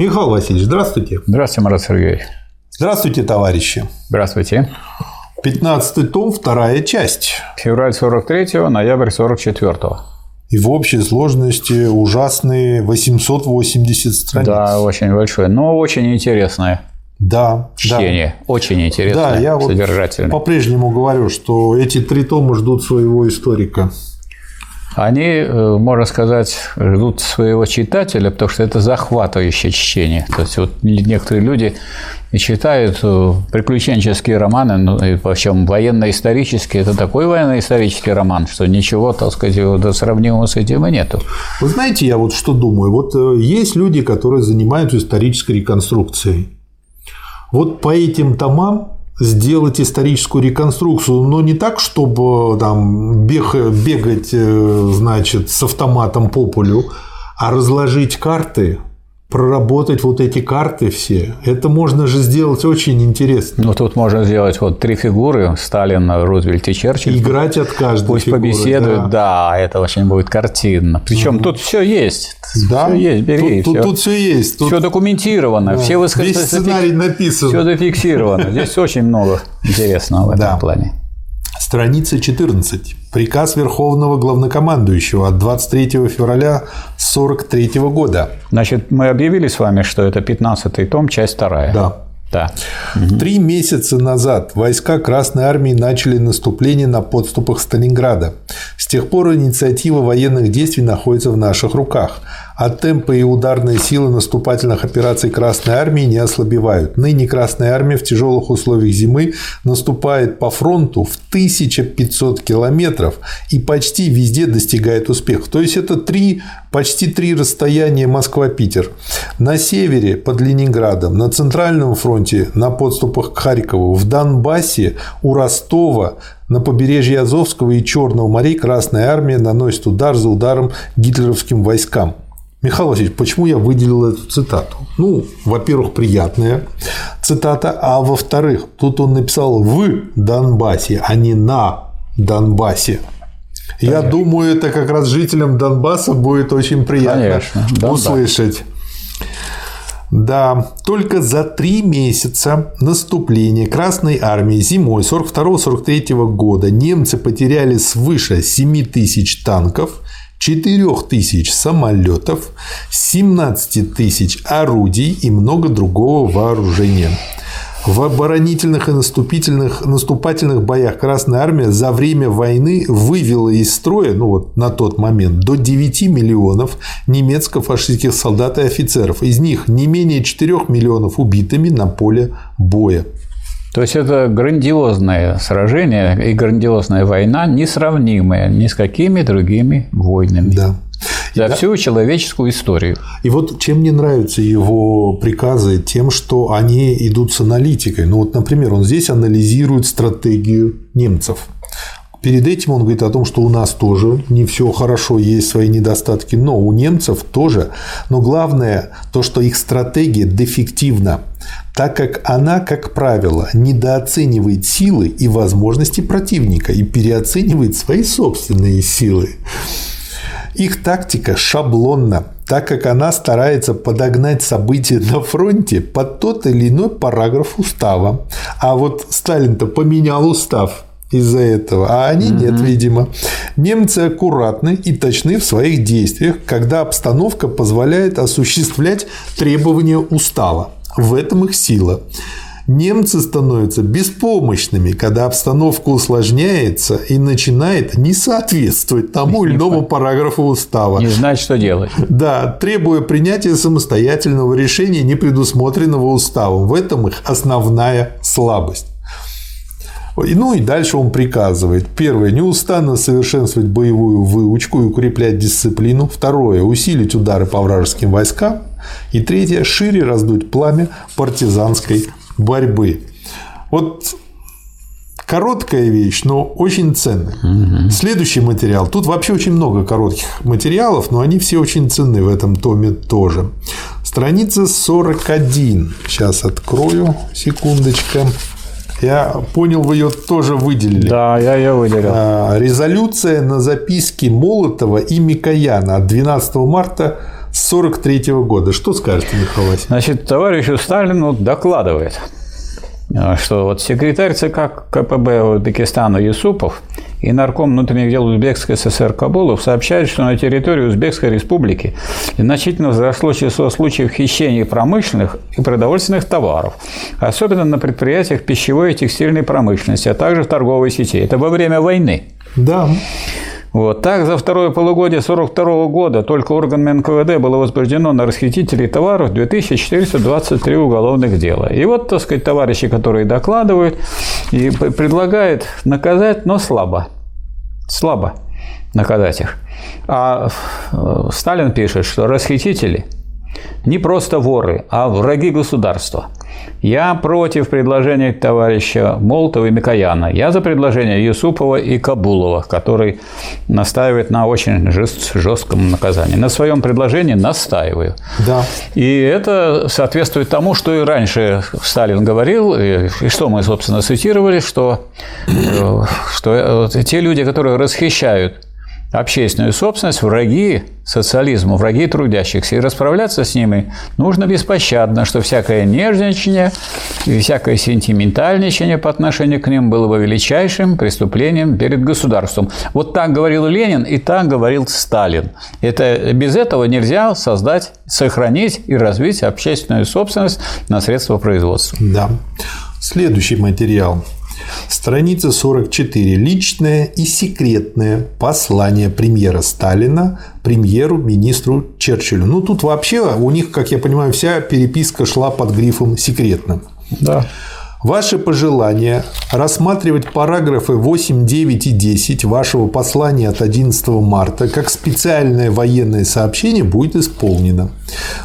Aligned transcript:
Михаил 0.00 0.30
Васильевич, 0.30 0.64
здравствуйте. 0.64 1.20
Здравствуйте, 1.26 1.60
Марат 1.60 1.82
Сергеевич. 1.82 2.20
Здравствуйте, 2.70 3.22
товарищи. 3.22 3.84
Здравствуйте. 4.08 4.70
15 5.42 6.10
том, 6.10 6.32
вторая 6.32 6.80
часть. 6.80 7.34
Февраль 7.58 7.92
43 7.92 8.70
ноябрь 8.70 9.10
44 9.10 9.76
И 10.48 10.56
в 10.58 10.70
общей 10.70 11.02
сложности 11.02 11.84
ужасные 11.84 12.80
880 12.80 14.14
страниц. 14.14 14.46
Да, 14.46 14.80
очень 14.80 15.12
большое, 15.12 15.48
но 15.48 15.76
очень 15.76 16.14
интересное 16.14 16.80
Да, 17.18 17.68
чтение. 17.76 18.36
да. 18.38 18.44
Очень 18.50 18.86
интересное, 18.86 19.32
Да, 19.34 19.38
я 19.38 19.58
вот 19.58 19.70
по-прежнему 20.30 20.88
говорю, 20.88 21.28
что 21.28 21.76
эти 21.76 22.00
три 22.00 22.24
тома 22.24 22.54
ждут 22.54 22.82
своего 22.82 23.28
историка. 23.28 23.90
Они, 24.96 25.22
э, 25.24 25.76
можно 25.78 26.04
сказать, 26.04 26.56
ждут 26.76 27.20
своего 27.20 27.64
читателя, 27.64 28.30
потому 28.30 28.48
что 28.48 28.64
это 28.64 28.80
захватывающее 28.80 29.70
чтение. 29.70 30.26
То 30.34 30.42
есть 30.42 30.58
вот 30.58 30.70
некоторые 30.82 31.44
люди 31.44 31.74
читают 32.38 32.98
э, 33.02 33.32
приключенческие 33.52 34.38
романы, 34.38 34.78
ну, 34.78 34.96
и 34.98 35.16
причем 35.16 35.66
военно-исторические. 35.66 36.82
Это 36.82 36.96
такой 36.96 37.26
военно-исторический 37.26 38.12
роман, 38.12 38.48
что 38.48 38.66
ничего, 38.66 39.12
так 39.12 39.32
сказать, 39.32 39.96
сравнимого 39.96 40.46
с 40.46 40.56
этим 40.56 40.84
и 40.86 40.90
нету. 40.90 41.20
Вы 41.60 41.68
знаете, 41.68 42.06
я 42.06 42.16
вот 42.16 42.32
что 42.32 42.52
думаю. 42.52 42.90
Вот 42.90 43.14
э, 43.14 43.40
есть 43.40 43.76
люди, 43.76 44.02
которые 44.02 44.42
занимаются 44.42 44.96
исторической 44.96 45.52
реконструкцией. 45.52 46.48
Вот 47.52 47.80
по 47.80 47.94
этим 47.94 48.36
томам 48.36 48.99
сделать 49.20 49.80
историческую 49.80 50.42
реконструкцию, 50.42 51.22
но 51.22 51.42
не 51.42 51.54
так, 51.54 51.78
чтобы 51.78 52.58
там 52.58 53.26
бег, 53.26 53.54
бегать, 53.54 54.30
э, 54.32 54.90
значит, 54.94 55.50
с 55.50 55.62
автоматом 55.62 56.30
по 56.30 56.46
полю, 56.46 56.84
а 57.36 57.50
разложить 57.50 58.16
карты, 58.16 58.78
проработать 59.30 60.02
вот 60.02 60.20
эти 60.20 60.40
карты 60.40 60.90
все. 60.90 61.34
Это 61.44 61.68
можно 61.68 62.06
же 62.06 62.18
сделать 62.18 62.64
очень 62.64 63.00
интересно. 63.02 63.64
Ну, 63.64 63.74
тут 63.74 63.96
можно 63.96 64.24
сделать 64.24 64.60
вот 64.60 64.80
три 64.80 64.96
фигуры– 64.96 65.54
Сталин, 65.58 66.10
Рузвельт 66.24 66.66
и 66.68 66.74
Черчилль. 66.74 67.18
Играть 67.18 67.56
от 67.56 67.68
каждой 67.68 68.06
Пусть 68.06 68.24
фигуры, 68.24 68.40
побеседуют, 68.42 69.10
да. 69.10 69.56
это 69.56 69.80
очень 69.80 70.04
будет 70.06 70.28
картинно. 70.28 71.00
Причем 71.06 71.38
тут 71.38 71.58
все 71.58 71.80
есть. 71.80 72.36
Да? 72.68 72.86
Все 72.88 72.96
есть, 72.96 73.24
бери. 73.24 73.62
Тут, 73.62 73.74
тут, 73.76 73.82
тут 73.84 73.98
все 73.98 74.10
есть. 74.12 74.58
Тут 74.58 74.68
все 74.68 74.80
документировано, 74.80 75.76
все 75.78 75.94
весь 76.02 76.16
высказывания. 76.16 76.46
сценарий 76.46 76.92
написан. 76.92 77.48
Все 77.50 77.62
зафиксировано. 77.62 78.50
Здесь 78.50 78.76
очень 78.76 79.02
много 79.02 79.40
интересного 79.62 80.26
в 80.26 80.30
этом 80.30 80.40
Да. 80.40 80.56
плане. 80.56 80.92
Страница 81.60 82.18
14. 82.18 82.96
Приказ 83.12 83.54
Верховного 83.54 84.16
Главнокомандующего 84.16 85.28
от 85.28 85.38
23 85.38 86.08
февраля 86.08 86.56
1943 86.96 87.80
года. 87.82 88.30
Значит, 88.50 88.90
мы 88.90 89.08
объявили 89.08 89.46
с 89.46 89.58
вами, 89.58 89.82
что 89.82 90.02
это 90.02 90.22
15 90.22 90.88
том, 90.88 91.06
часть 91.08 91.34
вторая. 91.34 91.74
Да. 91.74 91.96
Да. 92.32 92.50
Три 93.18 93.40
месяца 93.40 93.98
назад 93.98 94.52
войска 94.54 95.00
Красной 95.00 95.44
Армии 95.44 95.72
начали 95.72 96.16
наступление 96.16 96.86
на 96.86 97.02
подступах 97.02 97.60
Сталинграда. 97.60 98.34
С 98.78 98.86
тех 98.86 99.10
пор 99.10 99.34
инициатива 99.34 100.00
военных 100.00 100.52
действий 100.52 100.84
находится 100.84 101.30
в 101.30 101.36
наших 101.36 101.74
руках, 101.74 102.20
а 102.60 102.68
темпы 102.68 103.18
и 103.18 103.22
ударные 103.22 103.78
силы 103.78 104.10
наступательных 104.10 104.84
операций 104.84 105.30
Красной 105.30 105.76
Армии 105.76 106.02
не 106.02 106.18
ослабевают. 106.18 106.98
Ныне 106.98 107.26
Красная 107.26 107.72
Армия 107.72 107.96
в 107.96 108.04
тяжелых 108.04 108.50
условиях 108.50 108.94
зимы 108.94 109.32
наступает 109.64 110.38
по 110.38 110.50
фронту 110.50 111.04
в 111.04 111.16
1500 111.30 112.42
километров 112.42 113.14
и 113.48 113.58
почти 113.58 114.10
везде 114.10 114.44
достигает 114.44 115.08
успехов. 115.08 115.48
То 115.48 115.62
есть 115.62 115.78
это 115.78 115.96
три, 115.96 116.42
почти 116.70 117.06
три 117.06 117.34
расстояния 117.34 118.06
Москва-Питер. 118.06 118.90
На 119.38 119.56
севере 119.56 120.18
под 120.18 120.42
Ленинградом, 120.42 121.16
на 121.16 121.30
центральном 121.30 121.94
фронте 121.94 122.50
на 122.52 122.70
подступах 122.70 123.32
к 123.32 123.38
Харькову, 123.38 123.94
в 123.94 124.06
Донбассе, 124.06 124.96
у 125.22 125.32
Ростова, 125.32 126.18
на 126.50 126.60
побережье 126.60 127.20
Азовского 127.20 127.70
и 127.70 127.82
Черного 127.82 128.28
морей 128.28 128.54
Красная 128.54 129.08
Армия 129.08 129.38
наносит 129.38 129.86
удар 129.86 130.14
за 130.14 130.28
ударом 130.28 130.72
гитлеровским 130.96 131.64
войскам. 131.64 132.16
Михаил 132.62 132.90
Васильевич, 132.90 133.16
почему 133.16 133.46
я 133.46 133.56
выделил 133.56 134.04
эту 134.04 134.26
цитату? 134.26 134.76
Ну, 134.98 135.24
во-первых, 135.46 135.94
приятная 135.94 136.66
цитата, 137.22 137.70
а 137.80 138.00
во-вторых, 138.00 138.66
тут 138.76 139.00
он 139.00 139.14
написал 139.14 139.62
«в 139.62 139.88
Донбассе», 140.14 141.02
а 141.02 141.14
не 141.14 141.34
«на 141.34 141.92
Донбассе». 142.18 143.00
Я 143.80 144.02
думаю, 144.02 144.56
это 144.56 144.70
как 144.70 144.90
раз 144.90 145.06
жителям 145.06 145.56
Донбасса 145.56 146.12
будет 146.12 146.52
очень 146.52 146.84
приятно 146.84 147.40
Конечно, 147.40 147.90
услышать. 147.90 148.62
Да, 150.10 150.72
только 150.84 151.22
за 151.22 151.44
три 151.44 151.82
месяца 151.82 152.74
наступления 152.80 153.68
Красной 153.68 154.18
Армии 154.20 154.60
зимой 154.60 155.02
42-43 155.02 156.34
года 156.34 156.70
немцы 156.70 157.16
потеряли 157.16 157.78
свыше 157.78 158.42
7 158.42 158.84
тысяч 158.86 159.44
танков, 159.44 160.02
4 160.40 160.86
тысяч 161.08 161.52
самолетов, 161.52 162.52
17 162.90 163.94
тысяч 163.94 164.38
орудий 164.46 165.12
и 165.20 165.30
много 165.30 165.68
другого 165.68 166.32
вооружения. 166.32 167.10
В 167.86 168.00
оборонительных 168.02 168.88
и 168.88 168.92
наступительных, 168.92 169.84
наступательных 169.84 170.62
боях 170.62 170.98
Красная 170.98 171.40
Армия 171.40 171.70
за 171.70 171.92
время 171.92 172.30
войны 172.30 172.86
вывела 172.88 173.50
из 173.50 173.74
строя, 173.74 174.14
ну 174.14 174.28
вот 174.28 174.56
на 174.56 174.70
тот 174.70 174.96
момент, 174.96 175.40
до 175.40 175.56
9 175.56 176.02
миллионов 176.08 176.78
немецко-фашистских 177.06 178.14
солдат 178.14 178.56
и 178.56 178.62
офицеров. 178.62 179.22
Из 179.22 179.40
них 179.40 179.68
не 179.68 179.86
менее 179.86 180.24
4 180.24 180.60
миллионов 180.68 181.18
убитыми 181.18 181.68
на 181.68 181.86
поле 181.86 182.34
боя. 182.56 183.04
То 183.72 183.82
есть 183.82 183.94
это 183.94 184.28
грандиозное 184.28 185.38
сражение 185.38 186.30
и 186.30 186.32
грандиозная 186.32 187.04
война, 187.04 187.46
несравнимая 187.46 188.48
ни 188.48 188.66
с 188.66 188.74
какими 188.74 189.22
другими 189.22 189.88
войнами. 189.92 190.50
Да. 190.50 190.74
За 191.34 191.48
всю 191.54 191.76
человеческую 191.76 192.50
историю. 192.50 192.96
И 193.22 193.30
вот 193.30 193.60
чем 193.60 193.78
мне 193.78 193.92
нравятся 193.92 194.42
его 194.42 195.14
приказы, 195.14 195.80
тем, 195.80 196.10
что 196.10 196.52
они 196.52 196.96
идут 197.06 197.32
с 197.32 197.40
аналитикой. 197.40 198.06
Ну 198.06 198.18
вот, 198.18 198.34
например, 198.34 198.74
он 198.74 198.84
здесь 198.84 199.10
анализирует 199.10 199.86
стратегию 199.86 200.76
немцев. 200.94 201.46
Перед 202.20 202.46
этим 202.46 202.72
он 202.72 202.82
говорит 202.82 203.02
о 203.02 203.10
том, 203.10 203.24
что 203.24 203.40
у 203.40 203.48
нас 203.48 203.70
тоже 203.70 204.22
не 204.28 204.44
все 204.44 204.70
хорошо, 204.72 205.18
есть 205.18 205.48
свои 205.48 205.68
недостатки, 205.68 206.36
но 206.36 206.58
у 206.58 206.70
немцев 206.72 207.24
тоже. 207.24 207.70
Но 208.10 208.20
главное 208.20 208.90
то, 209.12 209.22
что 209.22 209.40
их 209.40 209.56
стратегия 209.56 210.24
дефективна, 210.24 211.20
так 211.74 211.96
как 211.96 212.20
она, 212.24 212.60
как 212.60 212.94
правило, 212.94 213.48
недооценивает 213.54 214.66
силы 214.66 215.08
и 215.08 215.28
возможности 215.28 216.00
противника 216.00 216.72
и 216.72 216.82
переоценивает 216.82 217.76
свои 217.76 218.02
собственные 218.02 218.82
силы. 218.82 219.36
Их 220.54 220.82
тактика 220.82 221.36
шаблонна, 221.36 222.24
так 222.46 222.66
как 222.66 222.86
она 222.86 223.12
старается 223.12 223.72
подогнать 223.72 224.42
события 224.42 224.98
на 224.98 225.20
фронте 225.20 225.80
под 225.80 226.20
тот 226.20 226.46
или 226.46 226.68
иной 226.68 226.90
параграф 226.90 227.58
устава. 227.58 228.26
А 228.60 228.74
вот 228.74 229.06
Сталин-то 229.08 229.66
поменял 229.66 230.28
устав 230.28 230.84
из-за 231.12 231.38
этого, 231.38 231.86
а 231.88 232.08
они 232.08 232.30
нет, 232.30 232.60
видимо. 232.60 233.08
Немцы 233.56 234.00
аккуратны 234.00 234.74
и 234.74 234.92
точны 234.92 235.38
в 235.38 235.44
своих 235.44 235.84
действиях, 235.84 236.36
когда 236.44 236.80
обстановка 236.82 237.48
позволяет 237.48 238.18
осуществлять 238.18 239.06
требования 239.36 239.98
устава. 239.98 240.72
В 240.96 241.14
этом 241.14 241.44
их 241.44 241.54
сила. 241.54 242.00
Немцы 242.66 243.20
становятся 243.20 243.82
беспомощными, 243.82 244.92
когда 244.92 245.26
обстановка 245.26 245.88
усложняется 245.88 246.94
и 246.94 247.18
начинает 247.18 247.96
не 247.96 248.12
соответствовать 248.12 249.10
тому 249.12 249.44
или 249.44 249.56
иному 249.56 249.82
параграфу 249.82 250.44
устава. 250.44 251.00
Не 251.00 251.08
знать, 251.08 251.40
что 251.40 251.58
делать. 251.58 251.90
Да, 252.08 252.46
требуя 252.60 253.00
принятия 253.00 253.56
самостоятельного 253.56 254.54
решения, 254.54 255.02
не 255.02 255.16
предусмотренного 255.16 256.06
уставом. 256.06 256.68
В 256.68 256.74
этом 256.74 257.08
их 257.08 257.22
основная 257.24 258.18
слабость. 258.22 258.86
Ну 260.16 260.54
и 260.54 260.60
дальше 260.60 260.96
он 260.96 261.10
приказывает. 261.10 261.86
Первое. 261.88 262.30
Неустанно 262.30 262.96
совершенствовать 262.96 263.68
боевую 263.68 264.24
выучку 264.24 264.82
и 264.82 264.86
укреплять 264.86 265.38
дисциплину. 265.38 266.06
Второе. 266.06 266.62
Усилить 266.62 267.14
удары 267.14 267.46
по 267.46 267.60
вражеским 267.60 268.10
войскам. 268.10 268.62
И 269.12 269.20
третье. 269.20 269.64
Шире 269.64 270.04
раздуть 270.04 270.50
пламя 270.50 270.88
партизанской 271.16 272.06
борьбы. 272.36 273.02
Вот 273.70 274.14
короткая 275.30 275.88
вещь, 275.88 276.24
но 276.24 276.44
очень 276.44 276.94
ценная. 276.94 277.36
Угу. 277.42 277.90
Следующий 277.90 278.40
материал. 278.40 278.88
Тут 278.88 279.06
вообще 279.06 279.32
очень 279.32 279.52
много 279.52 279.84
коротких 279.84 280.26
материалов, 280.42 281.12
но 281.12 281.20
они 281.20 281.38
все 281.38 281.58
очень 281.58 281.88
ценны 281.88 282.22
в 282.22 282.28
этом 282.28 282.56
томе 282.56 282.90
тоже. 282.90 283.50
Страница 284.02 284.66
41. 284.66 285.94
Сейчас 286.08 286.44
открою. 286.44 287.14
Секундочка. 287.32 288.26
Я 289.00 289.34
понял, 289.54 289.82
вы 289.82 289.94
ее 289.96 290.10
тоже 290.10 290.56
выделили. 290.56 291.08
Да, 291.08 291.38
я 291.38 291.54
ее 291.54 291.72
выделил. 291.72 292.12
Резолюция 292.58 293.40
на 293.40 293.58
записке 293.60 294.30
Молотова 294.30 294.98
и 294.98 295.18
Микояна 295.18 295.96
от 295.96 296.06
12 296.06 296.54
марта 296.56 297.16
с 297.50 297.68
43 297.68 298.32
года. 298.32 298.72
Что 298.72 298.92
скажете, 298.92 299.36
Михаил 299.36 299.68
Васильевич? 299.68 299.86
Значит, 299.86 300.26
товарищу 300.26 300.76
Сталину 300.76 301.32
докладывает, 301.32 302.20
что 303.38 303.64
вот 303.64 303.80
секретарь 303.80 304.34
ЦК 304.34 304.84
КПБ 304.90 305.42
Узбекистана 305.42 306.18
Юсупов 306.18 306.82
и 307.20 307.32
нарком 307.32 307.72
внутренних 307.72 308.10
дел 308.10 308.24
Узбекской 308.24 308.76
ССР 308.76 309.12
Кабулов 309.12 309.62
сообщают, 309.62 310.08
что 310.08 310.24
на 310.24 310.36
территории 310.36 310.86
Узбекской 310.86 311.30
республики 311.30 311.94
значительно 312.38 312.88
возросло 312.88 313.32
число 313.32 313.70
случаев 313.70 314.10
хищения 314.10 314.64
промышленных 314.64 315.38
и 315.56 315.62
продовольственных 315.62 316.24
товаров, 316.24 316.74
особенно 317.18 317.64
на 317.64 317.78
предприятиях 317.78 318.42
пищевой 318.44 318.92
и 318.92 318.94
текстильной 318.94 319.42
промышленности, 319.42 320.08
а 320.08 320.14
также 320.14 320.42
в 320.42 320.46
торговой 320.46 320.90
сети. 320.90 321.18
Это 321.18 321.38
во 321.38 321.50
время 321.50 321.80
войны. 321.80 322.24
Да. 322.56 322.88
Вот. 323.72 324.02
Так, 324.02 324.26
за 324.26 324.36
второе 324.36 324.70
полугодие 324.70 325.20
1942 325.20 325.86
года 325.86 326.22
только 326.22 326.52
органами 326.52 326.98
НКВД 326.98 327.40
было 327.40 327.56
возбуждено 327.56 328.12
на 328.12 328.26
расхитителей 328.26 328.88
товаров 328.88 329.32
2423 329.32 330.76
уголовных 330.76 331.38
дела. 331.38 331.66
И 331.66 331.84
вот, 331.84 332.08
так 332.08 332.20
сказать, 332.20 332.42
товарищи, 332.42 332.88
которые 332.88 333.24
докладывают, 333.24 333.96
и 334.50 334.70
предлагают 334.70 335.66
наказать, 335.84 336.46
но 336.46 336.58
слабо. 336.58 337.08
Слабо 337.88 338.34
наказать 338.92 339.40
их. 339.40 339.56
А 340.08 340.48
э, 340.92 341.28
Сталин 341.30 341.72
пишет, 341.72 342.04
что 342.04 342.26
расхитители 342.26 343.06
не 343.84 343.98
просто 343.98 344.38
воры, 344.38 344.84
а 344.90 345.08
враги 345.08 345.50
государства– 345.50 346.28
я 346.82 347.14
против 347.14 347.68
предложения 347.68 348.32
товарища 348.32 349.18
Молотова 349.20 349.66
и 349.66 349.70
Микояна. 349.70 350.30
Я 350.32 350.50
за 350.50 350.60
предложение 350.60 351.24
Юсупова 351.24 351.76
и 351.76 351.98
Кабулова, 351.98 352.62
который 352.62 353.20
настаивает 353.68 354.30
на 354.30 354.46
очень 354.46 354.90
жест, 354.90 355.32
жестком 355.34 355.90
наказании. 355.90 356.36
На 356.36 356.48
своем 356.48 356.80
предложении 356.80 357.34
настаиваю. 357.34 358.14
Да. 358.46 358.64
И 358.94 359.20
это 359.20 359.88
соответствует 359.88 360.48
тому, 360.48 360.74
что 360.74 360.94
и 360.94 361.04
раньше 361.04 361.62
Сталин 361.82 362.24
говорил, 362.24 362.74
и, 362.74 363.08
и 363.20 363.28
что 363.28 363.50
мы, 363.50 363.62
собственно, 363.62 364.00
цитировали, 364.00 364.60
что, 364.60 365.06
э, 365.48 366.02
что 366.34 366.88
э, 366.94 367.02
те 367.02 367.20
люди, 367.20 367.44
которые 367.44 367.76
расхищают 367.76 368.66
общественную 369.12 369.72
собственность, 369.72 370.22
враги 370.22 370.82
социализму, 371.04 371.76
враги 371.76 372.06
трудящихся. 372.06 372.76
И 372.76 372.80
расправляться 372.80 373.44
с 373.44 373.54
ними 373.54 373.92
нужно 374.16 374.46
беспощадно, 374.46 375.24
что 375.24 375.40
всякое 375.40 375.84
нежничание 375.84 376.70
и 377.26 377.40
всякое 377.40 377.76
сентиментальничание 377.76 378.98
по 378.98 379.10
отношению 379.10 379.60
к 379.60 379.66
ним 379.66 379.90
было 379.90 380.06
бы 380.06 380.18
величайшим 380.18 380.96
преступлением 380.96 381.76
перед 381.78 382.04
государством. 382.04 382.70
Вот 382.94 383.12
так 383.12 383.32
говорил 383.32 383.66
Ленин 383.66 384.02
и 384.02 384.18
так 384.18 384.46
говорил 384.46 384.86
Сталин. 384.86 385.50
Это, 385.80 386.32
без 386.32 386.54
этого 386.54 386.84
нельзя 386.84 387.34
создать, 387.34 387.92
сохранить 388.06 388.82
и 388.86 388.96
развить 388.96 389.42
общественную 389.42 390.06
собственность 390.06 390.60
на 390.88 391.00
средства 391.00 391.38
производства. 391.38 391.98
Да. 392.00 392.30
Следующий 393.00 393.56
материал. 393.56 394.24
Страница 394.88 395.52
44. 395.52 396.36
Личное 396.36 397.04
и 397.04 397.24
секретное 397.24 398.26
послание 398.38 399.10
премьера 399.10 399.60
Сталина 399.62 400.40
премьеру-министру 400.62 401.86
Черчиллю. 401.98 402.46
Ну, 402.46 402.60
тут 402.60 402.82
вообще 402.82 403.20
у 403.20 403.50
них, 403.50 403.70
как 403.70 403.90
я 403.90 403.98
понимаю, 403.98 404.32
вся 404.32 404.60
переписка 404.60 405.26
шла 405.26 405.50
под 405.50 405.70
грифом 405.70 406.16
«секретно». 406.16 406.80
Да. 407.20 407.46
Ваше 408.02 408.38
пожелание 408.38 409.24
рассматривать 409.52 410.32
параграфы 410.32 410.94
8, 410.94 411.44
9 411.44 411.86
и 411.86 411.90
10 411.90 412.44
вашего 412.44 412.86
послания 412.86 413.46
от 413.46 413.60
11 413.60 414.08
марта 414.08 414.68
как 414.68 414.88
специальное 414.88 415.70
военное 415.70 416.24
сообщение 416.24 416.82
будет 416.82 417.14
исполнено. 417.14 417.90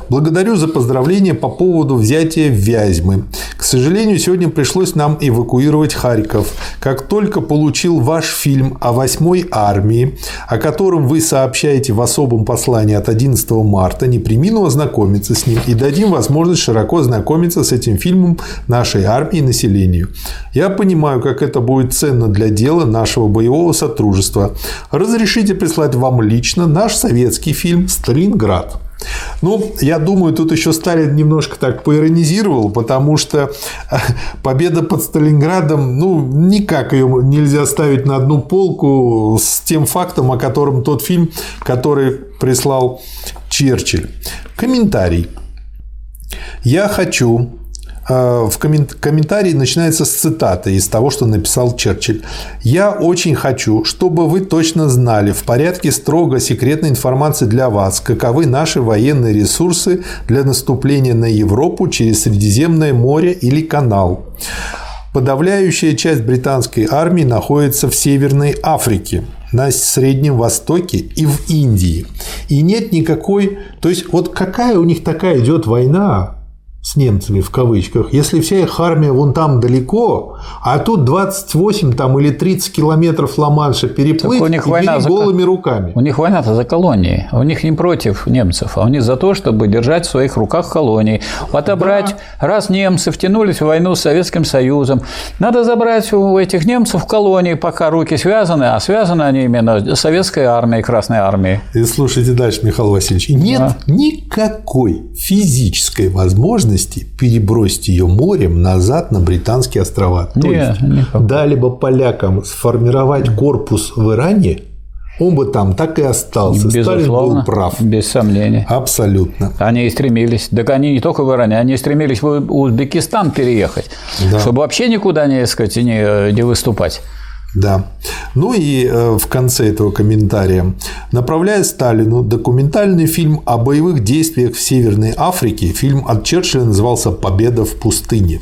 Благодарю 0.09 0.57
за 0.57 0.67
поздравления 0.67 1.33
по 1.33 1.47
поводу 1.47 1.95
взятия 1.95 2.49
Вязьмы. 2.49 3.23
К 3.55 3.63
сожалению, 3.63 4.19
сегодня 4.19 4.49
пришлось 4.49 4.93
нам 4.93 5.17
эвакуировать 5.21 5.93
Харьков. 5.93 6.53
Как 6.81 7.07
только 7.07 7.39
получил 7.39 8.01
ваш 8.01 8.25
фильм 8.25 8.77
о 8.81 8.91
8 8.91 9.47
армии, 9.51 10.17
о 10.49 10.57
котором 10.57 11.07
вы 11.07 11.21
сообщаете 11.21 11.93
в 11.93 12.01
особом 12.01 12.43
послании 12.43 12.95
от 12.95 13.07
11 13.07 13.49
марта, 13.51 14.05
не 14.05 14.19
примину 14.19 14.65
ознакомиться 14.65 15.33
с 15.33 15.47
ним 15.47 15.59
и 15.65 15.73
дадим 15.73 16.11
возможность 16.11 16.61
широко 16.61 17.01
знакомиться 17.03 17.63
с 17.63 17.71
этим 17.71 17.97
фильмом 17.97 18.37
нашей 18.67 19.05
армии 19.05 19.44
населению. 19.45 20.09
Я 20.53 20.69
понимаю, 20.69 21.21
как 21.21 21.41
это 21.41 21.59
будет 21.59 21.93
ценно 21.93 22.27
для 22.27 22.49
дела 22.49 22.85
нашего 22.85 23.27
боевого 23.27 23.73
сотрудничества. 23.73 24.55
Разрешите 24.91 25.55
прислать 25.55 25.95
вам 25.95 26.21
лично 26.21 26.67
наш 26.67 26.95
советский 26.95 27.53
фильм 27.53 27.87
«Сталинград». 27.87 28.81
Ну, 29.41 29.73
я 29.81 29.99
думаю, 29.99 30.33
тут 30.33 30.51
еще 30.51 30.73
Сталин 30.73 31.15
немножко 31.15 31.57
так 31.59 31.83
поиронизировал, 31.83 32.69
потому 32.69 33.17
что 33.17 33.51
победа 34.41 34.83
под 34.83 35.03
Сталинградом, 35.03 35.99
ну, 35.99 36.25
никак 36.25 36.93
ее 36.93 37.07
нельзя 37.23 37.65
ставить 37.65 38.05
на 38.05 38.15
одну 38.15 38.41
полку 38.41 39.37
с 39.41 39.61
тем 39.61 39.85
фактом, 39.85 40.31
о 40.31 40.37
котором 40.37 40.83
тот 40.83 41.01
фильм, 41.03 41.29
который 41.59 42.11
прислал 42.39 43.01
Черчилль. 43.49 44.09
Комментарий. 44.55 45.27
Я 46.63 46.87
хочу 46.87 47.49
Э, 48.07 48.47
в 48.49 48.57
комментарии 48.57 49.53
начинается 49.53 50.05
с 50.05 50.09
цитаты 50.09 50.75
из 50.75 50.87
того, 50.87 51.09
что 51.09 51.25
написал 51.25 51.75
Черчилль. 51.75 52.23
«Я 52.61 52.91
очень 52.91 53.35
хочу, 53.35 53.83
чтобы 53.83 54.27
вы 54.27 54.41
точно 54.41 54.89
знали 54.89 55.31
в 55.31 55.43
порядке 55.43 55.91
строго 55.91 56.39
секретной 56.39 56.89
информации 56.89 57.45
для 57.45 57.69
вас, 57.69 57.99
каковы 57.99 58.45
наши 58.45 58.81
военные 58.81 59.33
ресурсы 59.33 60.03
для 60.27 60.43
наступления 60.43 61.15
на 61.15 61.25
Европу 61.25 61.87
через 61.87 62.23
Средиземное 62.23 62.93
море 62.93 63.31
или 63.33 63.61
канал. 63.61 64.25
Подавляющая 65.13 65.95
часть 65.95 66.23
британской 66.23 66.87
армии 66.91 67.23
находится 67.23 67.89
в 67.89 67.95
Северной 67.95 68.55
Африке, 68.61 69.23
на 69.53 69.71
Среднем 69.71 70.37
Востоке 70.37 70.97
и 70.97 71.25
в 71.25 71.49
Индии. 71.49 72.05
И 72.49 72.61
нет 72.61 72.91
никакой... 72.91 73.59
То 73.79 73.89
есть, 73.89 74.11
вот 74.11 74.35
какая 74.35 74.77
у 74.77 74.83
них 74.83 75.05
такая 75.05 75.39
идет 75.39 75.67
война, 75.67 76.35
с 76.85 76.95
немцами 76.95 77.41
в 77.41 77.49
кавычках, 77.49 78.13
если 78.13 78.41
вся 78.41 78.59
их 78.59 78.79
армия 78.79 79.11
вон 79.11 79.33
там 79.33 79.59
далеко, 79.59 80.37
а 80.61 80.77
тут 80.77 81.03
28 81.03 81.93
там, 81.93 82.19
или 82.19 82.29
30 82.29 82.71
километров 82.71 83.39
Ла-Манша 83.39 83.87
переплыть 83.87 84.39
у 84.39 84.45
них 84.45 84.67
и 84.67 84.69
война 84.69 84.99
за... 84.99 85.09
голыми 85.09 85.41
руками. 85.41 85.93
У 85.95 86.01
них 86.01 86.19
война-то 86.19 86.53
за 86.53 86.63
колонии. 86.63 87.27
У 87.31 87.41
них 87.41 87.63
не 87.63 87.71
против 87.71 88.27
немцев, 88.27 88.77
а 88.77 88.81
у 88.81 88.87
них 88.87 89.01
за 89.01 89.15
то, 89.17 89.33
чтобы 89.33 89.67
держать 89.67 90.05
в 90.05 90.11
своих 90.11 90.37
руках 90.37 90.69
колонии. 90.69 91.21
Отобрать, 91.51 92.15
да. 92.39 92.47
раз 92.47 92.69
немцы 92.69 93.09
втянулись 93.09 93.61
в 93.61 93.65
войну 93.65 93.95
с 93.95 94.01
Советским 94.01 94.45
Союзом, 94.45 95.01
надо 95.39 95.63
забрать 95.63 96.13
у 96.13 96.37
этих 96.37 96.65
немцев 96.65 97.07
колонии, 97.07 97.55
пока 97.55 97.89
руки 97.89 98.15
связаны, 98.15 98.65
а 98.65 98.79
связаны 98.79 99.23
они 99.23 99.45
именно 99.45 99.95
советской 99.95 100.43
армией, 100.43 100.83
Красной 100.83 101.17
армией. 101.17 101.61
И 101.73 101.83
слушайте 101.83 102.33
дальше, 102.33 102.59
Михаил 102.61 102.91
Васильевич. 102.91 103.29
Нет 103.29 103.59
да. 103.59 103.75
никакой 103.87 105.01
физической 105.15 106.09
возможности 106.09 106.74
возможности 106.75 107.05
перебросить 107.17 107.87
ее 107.87 108.07
морем 108.07 108.61
назад 108.61 109.11
на 109.11 109.19
Британские 109.19 109.81
острова. 109.81 110.29
То 110.33 110.47
Нет, 110.47 110.77
есть 110.79 111.11
дали 111.13 111.55
бы 111.55 111.75
полякам 111.75 112.43
сформировать 112.43 113.29
корпус 113.35 113.93
в 113.95 114.13
Иране, 114.13 114.59
он 115.17 115.35
бы 115.35 115.45
там 115.45 115.75
так 115.75 115.97
и 115.97 116.01
остался. 116.01 116.67
Безусловно, 116.67 117.01
Сталин 117.01 117.35
был 117.35 117.43
прав. 117.45 117.81
Без 117.81 118.11
сомнений. 118.11 118.65
Абсолютно. 118.67 119.53
Они 119.59 119.85
и 119.85 119.89
стремились. 119.89 120.49
Так 120.49 120.69
они 120.71 120.91
не 120.91 120.99
только 120.99 121.23
в 121.23 121.33
Иране, 121.33 121.57
они 121.57 121.77
стремились 121.77 122.21
в 122.21 122.27
Узбекистан 122.27 123.31
переехать, 123.31 123.89
да. 124.29 124.39
чтобы 124.39 124.59
вообще 124.59 124.89
никуда 124.89 125.27
не, 125.27 125.47
сказать, 125.47 125.77
не, 125.77 126.33
не 126.33 126.41
выступать. 126.41 127.01
Да. 127.55 127.91
Ну 128.35 128.53
и 128.53 128.85
э, 128.85 129.17
в 129.17 129.27
конце 129.27 129.69
этого 129.69 129.91
комментария. 129.91 130.75
Направляя 131.13 131.63
Сталину 131.63 132.21
документальный 132.21 133.07
фильм 133.07 133.41
о 133.45 133.57
боевых 133.57 134.03
действиях 134.03 134.55
в 134.55 134.61
Северной 134.61 135.13
Африке, 135.15 135.67
фильм 135.67 136.05
от 136.05 136.25
Черчилля 136.25 136.65
назывался 136.65 137.11
«Победа 137.11 137.63
в 137.63 137.75
пустыне». 137.75 138.41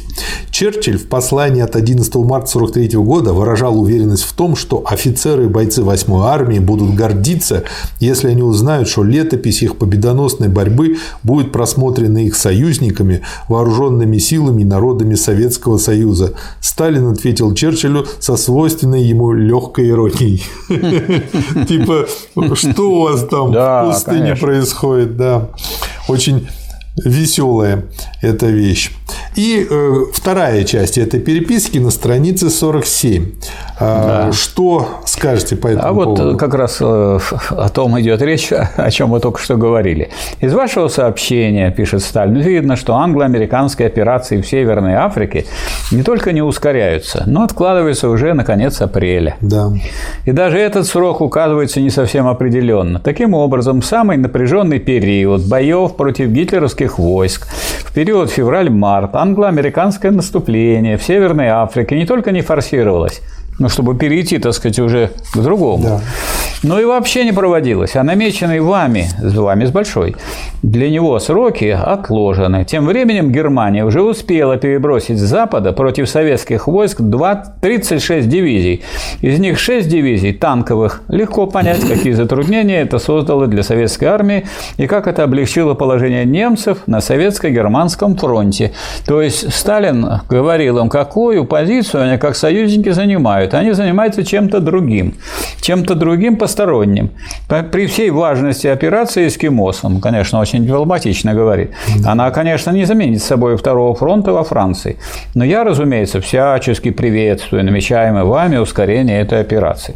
Черчилль 0.50 0.98
в 0.98 1.08
послании 1.08 1.62
от 1.62 1.76
11 1.76 2.16
марта 2.16 2.58
1943 2.58 2.98
года 3.00 3.34
выражал 3.34 3.80
уверенность 3.80 4.24
в 4.24 4.34
том, 4.34 4.56
что 4.56 4.84
офицеры 4.86 5.46
и 5.46 5.48
бойцы 5.48 5.82
8-й 5.82 6.28
армии 6.28 6.60
будут 6.60 6.96
гордиться, 6.96 7.64
если 8.00 8.30
они 8.30 8.42
узнают, 8.42 8.88
что 8.88 9.04
летопись 9.04 9.62
их 9.62 9.78
победоносной 9.78 10.50
борьбы 10.50 10.98
будет 11.22 11.52
просмотрена 11.52 12.26
их 12.26 12.36
союзниками, 12.36 13.22
вооруженными 13.48 14.18
силами 14.18 14.64
и 14.64 14.66
народами 14.66 15.16
Советского 15.16 15.78
Союза. 15.78 16.34
Сталин 16.62 17.12
ответил 17.12 17.54
Черчиллю 17.54 18.08
со 18.20 18.38
свойственной 18.38 19.03
ему 19.04 19.34
легкой 19.34 19.90
иронией. 19.90 20.44
Типа, 21.68 22.06
что 22.56 22.92
у 22.92 23.02
вас 23.04 23.26
там 23.26 23.52
в 23.52 23.86
пустыне 23.88 24.36
происходит, 24.36 25.18
да. 25.18 25.50
Очень 26.08 26.48
веселая 26.96 27.84
эта 28.22 28.48
вещь. 28.48 28.92
И 29.36 29.66
э, 29.70 29.94
вторая 30.14 30.64
часть 30.64 30.98
этой 30.98 31.20
переписки 31.20 31.80
на 31.80 31.90
странице 31.90 32.50
47. 32.50 33.32
А, 33.80 34.28
да. 34.28 34.32
Что 34.32 35.02
скажете 35.06 35.56
по 35.56 35.68
этому 35.68 35.88
а 35.88 35.94
поводу? 35.94 36.22
А 36.22 36.26
вот 36.26 36.40
как 36.40 36.54
раз 36.54 36.78
э, 36.80 37.20
о 37.50 37.70
том 37.70 38.00
идет 38.00 38.22
речь, 38.22 38.52
о 38.78 38.92
чем 38.92 39.10
мы 39.10 39.20
только 39.20 39.42
что 39.42 39.58
говорили. 39.58 40.10
Из 40.40 40.54
вашего 40.54 40.88
сообщения, 40.88 41.72
пишет 41.72 42.04
Сталин, 42.04 42.40
видно, 42.42 42.76
что 42.76 42.96
англо-американские 42.96 43.88
операции 43.88 44.40
в 44.40 44.48
Северной 44.48 44.94
Африке 44.94 45.46
не 45.92 46.04
только 46.04 46.32
не 46.32 46.42
ускоряются, 46.42 47.24
но 47.26 47.44
откладываются 47.44 48.10
уже 48.10 48.34
на 48.34 48.44
конец 48.44 48.82
апреля. 48.82 49.36
Да. 49.42 49.72
И 50.26 50.32
даже 50.32 50.60
этот 50.60 50.86
срок 50.86 51.22
указывается 51.22 51.82
не 51.82 51.90
совсем 51.90 52.28
определенно. 52.28 53.00
Таким 53.00 53.34
образом, 53.34 53.82
самый 53.82 54.18
напряженный 54.18 54.80
период 54.80 55.42
боев 55.48 55.96
против 55.96 56.30
гитлеровских 56.30 56.83
войск. 56.88 57.48
В 57.48 57.94
период 57.94 58.30
февраль-март 58.30 59.16
англо-американское 59.16 60.12
наступление 60.12 60.98
в 60.98 61.04
Северной 61.04 61.48
Африке 61.48 61.96
не 61.96 62.06
только 62.06 62.32
не 62.32 62.42
форсировалось, 62.42 63.22
ну, 63.60 63.70
чтобы 63.70 63.96
перейти, 63.96 64.40
так 64.40 64.54
сказать, 64.54 64.80
уже 64.80 65.12
к 65.34 65.38
другому. 65.38 65.84
Да. 65.84 66.02
Но 66.64 66.80
и 66.80 66.86
вообще 66.86 67.26
не 67.26 67.34
проводилось. 67.34 67.96
А 67.96 68.04
намеченные 68.04 68.62
вами, 68.62 69.08
с 69.20 69.36
вами 69.36 69.66
с 69.66 69.72
большой, 69.72 70.16
для 70.62 70.90
него 70.90 71.20
сроки 71.20 71.66
отложены. 71.66 72.64
Тем 72.64 72.86
временем 72.86 73.32
Германия 73.32 73.84
уже 73.84 74.02
успела 74.02 74.56
перебросить 74.56 75.20
с 75.20 75.24
Запада 75.24 75.74
против 75.74 76.10
советских 76.10 76.68
войск 76.68 77.02
2, 77.02 77.36
36 77.62 78.30
дивизий. 78.30 78.82
Из 79.20 79.40
них 79.40 79.60
6 79.60 79.90
дивизий 79.90 80.34
танковых. 80.34 81.02
Легко 81.10 81.48
понять, 81.48 81.82
какие 81.86 82.14
затруднения 82.14 82.82
это 82.82 82.98
создало 82.98 83.48
для 83.48 83.62
советской 83.62 84.06
армии 84.06 84.46
и 84.78 84.88
как 84.88 85.08
это 85.08 85.24
облегчило 85.24 85.74
положение 85.74 86.24
немцев 86.24 86.80
на 86.88 87.02
советско-германском 87.02 88.16
фронте. 88.16 88.72
То 89.06 89.22
есть 89.22 89.54
Сталин 89.54 90.22
говорил 90.30 90.80
им, 90.80 90.88
какую 90.88 91.44
позицию 91.44 92.04
они 92.04 92.18
как 92.18 92.38
союзники 92.38 92.90
занимают 92.90 93.43
занимают. 93.44 93.54
Они 93.54 93.74
занимаются 93.74 94.24
чем-то 94.24 94.60
другим, 94.60 95.14
чем-то 95.62 95.96
другим 95.96 96.36
посторонним. 96.36 97.10
При 97.72 97.86
всей 97.88 98.12
важности 98.12 98.68
операции 98.68 99.28
«Эскимос», 99.28 99.84
он, 99.84 100.02
конечно, 100.02 100.42
очень 100.42 100.66
дипломатично 100.66 101.34
говорит, 101.34 101.72
она, 102.06 102.32
конечно, 102.32 102.72
не 102.72 102.86
заменит 102.86 103.22
собой 103.22 103.56
второго 103.56 103.94
фронта 103.96 104.32
во 104.32 104.44
Франции. 104.44 104.96
Но 105.36 105.46
я, 105.46 105.64
разумеется, 105.64 106.20
всячески 106.20 106.92
приветствую 106.92 107.64
намечаемое 107.64 108.24
вами 108.24 108.58
ускорение 108.58 109.22
этой 109.22 109.42
операции. 109.42 109.96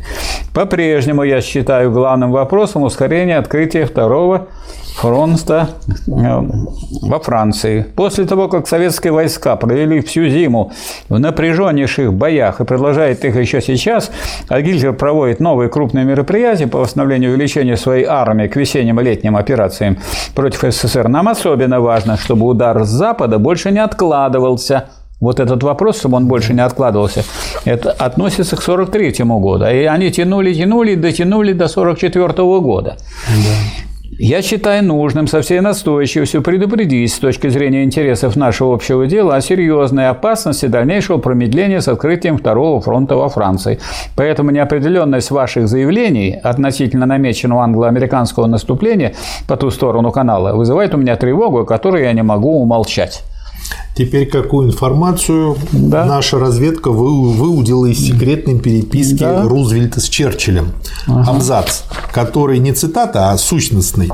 По-прежнему 0.54 1.24
я 1.24 1.42
считаю 1.42 1.92
главным 1.92 2.32
вопросом 2.32 2.84
ускорение 2.84 3.38
открытия 3.40 3.86
второго 3.86 4.48
фронта 4.98 5.70
э, 6.08 6.42
во 7.02 7.20
Франции. 7.20 7.86
После 7.96 8.26
того, 8.26 8.48
как 8.48 8.68
советские 8.68 9.14
войска 9.14 9.56
провели 9.56 10.00
всю 10.02 10.28
зиму 10.28 10.72
в 11.10 11.20
напряженнейших 11.20 12.12
боях 12.14 12.62
и 12.62 12.66
продолжает 12.66 13.24
их 13.24 13.37
еще 13.40 13.62
сейчас, 13.62 14.12
Гитлер 14.50 14.94
проводит 14.94 15.40
новые 15.40 15.70
крупные 15.70 16.06
мероприятия 16.06 16.68
по 16.68 16.80
восстановлению 16.80 17.32
и 17.32 17.34
увеличению 17.34 17.78
своей 17.78 18.06
армии 18.06 18.48
к 18.48 18.56
весенним 18.56 19.00
и 19.00 19.04
летним 19.04 19.36
операциям 19.36 19.98
против 20.36 20.74
СССР, 20.74 21.08
нам 21.08 21.28
особенно 21.28 21.80
важно, 21.80 22.18
чтобы 22.18 22.46
удар 22.46 22.84
с 22.84 22.90
Запада 22.90 23.40
больше 23.40 23.72
не 23.72 23.80
откладывался 23.80 24.90
вот 25.20 25.40
этот 25.40 25.64
вопрос, 25.64 26.00
чтобы 26.00 26.18
он 26.18 26.28
больше 26.28 26.54
не 26.54 26.62
откладывался, 26.62 27.24
это 27.66 27.92
относится 27.92 28.56
к 28.56 28.62
43 28.62 29.26
году. 29.26 29.66
И 29.66 29.86
они 29.86 30.12
тянули, 30.12 30.54
тянули, 30.54 30.96
дотянули 30.96 31.54
до 31.54 31.68
44 31.68 32.34
года. 32.60 32.98
Да. 33.28 33.87
Я 34.20 34.42
считаю 34.42 34.84
нужным 34.84 35.28
со 35.28 35.42
всей 35.42 35.60
настойчивостью 35.60 36.42
предупредить 36.42 37.14
с 37.14 37.20
точки 37.20 37.50
зрения 37.50 37.84
интересов 37.84 38.36
нашего 38.36 38.74
общего 38.74 39.06
дела 39.06 39.36
о 39.36 39.42
серьезной 39.42 40.10
опасности 40.10 40.66
дальнейшего 40.66 41.20
промедления 41.20 41.82
с 41.82 41.88
открытием 41.88 42.40
второго 42.40 42.82
фронта 42.82 43.16
во 43.16 43.30
Франции. 43.30 43.78
Поэтому 44.16 44.50
неопределенность 44.50 45.30
ваших 45.30 45.68
заявлений 45.68 46.36
относительно 46.42 47.06
намеченного 47.06 47.62
англо-американского 47.62 48.48
наступления 48.48 49.14
по 49.48 49.56
ту 49.56 49.70
сторону 49.70 50.12
канала 50.12 50.56
вызывает 50.56 50.96
у 50.96 50.98
меня 50.98 51.16
тревогу, 51.16 51.64
которую 51.64 52.04
я 52.04 52.14
не 52.14 52.24
могу 52.24 52.60
умолчать. 52.60 53.24
Теперь 53.98 54.30
какую 54.30 54.68
информацию 54.68 55.58
да. 55.72 56.06
наша 56.06 56.38
разведка 56.38 56.92
выудила 56.92 57.88
из 57.88 58.00
секретной 58.00 58.60
переписки 58.60 59.16
да. 59.16 59.42
Рузвельта 59.42 60.00
с 60.00 60.08
Черчиллем? 60.08 60.74
Ага. 61.08 61.32
Абзац, 61.32 61.82
который 62.14 62.60
не 62.60 62.74
цитата, 62.74 63.32
а 63.32 63.38
сущностный. 63.40 64.12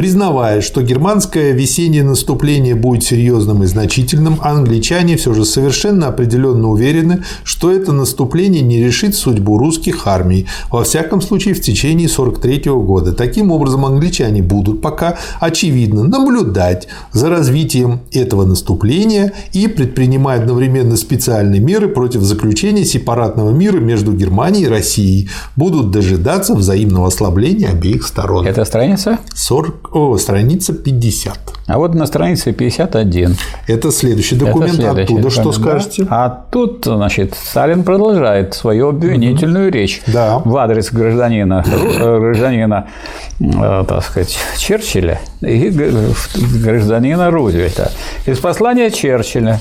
Признавая, 0.00 0.62
что 0.62 0.80
германское 0.80 1.52
весеннее 1.52 2.02
наступление 2.02 2.74
будет 2.74 3.04
серьезным 3.04 3.64
и 3.64 3.66
значительным, 3.66 4.38
англичане 4.40 5.18
все 5.18 5.34
же 5.34 5.44
совершенно 5.44 6.06
определенно 6.08 6.70
уверены, 6.70 7.22
что 7.44 7.70
это 7.70 7.92
наступление 7.92 8.62
не 8.62 8.82
решит 8.82 9.14
судьбу 9.14 9.58
русских 9.58 10.06
армий, 10.06 10.46
во 10.70 10.84
всяком 10.84 11.20
случае 11.20 11.52
в 11.52 11.60
течение 11.60 12.06
1943 12.06 12.72
года. 12.72 13.12
Таким 13.12 13.52
образом, 13.52 13.84
англичане 13.84 14.42
будут 14.42 14.80
пока 14.80 15.18
очевидно 15.38 16.02
наблюдать 16.02 16.88
за 17.12 17.28
развитием 17.28 18.00
этого 18.10 18.46
наступления 18.46 19.34
и 19.52 19.68
предпринимать 19.68 20.40
одновременно 20.40 20.96
специальные 20.96 21.60
меры 21.60 21.88
против 21.88 22.22
заключения 22.22 22.86
сепаратного 22.86 23.50
мира 23.50 23.76
между 23.76 24.14
Германией 24.14 24.64
и 24.64 24.68
Россией. 24.68 25.28
Будут 25.56 25.90
дожидаться 25.90 26.54
взаимного 26.54 27.08
ослабления 27.08 27.68
обеих 27.68 28.06
сторон. 28.06 28.46
Это 28.46 28.64
страница? 28.64 29.18
40, 29.34 29.89
о, 29.92 30.16
страница 30.18 30.72
50. 30.72 31.38
А 31.66 31.78
вот 31.78 31.94
на 31.94 32.06
странице 32.06 32.52
51. 32.52 33.36
Это 33.66 33.90
следующий 33.90 34.36
документ. 34.36 34.74
Это 34.74 34.82
следующий 34.82 35.14
Оттуда 35.14 35.30
что 35.30 35.52
скажете? 35.52 36.06
А 36.10 36.28
тут, 36.50 36.84
значит, 36.84 37.34
Сталин 37.34 37.82
продолжает 37.82 38.54
свою 38.54 38.88
обвинительную 38.88 39.68
угу. 39.68 39.76
речь 39.76 40.02
да. 40.06 40.38
в 40.44 40.56
адрес 40.56 40.92
гражданина, 40.92 41.64
э, 41.66 42.18
гражданина, 42.18 42.86
э, 43.40 43.84
так 43.88 44.04
сказать, 44.04 44.38
Черчилля 44.58 45.20
и 45.40 45.70
гражданина 45.70 47.30
Рузвельта. 47.30 47.90
Из 48.26 48.38
послания 48.38 48.90
Черчилля 48.90 49.60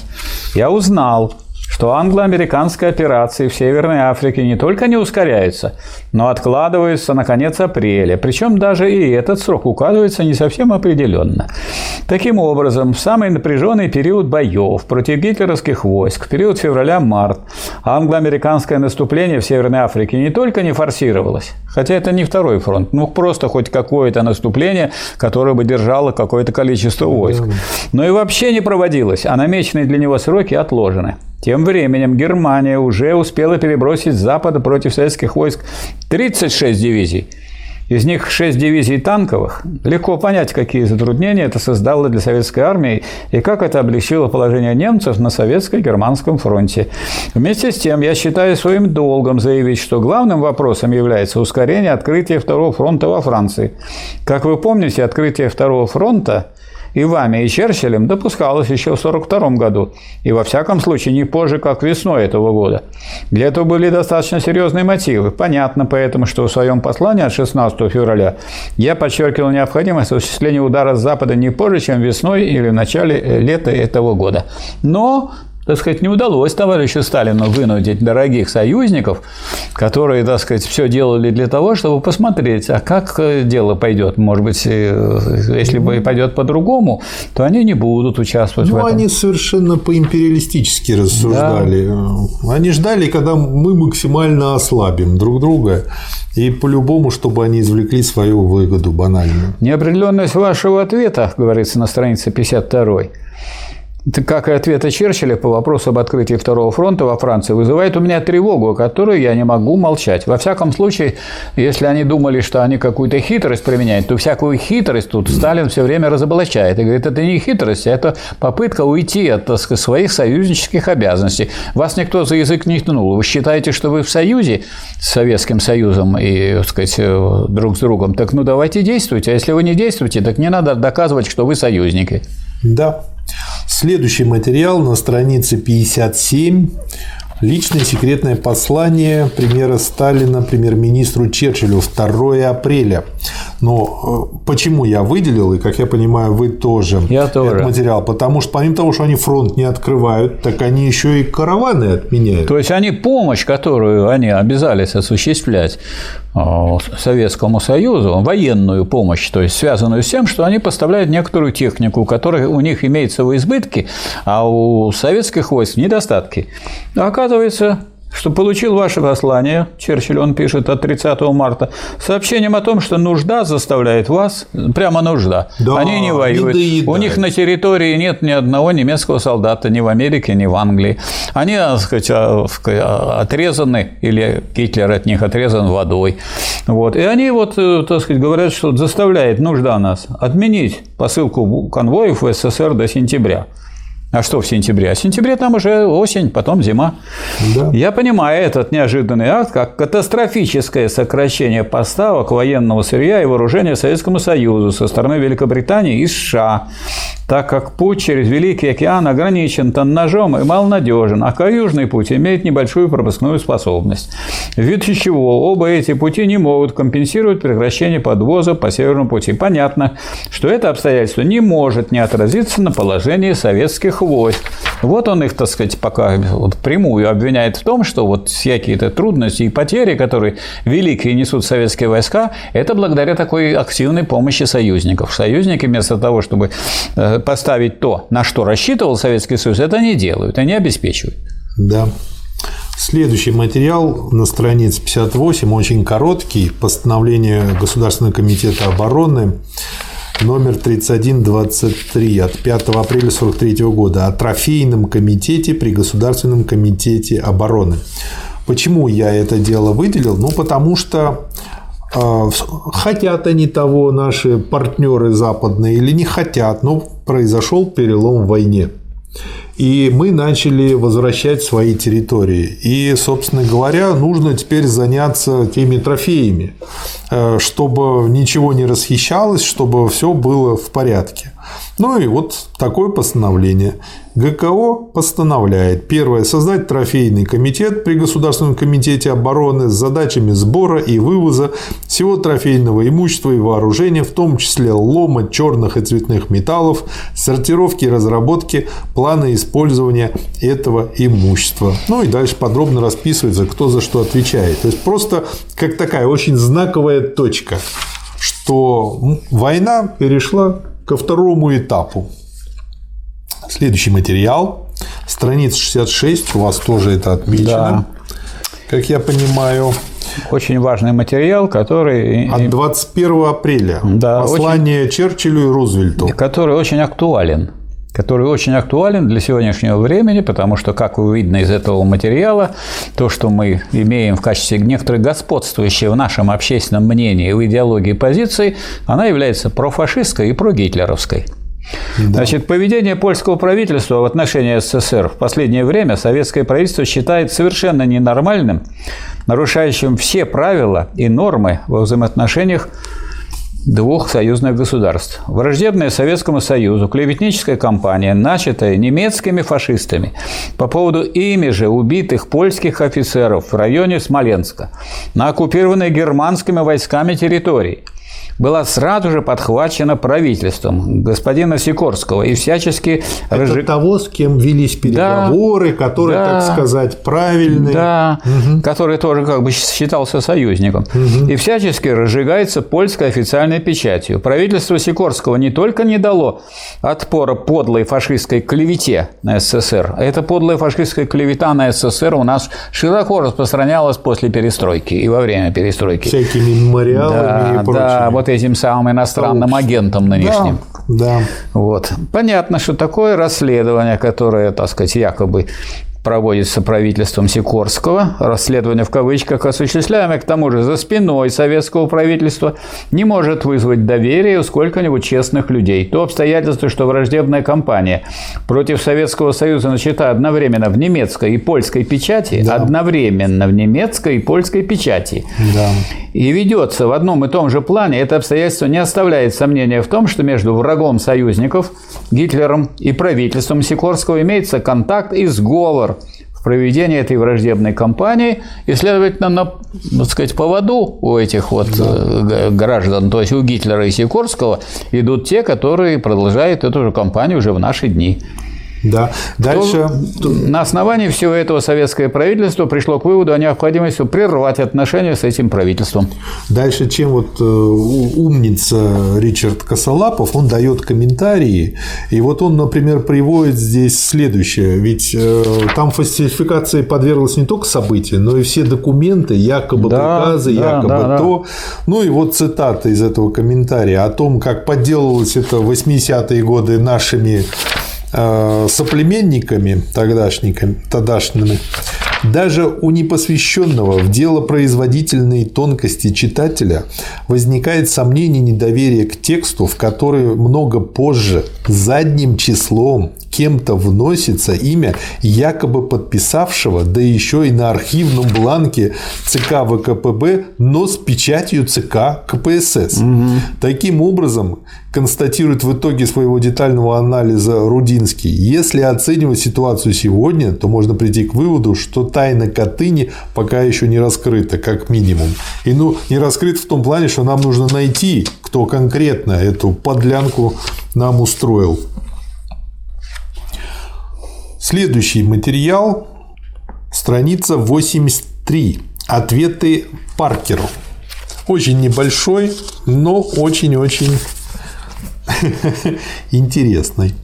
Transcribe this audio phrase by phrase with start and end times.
[0.56, 1.34] я узнал,
[1.70, 5.76] что англо-американские операции в Северной Африке не только не ускоряются,
[6.12, 8.18] но откладываются на конец апреля.
[8.18, 11.48] Причем даже и этот срок указывается не совсем определенно.
[12.08, 17.40] Таким образом, в самый напряженный период боев против гитлеровских войск, в период февраля-март,
[17.84, 23.08] англо-американское наступление в Северной Африке не только не форсировалось, хотя это не второй фронт, ну
[23.08, 27.44] просто хоть какое-то наступление, которое бы держало какое-то количество войск,
[27.94, 31.16] но и вообще не проводилось, а намеченные для него сроки отложены.
[31.42, 35.64] Тем временем Германия уже успела перебросить с Запада против советских войск
[36.10, 37.28] 36 дивизий.
[37.88, 39.64] Из них 6 дивизий танковых.
[39.84, 45.20] Легко понять, какие затруднения это создало для советской армии и как это облегчило положение немцев
[45.20, 46.88] на советско-германском фронте.
[47.36, 52.72] Вместе с тем, я считаю своим долгом заявить, что главным вопросом является ускорение открытия Второго
[52.72, 53.74] фронта во Франции.
[54.24, 56.48] Как вы помните, открытие Второго фронта
[56.94, 59.94] и вами, и Черчиллем допускалось еще в 1942 году,
[60.24, 62.84] и во всяком случае не позже, как весной этого года.
[63.32, 65.32] Для этого были достаточно серьезные мотивы.
[65.32, 68.38] Понятно поэтому, что в своем послании от 16 февраля
[68.78, 73.40] я подчеркивал необходимость осуществления удара с Запада не позже, чем весной или в начале э,
[73.40, 74.46] лета этого года.
[74.84, 75.32] Но
[75.70, 79.22] так сказать, не удалось товарищу Сталину вынудить дорогих союзников,
[79.74, 84.18] которые, так сказать, все делали для того, чтобы посмотреть, а как э, дело пойдет.
[84.18, 87.04] Может быть, э, если бы пойдет по-другому,
[87.36, 88.98] то они не будут участвовать ну, в этом.
[88.98, 91.86] они совершенно по-империалистически рассуждали.
[91.86, 92.52] Да.
[92.52, 95.84] Они ждали, когда мы максимально ослабим друг друга.
[96.36, 99.54] И по-любому, чтобы они извлекли свою выгоду банальную.
[99.60, 103.04] Неопределенность вашего ответа, говорится на странице 52
[104.26, 108.22] как и ответы Черчилля по вопросу об открытии Второго фронта во Франции, вызывает у меня
[108.22, 110.28] тревогу, о которой я не могу молчать.
[110.28, 111.16] Во всяком случае,
[111.56, 116.10] если они думали, что они какую-то хитрость применяют, то всякую хитрость тут Сталин все время
[116.10, 116.80] разоблачает.
[116.80, 121.50] И говорит, это не хитрость, а это попытка уйти от сказать, своих союзнических обязанностей.
[121.76, 123.16] Вас никто за язык не тянул.
[123.16, 124.64] Вы считаете, что вы в союзе
[125.00, 126.96] с Советским Союзом и, так сказать,
[127.50, 129.32] друг с другом, так ну давайте действуйте.
[129.32, 132.24] А если вы не действуете, так не надо доказывать, что вы союзники.
[132.64, 133.04] Да.
[133.68, 136.70] Следующий материал на странице 57
[137.42, 143.06] Личное секретное послание премьера Сталина премьер-министру Черчиллю 2 апреля.
[143.62, 147.52] Но э, почему я выделил, и, как я понимаю, вы тоже я тоже.
[147.52, 148.04] этот материал?
[148.04, 152.48] Потому что помимо того, что они фронт не открывают, так они еще и караваны отменяют.
[152.48, 155.78] То есть они помощь, которую они обязались осуществлять
[156.36, 156.40] э,
[156.98, 162.48] Советскому Союзу, военную помощь, то есть связанную с тем, что они поставляют некоторую технику, которая
[162.48, 163.88] у них имеется в избытке,
[164.24, 166.48] а у советских войск недостатки.
[166.96, 167.80] Оказывается,
[168.14, 173.44] что получил ваше послание, Черчилль, он пишет от 30 марта, сообщением о том, что нужда
[173.44, 178.32] заставляет вас, прямо нужда, да, они не воюют, не у них на территории нет ни
[178.32, 181.00] одного немецкого солдата ни в Америке, ни в Англии,
[181.34, 186.18] они, так сказать, а, а, отрезаны, или Гитлер от них отрезан водой,
[186.68, 192.22] вот, и они вот, э, так сказать, говорят, что заставляет нужда нас отменить посылку конвоев
[192.22, 193.48] в СССР до сентября.
[194.12, 194.90] А что в сентябре?
[194.90, 196.96] А в сентябре там уже осень, потом зима.
[197.56, 197.70] Да.
[197.74, 204.72] Я понимаю этот неожиданный акт как катастрофическое сокращение поставок военного сырья и вооружения Советскому Союзу
[204.72, 206.70] со стороны Великобритании и США,
[207.30, 212.90] так как путь через Великий океан ограничен тоннажом и малонадежен, а Южный путь имеет небольшую
[212.90, 214.12] пропускную способность.
[214.56, 219.34] Ввиду чего оба эти пути не могут компенсировать прекращение подвоза по Северному пути.
[219.34, 219.98] Понятно,
[220.32, 224.52] что это обстоятельство не может не отразиться на положении советских войск.
[224.82, 229.44] Вот он их, так сказать, пока вот прямую обвиняет в том, что вот всякие-то трудности
[229.44, 235.14] и потери, которые великие несут советские войска, это благодаря такой активной помощи союзников.
[235.14, 236.50] Союзники вместо того, чтобы
[236.96, 241.18] э, поставить то, на что рассчитывал Советский Союз, это не делают, они обеспечивают.
[241.58, 241.90] Да.
[242.78, 249.34] Следующий материал на странице 58, очень короткий, постановление Государственного комитета обороны
[250.22, 257.78] номер 3123 от 5 апреля 1943 года о трофейном комитете при Государственном комитете обороны.
[258.46, 260.18] Почему я это дело выделил?
[260.18, 261.29] Ну, потому что
[261.92, 268.70] хотят они того наши партнеры западные или не хотят, но произошел перелом в войне
[269.60, 272.58] и мы начали возвращать свои территории.
[272.64, 276.54] И, собственно говоря, нужно теперь заняться теми трофеями,
[277.12, 281.34] э, чтобы ничего не расхищалось, чтобы все было в порядке.
[281.78, 283.76] Ну и вот такое постановление.
[284.16, 285.88] ГКО постановляет.
[285.88, 286.24] Первое.
[286.24, 291.52] Создать трофейный комитет при Государственном комитете обороны с задачами сбора и вывоза
[291.88, 296.84] всего трофейного имущества и вооружения, в том числе лома черных и цветных металлов,
[297.16, 301.74] сортировки и разработки плана использования этого имущества.
[301.88, 304.60] Ну и дальше подробно расписывается, кто за что отвечает.
[304.62, 307.58] То есть просто как такая очень знаковая точка,
[308.20, 312.10] что война перешла ко второму этапу.
[313.48, 314.68] Следующий материал,
[315.08, 317.86] страница 66, у вас тоже это отмечено, да.
[318.70, 319.74] как я понимаю.
[320.32, 322.28] Очень важный материал, который...
[322.28, 323.82] От 21 апреля.
[323.84, 324.92] Да, Послание очень...
[324.92, 326.08] Черчиллю и Рузвельту.
[326.08, 327.52] Который очень актуален
[328.00, 332.52] который очень актуален для сегодняшнего времени, потому что, как видно из этого материала,
[332.96, 338.56] то, что мы имеем в качестве некоторой господствующей в нашем общественном мнении в идеологии позиции,
[338.86, 341.26] она является профашистской и прогитлеровской.
[341.98, 342.14] Да.
[342.14, 348.64] Значит, поведение польского правительства в отношении СССР в последнее время советское правительство считает совершенно ненормальным,
[349.28, 352.70] нарушающим все правила и нормы во взаимоотношениях
[353.70, 355.22] двух союзных государств.
[355.28, 360.14] Враждебная Советскому Союзу клеветническая кампания, начатая немецкими фашистами
[360.58, 364.72] по поводу ими же убитых польских офицеров в районе Смоленска
[365.14, 367.84] на оккупированной германскими войсками территории–
[368.40, 373.04] была сразу же подхвачена правительством господина Сикорского и всячески...
[373.30, 373.66] Это разж...
[373.66, 377.74] того, с кем велись переговоры, да, который, да, так сказать, правильный.
[377.74, 378.62] Да, угу.
[378.62, 380.86] который тоже как бы считался союзником.
[380.94, 381.30] Угу.
[381.30, 384.22] И всячески разжигается польской официальной печатью.
[384.22, 386.42] Правительство Сикорского не только не дало
[386.82, 392.50] отпора подлой фашистской клевете на СССР, а эта подлая фашистская клевета на СССР у нас
[392.72, 396.08] широко распространялась после перестройки и во время перестройки.
[396.08, 397.80] Всякими мемориалами да, и прочим.
[397.80, 400.60] Да, вот вот этим самым иностранным агентом нынешним.
[400.88, 401.22] Да, да.
[401.54, 401.92] Вот.
[402.12, 405.48] Понятно, что такое расследование, которое, так сказать, якобы
[406.04, 412.56] проводится правительством Сикорского, расследование в кавычках, осуществляемое к тому же за спиной советского правительства,
[412.92, 415.86] не может вызвать доверие у сколько-нибудь честных людей.
[415.86, 418.04] То обстоятельство, что враждебная кампания
[418.48, 422.56] против Советского Союза начата одновременно в немецкой и польской печати, да.
[422.56, 425.70] одновременно в немецкой и польской печати, да.
[426.14, 430.08] и ведется в одном и том же плане, это обстоятельство не оставляет сомнения в том,
[430.08, 431.72] что между врагом союзников,
[432.12, 435.99] Гитлером и правительством Сикорского имеется контакт и сговор
[436.40, 442.48] в проведении этой враждебной кампании, и, следовательно, на, так сказать, поводу у этих вот да.
[442.48, 444.60] Э, граждан, то есть у Гитлера и Сикорского,
[444.92, 448.22] идут те, которые продолжают эту же кампанию уже в наши дни.
[448.84, 449.12] Да.
[449.38, 449.90] Дальше.
[450.22, 455.24] То, на основании всего этого советское правительство пришло к выводу о необходимости прервать отношения с
[455.24, 456.08] этим правительством.
[456.50, 461.78] Дальше, чем вот э, умница Ричард Косолапов, он дает комментарии,
[462.10, 465.44] и вот он, например, приводит здесь следующее, ведь э,
[465.76, 470.88] там фальсификации подверглось не только события, но и все документы, якобы да, приказы, да, якобы
[470.90, 471.40] да, то.
[471.40, 471.50] Да.
[471.88, 476.80] Ну и вот цитата из этого комментария о том, как подделывалось это в 80-е годы
[476.80, 477.46] нашими
[478.12, 481.60] соплеменниками тогдашниками, тогдашними,
[482.24, 486.84] даже у непосвященного в дело производительной тонкости читателя
[487.28, 495.88] возникает сомнение недоверия к тексту, в который много позже задним числом кем-то вносится имя якобы
[495.88, 502.98] подписавшего, да еще и на архивном бланке ЦК ВКПБ, но с печатью ЦК КПСС.
[502.98, 503.26] Угу.
[503.62, 504.60] Таким образом,
[504.92, 511.36] констатирует в итоге своего детального анализа Рудинский, если оценивать ситуацию сегодня, то можно прийти к
[511.36, 515.30] выводу, что тайна Катыни пока еще не раскрыта, как минимум.
[515.66, 520.56] И ну, не раскрыта в том плане, что нам нужно найти, кто конкретно эту подлянку
[520.96, 521.80] нам устроил.
[524.70, 526.08] Следующий материал,
[526.92, 528.80] страница 83.
[529.08, 530.62] Ответы Паркеру.
[531.48, 532.54] Очень небольшой,
[532.86, 534.12] но очень-очень
[536.32, 537.16] интересный.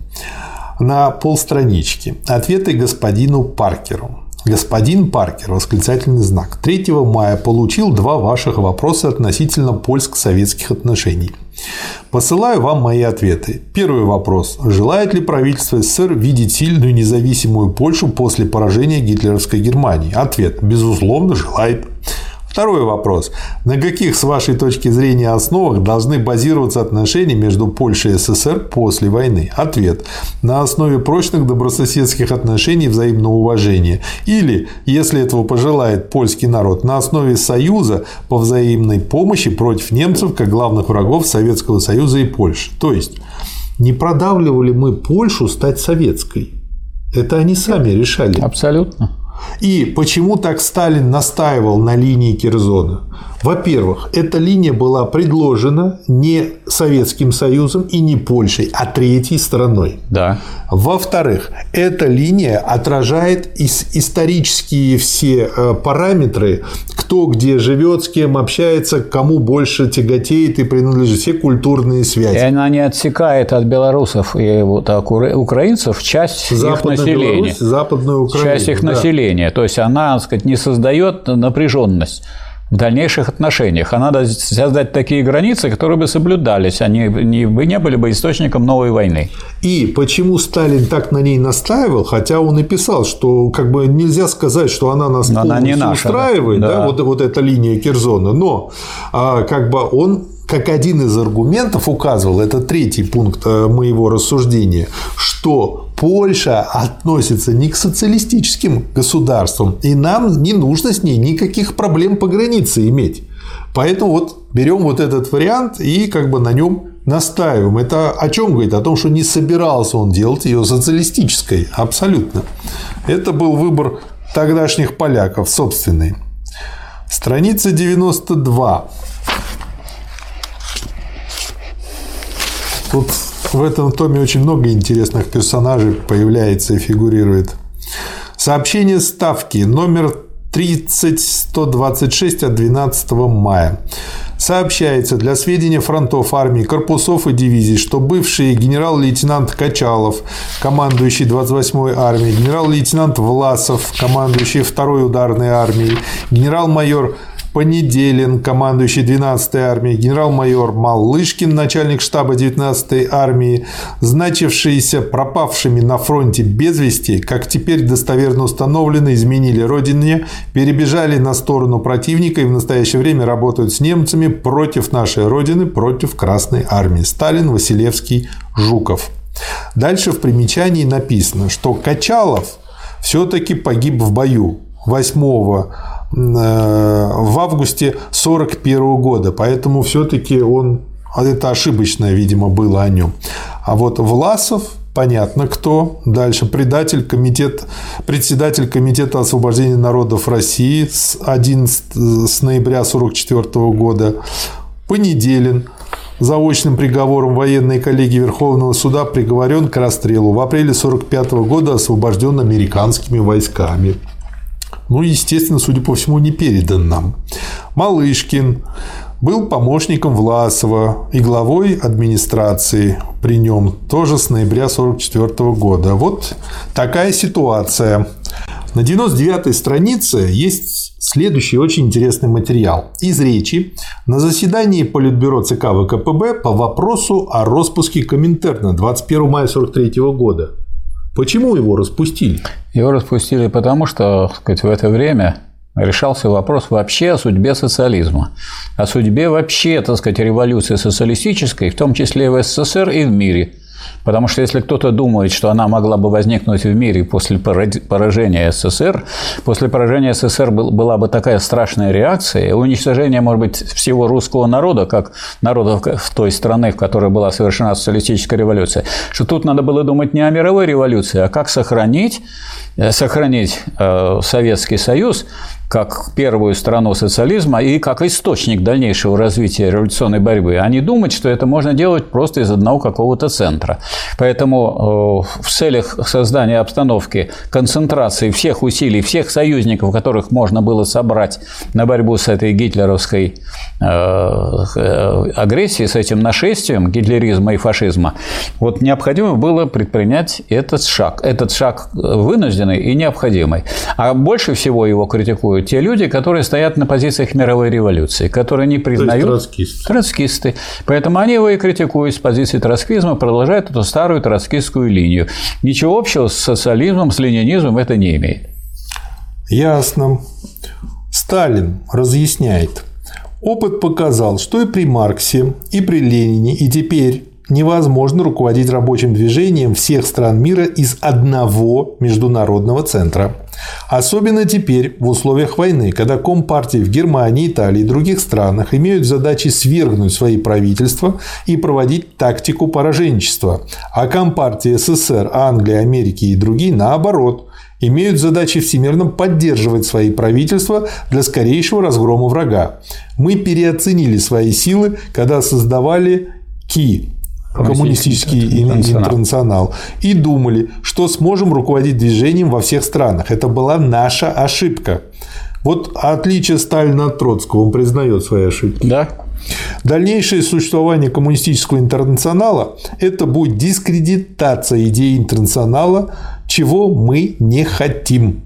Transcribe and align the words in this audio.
На 0.80 1.12
полстранички. 1.12 2.16
Ответы 2.26 2.74
господину 2.74 3.44
Паркеру. 3.44 4.22
Господин 4.46 5.12
Паркер, 5.12 5.54
восклицательный 5.54 6.24
знак. 6.24 6.58
3 6.64 6.86
мая 6.94 7.38
получил 7.38 7.94
два 7.94 8.18
ваших 8.18 8.58
вопроса 8.58 9.10
относительно 9.10 9.74
польско-советских 9.74 10.72
отношений. 10.72 11.32
Посылаю 12.12 12.62
вам 12.62 12.82
мои 12.82 13.02
ответы. 13.02 13.62
Первый 13.74 14.04
вопрос. 14.04 14.58
Желает 14.63 15.13
ли 15.13 15.22
правительство 15.22 15.82
СССР 15.82 16.13
видеть 16.13 16.54
сильную 16.54 16.94
независимую 16.94 17.74
Польшу 17.74 18.08
после 18.08 18.46
поражения 18.46 19.02
гитлеровской 19.02 19.60
Германии? 19.60 20.13
Ответ. 20.13 20.63
Безусловно, 20.63 21.36
желает. 21.36 21.86
Второй 22.56 22.84
вопрос. 22.84 23.34
На 23.65 23.76
каких, 23.76 24.15
с 24.15 24.24
вашей 24.24 24.56
точки 24.56 24.88
зрения, 24.88 25.32
основах 25.32 25.84
должны 25.84 26.20
базироваться 26.20 26.80
отношения 26.80 27.36
между 27.36 27.68
Польшей 27.68 28.13
и 28.13 28.18
СССР 28.18 28.70
после 28.72 29.10
войны? 29.10 29.52
Ответ. 29.58 30.06
На 30.41 30.62
основе 30.62 31.00
прочных 31.00 31.46
добрососедских 31.46 32.32
отношений 32.32 32.88
взаимного 32.88 33.34
уважения. 33.34 34.00
Или, 34.26 34.70
если 34.86 35.20
этого 35.20 35.44
пожелает 35.44 36.10
польский 36.10 36.48
народ, 36.48 36.86
на 36.86 36.96
основе 36.96 37.36
союза 37.36 38.06
по 38.30 38.38
взаимной 38.38 39.02
помощи 39.02 39.50
против 39.50 39.91
немцев 39.91 40.34
как 40.34 40.48
главных 40.48 40.88
врагов 40.88 41.28
Советского 41.28 41.80
Союза 41.80 42.20
и 42.20 42.24
Польши. 42.24 42.72
То 42.80 42.94
есть, 42.94 43.18
не 43.80 43.91
продавливали 43.91 44.72
мы 44.72 44.94
Польшу 44.94 45.50
стать 45.50 45.82
советской. 45.82 46.54
Это 47.13 47.36
они 47.36 47.54
сами 47.54 47.89
решали. 47.89 48.39
Абсолютно. 48.39 49.25
И 49.60 49.86
почему 49.86 50.38
так 50.38 50.60
Сталин 50.60 51.10
настаивал 51.10 51.78
на 51.80 51.95
линии 51.95 52.34
Кирзона? 52.34 53.02
Во-первых, 53.45 54.10
эта 54.13 54.39
линия 54.39 54.74
была 54.74 55.06
предложена 55.06 56.00
не 56.08 56.54
Советским 56.65 57.32
Союзом 57.32 57.84
и 57.84 58.00
не 58.00 58.15
Польшей, 58.15 58.71
а 58.74 58.88
третьей 58.88 59.38
страной. 59.38 60.00
Да. 60.10 60.39
Во-вторых, 60.71 61.52
эта 61.71 62.08
линия 62.08 62.58
отражает 62.58 63.50
исторические 63.60 64.98
все 64.98 65.52
э, 65.56 65.74
параметры, 65.76 66.63
кто 66.95 67.28
где 67.28 67.60
живет, 67.60 68.04
с 68.04 68.10
кем 68.10 68.36
общается, 68.36 69.02
кому 69.02 69.38
больше 69.38 69.89
тяготеет 69.89 70.58
и 70.58 70.63
принадлежит, 70.63 71.19
все 71.19 71.34
культурные 71.34 72.04
связи. 72.04 72.38
И 72.38 72.39
она 72.39 72.67
не 72.69 72.80
отсекает 72.80 73.54
от 73.54 73.65
белорусов 73.65 74.36
и 74.36 74.63
вот, 74.63 74.89
украинцев 74.89 76.02
часть 76.02 76.50
Западная 76.50 76.95
их 76.95 77.00
населения. 77.00 77.36
Беларусь, 77.36 77.58
Западную 77.60 78.24
Украину. 78.24 78.50
Часть 78.50 78.69
их 78.69 78.82
да. 78.82 78.91
населения. 78.91 79.25
То 79.52 79.64
есть 79.64 79.80
она, 79.80 80.14
так 80.14 80.24
сказать, 80.24 80.46
не 80.46 80.56
создает 80.56 81.28
напряженность 81.28 82.24
в 82.72 82.78
дальнейших 82.78 83.30
отношениях. 83.30 83.94
А 83.94 84.00
надо 84.00 84.26
создать 84.26 84.92
такие 84.92 85.24
границы, 85.24 85.70
которые 85.70 85.98
бы 85.98 86.08
соблюдались, 86.08 86.82
они 86.82 87.08
не, 87.08 87.46
вы 87.46 87.66
не 87.66 87.78
были 87.80 87.96
бы 87.96 88.10
источником 88.10 88.66
новой 88.66 88.92
войны. 88.92 89.30
И 89.62 89.94
почему 89.96 90.38
Сталин 90.40 90.88
так 90.88 91.12
на 91.12 91.20
ней 91.20 91.38
настаивал, 91.38 92.04
хотя 92.04 92.40
он 92.40 92.58
и 92.58 92.64
писал, 92.64 93.06
что 93.06 93.50
как 93.52 93.72
бы 93.72 93.86
нельзя 93.88 94.28
сказать, 94.28 94.72
что 94.72 94.90
она 94.90 95.10
нас 95.10 95.28
полностью 95.28 95.52
она 95.52 95.60
не 95.62 95.76
наша, 95.76 96.08
устраивает, 96.08 96.62
да. 96.62 96.68
Да, 96.68 96.88
вот, 96.88 97.00
вот 97.02 97.22
эта 97.22 97.42
линия 97.42 97.80
Кирзона, 97.80 98.34
но 98.34 98.72
а, 99.14 99.44
как 99.44 99.70
бы 99.70 99.88
он 99.92 100.26
как 100.48 100.70
один 100.70 101.02
из 101.02 101.18
аргументов 101.18 101.90
указывал, 101.90 102.40
это 102.40 102.62
третий 102.62 103.04
пункт 103.04 103.42
э, 103.46 103.68
моего 103.68 104.10
рассуждения, 104.10 104.88
что 105.16 105.90
Польша 105.96 106.62
относится 106.62 107.54
не 107.54 107.70
к 107.70 107.76
социалистическим 107.76 108.86
государствам, 108.94 109.78
и 109.82 109.96
нам 109.96 110.42
не 110.44 110.54
нужно 110.54 110.94
с 110.94 111.04
ней 111.04 111.18
никаких 111.18 111.76
проблем 111.76 112.18
по 112.18 112.28
границе 112.28 112.88
иметь. 112.90 113.24
Поэтому 113.74 114.12
вот 114.12 114.46
берем 114.54 114.84
вот 114.84 115.00
этот 115.00 115.32
вариант 115.32 115.80
и 115.80 116.08
как 116.08 116.30
бы 116.30 116.40
на 116.40 116.54
нем 116.54 116.90
настаиваем. 117.06 117.78
Это 117.78 118.12
о 118.12 118.30
чем 118.30 118.54
говорит? 118.54 118.74
О 118.74 118.82
том, 118.82 118.96
что 118.98 119.10
не 119.10 119.24
собирался 119.24 119.98
он 119.98 120.12
делать 120.12 120.46
ее 120.46 120.66
социалистической. 120.66 121.68
Абсолютно. 121.72 122.44
Это 123.08 123.32
был 123.32 123.56
выбор 123.56 124.00
тогдашних 124.34 124.98
поляков 124.98 125.50
собственный. 125.50 126.16
Страница 127.10 127.72
92. 127.72 128.90
Тут 132.96 133.12
в 133.52 133.62
этом 133.62 133.92
томе 133.92 134.22
очень 134.22 134.40
много 134.40 134.70
интересных 134.70 135.26
персонажей 135.26 135.92
появляется 135.92 136.76
и 136.76 136.78
фигурирует. 136.78 137.54
Сообщение 138.38 139.02
ставки 139.02 139.58
номер 139.58 140.16
30126 140.54 142.44
от 142.44 142.56
12 142.56 143.12
мая. 143.12 143.82
Сообщается 144.38 145.18
для 145.18 145.36
сведения 145.36 145.82
фронтов 145.82 146.34
армии, 146.34 146.64
корпусов 146.64 147.28
и 147.28 147.34
дивизий, 147.34 147.76
что 147.76 148.00
бывший 148.00 148.56
генерал-лейтенант 148.56 149.52
Качалов, 149.52 150.22
командующий 150.62 151.26
28-й 151.26 151.96
армией, 151.98 152.38
генерал-лейтенант 152.38 153.20
Власов, 153.20 153.92
командующий 154.00 154.62
2-й 154.62 155.06
ударной 155.06 155.50
армией, 155.50 155.98
генерал-майор 156.32 157.18
Понеделин, 157.56 158.44
командующий 158.44 159.02
12-й 159.02 159.62
армией, 159.62 159.96
генерал-майор 159.96 160.74
Малышкин, 160.74 161.56
начальник 161.56 162.02
штаба 162.02 162.34
19-й 162.34 163.08
армии, 163.10 163.65
значившиеся 164.02 165.02
пропавшими 165.02 165.80
на 165.80 165.98
фронте 165.98 166.44
без 166.44 166.78
вести, 166.78 167.20
как 167.22 167.48
теперь 167.48 167.84
достоверно 167.84 168.44
установлено, 168.44 169.13
изменили 169.13 169.62
родине, 169.62 170.28
перебежали 170.52 171.18
на 171.18 171.34
сторону 171.34 171.80
противника 171.80 172.41
и 172.41 172.46
в 172.46 172.52
настоящее 172.52 173.02
время 173.02 173.26
работают 173.26 173.72
с 173.72 173.80
немцами 173.80 174.28
против 174.28 174.91
нашей 174.91 175.26
родины, 175.30 175.65
против 175.65 176.18
Красной 176.18 176.65
армии. 176.70 177.04
Сталин, 177.04 177.52
Василевский, 177.52 178.28
Жуков. 178.58 179.12
Дальше 179.76 180.12
в 180.12 180.20
примечании 180.20 180.84
написано, 180.84 181.50
что 181.50 181.74
Качалов 181.74 182.58
все-таки 183.02 183.54
погиб 183.54 184.02
в 184.02 184.12
бою 184.12 184.60
8 184.86 185.22
э, 185.22 185.63
в 186.12 187.39
августе 187.39 187.89
1941 187.89 188.96
года, 188.96 189.32
поэтому 189.32 189.82
все-таки 189.82 190.41
он 190.41 190.82
это 191.15 191.50
ошибочное, 191.50 192.13
видимо, 192.13 192.50
было 192.50 192.84
о 192.84 192.89
нем. 192.89 193.13
А 193.65 193.76
вот 193.76 194.00
Власов 194.00 194.63
понятно 194.94 195.48
кто. 195.48 196.02
Дальше 196.06 196.46
предатель 196.46 197.04
комитет, 197.04 197.65
председатель 198.06 198.68
комитета 198.68 199.20
освобождения 199.20 199.78
народов 199.78 200.28
России 200.28 200.86
с 200.86 201.18
11 201.22 201.96
с 201.96 202.41
ноября 202.41 202.82
1944 202.82 203.72
года. 203.72 204.15
Понеделин 204.88 205.70
заочным 206.20 206.78
приговором 206.78 207.36
военной 207.36 207.80
коллегии 207.80 208.20
Верховного 208.20 208.74
суда 208.74 209.06
приговорен 209.06 209.68
к 209.68 209.78
расстрелу. 209.78 210.32
В 210.32 210.39
апреле 210.39 210.72
1945 210.72 211.32
года 211.48 211.74
освобожден 211.76 212.39
американскими 212.39 213.20
войсками. 213.20 213.96
Ну, 214.89 215.02
естественно, 215.02 215.60
судя 215.60 215.82
по 215.82 215.95
всему, 215.95 216.19
не 216.19 216.32
передан 216.32 216.88
нам. 216.88 217.15
Малышкин 217.76 218.63
был 219.21 219.48
помощником 219.48 220.15
Власова 220.15 221.10
и 221.12 221.19
главой 221.19 221.74
администрации 221.76 223.02
при 223.21 223.38
нем 223.38 223.76
тоже 223.89 224.17
с 224.17 224.30
ноября 224.30 224.65
1944 224.65 225.52
года. 225.54 225.95
Вот 225.95 226.36
такая 226.74 227.12
ситуация. 227.12 228.08
На 228.76 228.82
99-й 228.82 229.54
странице 229.54 230.30
есть 230.32 230.95
следующий 231.00 231.58
очень 231.58 231.88
интересный 231.88 232.28
материал 232.28 232.91
из 233.00 233.19
речи 233.21 233.74
на 234.06 234.19
заседании 234.19 234.84
Политбюро 234.84 235.41
ЦК 235.43 235.67
ВКПБ 235.67 236.41
по 236.43 236.52
вопросу 236.52 237.30
о 237.32 237.45
распуске 237.45 238.04
Коминтерна 238.04 238.74
21 238.76 239.21
мая 239.30 239.48
1943 239.48 240.02
года. 240.12 240.64
Почему 241.15 241.56
его 241.56 241.75
распустили? 241.78 242.39
Его 242.73 242.91
распустили 242.91 243.47
потому, 243.47 243.86
что 243.86 244.30
сказать, 244.36 244.63
в 244.63 244.69
это 244.69 244.89
время 244.89 245.38
решался 245.75 246.30
вопрос 246.30 246.69
вообще 246.69 247.12
о 247.12 247.17
судьбе 247.17 247.56
социализма, 247.56 248.32
о 248.78 248.86
судьбе 248.86 249.30
вообще, 249.30 249.82
так 249.82 249.97
сказать, 249.97 250.19
революции 250.19 250.75
социалистической, 250.75 251.69
в 251.69 251.75
том 251.75 251.93
числе 251.93 252.25
и 252.25 252.30
в 252.30 252.43
СССР 252.43 252.89
и 252.89 253.06
в 253.06 253.12
мире– 253.12 253.56
Потому 254.04 254.28
что 254.28 254.41
если 254.41 254.60
кто-то 254.62 254.91
думает, 254.91 255.32
что 255.32 255.50
она 255.50 255.67
могла 255.67 255.98
бы 255.98 256.10
возникнуть 256.10 256.63
в 256.63 256.74
мире 256.76 257.04
после 257.04 257.39
поражения 257.39 258.52
СССР, 258.52 259.04
после 259.43 259.67
поражения 259.67 260.13
СССР 260.13 260.52
была 260.52 260.98
бы 260.98 261.08
такая 261.08 261.39
страшная 261.39 261.91
реакция, 261.91 262.54
уничтожение, 262.54 263.21
может 263.21 263.39
быть, 263.39 263.56
всего 263.58 264.08
русского 264.08 264.45
народа, 264.45 264.86
как 264.86 265.13
народа 265.41 265.80
в 265.98 266.15
той 266.15 266.32
стране, 266.32 266.71
в 266.71 266.76
которой 266.76 267.10
была 267.10 267.32
совершена 267.32 267.76
социалистическая 267.76 268.38
революция, 268.38 268.86
что 269.12 269.26
тут 269.26 269.45
надо 269.45 269.62
было 269.62 269.84
думать 269.84 270.13
не 270.13 270.21
о 270.21 270.30
мировой 270.30 270.65
революции, 270.65 271.19
а 271.19 271.30
как 271.30 271.50
сохранить, 271.50 272.21
сохранить 272.92 273.62
э, 273.80 274.20
Советский 274.22 274.78
Союз 274.78 275.26
как 275.68 276.12
первую 276.16 276.54
страну 276.54 276.94
социализма 276.94 277.62
и 277.62 277.80
как 277.80 278.02
источник 278.02 278.62
дальнейшего 278.62 279.18
развития 279.18 279.72
революционной 279.72 280.20
борьбы, 280.20 280.58
а 280.58 280.70
не 280.70 280.82
думать, 280.82 281.12
что 281.12 281.30
это 281.30 281.46
можно 281.46 281.74
делать 281.74 282.06
просто 282.12 282.42
из 282.42 282.52
одного 282.52 282.80
какого-то 282.80 283.30
центра. 283.30 283.80
Поэтому 284.18 285.26
э, 285.28 285.42
в 285.42 285.50
целях 285.50 286.00
создания 286.08 286.60
обстановки, 286.60 287.32
концентрации 287.50 288.32
всех 288.32 288.64
усилий, 288.64 289.02
всех 289.02 289.30
союзников, 289.30 289.92
которых 289.92 290.32
можно 290.32 290.62
было 290.62 290.84
собрать 290.84 291.40
на 291.74 291.86
борьбу 291.86 292.18
с 292.18 292.28
этой 292.28 292.54
гитлеровской 292.54 293.36
э, 293.82 293.86
э, 293.86 295.32
агрессией, 295.36 295.88
с 295.88 295.96
этим 295.96 296.20
нашествием 296.20 296.92
гитлеризма 296.92 297.56
и 297.56 297.58
фашизма, 297.58 298.14
вот 298.60 298.82
необходимо 298.82 299.34
было 299.36 299.66
предпринять 299.66 300.44
этот 300.50 300.84
шаг. 300.84 301.22
Этот 301.24 301.52
шаг 301.52 301.90
вынужденный 302.65 302.91
и 302.91 302.95
необходимый. 302.95 303.63
А 303.97 304.13
больше 304.13 304.54
всего 304.54 304.86
его 304.86 305.06
критикуют 305.06 305.67
те 305.67 305.82
люди, 305.82 306.08
которые 306.08 306.43
стоят 306.43 306.78
на 306.78 306.86
позициях 306.86 307.34
мировой 307.34 307.69
революции, 307.69 308.28
которые 308.28 308.67
не 308.67 308.80
признают... 308.80 309.25
троцкисты. 309.25 309.88
Троцкисты. 309.88 310.56
Поэтому 310.86 311.19
они 311.19 311.34
его 311.34 311.49
и 311.49 311.58
критикуют 311.58 312.15
с 312.15 312.19
позиции 312.19 312.60
троцкизма, 312.60 313.15
продолжают 313.15 313.69
эту 313.69 313.84
старую 313.84 314.21
троцкистскую 314.21 314.89
линию. 314.89 315.28
Ничего 315.63 315.97
общего 315.97 316.28
с 316.28 316.34
социализмом, 316.34 317.12
с 317.12 317.19
ленинизмом 317.19 317.78
это 317.78 317.97
не 317.97 318.15
имеет. 318.15 318.49
Ясно. 319.49 320.21
Сталин 321.12 321.80
разъясняет. 321.91 322.84
Опыт 323.41 323.80
показал, 323.80 324.39
что 324.39 324.62
и 324.62 324.65
при 324.65 324.86
Марксе, 324.86 325.54
и 325.71 325.82
при 325.82 325.99
Ленине, 325.99 326.56
и 326.56 326.69
теперь 326.69 327.25
невозможно 327.50 328.24
руководить 328.24 328.70
рабочим 328.70 329.14
движением 329.14 329.76
всех 329.76 330.06
стран 330.06 330.42
мира 330.42 330.66
из 330.66 330.98
одного 331.02 331.96
международного 332.00 332.84
центра. 332.84 333.36
Особенно 333.90 334.46
теперь, 334.46 334.96
в 335.00 335.08
условиях 335.08 335.58
войны, 335.58 335.92
когда 335.92 336.18
компартии 336.18 336.80
в 336.80 336.90
Германии, 336.90 337.48
Италии 337.48 337.82
и 337.82 337.86
других 337.86 338.20
странах 338.20 338.74
имеют 338.74 339.06
задачи 339.06 339.48
свергнуть 339.48 340.14
свои 340.14 340.38
правительства 340.38 341.20
и 341.46 341.56
проводить 341.58 342.18
тактику 342.18 342.68
пораженчества, 342.68 343.62
а 343.94 344.08
компартии 344.08 344.76
СССР, 344.76 345.30
Англии, 345.34 345.76
Америки 345.76 346.26
и 346.26 346.36
другие, 346.36 346.74
наоборот, 346.74 347.48
имеют 347.80 348.20
задачи 348.20 348.60
всемирно 348.60 349.06
поддерживать 349.06 349.86
свои 349.86 350.10
правительства 350.10 350.88
для 351.12 351.24
скорейшего 351.24 351.82
разгрома 351.82 352.28
врага. 352.28 352.80
Мы 353.18 353.36
переоценили 353.36 354.18
свои 354.18 354.52
силы, 354.52 354.98
когда 355.14 355.42
создавали 355.42 356.30
КИ 356.68 357.14
коммунистический 357.63 358.62
интернационал. 358.62 359.02
интернационал 359.02 359.74
и 360.02 360.13
думали, 360.13 360.70
что 360.82 361.08
сможем 361.08 361.54
руководить 361.54 361.98
движением 361.98 362.50
во 362.50 362.62
всех 362.62 362.84
странах. 362.84 363.32
Это 363.32 363.48
была 363.48 363.78
наша 363.78 364.32
ошибка. 364.32 365.02
Вот 365.63 365.91
отличие 365.96 366.60
Сталина 366.60 367.08
от 367.08 367.18
Троцкого, 367.18 367.65
он 367.65 367.72
признает 367.72 368.24
свои 368.24 368.46
ошибки. 368.46 368.86
Да. 368.86 369.10
Дальнейшее 369.84 370.41
существование 370.41 371.10
коммунистического 371.10 371.80
интернационала– 371.80 372.78
это 373.00 373.26
будет 373.26 373.58
дискредитация 373.58 374.86
идеи 374.86 375.18
интернационала, 375.18 376.15
чего 376.48 376.89
мы 376.89 377.36
не 377.39 377.63
хотим. 377.63 378.45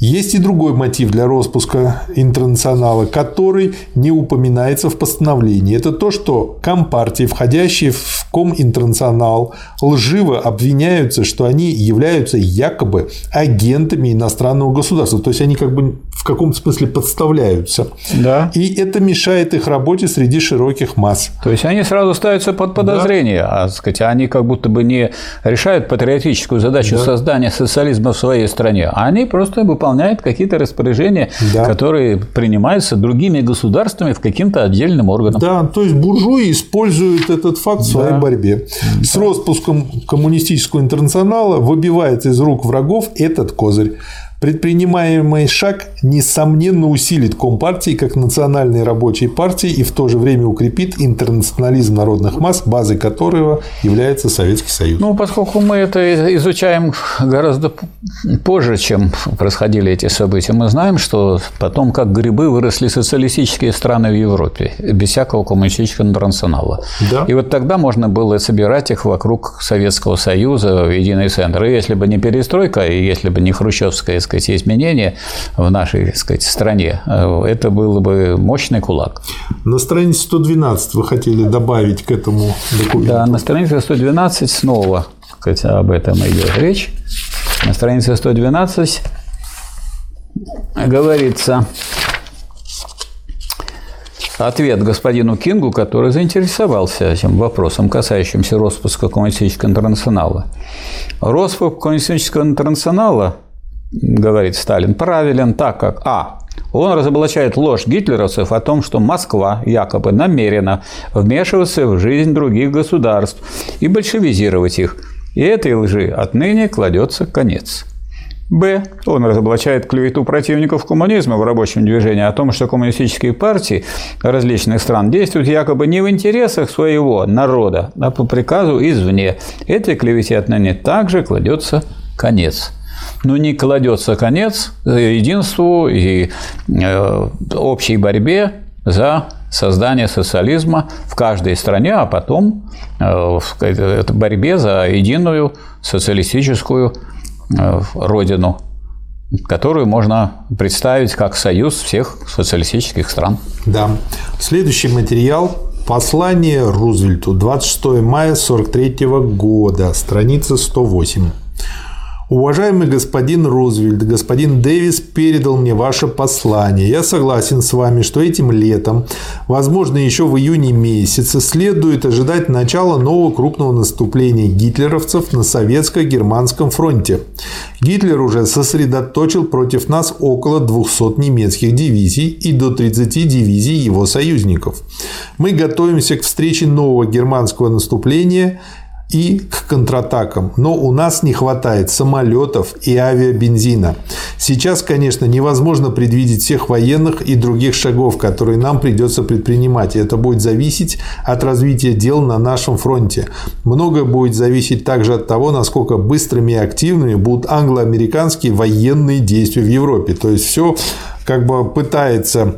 Есть 0.00 0.34
и 0.34 0.38
другой 0.38 0.72
мотив 0.72 1.10
для 1.10 1.26
распуска 1.26 2.04
интернационала, 2.16 3.04
который 3.04 3.74
не 3.94 4.10
упоминается 4.10 4.88
в 4.88 4.96
постановлении. 4.96 5.76
Это 5.76 5.92
то, 5.92 6.10
что 6.10 6.58
компартии, 6.62 7.26
входящие 7.26 7.90
в 7.90 8.26
Коминтернационал, 8.32 9.54
лживо 9.82 10.40
обвиняются, 10.40 11.22
что 11.24 11.44
они 11.44 11.70
являются 11.70 12.38
якобы 12.38 13.10
агентами 13.30 14.14
иностранного 14.14 14.72
государства. 14.72 15.18
То 15.18 15.30
есть 15.30 15.42
они 15.42 15.54
как 15.54 15.74
бы 15.74 15.98
в 16.12 16.24
каком-то 16.24 16.56
смысле 16.56 16.86
подставляются. 16.86 17.88
Да. 18.14 18.50
И 18.54 18.74
это 18.74 19.00
мешает 19.00 19.52
их 19.52 19.66
работе 19.66 20.08
среди 20.08 20.40
широких 20.40 20.96
масс. 20.96 21.30
То 21.44 21.50
есть 21.50 21.66
они 21.66 21.82
сразу 21.82 22.14
ставятся 22.14 22.54
под 22.54 22.74
подозрение, 22.74 23.42
да. 23.42 23.64
а 23.64 23.68
сказать, 23.68 24.00
они 24.00 24.28
как 24.28 24.46
будто 24.46 24.70
бы 24.70 24.82
не 24.82 25.10
решают 25.44 25.88
патриотическую 25.88 26.58
задачу 26.58 26.96
да. 26.96 27.04
создания 27.04 27.50
социализма 27.50 28.12
в 28.12 28.16
своей 28.16 28.48
стране, 28.48 28.88
они 28.88 29.26
просто 29.26 29.62
выполняют 29.62 29.89
какие-то 30.22 30.58
распоряжения, 30.58 31.30
да. 31.52 31.64
которые 31.64 32.16
принимаются 32.18 32.96
другими 32.96 33.40
государствами 33.40 34.12
в 34.12 34.20
каким-то 34.20 34.64
отдельным 34.64 35.08
органом. 35.08 35.40
Да, 35.40 35.64
то 35.64 35.82
есть 35.82 35.94
буржуи 35.94 36.50
используют 36.50 37.30
этот 37.30 37.58
факт 37.58 37.82
в 37.82 37.90
своей 37.90 38.14
борьбе. 38.18 38.66
Да. 38.98 39.04
С 39.04 39.16
распуском 39.16 39.86
коммунистического 40.06 40.80
интернационала 40.80 41.58
выбивается 41.58 42.30
из 42.30 42.40
рук 42.40 42.64
врагов 42.64 43.10
этот 43.16 43.52
козырь. 43.52 43.96
Предпринимаемый 44.40 45.46
шаг, 45.46 45.88
несомненно, 46.02 46.88
усилит 46.88 47.34
Компартии 47.34 47.90
как 47.90 48.16
национальной 48.16 48.84
рабочей 48.84 49.28
партии 49.28 49.68
и 49.70 49.82
в 49.82 49.92
то 49.92 50.08
же 50.08 50.18
время 50.18 50.46
укрепит 50.46 50.94
интернационализм 50.98 51.94
народных 51.94 52.40
масс, 52.40 52.62
базой 52.64 52.96
которого 52.96 53.60
является 53.82 54.30
Советский 54.30 54.70
Союз. 54.70 54.98
Ну, 54.98 55.14
поскольку 55.14 55.60
мы 55.60 55.76
это 55.76 56.34
изучаем 56.36 56.94
гораздо 57.20 57.70
позже, 58.42 58.78
чем 58.78 59.12
происходили 59.38 59.92
эти 59.92 60.08
события, 60.08 60.54
мы 60.54 60.70
знаем, 60.70 60.96
что 60.96 61.40
потом, 61.58 61.92
как 61.92 62.10
грибы, 62.10 62.48
выросли 62.48 62.88
социалистические 62.88 63.72
страны 63.72 64.10
в 64.10 64.14
Европе, 64.14 64.72
без 64.78 65.10
всякого 65.10 65.44
коммунистического 65.44 66.06
интернационала. 66.06 66.82
Да. 67.10 67.26
И 67.28 67.34
вот 67.34 67.50
тогда 67.50 67.76
можно 67.76 68.08
было 68.08 68.38
собирать 68.38 68.90
их 68.90 69.04
вокруг 69.04 69.58
Советского 69.60 70.16
Союза 70.16 70.84
в 70.84 70.90
единый 70.90 71.28
центр. 71.28 71.64
И 71.64 71.72
если 71.72 71.92
бы 71.92 72.08
не 72.08 72.16
перестройка, 72.16 72.86
и 72.86 73.04
если 73.04 73.28
бы 73.28 73.42
не 73.42 73.52
хрущевская 73.52 74.18
сказать, 74.30 74.50
изменения 74.50 75.16
в 75.56 75.68
нашей 75.70 76.06
так 76.06 76.16
сказать, 76.16 76.42
стране, 76.42 77.02
это 77.06 77.70
был 77.70 78.00
бы 78.00 78.36
мощный 78.38 78.80
кулак. 78.80 79.22
На 79.64 79.78
странице 79.78 80.22
112 80.22 80.94
вы 80.94 81.04
хотели 81.04 81.44
добавить 81.44 82.04
к 82.04 82.10
этому 82.10 82.54
документу? 82.78 83.12
Да, 83.12 83.26
на 83.26 83.38
странице 83.38 83.80
112 83.80 84.50
снова 84.50 85.06
сказать, 85.38 85.64
об 85.64 85.90
этом 85.90 86.18
идет 86.18 86.56
речь. 86.58 86.92
На 87.66 87.74
странице 87.74 88.16
112 88.16 89.02
говорится 90.86 91.66
ответ 94.38 94.82
господину 94.82 95.36
Кингу, 95.36 95.70
который 95.70 96.12
заинтересовался 96.12 97.12
этим 97.12 97.36
вопросом, 97.36 97.90
касающимся 97.90 98.58
распуска 98.58 99.08
Коммунистического 99.08 99.68
интернационала. 99.68 100.46
Распуск 101.20 101.78
Коммунистического 101.78 102.42
интернационала, 102.42 103.36
говорит 103.92 104.56
Сталин, 104.56 104.94
правилен 104.94 105.54
так 105.54 105.80
как 105.80 106.02
А. 106.04 106.40
Он 106.72 106.92
разоблачает 106.92 107.56
ложь 107.56 107.86
гитлеровцев 107.86 108.52
о 108.52 108.60
том, 108.60 108.82
что 108.82 109.00
Москва 109.00 109.62
якобы 109.66 110.12
намерена 110.12 110.82
вмешиваться 111.12 111.86
в 111.86 111.98
жизнь 111.98 112.32
других 112.32 112.70
государств 112.70 113.42
и 113.80 113.88
большевизировать 113.88 114.78
их. 114.78 114.96
И 115.34 115.40
этой 115.40 115.74
лжи 115.74 116.08
отныне 116.08 116.68
кладется 116.68 117.26
конец. 117.26 117.86
Б. 118.50 118.82
Он 119.06 119.24
разоблачает 119.24 119.86
клевету 119.86 120.24
противников 120.24 120.84
коммунизма 120.84 121.36
в 121.36 121.44
рабочем 121.44 121.84
движении 121.84 122.24
о 122.24 122.32
том, 122.32 122.50
что 122.50 122.66
коммунистические 122.66 123.32
партии 123.32 123.84
различных 124.22 124.82
стран 124.82 125.12
действуют 125.12 125.46
якобы 125.46 125.86
не 125.86 126.00
в 126.00 126.10
интересах 126.10 126.68
своего 126.68 127.26
народа, 127.26 127.92
а 128.00 128.10
по 128.10 128.24
приказу 128.24 128.80
извне. 128.80 129.36
Этой 129.68 129.94
клевете 129.94 130.36
отныне 130.36 130.74
также 130.74 131.22
кладется 131.22 131.84
конец. 132.16 132.72
Но 133.24 133.36
не 133.36 133.54
кладется 133.54 134.16
конец 134.16 134.72
единству 134.84 135.88
и 135.88 136.30
э, 136.68 137.28
общей 137.54 137.96
борьбе 137.96 138.62
за 138.84 139.26
создание 139.50 140.08
социализма 140.08 140.88
в 141.06 141.14
каждой 141.14 141.56
стране, 141.56 141.92
а 141.92 142.06
потом 142.06 142.70
э, 142.98 143.04
в 143.04 144.04
борьбе 144.12 144.58
за 144.58 144.86
единую 144.88 145.52
социалистическую 145.82 146.94
Э, 147.58 147.82
родину, 147.94 148.58
которую 149.48 149.86
можно 149.86 150.44
представить 150.56 151.12
как 151.12 151.34
союз 151.34 151.74
всех 151.80 152.18
социалистических 152.28 153.10
стран. 153.10 153.38
Да. 153.66 153.90
Следующий 154.38 154.88
материал 154.88 155.56
Послание 155.86 156.68
Рузвельту 156.70 157.32
26 157.32 157.84
мая 158.02 158.32
1943 158.34 159.06
года, 159.34 159.92
страница 159.94 160.56
108. 160.56 161.30
Уважаемый 162.30 162.86
господин 162.86 163.44
Рузвельт, 163.44 164.06
господин 164.06 164.62
Дэвис 164.62 165.00
передал 165.00 165.56
мне 165.56 165.74
ваше 165.74 166.06
послание. 166.06 166.88
Я 166.88 167.02
согласен 167.02 167.60
с 167.60 167.72
вами, 167.72 168.02
что 168.02 168.20
этим 168.20 168.52
летом, 168.52 169.06
возможно, 169.48 169.98
еще 169.98 170.28
в 170.28 170.38
июне 170.38 170.70
месяце, 170.70 171.40
следует 171.40 172.06
ожидать 172.06 172.48
начала 172.48 172.98
нового 172.98 173.34
крупного 173.34 173.72
наступления 173.72 174.46
гитлеровцев 174.46 175.32
на 175.32 175.42
советско-германском 175.42 176.70
фронте. 176.70 177.18
Гитлер 177.80 178.20
уже 178.20 178.46
сосредоточил 178.46 179.44
против 179.44 179.88
нас 179.88 180.14
около 180.20 180.60
200 180.60 181.20
немецких 181.20 181.74
дивизий 181.74 182.28
и 182.28 182.52
до 182.52 182.70
30 182.70 183.08
дивизий 183.26 183.74
его 183.74 184.06
союзников. 184.06 184.82
Мы 185.36 185.50
готовимся 185.50 186.16
к 186.16 186.22
встрече 186.22 186.68
нового 186.68 187.06
германского 187.06 187.70
наступления 187.70 188.60
и 189.10 189.38
к 189.38 189.66
контратакам. 189.66 190.52
Но 190.56 190.74
у 190.74 190.92
нас 190.92 191.22
не 191.22 191.32
хватает 191.32 191.90
самолетов 191.90 192.74
и 192.82 192.96
авиабензина. 192.96 193.96
Сейчас, 194.38 194.82
конечно, 194.82 195.24
невозможно 195.26 195.90
предвидеть 195.90 196.42
всех 196.42 196.68
военных 196.68 197.22
и 197.22 197.34
других 197.34 197.74
шагов, 197.74 198.18
которые 198.18 198.58
нам 198.58 198.80
придется 198.80 199.22
предпринимать. 199.22 199.96
Это 199.96 200.16
будет 200.16 200.40
зависеть 200.40 200.98
от 201.24 201.44
развития 201.44 201.92
дел 201.92 202.20
на 202.20 202.38
нашем 202.38 202.78
фронте. 202.78 203.28
Многое 203.64 204.04
будет 204.04 204.34
зависеть 204.34 204.84
также 204.84 205.14
от 205.14 205.26
того, 205.26 205.50
насколько 205.50 205.96
быстрыми 205.96 206.52
и 206.52 206.56
активными 206.56 207.14
будут 207.14 207.50
англо-американские 207.50 208.52
военные 208.52 209.20
действия 209.20 209.62
в 209.62 209.68
Европе. 209.68 210.14
То 210.14 210.30
есть 210.30 210.46
все 210.46 210.76
как 211.24 211.46
бы 211.46 211.64
пытается 211.64 212.56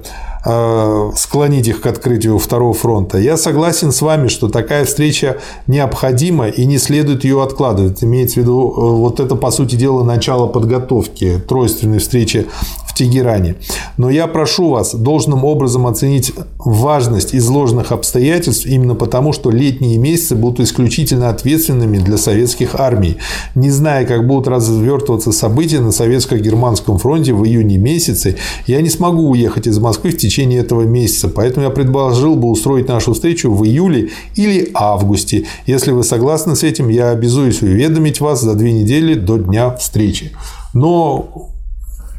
склонить 1.16 1.68
их 1.68 1.80
к 1.80 1.86
открытию 1.86 2.38
второго 2.38 2.74
фронта. 2.74 3.18
Я 3.18 3.36
согласен 3.36 3.92
с 3.92 4.02
вами, 4.02 4.28
что 4.28 4.48
такая 4.48 4.84
встреча 4.84 5.38
необходима 5.66 6.48
и 6.48 6.64
не 6.66 6.78
следует 6.78 7.24
ее 7.24 7.42
откладывать. 7.42 8.02
Имеется 8.02 8.34
в 8.34 8.36
виду, 8.38 8.74
э, 8.76 8.80
вот 8.96 9.20
это, 9.20 9.36
по 9.36 9.50
сути 9.50 9.76
дела, 9.76 10.02
начало 10.02 10.48
подготовки 10.48 11.40
тройственной 11.46 11.98
встречи 11.98 12.46
в 12.92 12.94
Тегеране. 12.94 13.56
Но 13.96 14.10
я 14.10 14.26
прошу 14.26 14.70
вас 14.70 14.94
должным 14.94 15.44
образом 15.44 15.86
оценить 15.86 16.32
важность 16.58 17.34
изложенных 17.34 17.92
обстоятельств 17.92 18.66
именно 18.66 18.94
потому, 18.94 19.32
что 19.32 19.50
летние 19.50 19.96
месяцы 19.98 20.34
будут 20.36 20.60
исключительно 20.60 21.30
ответственными 21.30 21.98
для 21.98 22.18
советских 22.18 22.74
армий. 22.74 23.16
Не 23.54 23.70
зная, 23.70 24.04
как 24.04 24.26
будут 24.26 24.46
развертываться 24.48 25.32
события 25.32 25.80
на 25.80 25.92
советско-германском 25.92 26.98
фронте 26.98 27.32
в 27.32 27.44
июне 27.44 27.78
месяце, 27.78 28.36
я 28.66 28.80
не 28.82 28.90
смогу 28.90 29.30
уехать 29.30 29.66
из 29.66 29.78
Москвы 29.78 30.10
в 30.10 30.18
течение 30.18 30.60
этого 30.60 30.82
месяца. 30.82 31.28
Поэтому 31.28 31.64
я 31.64 31.70
предложил 31.70 32.36
бы 32.36 32.48
устроить 32.48 32.88
нашу 32.88 33.14
встречу 33.14 33.50
в 33.50 33.64
июле 33.64 34.10
или 34.36 34.70
августе. 34.74 35.46
Если 35.66 35.92
вы 35.92 36.04
согласны 36.04 36.56
с 36.56 36.62
этим, 36.62 36.88
я 36.88 37.10
обязуюсь 37.10 37.62
уведомить 37.62 38.20
вас 38.20 38.42
за 38.42 38.54
две 38.54 38.72
недели 38.72 39.14
до 39.14 39.38
дня 39.38 39.70
встречи. 39.76 40.32
Но 40.74 41.51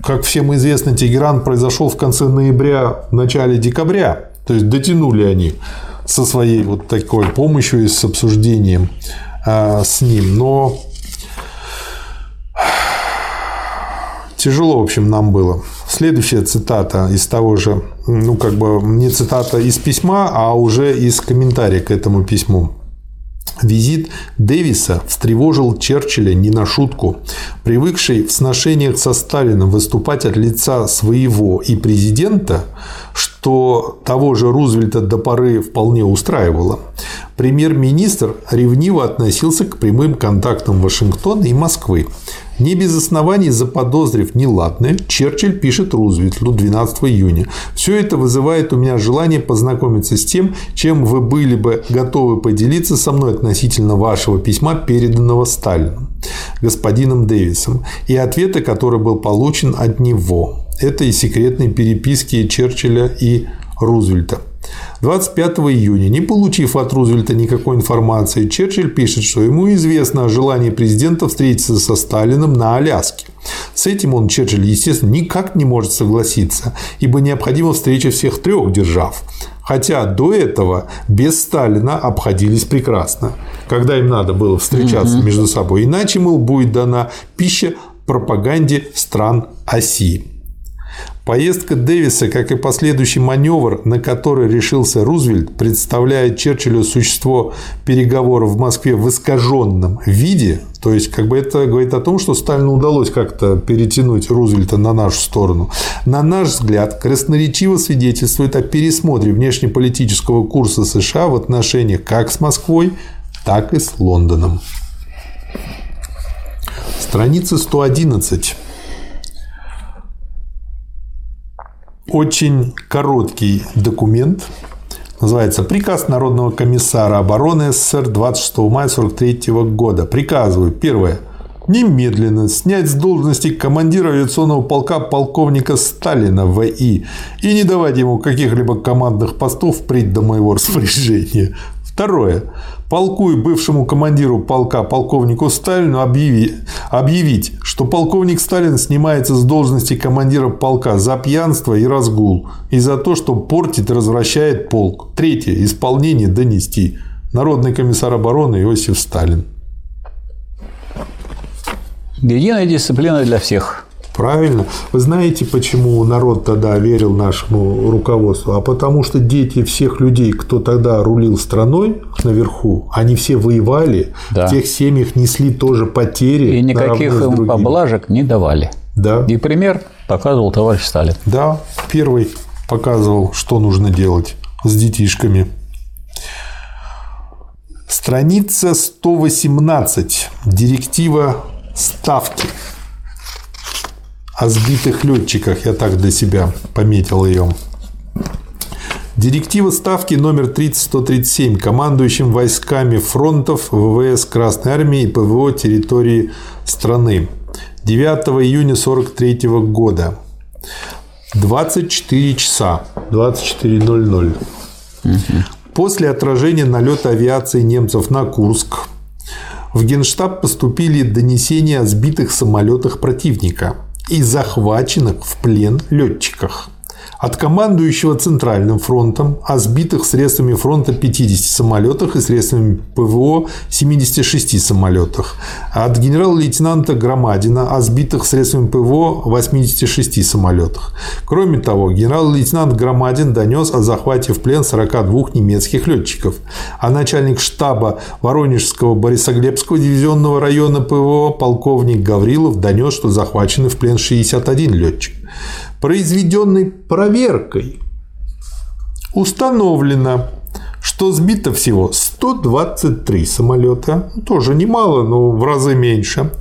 как 0.04 0.24
всем 0.24 0.54
известно, 0.56 0.96
Тегеран 0.96 1.44
произошел 1.44 1.88
в 1.88 1.96
конце 1.96 2.26
ноября, 2.28 3.06
в 3.10 3.13
начале 3.13 3.58
декабря. 3.58 4.30
То 4.46 4.54
есть 4.54 4.68
дотянули 4.68 5.24
они 5.24 5.54
со 6.06 6.26
своей 6.26 6.63
вот 6.63 6.88
такой 6.88 7.28
помощью 7.28 7.86
и 7.86 7.88
с 7.88 8.04
обсуждением 8.04 8.89
а, 9.46 9.82
с 9.86 10.02
ним. 10.02 10.38
Но 10.38 10.78
тяжело, 14.36 14.80
в 14.80 14.84
общем, 14.84 15.10
нам 15.10 15.32
было. 15.32 15.63
Следующая 15.88 16.42
цитата 16.42 17.08
из 17.10 17.26
того 17.28 17.56
же, 17.56 17.82
ну, 18.06 18.36
как 18.36 18.56
бы 18.56 18.82
не 18.84 19.10
цитата 19.10 19.58
из 19.58 19.78
письма, 19.78 20.30
а 20.34 20.54
уже 20.54 20.98
из 20.98 21.22
комментария 21.22 21.80
к 21.80 21.92
этому 21.92 22.26
письму. 22.26 22.83
Визит 23.62 24.10
Дэвиса 24.38 25.02
встревожил 25.08 25.78
Черчилля 25.78 26.34
не 26.34 26.50
на 26.50 26.66
шутку. 26.66 27.18
Привыкший 27.64 28.24
в 28.24 28.32
сношениях 28.32 28.98
со 28.98 29.14
Сталином 29.14 29.70
выступать 29.70 30.26
от 30.26 30.36
лица 30.36 30.88
своего 30.88 31.62
и 31.62 31.76
президента, 31.76 32.66
что 33.14 34.02
того 34.06 34.36
же 34.36 34.52
Рузвельта 34.52 35.02
до 35.02 35.18
поры 35.18 35.62
вполне 35.62 36.04
устраивало, 36.04 36.80
премьер-министр 37.38 38.36
ревниво 38.50 39.06
относился 39.06 39.66
к 39.66 39.78
прямым 39.78 40.16
контактам 40.16 40.82
Вашингтона 40.82 41.46
и 41.46 41.54
Москвы. 41.54 42.08
Не 42.60 42.76
без 42.76 42.96
оснований 42.96 43.50
заподозрив 43.50 44.36
неладное, 44.36 44.98
Черчилль 45.08 45.60
пишет 45.60 45.94
Рузвельту 45.94 46.52
12 46.52 47.04
июня. 47.06 47.48
Все 47.74 47.96
это 48.00 48.16
вызывает 48.16 48.74
у 48.74 48.78
меня 48.78 48.98
желание 48.98 49.39
познакомиться 49.39 50.18
с 50.18 50.26
тем, 50.26 50.56
чем 50.76 51.06
вы 51.06 51.22
были 51.22 51.56
бы 51.56 51.84
готовы 51.89 52.42
поделиться 52.42 52.96
со 52.96 53.12
мной 53.12 53.34
относительно 53.34 53.96
вашего 53.96 54.39
письма, 54.39 54.76
переданного 54.76 55.46
Сталину, 55.46 56.10
господином 56.62 57.26
Дэвисом, 57.28 57.86
и 58.08 58.16
ответа, 58.16 58.62
который 58.62 59.00
был 59.00 59.16
получен 59.16 59.76
от 59.78 60.00
него. 60.00 60.60
Это 60.80 61.04
и 61.04 61.12
секретные 61.12 61.70
переписки 61.70 62.48
Черчилля 62.48 63.08
и 63.08 63.48
Рузвельта. 63.80 64.42
25 65.02 65.60
июня, 65.60 66.10
не 66.10 66.22
получив 66.22 66.76
от 66.76 66.94
Рузвельта 66.94 67.34
никакой 67.36 67.76
информации, 67.76 68.48
Черчилль 68.48 68.90
пишет, 68.90 69.24
что 69.24 69.42
ему 69.42 69.72
известно 69.74 70.26
о 70.26 70.30
желании 70.30 70.70
президента 70.70 71.28
встретиться 71.28 71.80
со 71.80 71.96
Сталиным 71.96 72.54
на 72.54 72.78
Аляске. 72.78 73.26
С 73.74 73.88
этим 73.88 74.14
он, 74.14 74.28
Черчилль, 74.28 74.66
естественно, 74.66 75.12
никак 75.12 75.56
не 75.56 75.66
может 75.66 75.92
согласиться, 75.92 76.76
ибо 77.00 77.20
необходима 77.20 77.74
встреча 77.74 78.12
всех 78.12 78.42
трех 78.42 78.72
держав. 78.72 79.24
Хотя 79.62 80.06
до 80.06 80.34
этого 80.34 80.88
без 81.08 81.42
Сталина 81.42 81.98
обходились 81.98 82.66
прекрасно, 82.66 83.34
когда 83.70 83.98
им 83.98 84.08
надо 84.08 84.34
было 84.34 84.58
встречаться 84.58 85.18
угу. 85.18 85.26
между 85.26 85.48
собой. 85.48 85.86
Иначе, 85.86 86.20
мол, 86.20 86.38
будет 86.38 86.72
дана 86.72 87.12
пища 87.38 87.74
пропаганде 88.06 88.88
стран 88.94 89.48
оси. 89.66 90.33
Поездка 91.26 91.78
Дэвиса, 91.78 92.28
как 92.28 92.52
и 92.52 92.58
последующий 92.58 93.22
маневр, 93.22 93.82
на 93.86 93.98
который 93.98 94.50
решился 94.50 95.06
Рузвельт, 95.06 95.56
представляет 95.56 96.38
Черчиллю 96.38 96.84
существо 96.84 97.54
переговоров 97.86 98.50
в 98.50 98.58
Москве 98.58 98.93
в 98.93 99.08
искаженном 99.08 100.02
виде. 100.06 100.60
То 100.82 100.93
есть, 100.93 101.12
как 101.12 101.30
бы 101.30 101.38
это 101.38 101.66
говорит 101.66 101.93
о 101.93 102.02
том, 102.02 102.20
что 102.20 102.34
Сталину 102.34 102.74
удалось 102.74 103.10
как-то 103.10 103.56
перетянуть 103.56 104.30
Рузвельта 104.30 104.76
на 104.76 104.91
нашу 104.91 105.18
сторону. 105.18 105.72
На 106.06 106.24
наш 106.24 106.50
взгляд, 106.50 107.00
красноречиво 107.02 107.78
свидетельствует 107.78 108.58
о 108.58 108.62
пересмотре 108.62 109.32
внешнеполитического 109.32 110.45
курса 110.45 110.84
США 110.84 111.28
в 111.28 111.36
отношениях 111.36 112.04
как 112.04 112.34
с 112.34 112.41
Москвой, 112.41 112.91
так 113.45 113.74
и 113.74 113.80
с 113.80 113.93
Лондоном. 113.97 114.60
Страница 117.00 117.58
111. 117.58 118.58
Очень 122.08 122.74
короткий 122.89 123.64
документ, 123.76 124.43
Называется 125.24 125.64
«Приказ 125.64 126.10
Народного 126.10 126.51
комиссара 126.51 127.18
обороны 127.18 127.72
СССР 127.72 128.10
26 128.10 128.58
мая 128.58 128.88
1943 128.88 129.54
года». 129.74 130.04
Приказываю. 130.04 130.72
Первое. 130.72 131.20
Немедленно 131.70 132.49
снять 132.49 132.89
с 132.89 132.93
должности 132.93 133.51
командира 133.51 134.10
авиационного 134.10 134.64
полка 134.64 134.99
полковника 134.99 135.78
Сталина 135.78 136.45
В.И. 136.45 137.06
и 137.41 137.54
не 137.54 137.64
давать 137.64 137.97
ему 137.97 138.20
каких-либо 138.20 138.82
командных 138.82 139.38
постов 139.38 139.78
впредь 139.78 140.12
до 140.12 140.22
моего 140.22 140.54
распоряжения. 140.56 141.56
Второе. 141.84 142.43
Полку 142.94 143.32
и 143.32 143.36
бывшему 143.36 143.88
командиру 143.88 144.38
полка 144.38 144.84
полковнику 144.84 145.50
Сталину 145.50 146.00
объяви, 146.00 146.58
объявить, 146.91 147.54
что 147.64 147.86
полковник 147.86 148.39
Сталин 148.39 148.78
снимается 148.78 149.34
с 149.34 149.44
должности 149.44 149.96
командира 149.96 150.50
полка 150.50 151.00
за 151.00 151.18
пьянство 151.18 151.74
и 151.74 151.88
разгул 151.88 152.50
и 152.70 152.78
за 152.78 152.98
то, 152.98 153.16
что 153.16 153.36
портит 153.36 153.89
и 153.89 153.94
развращает 153.94 154.70
полк. 154.70 155.08
Третье. 155.16 155.56
Исполнение 155.66 156.28
донести. 156.28 157.00
Народный 157.34 157.74
комиссар 157.74 158.14
обороны 158.14 158.62
Иосиф 158.62 159.00
Сталин. 159.00 159.46
Единая 162.18 162.68
дисциплина 162.68 163.24
для 163.24 163.39
всех. 163.39 163.88
Правильно. 164.14 164.66
Вы 164.91 164.99
знаете, 164.99 165.43
почему 165.43 166.03
народ 166.03 166.45
тогда 166.45 166.78
верил 166.78 167.14
нашему 167.14 167.89
руководству? 167.89 168.53
А 168.53 168.61
потому 168.61 169.03
что 169.03 169.20
дети 169.20 169.64
всех 169.64 169.99
людей, 169.99 170.32
кто 170.32 170.59
тогда 170.59 171.01
рулил 171.03 171.38
страной 171.38 172.01
наверху, 172.24 172.89
они 172.93 173.16
все 173.16 173.38
воевали, 173.38 174.14
да. 174.32 174.47
в 174.47 174.51
тех 174.51 174.68
семьях 174.68 175.16
несли 175.16 175.51
тоже 175.51 175.88
потери. 175.88 176.57
И 176.57 176.61
никаких 176.61 177.14
им 177.22 177.47
поблажек 177.47 178.09
не 178.09 178.24
давали. 178.24 178.72
Да. 178.95 179.26
И 179.28 179.38
пример 179.38 179.82
показывал 180.07 180.51
товарищ 180.51 180.84
Сталин. 180.84 181.16
Да, 181.26 181.59
первый 181.91 182.30
показывал, 182.70 183.34
что 183.34 183.59
нужно 183.59 183.89
делать 183.89 184.36
с 184.64 184.76
детишками. 184.76 185.47
Страница 187.88 188.74
118. 188.74 190.30
Директива 190.45 191.38
ставки 191.76 192.47
о 194.44 194.50
сбитых 194.50 195.06
летчиках, 195.06 195.66
я 195.66 195.74
так 195.74 195.98
для 195.98 196.12
себя 196.12 196.52
пометил 196.74 197.26
ее. 197.26 197.50
Директива 199.16 199.72
ставки 199.72 200.16
номер 200.16 200.48
30137 200.48 201.58
командующим 201.58 202.34
войсками 202.34 202.98
фронтов 202.98 203.72
ВВС 203.72 204.26
Красной 204.26 204.74
Армии 204.74 205.04
и 205.04 205.08
ПВО 205.08 205.54
территории 205.54 206.32
страны 206.66 207.30
9 207.86 208.44
июня 208.44 208.74
1943 208.74 209.50
года 209.72 210.20
24 211.36 212.36
часа 212.36 212.84
24.00 213.12 214.36
угу. 215.06 215.16
После 215.74 216.10
отражения 216.10 216.66
налета 216.66 217.10
авиации 217.10 217.62
немцев 217.62 218.10
на 218.10 218.26
Курск 218.26 218.89
в 219.74 219.86
Генштаб 219.86 220.41
поступили 220.41 221.04
донесения 221.04 221.80
о 221.80 221.86
сбитых 221.86 222.32
самолетах 222.32 223.00
противника– 223.00 223.78
и 224.10 224.22
захваченных 224.22 225.26
в 225.26 225.38
плен 225.38 225.82
летчиках 225.89 226.70
от 227.24 227.38
командующего 227.38 228.15
Центральным 228.15 228.80
фронтом 228.80 229.38
о 229.45 229.57
сбитых 229.57 230.03
средствами 230.03 230.55
фронта 230.55 230.91
50 230.91 231.39
самолетах 231.39 232.17
и 232.17 232.19
средствами 232.21 232.82
ПВО 232.95 233.47
76 233.69 234.61
самолетах, 234.61 235.38
от 235.74 235.97
генерал-лейтенанта 235.97 236.95
Громадина 236.95 237.78
о 237.78 237.80
сбитых 237.80 238.26
средствами 238.26 238.67
ПВО 238.67 239.21
86 239.24 240.26
самолетах. 240.26 240.91
Кроме 241.26 241.59
того, 241.59 241.93
генерал-лейтенант 241.93 242.74
Громадин 242.74 243.32
донес 243.32 243.74
о 243.74 243.82
захвате 243.82 244.34
в 244.34 244.41
плен 244.41 244.65
42 244.65 245.30
немецких 245.34 245.88
летчиков, 245.88 246.36
а 246.78 246.89
начальник 246.89 247.39
штаба 247.39 248.01
Воронежского 248.21 248.95
Борисоглебского 248.95 249.80
дивизионного 249.80 250.41
района 250.41 250.82
ПВО 250.82 251.30
полковник 251.30 252.03
Гаврилов 252.03 252.59
донес, 252.59 252.93
что 252.93 253.09
захвачены 253.09 253.69
в 253.69 253.78
плен 253.78 253.97
61 253.97 254.74
летчик 254.74 255.13
произведенной 255.84 256.68
проверкой. 256.68 257.82
Установлено, 259.14 260.28
что 260.82 261.12
сбито 261.12 261.52
всего 261.52 261.92
123 261.92 263.26
самолета, 263.26 264.10
тоже 264.26 264.56
немало, 264.56 265.04
но 265.04 265.32
в 265.32 265.44
разы 265.44 265.76
меньше, 265.76 266.32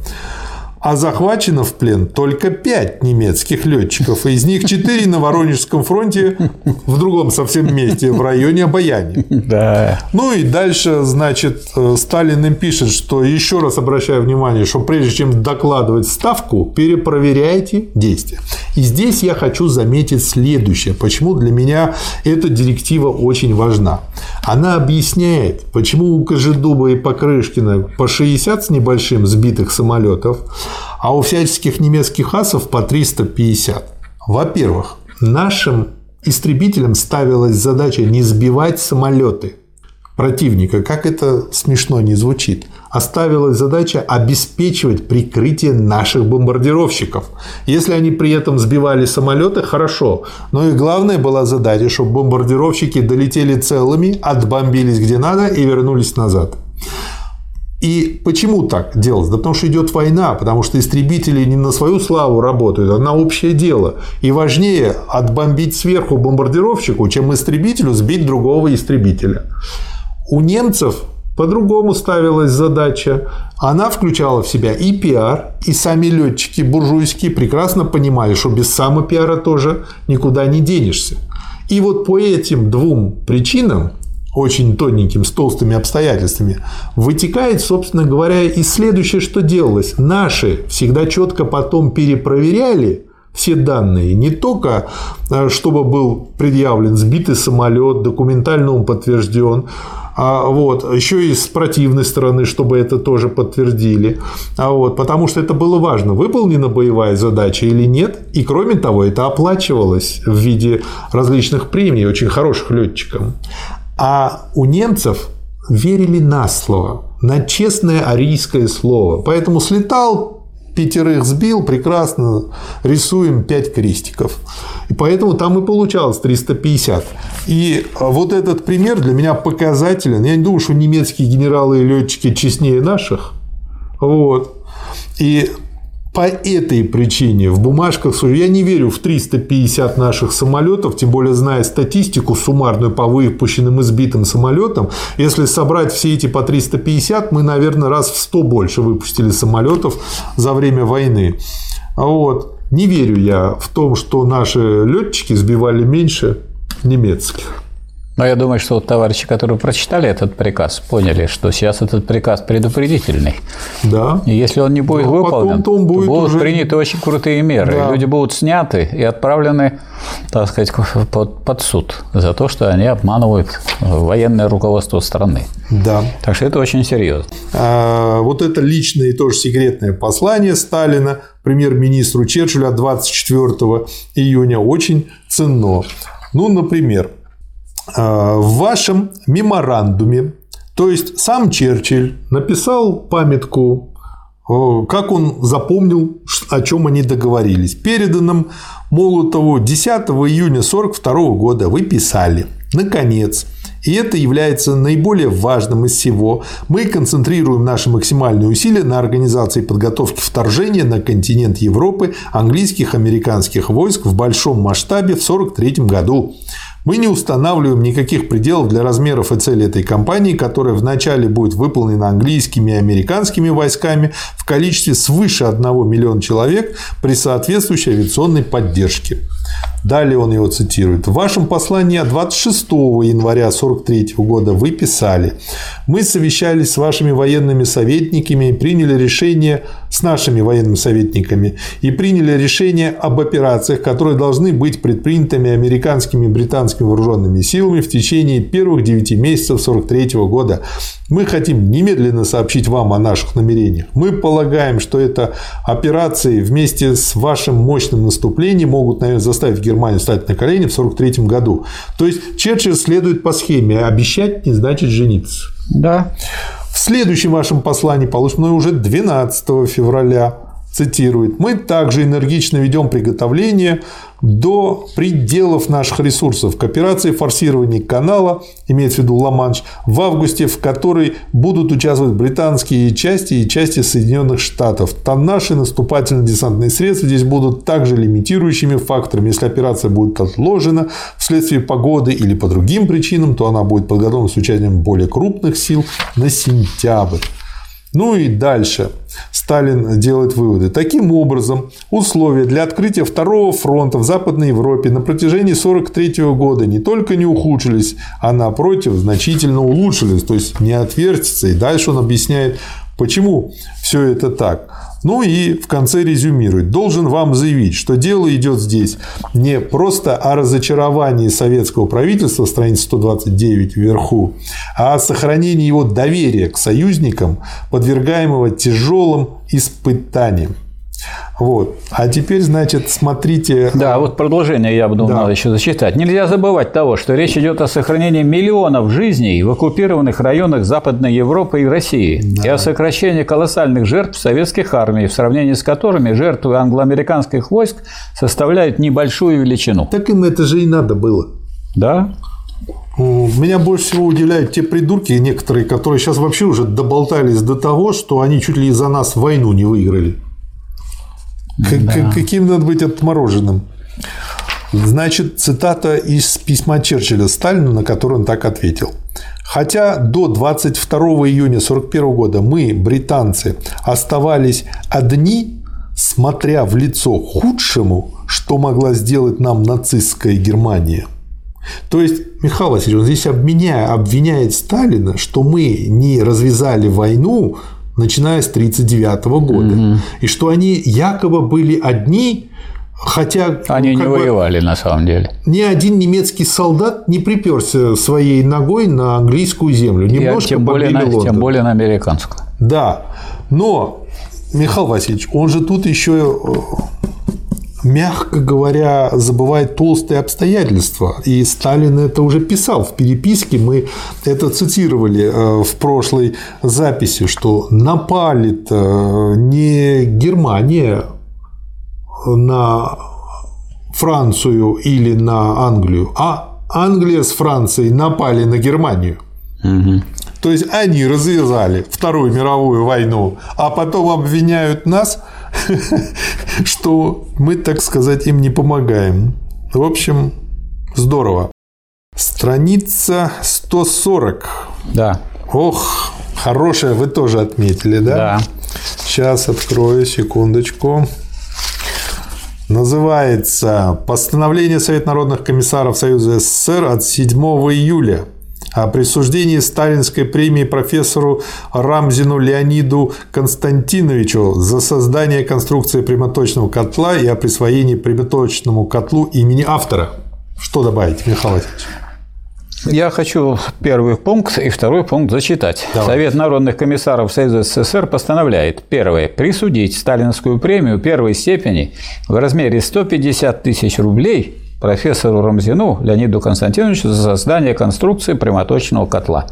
а 0.83 0.97
захвачено 0.97 1.63
в 1.63 1.75
плен 1.75 2.07
только 2.09 2.51
5 2.51 3.05
немецких 3.05 3.65
летчиков, 3.67 4.27
и 4.27 4.33
из 4.33 4.45
них 4.45 4.65
4 4.65 5.07
на 5.07 5.21
Воронежском 5.21 5.85
фронте 5.85 6.37
в 6.87 6.99
другом 6.99 7.31
совсем 7.31 7.75
месте, 7.75 8.11
в 8.11 8.21
районе 8.21 8.65
Обаяни. 8.65 9.25
Да. 9.31 10.01
Ну 10.13 10.33
и 10.33 10.43
дальше, 10.43 11.03
значит, 11.05 11.69
э, 11.77 11.95
Сталин 11.97 12.45
им 12.45 12.55
пишет, 12.57 12.91
что 12.91 13.23
еще 13.23 13.61
раз 13.61 13.79
обращаю 13.79 14.23
внимание, 14.23 14.65
что 14.65 14.81
прежде 14.81 15.13
чем 15.13 15.43
докладывать 15.43 16.09
ставку, 16.09 16.73
перепроверяйте 16.75 17.85
действия. 17.95 18.41
И 18.75 18.83
здесь 18.83 19.23
я 19.23 19.35
хочу 19.35 19.69
заметить 19.69 20.25
следующее, 20.25 20.95
почему 20.95 21.35
для 21.35 21.53
меня 21.53 21.95
эта 22.25 22.49
директива 22.49 23.09
очень 23.09 23.55
важна. 23.55 24.01
Она 24.43 24.75
объясняет, 24.75 25.63
почему 25.73 26.17
у 26.17 26.25
Кожедуба 26.25 26.89
и 26.89 26.97
Покрышкина 26.97 27.89
по 27.97 28.09
60 28.09 28.65
с 28.65 28.71
небольшим 28.71 29.27
сбитых 29.27 29.71
самолетов, 29.71 30.39
а 31.03 31.13
у 31.15 31.21
всяческих 31.21 31.81
немецких 31.81 32.33
асов 32.33 32.71
по 32.71 32.81
350. 32.81 33.83
Во-первых, 34.29 34.99
нашим 35.21 35.89
истребителям 36.25 36.95
ставилась 36.95 37.57
задача 37.57 38.03
не 38.03 38.23
сбивать 38.23 38.79
самолеты 38.79 39.57
противника, 40.17 40.85
как 40.85 41.05
это 41.05 41.47
смешно 41.51 42.01
не 42.01 42.15
звучит, 42.15 42.67
оставилась 42.89 43.57
задача 43.57 44.01
обеспечивать 44.01 45.09
прикрытие 45.09 45.73
наших 45.73 46.25
бомбардировщиков. 46.25 47.25
Если 47.67 47.95
они 47.95 48.13
при 48.13 48.31
этом 48.31 48.61
сбивали 48.61 49.05
самолеты, 49.05 49.63
хорошо. 49.63 50.23
Но 50.53 50.69
и 50.69 50.73
главная 50.73 51.19
была 51.19 51.47
задача, 51.47 51.89
чтобы 51.89 52.13
бомбардировщики 52.13 53.01
долетели 53.01 53.61
целыми, 53.61 54.21
отбомбились 54.23 55.01
где 55.01 55.19
надо 55.19 55.49
и 55.49 55.65
вернулись 55.65 56.15
назад. 56.17 56.55
И 57.83 58.23
почему 58.25 58.69
так 58.69 58.97
делать? 58.97 59.29
Да 59.29 59.39
потому 59.39 59.57
что 59.57 59.67
идет 59.67 59.93
война, 59.93 60.35
потому 60.35 60.63
что 60.63 60.79
истребители 60.79 61.45
не 61.45 61.57
на 61.57 61.73
свою 61.73 61.99
славу 61.99 62.41
работают, 62.41 62.93
а 62.93 62.99
на 62.99 63.13
общее 63.13 63.55
дело. 63.55 63.97
И 64.21 64.31
важнее 64.31 64.95
отбомбить 65.09 65.75
сверху 65.75 66.17
бомбардировщику, 66.17 67.09
чем 67.09 67.35
истребителю 67.35 67.93
сбить 67.93 68.25
другого 68.25 68.73
истребителя. 68.73 69.47
У 70.31 70.41
немцев 70.41 71.03
по-другому 71.37 71.93
ставилась 71.93 72.53
задача. 72.53 73.29
Она 73.59 73.91
включала 73.91 74.45
в 74.45 74.49
себя 74.49 74.73
и 74.75 74.97
пиар, 74.97 75.55
и 75.67 75.73
сами 75.73 76.07
летчики 76.07 76.63
буржуйские 76.63 77.33
прекрасно 77.33 77.85
понимали, 77.85 78.35
что 78.35 78.51
без 78.51 78.73
самопиара 78.73 79.39
тоже 79.39 79.87
никуда 80.07 80.47
не 80.47 80.61
денешься. 80.61 81.17
И 81.69 81.81
вот 81.81 82.05
по 82.05 82.17
этим 82.17 82.71
двум 82.71 83.17
причинам 83.27 83.91
очень 84.35 84.77
тоненьким, 84.77 85.25
с 85.25 85.31
толстыми 85.31 85.77
обстоятельствами, 85.77 86.59
вытекает, 86.97 87.61
собственно 87.61 88.05
говоря, 88.05 88.43
и 88.43 88.63
следующее, 88.63 89.21
что 89.21 89.43
делалось. 89.43 89.95
Наши 89.99 90.65
всегда 90.69 91.07
четко 91.07 91.45
потом 91.45 91.91
перепроверяли 91.91 93.07
все 93.33 93.55
данные, 93.55 94.15
не 94.15 94.31
только 94.31 94.89
э, 95.31 95.49
чтобы 95.49 95.85
был 95.85 96.29
предъявлен 96.37 96.97
сбитый 96.97 97.35
самолет, 97.35 98.03
документально 98.03 98.73
он 98.73 98.85
подтвержден, 98.85 99.69
а 100.15 100.45
вот, 100.45 100.85
еще 100.93 101.25
и 101.25 101.35
с 101.35 101.47
противной 101.47 102.05
стороны, 102.05 102.45
чтобы 102.45 102.79
это 102.79 102.99
тоже 102.99 103.29
подтвердили. 103.29 104.21
А 104.59 104.71
вот, 104.71 104.97
потому 104.97 105.27
что 105.27 105.41
это 105.41 105.55
было 105.55 105.79
важно, 105.79 106.13
выполнена 106.13 106.69
боевая 106.69 107.17
задача 107.17 107.65
или 107.67 107.87
нет. 107.87 108.19
И 108.35 108.45
кроме 108.45 108.75
того, 108.75 109.05
это 109.05 109.27
оплачивалось 109.27 110.21
в 110.27 110.37
виде 110.37 110.83
различных 111.13 111.71
премий 111.71 112.05
очень 112.05 112.29
хороших 112.29 112.71
летчикам. 112.71 113.35
А 113.97 114.51
у 114.55 114.65
немцев 114.65 115.29
верили 115.69 116.19
на 116.19 116.49
слово, 116.49 117.05
на 117.21 117.41
честное 117.45 118.01
арийское 118.05 118.69
слово. 118.69 119.23
Поэтому 119.23 119.61
слетал, 119.61 120.47
пятерых 120.75 121.25
сбил, 121.25 121.63
прекрасно, 121.63 122.45
рисуем 122.83 123.45
5 123.45 123.75
крестиков. 123.75 124.39
И 124.89 124.95
поэтому 124.95 125.35
там 125.35 125.63
и 125.63 125.67
получалось 125.67 126.19
350. 126.19 127.05
И 127.47 127.87
вот 127.99 128.33
этот 128.33 128.65
пример 128.65 129.01
для 129.01 129.13
меня 129.13 129.35
показателен. 129.35 130.25
Я 130.25 130.37
не 130.37 130.43
думаю, 130.43 130.61
что 130.61 130.75
немецкие 130.75 131.29
генералы 131.29 131.81
и 131.81 131.85
летчики 131.85 132.35
честнее 132.35 132.81
наших. 132.81 133.33
Вот. 134.01 134.65
И 135.19 135.51
по 136.13 136.27
этой 136.27 136.85
причине 136.85 137.51
в 137.51 137.59
бумажках 137.61 138.23
я 138.23 138.47
не 138.49 138.63
верю 138.63 138.91
в 138.91 138.99
350 138.99 139.97
наших 139.97 140.33
самолетов, 140.33 140.97
тем 140.97 141.11
более 141.11 141.35
зная 141.35 141.63
статистику 141.63 142.35
суммарную 142.35 142.91
по 142.91 143.07
выпущенным 143.07 143.81
и 143.81 143.83
сбитым 143.83 144.27
самолетам. 144.27 144.91
Если 145.17 145.47
собрать 145.47 145.93
все 145.93 146.13
эти 146.13 146.27
по 146.27 146.43
350, 146.43 147.33
мы, 147.33 147.43
наверное, 147.43 147.89
раз 147.89 148.11
в 148.11 148.19
100 148.19 148.43
больше 148.43 148.83
выпустили 148.83 149.31
самолетов 149.31 149.97
за 150.37 150.53
время 150.53 150.85
войны. 150.85 151.39
Вот. 151.97 152.59
Не 152.71 152.87
верю 152.87 153.17
я 153.17 153.55
в 153.59 153.69
том, 153.69 153.97
что 153.97 154.25
наши 154.25 154.85
летчики 154.85 155.33
сбивали 155.33 155.85
меньше 155.85 156.41
немецких. 156.85 157.62
Но 158.17 158.27
я 158.27 158.37
думаю, 158.37 158.61
что 158.61 158.75
вот 158.75 158.87
товарищи, 158.87 159.27
которые 159.27 159.59
прочитали 159.59 160.07
этот 160.09 160.37
приказ, 160.37 160.81
поняли, 160.81 161.27
что 161.27 161.51
сейчас 161.51 161.81
этот 161.81 162.07
приказ 162.07 162.43
предупредительный. 162.43 163.37
Да. 163.85 164.21
И 164.27 164.35
если 164.37 164.61
он 164.61 164.75
не 164.75 164.83
будет 164.83 165.07
Но 165.07 165.13
выполнен, 165.13 165.49
потом-то 165.63 165.75
он 165.75 165.87
будет 165.87 166.07
будут 166.07 166.29
уже- 166.31 166.39
приняты 166.39 166.77
очень 166.77 167.01
крутые 167.01 167.41
меры. 167.43 167.73
Да. 167.73 167.91
Люди 167.91 168.05
будут 168.05 168.35
сняты 168.35 168.87
и 168.93 169.03
отправлены, 169.03 169.79
так 170.31 170.47
сказать, 170.49 170.71
под, 171.11 171.43
под 171.45 171.61
суд 171.63 172.05
за 172.13 172.35
то, 172.35 172.49
что 172.49 172.69
они 172.69 172.85
обманывают 172.87 173.61
военное 173.81 174.49
руководство 174.49 175.01
страны. 175.01 175.45
Да. 175.71 176.03
Так 176.23 176.37
что 176.37 176.45
это 176.45 176.59
очень 176.59 176.85
серьезно. 176.85 177.31
А, 177.55 178.21
вот 178.21 178.43
это 178.43 178.61
личное 178.61 179.09
и 179.09 179.13
тоже 179.15 179.37
секретное 179.37 179.95
послание 179.95 180.55
Сталина 180.55 181.21
премьер-министру 181.43 182.27
Черчиллю 182.27 182.69
от 182.69 182.77
24 182.77 183.87
июня 184.15 184.59
очень 184.59 185.09
ценно. 185.29 185.83
Ну, 186.35 186.49
например, 186.49 187.07
а, 187.07 187.22
в 187.87 188.59
вашем 188.59 189.11
меморандуме, 189.27 190.35
то 190.75 190.89
есть 190.89 191.19
сам 191.19 191.51
Черчилль 191.51 192.19
написал 192.31 193.01
памятку, 193.01 193.95
о, 194.49 194.85
как 194.87 195.13
он 195.13 195.43
запомнил, 195.43 196.19
о 196.51 196.61
чем 196.63 196.87
они 196.87 197.03
договорились. 197.03 197.75
Переданном 197.75 198.49
Молотову 198.91 199.59
10 199.59 199.87
июня 199.87 200.61
1942 200.61 201.13
года 201.37 201.69
вы 201.69 201.83
писали 201.83 202.47
«Наконец, 202.73 203.47
и 203.83 203.93
это 203.95 204.17
является 204.17 204.77
наиболее 204.77 205.29
важным 205.29 205.85
из 205.85 205.93
всего. 205.93 206.43
Мы 206.69 206.85
концентрируем 206.85 207.65
наши 207.65 207.91
максимальные 207.91 208.49
усилия 208.49 208.85
на 208.85 208.99
организации 208.99 209.61
подготовки 209.61 210.21
вторжения 210.21 210.85
на 210.85 211.01
континент 211.01 211.59
Европы 211.59 212.15
английских 212.33 212.95
американских 212.95 213.71
войск 213.71 214.07
в 214.07 214.15
большом 214.15 214.61
масштабе 214.61 215.15
в 215.15 215.29
1943 215.29 215.87
году. 215.87 216.35
Мы 216.85 216.97
не 216.97 217.07
устанавливаем 217.07 217.81
никаких 217.81 218.29
пределов 218.29 218.69
для 218.69 218.83
размеров 218.83 219.31
и 219.31 219.39
цели 219.39 219.67
этой 219.67 219.85
кампании, 219.85 220.33
которая 220.33 220.75
вначале 220.75 221.29
будет 221.29 221.55
выполнена 221.55 222.09
английскими 222.09 222.73
и 222.73 222.75
американскими 222.75 223.51
войсками 223.51 224.13
в 224.37 224.45
количестве 224.45 224.95
свыше 224.95 225.45
1 225.45 225.63
миллиона 225.89 226.21
человек 226.21 226.77
при 227.01 227.15
соответствующей 227.15 227.93
авиационной 227.93 228.43
поддержке. 228.43 229.19
Далее 229.85 230.17
он 230.17 230.33
его 230.33 230.47
цитирует. 230.47 231.09
В 231.09 231.13
вашем 231.13 231.47
послании 231.47 231.99
от 231.99 232.09
26 232.09 232.71
января 232.71 233.49
1943 233.49 234.15
года 234.17 234.53
вы 234.53 234.71
писали 234.71 235.35
«Мы 235.89 236.05
совещались 236.05 236.71
с 236.71 236.77
вашими 236.77 237.11
военными 237.11 237.65
советниками 237.65 238.51
и 238.51 238.53
приняли 238.53 238.97
решение 238.97 239.65
с 239.91 240.03
нашими 240.03 240.41
военными 240.41 240.77
советниками 240.77 241.59
и 241.81 241.91
приняли 241.91 242.41
решение 242.41 242.91
об 242.91 243.21
операциях, 243.21 243.83
которые 243.83 244.17
должны 244.17 244.53
быть 244.53 244.81
предпринятыми 244.81 245.51
американскими 245.51 246.27
и 246.27 246.29
британскими 246.29 246.87
вооруженными 246.87 247.43
силами 247.43 247.81
в 247.81 247.89
течение 247.91 248.41
первых 248.41 248.85
9 248.85 249.11
месяцев 249.13 249.61
1943 249.61 250.21
года. 250.29 250.63
Мы 251.13 251.27
хотим 251.27 251.71
немедленно 251.71 252.25
сообщить 252.25 252.69
вам 252.69 252.95
о 252.95 252.99
наших 252.99 253.37
намерениях. 253.37 253.85
Мы 253.93 254.13
полагаем, 254.13 254.81
что 254.81 254.99
это 254.99 255.35
операции 255.63 256.41
вместе 256.41 256.97
с 256.97 257.15
вашим 257.15 257.57
мощным 257.57 258.05
наступлением 258.07 258.71
могут, 258.71 259.03
наверное, 259.03 259.21
заставить 259.21 259.61
Германию 259.61 260.01
стать 260.01 260.27
на 260.27 260.35
колени 260.35 260.69
в 260.69 260.73
1943 260.73 261.27
году. 261.27 261.67
То 261.99 262.07
есть 262.07 262.39
Черчилль 262.39 262.77
следует 262.77 263.23
по 263.23 263.33
схеме 263.33 263.81
«обещать 263.81 264.47
не 264.47 264.55
значит 264.55 264.89
жениться». 264.89 265.49
Да. 265.69 266.17
В 266.73 266.79
следующем 266.79 267.33
вашем 267.33 267.61
послании, 267.61 268.07
полученном 268.07 268.55
уже 268.55 268.73
12 268.73 269.69
февраля, 269.69 270.39
цитирует, 270.73 271.39
«Мы 271.39 271.55
также 271.55 272.03
энергично 272.03 272.57
ведем 272.57 272.89
приготовление 272.89 273.83
до 274.23 274.87
пределов 274.95 275.69
наших 275.69 275.99
ресурсов 276.01 276.57
к 276.57 276.65
операции 276.65 277.11
форсирования 277.11 277.83
канала, 277.83 278.43
имеется 278.69 279.01
в 279.01 279.05
виду 279.05 279.17
Ла-Манш, 279.17 279.65
в 279.85 280.01
августе, 280.01 280.47
в 280.47 280.59
которой 280.61 281.15
будут 281.33 281.73
участвовать 281.73 282.15
британские 282.15 282.95
части 282.95 283.35
и 283.35 283.49
части 283.49 283.81
Соединенных 283.81 284.39
Штатов. 284.39 284.95
Там 284.95 285.27
наши 285.27 285.55
наступательно-десантные 285.55 286.71
средства 286.71 287.09
здесь 287.09 287.25
будут 287.25 287.65
также 287.65 287.97
лимитирующими 287.97 288.77
факторами. 288.77 289.29
Если 289.29 289.47
операция 289.47 289.91
будет 289.91 290.21
отложена 290.21 290.89
вследствие 291.19 291.61
погоды 291.61 292.13
или 292.13 292.35
по 292.35 292.49
другим 292.49 292.87
причинам, 292.87 293.35
то 293.35 293.49
она 293.49 293.65
будет 293.65 293.89
подготовлена 293.89 294.29
с 294.29 294.37
участием 294.37 294.83
более 294.83 295.09
крупных 295.09 295.57
сил 295.57 295.85
на 296.17 296.31
сентябрь. 296.31 297.19
Ну 297.95 298.15
и 298.15 298.29
дальше 298.29 298.91
Сталин 299.33 300.01
делает 300.01 300.35
выводы. 300.35 300.71
Таким 300.71 301.13
образом, 301.13 301.71
условия 301.91 302.47
для 302.47 302.63
открытия 302.63 303.05
второго 303.05 303.53
фронта 303.53 303.99
в 303.99 304.05
Западной 304.05 304.49
Европе 304.49 304.89
на 304.89 305.01
протяжении 305.03 305.53
1943 305.53 306.25
года 306.33 306.67
не 306.67 306.79
только 306.79 307.17
не 307.17 307.27
ухудшились, 307.27 307.97
а 308.21 308.33
напротив 308.33 308.93
значительно 308.95 309.61
улучшились. 309.61 310.23
То 310.23 310.35
есть 310.35 310.59
не 310.61 310.73
отвертится. 310.73 311.49
И 311.49 311.55
дальше 311.55 311.91
он 311.91 311.99
объясняет, 311.99 312.59
почему 312.97 313.53
все 313.83 314.03
это 314.03 314.31
так. 314.31 314.92
Ну 315.03 315.23
и 315.23 315.55
в 315.55 315.67
конце 315.67 316.05
резюмирует. 316.05 316.71
Должен 316.71 317.09
вам 317.09 317.35
заявить, 317.35 317.75
что 317.75 317.97
дело 317.97 318.33
идет 318.35 318.61
здесь 318.61 318.99
не 319.35 319.61
просто 319.61 320.17
о 320.17 320.37
разочаровании 320.37 321.29
советского 321.29 321.87
правительства, 321.87 322.45
страница 322.45 322.85
129 322.85 323.77
вверху, 323.77 324.35
а 324.77 324.95
о 324.95 324.99
сохранении 324.99 325.67
его 325.67 325.85
доверия 325.85 326.49
к 326.49 326.57
союзникам, 326.57 327.39
подвергаемого 327.71 328.51
тяжелым 328.51 329.31
испытаниям. 329.51 330.55
Вот. 331.41 331.77
А 331.91 332.09
теперь, 332.09 332.41
значит, 332.43 332.91
смотрите. 332.91 333.71
Да, 333.75 333.99
вот 333.99 334.17
продолжение 334.17 334.77
я 334.77 334.89
буду 334.89 335.07
Да. 335.07 335.15
надо 335.17 335.31
еще 335.33 335.51
зачитать. 335.51 335.97
Нельзя 335.97 336.27
забывать 336.27 336.73
того, 336.73 336.97
что 336.97 337.15
речь 337.15 337.37
идет 337.37 337.61
о 337.61 337.67
сохранении 337.67 338.23
миллионов 338.23 338.91
жизней 338.91 339.43
в 339.43 339.51
оккупированных 339.51 340.21
районах 340.21 340.65
Западной 340.65 341.13
Европы 341.15 341.63
и 341.63 341.67
России 341.67 342.23
и 342.45 342.49
о 342.49 342.59
сокращении 342.59 343.23
колоссальных 343.23 343.87
жертв 343.87 344.19
советских 344.19 344.75
армий, 344.75 345.07
в 345.07 345.13
сравнении 345.13 345.55
с 345.55 345.63
которыми 345.63 346.13
жертвы 346.13 346.57
англоамериканских 346.57 347.51
войск 347.51 347.77
составляют 348.15 348.79
небольшую 348.79 349.41
величину. 349.41 349.89
Так 349.91 350.09
им 350.11 350.25
это 350.25 350.45
же 350.45 350.61
и 350.61 350.67
надо 350.67 350.95
было. 350.95 351.27
Да? 351.75 352.15
Меня 352.99 353.59
больше 353.59 353.85
всего 353.85 354.07
удивляют 354.07 354.53
те 354.53 354.63
придурки 354.63 355.13
некоторые, 355.15 355.65
которые 355.65 355.99
сейчас 355.99 356.19
вообще 356.19 356.45
уже 356.45 356.65
доболтались 356.65 357.41
до 357.41 357.55
того, 357.55 357.93
что 357.93 358.21
они 358.21 358.41
чуть 358.41 358.57
ли 358.59 358.69
из-за 358.69 358.89
нас 358.89 359.17
войну 359.17 359.53
не 359.53 359.65
выиграли. 359.65 360.17
К- 361.69 362.15
Каким 362.15 362.47
надо 362.47 362.65
быть 362.65 362.83
отмороженным? 362.83 363.63
Значит, 364.73 365.39
цитата 365.39 365.97
из 365.97 366.39
письма 366.39 366.81
Черчилля 366.81 367.29
Сталину, 367.29 367.73
на 367.73 367.85
который 367.85 368.15
он 368.19 368.25
так 368.25 368.45
ответил. 368.45 368.93
Хотя 369.45 369.97
до 369.99 370.29
22 370.29 370.99
июня 371.29 371.59
1941 371.59 372.15
года 372.17 372.41
мы, 372.41 372.73
британцы, 372.75 373.57
оставались 373.85 374.65
одни, 374.89 375.63
смотря 375.95 376.65
в 376.65 376.75
лицо 376.77 377.19
худшему, 377.19 378.15
что 378.27 378.57
могла 378.57 378.95
сделать 378.95 379.41
нам 379.41 379.63
нацистская 379.63 380.37
Германия. 380.37 381.07
То 381.91 382.01
есть, 382.01 382.23
Михаил 382.43 382.71
Васильевич, 382.71 383.01
он 383.01 383.05
здесь 383.07 383.27
обменяя, 383.27 383.93
обвиняет 383.93 384.55
Сталина, 384.55 385.19
что 385.19 385.43
мы 385.43 385.87
не 385.89 386.23
развязали 386.23 386.89
войну, 386.89 387.59
начиная 387.97 388.43
с 388.43 388.49
1939 388.49 389.25
года. 389.47 390.01
И 390.21 390.27
что 390.27 390.49
они 390.49 390.81
якобы 390.85 391.43
были 391.43 391.79
одни, 391.81 392.51
хотя 392.95 393.61
Они 393.69 393.93
ну, 393.93 393.99
не 393.99 394.05
бы, 394.05 394.19
воевали 394.19 394.61
на 394.61 394.77
самом 394.77 395.07
деле. 395.07 395.33
ни 395.47 395.61
один 395.61 395.99
немецкий 395.99 396.45
солдат 396.45 397.09
не 397.09 397.19
приперся 397.19 397.97
своей 397.97 398.43
ногой 398.45 398.87
на 398.87 399.17
английскую 399.17 399.75
землю. 399.75 400.07
Немножко 400.07 400.51
тем, 400.51 400.65
более 400.65 400.91
на, 400.91 401.03
Лондон. 401.03 401.23
тем 401.23 401.41
более 401.41 401.63
на 401.63 401.73
американскую. 401.73 402.43
Да, 402.61 403.07
но, 403.51 404.07
Михаил 404.55 404.87
Васильевич, 404.87 405.29
он 405.33 405.49
же 405.49 405.63
тут 405.65 405.87
еще, 405.87 406.13
э, 406.13 406.53
мягко 407.85 408.41
говоря, 408.41 409.11
забывает 409.13 409.77
толстые 409.77 410.21
обстоятельства. 410.21 411.17
И 411.25 411.45
Сталин 411.45 411.99
это 411.99 412.23
уже 412.23 412.41
писал 412.41 412.85
в 412.85 412.95
переписке. 412.95 413.59
Мы 413.59 413.89
это 414.25 414.51
цитировали 414.51 415.25
э, 415.25 415.63
в 415.63 415.77
прошлой 415.77 416.37
записи, 416.63 417.27
что 417.27 417.69
напали-то 417.71 419.35
не 419.37 420.05
Германия 420.05 421.05
на 422.27 422.99
Францию 423.95 424.75
или 424.75 425.15
на 425.15 425.67
Англию, 425.67 426.13
а 426.17 426.61
Англия 426.69 427.23
с 427.23 427.33
Францией 427.33 427.91
напали 427.91 428.45
на 428.45 428.59
Германию. 428.59 429.19
То 430.41 430.51
есть 430.51 430.65
они 430.73 431.07
развязали 431.07 431.87
Вторую 431.89 432.33
мировую 432.33 432.85
войну, 432.85 433.37
а 433.57 433.71
потом 433.71 434.09
обвиняют 434.11 434.87
нас, 434.87 435.23
что 436.65 437.29
мы, 437.39 437.57
так 437.57 437.81
сказать, 437.83 438.27
им 438.27 438.41
не 438.41 438.51
помогаем. 438.51 439.35
В 439.73 439.83
общем, 439.83 440.33
здорово. 440.95 441.51
Страница 442.15 443.33
140. 443.43 444.49
Да. 444.95 445.21
Ох, 445.53 446.13
хорошая 446.35 446.95
вы 446.95 447.07
тоже 447.07 447.41
отметили, 447.41 447.99
да? 447.99 448.17
Да. 448.17 448.41
Сейчас 449.05 449.49
открою, 449.49 450.07
секундочку. 450.07 451.07
называется 452.69 453.99
«Постановление 454.07 454.81
Совета 454.81 455.09
народных 455.09 455.45
комиссаров 455.45 455.97
Союза 455.97 456.39
СССР 456.41 456.85
от 456.85 457.05
7 457.05 457.31
июля 457.71 458.25
о 458.73 458.87
присуждении 458.89 459.59
сталинской 459.59 460.25
премии 460.25 460.65
профессору 460.65 461.43
Рамзину 461.73 462.39
Леониду 462.39 463.13
Константиновичу 463.31 464.55
за 464.55 464.81
создание 464.81 465.45
конструкции 465.45 466.03
прямоточного 466.03 466.69
котла 466.69 467.17
и 467.17 467.27
о 467.27 467.35
присвоении 467.35 467.95
прямоточному 467.95 468.85
котлу 468.87 469.25
имени 469.25 469.65
автора. 469.67 470.11
Что 470.59 470.83
добавить, 470.83 471.27
Михаил 471.27 471.55
Васильевич? 471.55 471.87
Я 472.85 473.11
хочу 473.11 473.59
первый 473.81 474.17
пункт 474.17 474.59
и 474.59 474.69
второй 474.69 475.05
пункт 475.05 475.31
зачитать. 475.31 475.87
Давай. 475.95 476.09
Совет 476.09 476.35
народных 476.35 476.77
комиссаров 476.77 477.33
Союза 477.33 477.63
СССР 477.63 478.07
постановляет 478.07 478.83
первое. 478.83 479.29
Присудить 479.29 479.97
сталинскую 479.97 480.59
премию 480.59 480.99
первой 480.99 481.35
степени 481.35 481.93
в 482.29 482.35
размере 482.35 482.81
150 482.81 483.63
тысяч 483.63 483.99
рублей 483.99 484.62
профессору 484.83 485.43
Рамзину 485.43 486.01
Леониду 486.03 486.41
Константиновичу 486.41 487.09
за 487.09 487.23
создание 487.23 487.73
конструкции 487.73 488.33
прямоточного 488.33 489.07
котла. 489.07 489.47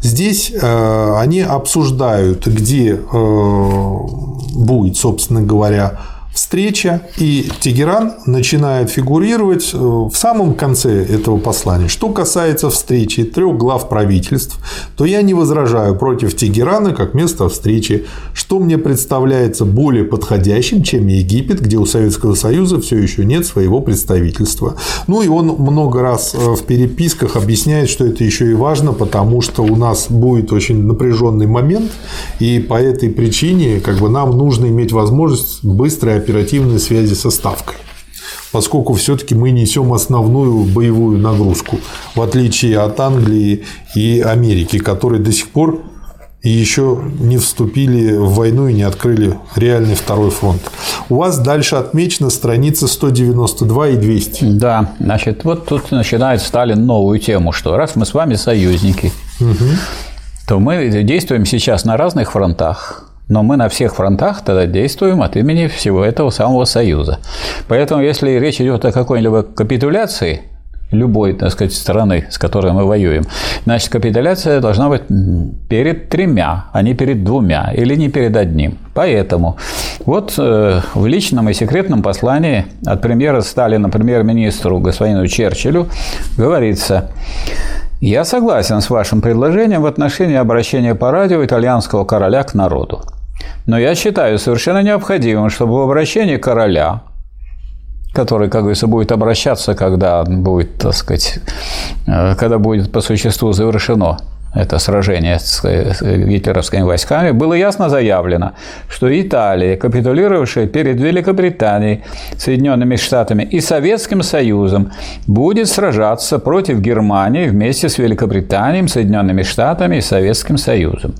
Здесь 0.02 0.50
э, 0.50 1.16
они 1.18 1.42
обсуждают, 1.42 2.46
где 2.46 2.94
э, 2.94 2.98
будет, 4.54 4.96
собственно 4.96 5.42
говоря, 5.42 5.98
встреча, 6.32 7.02
и 7.18 7.50
Тегеран 7.60 8.14
начинает 8.26 8.90
фигурировать 8.90 9.70
э, 9.72 9.76
в 9.76 10.12
самом 10.14 10.54
конце 10.54 11.04
этого 11.04 11.38
послания. 11.38 11.88
Что 11.88 12.10
касается 12.10 12.70
встречи 12.70 13.24
трех 13.24 13.56
глав 13.56 13.88
правительств, 13.88 14.58
то 14.96 15.04
я 15.04 15.22
не 15.22 15.34
возражаю 15.34 15.96
против 15.96 16.36
Тегерана 16.36 16.92
как 16.92 17.14
место 17.14 17.48
встречи, 17.48 18.06
что 18.32 18.60
мне 18.60 18.78
представляется 18.78 19.64
более 19.64 20.04
подходящим, 20.04 20.82
чем 20.82 21.08
Египет, 21.08 21.60
где 21.60 21.78
у 21.78 21.86
Советского 21.86 22.34
Союза 22.34 22.80
все 22.80 22.98
еще 22.98 23.24
нет 23.24 23.44
своего 23.44 23.80
представительства. 23.80 24.76
Ну 25.08 25.22
и 25.22 25.28
он 25.28 25.46
много 25.58 26.00
раз 26.00 26.34
э, 26.34 26.38
в 26.38 26.62
переписках 26.62 27.36
объясняет, 27.36 27.88
что 27.88 28.06
это 28.06 28.22
еще 28.22 28.50
и 28.50 28.54
важно, 28.54 28.92
потому 28.92 29.40
что 29.40 29.62
у 29.62 29.74
нас 29.74 30.06
будет 30.08 30.52
очень 30.52 30.84
напряженный 30.84 31.46
момент, 31.46 31.90
и 32.38 32.60
по 32.60 32.80
этой 32.80 33.10
причине 33.10 33.80
как 33.80 33.98
бы 33.98 34.08
нам 34.08 34.30
нужно 34.38 34.66
иметь 34.66 34.92
возможность 34.92 35.64
быстро 35.64 36.19
оперативной 36.20 36.78
связи 36.78 37.14
со 37.14 37.30
Ставкой 37.30 37.76
поскольку 38.52 38.94
все-таки 38.94 39.34
мы 39.34 39.50
несем 39.50 39.92
основную 39.92 40.64
боевую 40.64 41.18
нагрузку, 41.18 41.78
в 42.14 42.20
отличие 42.20 42.80
от 42.80 42.98
Англии 42.98 43.64
и 43.94 44.20
Америки, 44.20 44.78
которые 44.78 45.22
до 45.22 45.32
сих 45.32 45.48
пор 45.50 45.82
еще 46.42 47.02
не 47.18 47.36
вступили 47.36 48.16
в 48.16 48.34
войну 48.34 48.68
и 48.68 48.72
не 48.72 48.82
открыли 48.82 49.38
реальный 49.56 49.94
второй 49.94 50.30
фронт. 50.30 50.62
У 51.10 51.16
вас 51.16 51.38
дальше 51.38 51.76
отмечена 51.76 52.30
страница 52.30 52.86
192 52.88 53.88
и 53.88 53.96
200. 53.96 54.44
Да, 54.52 54.94
значит, 54.98 55.44
вот 55.44 55.66
тут 55.66 55.90
начинает 55.90 56.40
Сталин 56.40 56.86
новую 56.86 57.18
тему, 57.18 57.52
что 57.52 57.76
раз 57.76 57.94
мы 57.94 58.06
с 58.06 58.14
вами 58.14 58.36
союзники, 58.36 59.12
угу. 59.38 59.64
то 60.48 60.58
мы 60.58 61.02
действуем 61.02 61.44
сейчас 61.44 61.84
на 61.84 61.98
разных 61.98 62.32
фронтах, 62.32 63.09
но 63.30 63.44
мы 63.44 63.56
на 63.56 63.68
всех 63.68 63.94
фронтах 63.94 64.42
тогда 64.44 64.66
действуем 64.66 65.22
от 65.22 65.36
имени 65.36 65.68
всего 65.68 66.04
этого 66.04 66.30
самого 66.30 66.64
Союза. 66.64 67.20
Поэтому, 67.68 68.02
если 68.02 68.30
речь 68.32 68.60
идет 68.60 68.84
о 68.84 68.92
какой-либо 68.92 69.44
капитуляции, 69.44 70.42
любой, 70.90 71.34
так 71.34 71.52
сказать, 71.52 71.72
страны, 71.72 72.26
с 72.28 72.38
которой 72.38 72.72
мы 72.72 72.84
воюем, 72.84 73.22
значит, 73.64 73.88
капитуляция 73.90 74.60
должна 74.60 74.88
быть 74.88 75.02
перед 75.68 76.08
тремя, 76.08 76.66
а 76.72 76.82
не 76.82 76.94
перед 76.94 77.22
двумя, 77.22 77.72
или 77.72 77.94
не 77.94 78.08
перед 78.08 78.36
одним. 78.36 78.78
Поэтому 78.94 79.56
вот 80.04 80.34
э, 80.36 80.80
в 80.94 81.06
личном 81.06 81.48
и 81.48 81.54
секретном 81.54 82.02
послании 82.02 82.66
от 82.84 83.00
премьера 83.00 83.42
Сталина 83.42 83.88
премьер-министру 83.88 84.80
господину 84.80 85.28
Черчиллю 85.28 85.86
говорится, 86.36 87.12
Я 88.00 88.24
согласен 88.24 88.80
с 88.80 88.90
вашим 88.90 89.20
предложением 89.20 89.82
в 89.82 89.86
отношении 89.86 90.36
обращения 90.36 90.96
по 90.96 91.12
радио 91.12 91.44
итальянского 91.44 92.04
короля 92.04 92.42
к 92.42 92.54
народу. 92.54 93.04
Но 93.66 93.78
я 93.78 93.94
считаю 93.94 94.38
совершенно 94.38 94.82
необходимым, 94.82 95.50
чтобы 95.50 95.78
в 95.78 95.80
обращении 95.82 96.36
короля, 96.36 97.02
который, 98.12 98.48
как 98.48 98.62
говорится, 98.62 98.86
будет 98.86 99.12
обращаться, 99.12 99.74
когда 99.74 100.24
будет, 100.24 100.78
так 100.78 100.94
сказать, 100.94 101.38
э, 102.06 102.34
когда 102.36 102.58
будет 102.58 102.90
по 102.92 103.00
существу 103.00 103.52
завершено 103.52 104.18
это 104.54 104.78
сражение 104.78 105.38
с 105.38 105.62
гитлеровскими 106.00 106.82
войсками, 106.82 107.30
было 107.30 107.54
ясно 107.54 107.88
заявлено, 107.88 108.52
что 108.88 109.08
Италия, 109.08 109.76
капитулировавшая 109.76 110.66
перед 110.66 111.00
Великобританией, 111.00 112.02
Соединенными 112.36 112.96
Штатами 112.96 113.42
и 113.42 113.60
Советским 113.60 114.22
Союзом, 114.22 114.90
будет 115.26 115.68
сражаться 115.68 116.38
против 116.38 116.80
Германии 116.80 117.46
вместе 117.46 117.88
с 117.88 117.98
Великобританией, 117.98 118.88
Соединенными 118.88 119.42
Штатами 119.42 119.96
и 119.96 120.00
Советским 120.00 120.58
Союзом. 120.58 121.14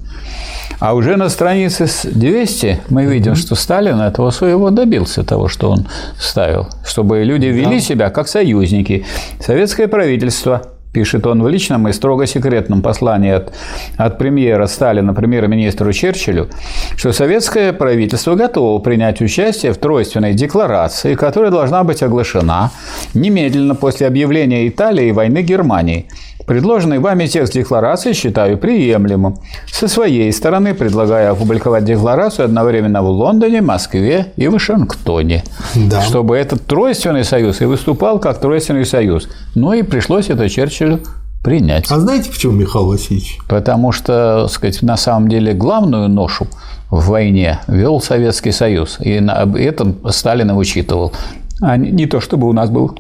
А 0.81 0.95
уже 0.95 1.16
на 1.16 1.28
странице 1.28 1.87
200 2.11 2.81
мы 2.89 3.05
видим, 3.05 3.35
что 3.35 3.55
Сталин 3.55 4.01
этого 4.01 4.31
своего 4.31 4.70
добился, 4.70 5.22
того, 5.24 5.49
что 5.49 5.70
он 5.70 5.87
ставил, 6.18 6.68
чтобы 6.87 7.22
люди 7.22 7.47
вели 7.47 7.76
да. 7.76 7.81
себя 7.81 8.11
как 8.11 8.28
союзники. 8.28 9.05
Советское 9.41 9.89
правительство 9.89 10.62
пишет 10.93 11.26
он 11.26 11.43
в 11.43 11.49
личном 11.49 11.88
и 11.88 11.93
строго 11.93 12.26
секретном 12.26 12.82
послании 12.82 13.32
от, 13.32 13.53
от 13.97 14.18
премьера 14.18 14.66
Сталина 14.66 15.14
премьер-министру 15.14 15.93
Черчиллю, 15.93 16.49
что 16.97 17.12
советское 17.12 17.72
правительство 17.72 18.34
готово 18.34 18.78
принять 18.80 19.20
участие 19.20 19.72
в 19.72 19.78
тройственной 19.78 20.34
декларации, 20.34 21.14
которая 21.14 21.51
должна 21.51 21.84
быть 21.84 22.03
оглашена 22.03 22.70
немедленно 23.14 23.74
после 23.74 24.07
объявления 24.07 24.68
Италии 24.68 25.12
войны 25.12 25.43
Германии– 25.43 26.07
Предложенный 26.51 26.98
вами 26.98 27.26
текст 27.26 27.53
декларации 27.53 28.12
считаю 28.12 28.59
приемлемым. 28.59 29.36
Со 29.70 29.86
своей 29.86 30.32
стороны 30.32 30.74
предлагаю 30.74 31.30
опубликовать 31.30 31.84
декларацию 31.84 32.44
одновременно 32.44 33.03
в 33.03 33.07
Лондоне, 33.07 33.61
Москве 33.61 34.32
и 34.34 34.48
Вашингтоне, 34.48 35.44
да. 35.76 36.03
чтобы 36.03 36.36
этот 36.36 36.66
тройственный 36.66 37.22
союз 37.22 37.61
и 37.61 37.66
выступал 37.66 38.18
как 38.18 38.40
тройственный 38.40 38.84
союз. 38.84 39.28
Ну 39.55 39.74
и 39.74 39.82
пришлось 39.82 40.28
это 40.28 40.48
Черчиллю 40.48 40.98
принять. 41.44 41.86
А 41.88 42.01
знаете, 42.01 42.28
почему, 42.32 42.55
Михаил 42.55 42.86
Васильевич? 42.86 43.38
Потому 43.48 43.92
что, 43.92 44.48
сказать, 44.48 44.82
на 44.82 44.96
самом 44.96 45.28
деле 45.28 45.53
главную 45.53 46.09
ношу 46.09 46.48
в 46.90 47.11
войне 47.11 47.61
вел 47.68 48.01
Советский 48.01 48.51
Союз. 48.51 48.98
И 48.98 49.20
на 49.20 49.48
этом 49.57 49.98
Сталин 50.11 50.51
и 50.51 50.55
учитывал. 50.55 51.12
А 51.61 51.76
не 51.76 52.07
то, 52.07 52.20
чтобы 52.20 52.48
у 52.48 52.53
нас 52.53 52.70
был 52.70 52.98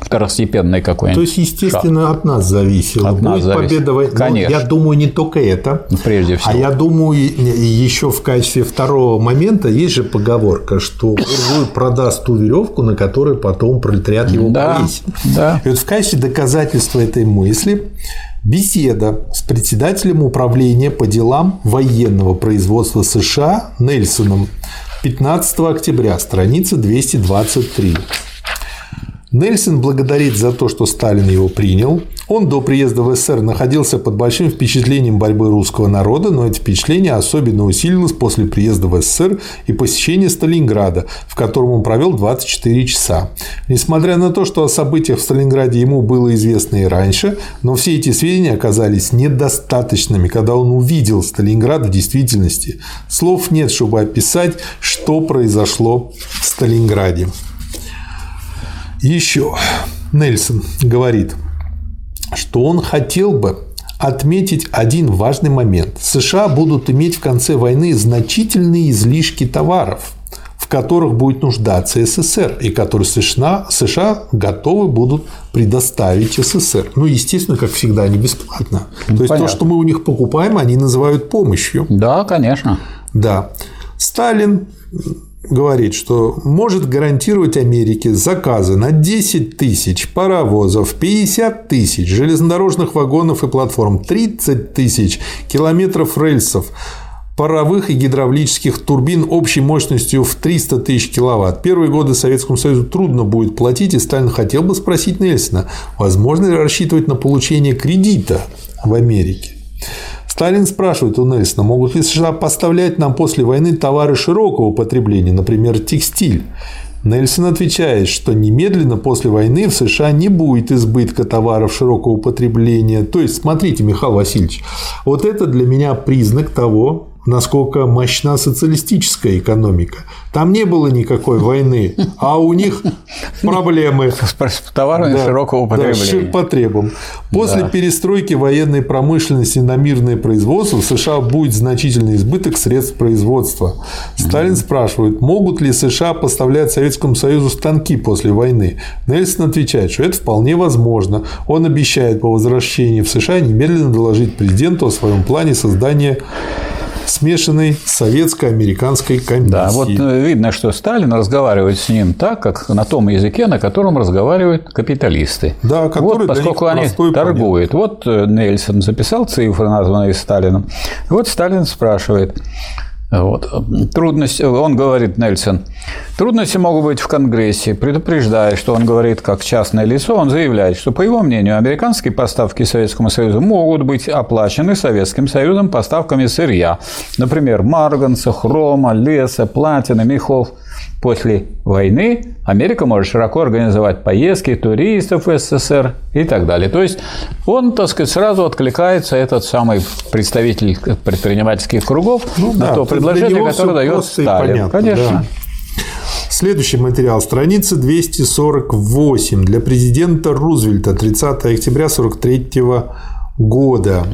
второстепенный 0.00 0.82
какой-нибудь. 0.82 1.16
То 1.16 1.20
есть, 1.22 1.38
естественно, 1.38 2.08
шаг. 2.08 2.18
от 2.18 2.24
нас 2.24 2.46
зависело. 2.46 3.10
От 3.10 3.22
нас 3.22 3.42
Будет 3.42 3.54
победа 3.54 3.92
войны. 3.92 4.12
Конечно. 4.12 4.50
я 4.50 4.60
думаю, 4.60 4.98
не 4.98 5.06
только 5.06 5.40
это. 5.40 5.86
Прежде 6.02 6.36
всего. 6.36 6.52
А 6.52 6.56
я 6.56 6.70
думаю, 6.70 7.18
еще 7.18 8.10
в 8.10 8.22
качестве 8.22 8.64
второго 8.64 9.20
момента 9.20 9.68
есть 9.68 9.94
же 9.94 10.04
поговорка, 10.04 10.80
что 10.80 11.08
буржуй 11.08 11.66
продаст 11.72 12.24
ту 12.24 12.36
веревку, 12.36 12.82
на 12.82 12.96
которой 12.96 13.36
потом 13.36 13.80
пролетариат 13.80 14.30
его 14.30 14.50
да, 14.50 14.76
повесит. 14.76 15.04
Да. 15.36 15.60
И 15.64 15.68
вот 15.68 15.78
в 15.78 15.84
качестве 15.84 16.18
доказательства 16.18 17.00
этой 17.00 17.24
мысли 17.24 17.90
Беседа 18.44 19.20
с 19.32 19.40
председателем 19.42 20.24
управления 20.24 20.90
по 20.90 21.06
делам 21.06 21.60
военного 21.62 22.34
производства 22.34 23.02
США 23.02 23.70
Нельсоном 23.78 24.48
15 25.04 25.60
октября, 25.60 26.18
страница 26.18 26.76
223. 26.76 27.96
Нельсон 29.32 29.80
благодарит 29.80 30.36
за 30.36 30.52
то, 30.52 30.68
что 30.68 30.84
Сталин 30.84 31.26
его 31.26 31.48
принял. 31.48 32.02
Он 32.28 32.50
до 32.50 32.60
приезда 32.60 33.02
в 33.02 33.16
СССР 33.16 33.40
находился 33.40 33.98
под 33.98 34.14
большим 34.14 34.50
впечатлением 34.50 35.18
борьбы 35.18 35.48
русского 35.48 35.88
народа, 35.88 36.30
но 36.30 36.46
это 36.46 36.58
впечатление 36.58 37.14
особенно 37.14 37.64
усилилось 37.64 38.12
после 38.12 38.44
приезда 38.44 38.88
в 38.88 39.00
СССР 39.00 39.40
и 39.66 39.72
посещения 39.72 40.28
Сталинграда, 40.28 41.06
в 41.26 41.34
котором 41.34 41.70
он 41.70 41.82
провел 41.82 42.12
24 42.12 42.86
часа. 42.86 43.30
Несмотря 43.68 44.18
на 44.18 44.30
то, 44.32 44.44
что 44.44 44.64
о 44.64 44.68
событиях 44.68 45.18
в 45.18 45.22
Сталинграде 45.22 45.80
ему 45.80 46.02
было 46.02 46.34
известно 46.34 46.82
и 46.82 46.84
раньше, 46.84 47.38
но 47.62 47.74
все 47.74 47.96
эти 47.96 48.12
сведения 48.12 48.52
оказались 48.52 49.12
недостаточными, 49.12 50.28
когда 50.28 50.56
он 50.56 50.72
увидел 50.72 51.22
Сталинград 51.22 51.86
в 51.86 51.90
действительности. 51.90 52.80
Слов 53.08 53.50
нет, 53.50 53.70
чтобы 53.70 54.00
описать, 54.00 54.58
что 54.78 55.22
произошло 55.22 56.12
в 56.18 56.44
Сталинграде. 56.44 57.28
Еще 59.02 59.52
Нельсон 60.12 60.62
говорит, 60.80 61.34
что 62.34 62.64
он 62.64 62.80
хотел 62.80 63.32
бы 63.32 63.58
отметить 63.98 64.68
один 64.70 65.10
важный 65.10 65.50
момент. 65.50 65.98
США 66.00 66.48
будут 66.48 66.88
иметь 66.88 67.16
в 67.16 67.20
конце 67.20 67.56
войны 67.56 67.94
значительные 67.94 68.90
излишки 68.90 69.44
товаров, 69.44 70.12
в 70.56 70.68
которых 70.68 71.14
будет 71.14 71.42
нуждаться 71.42 72.04
СССР, 72.04 72.58
и 72.60 72.70
которые 72.70 73.06
США, 73.06 73.66
США 73.70 74.24
готовы 74.30 74.86
будут 74.86 75.26
предоставить 75.52 76.34
СССР. 76.34 76.92
Ну, 76.94 77.06
естественно, 77.06 77.56
как 77.56 77.72
всегда, 77.72 78.06
не 78.06 78.18
бесплатно. 78.18 78.86
Ну, 79.08 79.16
То 79.16 79.22
есть 79.24 79.28
понятно. 79.28 79.48
то, 79.48 79.52
что 79.52 79.64
мы 79.64 79.76
у 79.76 79.82
них 79.82 80.04
покупаем, 80.04 80.58
они 80.58 80.76
называют 80.76 81.28
помощью. 81.28 81.86
Да, 81.88 82.22
конечно. 82.22 82.78
Да. 83.12 83.50
Сталин 83.98 84.68
говорит, 85.42 85.94
что 85.94 86.40
может 86.44 86.88
гарантировать 86.88 87.56
Америке 87.56 88.14
заказы 88.14 88.76
на 88.76 88.92
10 88.92 89.56
тысяч 89.56 90.08
паровозов, 90.12 90.94
50 90.94 91.68
тысяч 91.68 92.08
железнодорожных 92.08 92.94
вагонов 92.94 93.42
и 93.44 93.48
платформ, 93.48 94.04
30 94.04 94.74
тысяч 94.74 95.20
километров 95.48 96.16
рельсов, 96.16 96.66
паровых 97.36 97.90
и 97.90 97.94
гидравлических 97.94 98.78
турбин 98.78 99.26
общей 99.28 99.60
мощностью 99.60 100.22
в 100.22 100.34
300 100.34 100.78
тысяч 100.80 101.10
киловатт. 101.10 101.62
Первые 101.62 101.90
годы 101.90 102.14
Советскому 102.14 102.56
Союзу 102.56 102.84
трудно 102.84 103.24
будет 103.24 103.56
платить, 103.56 103.94
и 103.94 103.98
Сталин 103.98 104.28
хотел 104.28 104.62
бы 104.62 104.74
спросить 104.74 105.18
Нельсона, 105.18 105.68
возможно 105.98 106.46
ли 106.46 106.56
рассчитывать 106.56 107.08
на 107.08 107.14
получение 107.14 107.74
кредита 107.74 108.42
в 108.84 108.94
Америке. 108.94 109.56
Сталин 110.32 110.64
спрашивает 110.64 111.18
у 111.18 111.26
Нельсона, 111.26 111.62
могут 111.62 111.94
ли 111.94 112.00
США 112.00 112.32
поставлять 112.32 112.98
нам 112.98 113.14
после 113.14 113.44
войны 113.44 113.76
товары 113.76 114.16
широкого 114.16 114.72
потребления, 114.72 115.30
например, 115.30 115.78
текстиль. 115.78 116.44
Нельсон 117.04 117.44
отвечает, 117.44 118.08
что 118.08 118.32
немедленно 118.32 118.96
после 118.96 119.28
войны 119.28 119.68
в 119.68 119.74
США 119.74 120.10
не 120.10 120.28
будет 120.28 120.72
избытка 120.72 121.24
товаров 121.24 121.74
широкого 121.74 122.16
потребления. 122.16 123.04
То 123.04 123.20
есть, 123.20 123.42
смотрите, 123.42 123.84
Михаил 123.84 124.14
Васильевич, 124.14 124.64
вот 125.04 125.26
это 125.26 125.44
для 125.44 125.66
меня 125.66 125.92
признак 125.92 126.48
того, 126.48 127.08
насколько 127.26 127.86
мощна 127.86 128.36
социалистическая 128.36 129.38
экономика. 129.38 129.98
Там 130.32 130.52
не 130.52 130.64
было 130.64 130.88
никакой 130.88 131.38
войны, 131.38 131.94
а 132.16 132.38
у 132.38 132.52
них 132.52 132.82
проблемы. 133.42 134.12
С 134.12 134.62
товарами 134.74 135.14
да, 135.14 135.26
широкого 135.26 135.66
потребления. 135.66 136.26
Да, 136.26 136.32
потребам. 136.32 136.90
После 137.30 137.62
да. 137.62 137.68
перестройки 137.68 138.34
военной 138.34 138.82
промышленности 138.82 139.58
на 139.58 139.76
мирное 139.76 140.16
производство 140.16 140.78
в 140.78 140.84
США 140.84 141.20
будет 141.20 141.54
значительный 141.54 142.16
избыток 142.16 142.56
средств 142.56 142.94
производства. 142.94 143.84
Сталин 144.16 144.56
спрашивает, 144.56 145.20
могут 145.20 145.60
ли 145.60 145.72
США 145.72 146.14
поставлять 146.14 146.72
Советскому 146.72 147.14
Союзу 147.14 147.50
станки 147.50 147.96
после 147.96 148.32
войны. 148.32 148.78
Нельсон 149.06 149.50
отвечает, 149.50 149.92
что 149.92 150.02
это 150.02 150.16
вполне 150.16 150.56
возможно. 150.56 151.24
Он 151.46 151.66
обещает 151.66 152.20
по 152.20 152.32
возвращении 152.32 153.02
в 153.02 153.08
США 153.08 153.40
немедленно 153.40 153.92
доложить 153.92 154.36
президенту 154.36 154.86
о 154.86 154.90
своем 154.90 155.22
плане 155.22 155.54
создания 155.54 156.18
смешанной 157.06 157.76
советско-американской 157.84 159.18
комиссии. 159.18 159.50
Да, 159.50 159.70
вот 159.70 159.88
э, 159.88 160.20
видно, 160.20 160.52
что 160.52 160.72
Сталин 160.72 161.12
разговаривает 161.12 161.78
с 161.78 161.88
ним 161.88 162.14
так, 162.14 162.42
как 162.42 162.68
на 162.68 162.84
том 162.84 163.08
языке, 163.08 163.46
на 163.46 163.58
котором 163.58 163.98
разговаривают 163.98 164.72
капиталисты. 164.72 165.54
Да, 165.62 165.88
вот, 165.88 166.26
поскольку 166.26 166.66
они 166.66 166.88
торгуют. 166.88 167.72
Понятно. 167.72 167.78
Вот 167.78 168.06
э, 168.06 168.26
Нельсон 168.26 168.82
записал 168.82 169.24
цифры, 169.24 169.68
названные 169.68 170.14
Сталином. 170.14 170.66
Вот 171.08 171.28
Сталин 171.28 171.64
спрашивает, 171.64 172.40
вот. 173.12 173.46
Трудности, 173.92 174.42
он 174.42 174.74
говорит, 174.74 175.18
Нельсон, 175.18 175.60
трудности 176.16 176.56
могут 176.56 176.84
быть 176.84 177.00
в 177.00 177.08
Конгрессе, 177.08 177.74
предупреждая, 177.74 178.56
что 178.56 178.74
он 178.74 178.86
говорит 178.86 179.20
как 179.20 179.44
частное 179.44 179.84
лицо, 179.84 180.16
он 180.16 180.30
заявляет, 180.30 180.78
что, 180.78 180.92
по 180.92 181.02
его 181.02 181.22
мнению, 181.22 181.58
американские 181.58 182.12
поставки 182.14 182.62
Советскому 182.62 183.10
Союзу 183.10 183.42
могут 183.42 183.82
быть 183.82 184.08
оплачены 184.08 184.74
Советским 184.74 185.28
Союзом 185.28 185.68
поставками 185.68 186.24
сырья, 186.24 186.78
например, 187.18 187.62
марганца, 187.62 188.32
хрома, 188.32 188.94
леса, 188.94 189.44
платины, 189.44 190.04
мехов– 190.04 190.52
После 191.02 191.46
войны 191.64 192.36
Америка 192.44 192.86
может 192.86 193.10
широко 193.10 193.40
организовать 193.40 194.04
поездки 194.04 194.54
туристов 194.54 195.26
в 195.26 195.36
СССР 195.36 195.96
и 196.14 196.22
так 196.22 196.46
далее. 196.46 196.68
То 196.68 196.80
есть 196.80 197.00
он, 197.44 197.72
так 197.72 197.88
сказать, 197.88 198.08
сразу 198.08 198.44
откликается, 198.44 199.16
этот 199.16 199.42
самый 199.42 199.80
представитель 200.12 200.78
предпринимательских 201.04 201.84
кругов, 201.84 202.22
ну, 202.38 202.52
на 202.52 202.66
да, 202.66 202.74
то 202.76 202.84
предложение, 202.84 203.44
которое 203.44 203.74
дает 203.74 204.04
Сталин. 204.04 204.48
Понятно, 204.48 204.70
Конечно. 204.70 205.10
Да. 205.10 205.24
Следующий 206.30 206.76
материал. 206.76 207.20
Страница 207.20 207.74
248 207.74 209.44
для 209.44 209.58
президента 209.58 210.32
Рузвельта 210.32 210.94
30 210.94 211.22
октября 211.46 211.86
1943 211.86 212.62
года. 213.38 214.04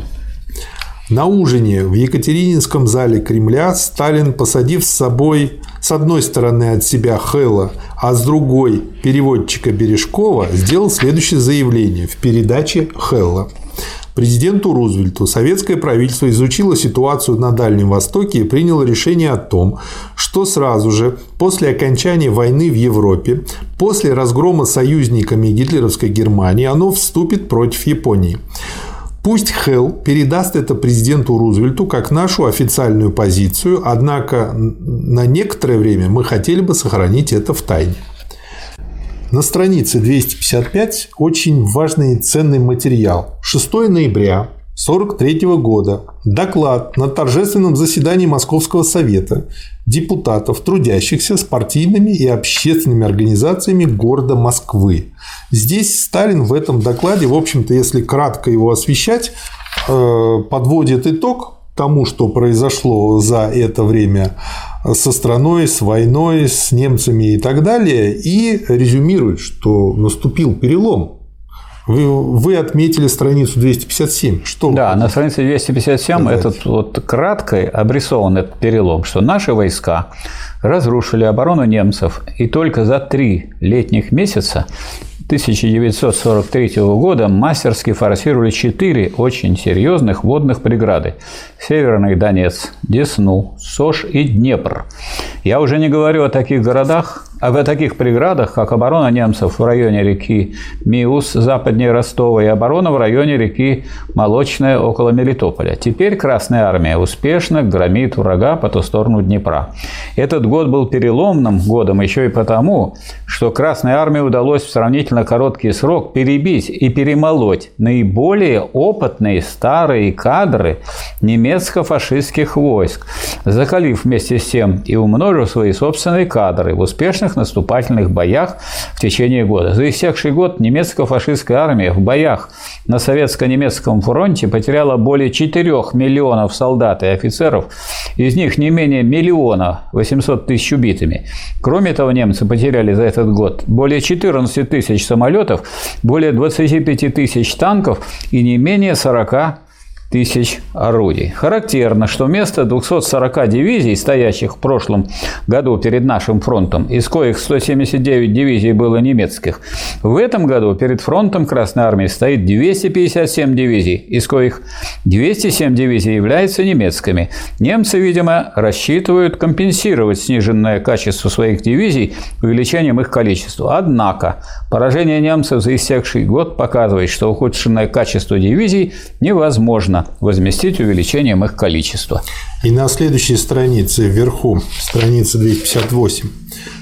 На 1.11 1.25
ужине 1.25 1.85
в 1.85 1.95
Екатерининском 1.95 2.87
зале 2.87 3.21
Кремля 3.21 3.75
Сталин, 3.75 4.35
посадив 4.35 4.85
с 4.85 4.91
собой 4.91 5.55
с 5.81 5.91
одной 5.91 6.21
стороны 6.21 6.75
от 6.75 6.85
себя 6.85 7.17
Хэлла, 7.17 7.73
а 7.97 8.13
с 8.13 8.23
другой 8.23 8.83
переводчика 9.03 9.73
Бережкова, 9.73 10.49
сделал 10.53 10.91
следующее 10.91 11.41
заявление 11.41 12.07
в 12.07 12.17
передаче 12.19 12.91
Хэлла. 12.95 13.49
Президенту 14.15 14.75
Рузвельту 14.75 15.27
советское 15.27 15.79
правительство 15.79 16.29
изучило 16.29 16.77
ситуацию 16.77 17.39
на 17.39 17.53
Дальнем 17.53 17.89
Востоке 17.89 18.41
и 18.41 18.45
приняло 18.45 18.83
решение 18.83 19.31
о 19.31 19.39
том, 19.39 19.79
что 20.15 20.45
сразу 20.45 20.91
же 20.91 21.17
после 21.39 21.71
окончания 21.71 22.29
войны 22.29 22.71
в 22.71 22.75
Европе, 22.75 23.45
после 23.79 24.13
разгрома 24.13 24.67
союзниками 24.67 25.49
гитлеровской 25.49 26.11
Германии, 26.11 26.67
оно 26.67 26.91
вступит 26.93 27.49
против 27.49 27.87
Японии. 27.87 28.39
Пусть 29.23 29.53
Хелл 29.53 29.91
передаст 29.91 30.57
это 30.57 30.75
президенту 30.75 31.37
Рузвельту 31.37 31.87
как 31.87 32.11
нашу 32.11 32.47
официальную 32.47 33.11
позицию, 33.11 33.83
однако 33.85 34.53
на 34.55 35.27
некоторое 35.27 35.79
время 35.79 36.09
мы 36.09 36.25
хотели 36.25 36.61
бы 36.61 36.75
сохранить 36.75 37.33
это 37.33 37.53
в 37.53 37.63
тайне. 37.63 37.95
На 39.31 39.43
странице 39.43 40.01
255 40.01 41.11
очень 41.19 41.65
важный 41.65 42.15
и 42.15 42.19
ценный 42.19 42.59
материал. 42.59 43.39
6 43.43 43.73
ноября 43.91 44.49
1943 44.79 45.57
года. 45.57 46.05
Доклад 46.25 46.97
на 46.97 47.09
торжественном 47.09 47.77
заседании 47.77 48.27
Московского 48.27 48.85
совета 48.85 49.49
депутатов, 49.89 50.61
трудящихся 50.61 51.37
с 51.37 51.45
партийными 51.45 52.11
и 52.11 52.27
общественными 52.27 53.07
организациями 53.07 53.85
города 53.85 54.35
Москвы. 54.35 55.13
Здесь 55.51 56.03
Сталин 56.03 56.45
в 56.45 56.53
этом 56.53 56.81
докладе, 56.81 57.27
в 57.27 57.35
общем-то, 57.35 57.73
если 57.73 58.03
кратко 58.03 58.51
его 58.51 58.71
освещать, 58.71 59.33
э, 59.89 60.39
подводит 60.51 61.07
итог 61.07 61.55
тому, 61.75 62.05
что 62.05 62.29
произошло 62.29 63.21
за 63.21 63.43
это 63.47 63.85
время 63.85 64.37
со 64.93 65.13
страной, 65.13 65.67
с 65.67 65.81
войной, 65.81 66.49
с 66.49 66.73
немцами 66.73 67.35
и 67.35 67.39
так 67.39 67.63
далее, 67.63 68.15
и 68.15 68.65
резюмирует, 68.69 69.41
что 69.41 69.95
наступил 69.95 70.55
перелом 70.55 71.18
вы, 71.89 72.39
вы 72.39 72.57
отметили 72.57 73.07
страницу 73.07 73.59
257. 73.59 74.45
Что? 74.45 74.71
Да, 74.71 74.95
на 74.95 75.09
странице 75.09 75.43
257 75.43 76.17
сказать? 76.19 76.39
этот 76.39 76.65
вот 76.67 77.03
краткой 77.05 77.65
обрисован 77.65 78.37
этот 78.37 78.59
перелом, 78.59 79.05
что 79.05 79.23
наши 79.23 79.55
войска 79.55 80.09
разрушили 80.63 81.25
оборону 81.25 81.65
немцев 81.65 82.23
и 82.37 82.47
только 82.47 82.85
за 82.85 83.01
три 83.01 83.55
летних 83.61 84.13
месяца 84.13 84.67
1943 85.29 86.77
года 86.77 87.29
мастерски 87.29 87.93
форсировали 87.93 88.51
четыре 88.51 89.13
очень 89.17 89.59
серьезных 89.59 90.25
водных 90.25 90.63
преграды– 90.63 91.17
Северный 91.61 92.17
Донец, 92.17 92.73
Десну, 92.83 93.55
Сош 93.59 94.07
и 94.07 94.25
Днепр. 94.25 94.87
Я 95.45 95.61
уже 95.61 95.79
не 95.79 95.91
говорю 95.91 96.25
о 96.25 96.31
таких 96.31 96.63
городах, 96.63 97.28
а 97.41 97.51
в 97.51 97.65
таких 97.65 97.97
преградах, 97.97 98.55
как 98.55 98.73
оборона 98.73 99.11
немцев 99.11 99.59
в 99.59 99.65
районе 99.65 100.03
реки 100.03 100.55
Миус, 100.85 101.33
западнее 101.33 101.93
Ростова, 101.93 102.43
и 102.43 102.47
оборона 102.47 102.91
в 102.91 102.97
районе 102.97 103.37
реки 103.37 103.85
Молочная 104.15 104.79
около 104.79 105.11
Мелитополя. 105.11 105.77
Теперь 105.77 106.17
Красная 106.17 106.65
Армия 106.65 106.97
успешно 106.97 107.63
громит 107.63 108.17
врага 108.17 108.57
по 108.57 108.69
ту 108.69 108.83
сторону 108.83 109.23
Днепра. 109.23 109.71
Этот 110.17 110.47
год 110.47 110.69
был 110.69 110.87
переломным 110.87 111.59
годом 111.59 112.01
еще 112.01 112.27
и 112.27 112.29
потому, 112.29 112.97
что 113.27 113.51
Красной 113.51 113.93
Армии 113.93 114.21
удалось 114.21 114.65
в 114.65 114.71
сравнительно 114.71 115.25
короткий 115.25 115.73
срок 115.73 116.13
перебить 116.13 116.71
и 116.71 116.89
перемолоть 116.89 117.71
наиболее 117.79 118.63
опытные 118.63 119.43
старые 119.43 120.13
кадры 120.13 120.79
немецко-фашистских 121.21 122.57
войск, 122.57 123.07
закалив 123.45 124.05
вместе 124.05 124.39
с 124.39 124.47
тем 124.47 124.83
и 124.85 124.97
умножив 124.97 125.51
свои 125.51 125.73
собственные 125.73 126.27
кадры 126.27 126.75
в 126.75 126.81
успешных 126.81 127.28
успешных 127.29 127.37
наступательных 127.37 128.11
боях 128.11 128.57
в 128.95 129.01
течение 129.01 129.45
года. 129.45 129.75
За 129.75 129.89
истекший 129.89 130.33
год 130.33 130.61
немецко-фашистская 130.61 131.59
армия 131.59 131.93
в 131.93 132.01
боях 132.01 132.51
на 132.87 132.99
советско-немецком 132.99 134.01
фронте 134.01 134.49
потеряла 134.49 134.97
более 134.97 135.31
4 135.31 135.71
миллионов 135.95 136.55
солдат 136.55 137.03
и 137.03 137.07
офицеров, 137.07 137.67
из 138.17 138.37
них 138.37 138.59
не 138.59 138.71
менее 138.71 139.03
миллиона 139.03 139.81
800 139.93 140.47
тысяч 140.47 140.73
убитыми. 140.73 141.27
Кроме 141.63 141.93
того, 141.93 142.13
немцы 142.13 142.47
потеряли 142.47 142.95
за 142.95 143.05
этот 143.05 143.33
год 143.33 143.65
более 143.67 144.01
14 144.01 144.69
тысяч 144.69 145.07
самолетов, 145.07 145.63
более 146.03 146.33
25 146.33 147.15
тысяч 147.15 147.55
танков 147.55 147.99
и 148.33 148.43
не 148.43 148.59
менее 148.59 148.95
40 148.95 149.68
тысяч 150.11 150.61
орудий. 150.73 151.29
Характерно, 151.29 152.07
что 152.07 152.25
вместо 152.25 152.65
240 152.65 153.49
дивизий, 153.49 153.95
стоящих 153.95 154.57
в 154.57 154.59
прошлом 154.59 155.07
году 155.47 155.77
перед 155.77 156.05
нашим 156.05 156.41
фронтом, 156.41 156.85
из 156.85 157.09
коих 157.09 157.39
179 157.39 158.33
дивизий 158.33 158.73
было 158.73 158.97
немецких, 158.97 159.61
в 160.03 160.17
этом 160.17 160.47
году 160.47 160.75
перед 160.75 161.03
фронтом 161.03 161.45
Красной 161.45 161.85
Армии 161.85 162.07
стоит 162.07 162.47
257 162.47 163.55
дивизий, 163.55 163.97
из 163.97 164.27
коих 164.27 164.63
207 165.05 165.75
дивизий 165.75 166.15
являются 166.15 166.65
немецкими. 166.65 167.29
Немцы, 167.61 167.99
видимо, 167.99 168.53
рассчитывают 168.57 169.37
компенсировать 169.37 170.19
сниженное 170.19 170.81
качество 170.81 171.29
своих 171.29 171.61
дивизий 171.61 172.15
увеличением 172.43 172.99
их 173.01 173.11
количества. 173.11 173.77
Однако 173.77 174.43
поражение 174.71 175.21
немцев 175.21 175.63
за 175.63 175.75
истекший 175.75 176.25
год 176.25 176.57
показывает, 176.57 177.11
что 177.11 177.31
ухудшенное 177.31 177.89
качество 177.89 178.39
дивизий 178.39 178.95
невозможно 179.21 179.98
можно 179.99 180.15
возместить 180.21 180.81
увеличением 180.81 181.45
их 181.45 181.57
количества. 181.57 182.23
И 182.65 182.71
на 182.71 182.89
следующей 182.89 183.37
странице, 183.37 184.09
вверху, 184.09 184.63
страница 184.81 185.39
258, 185.39 186.29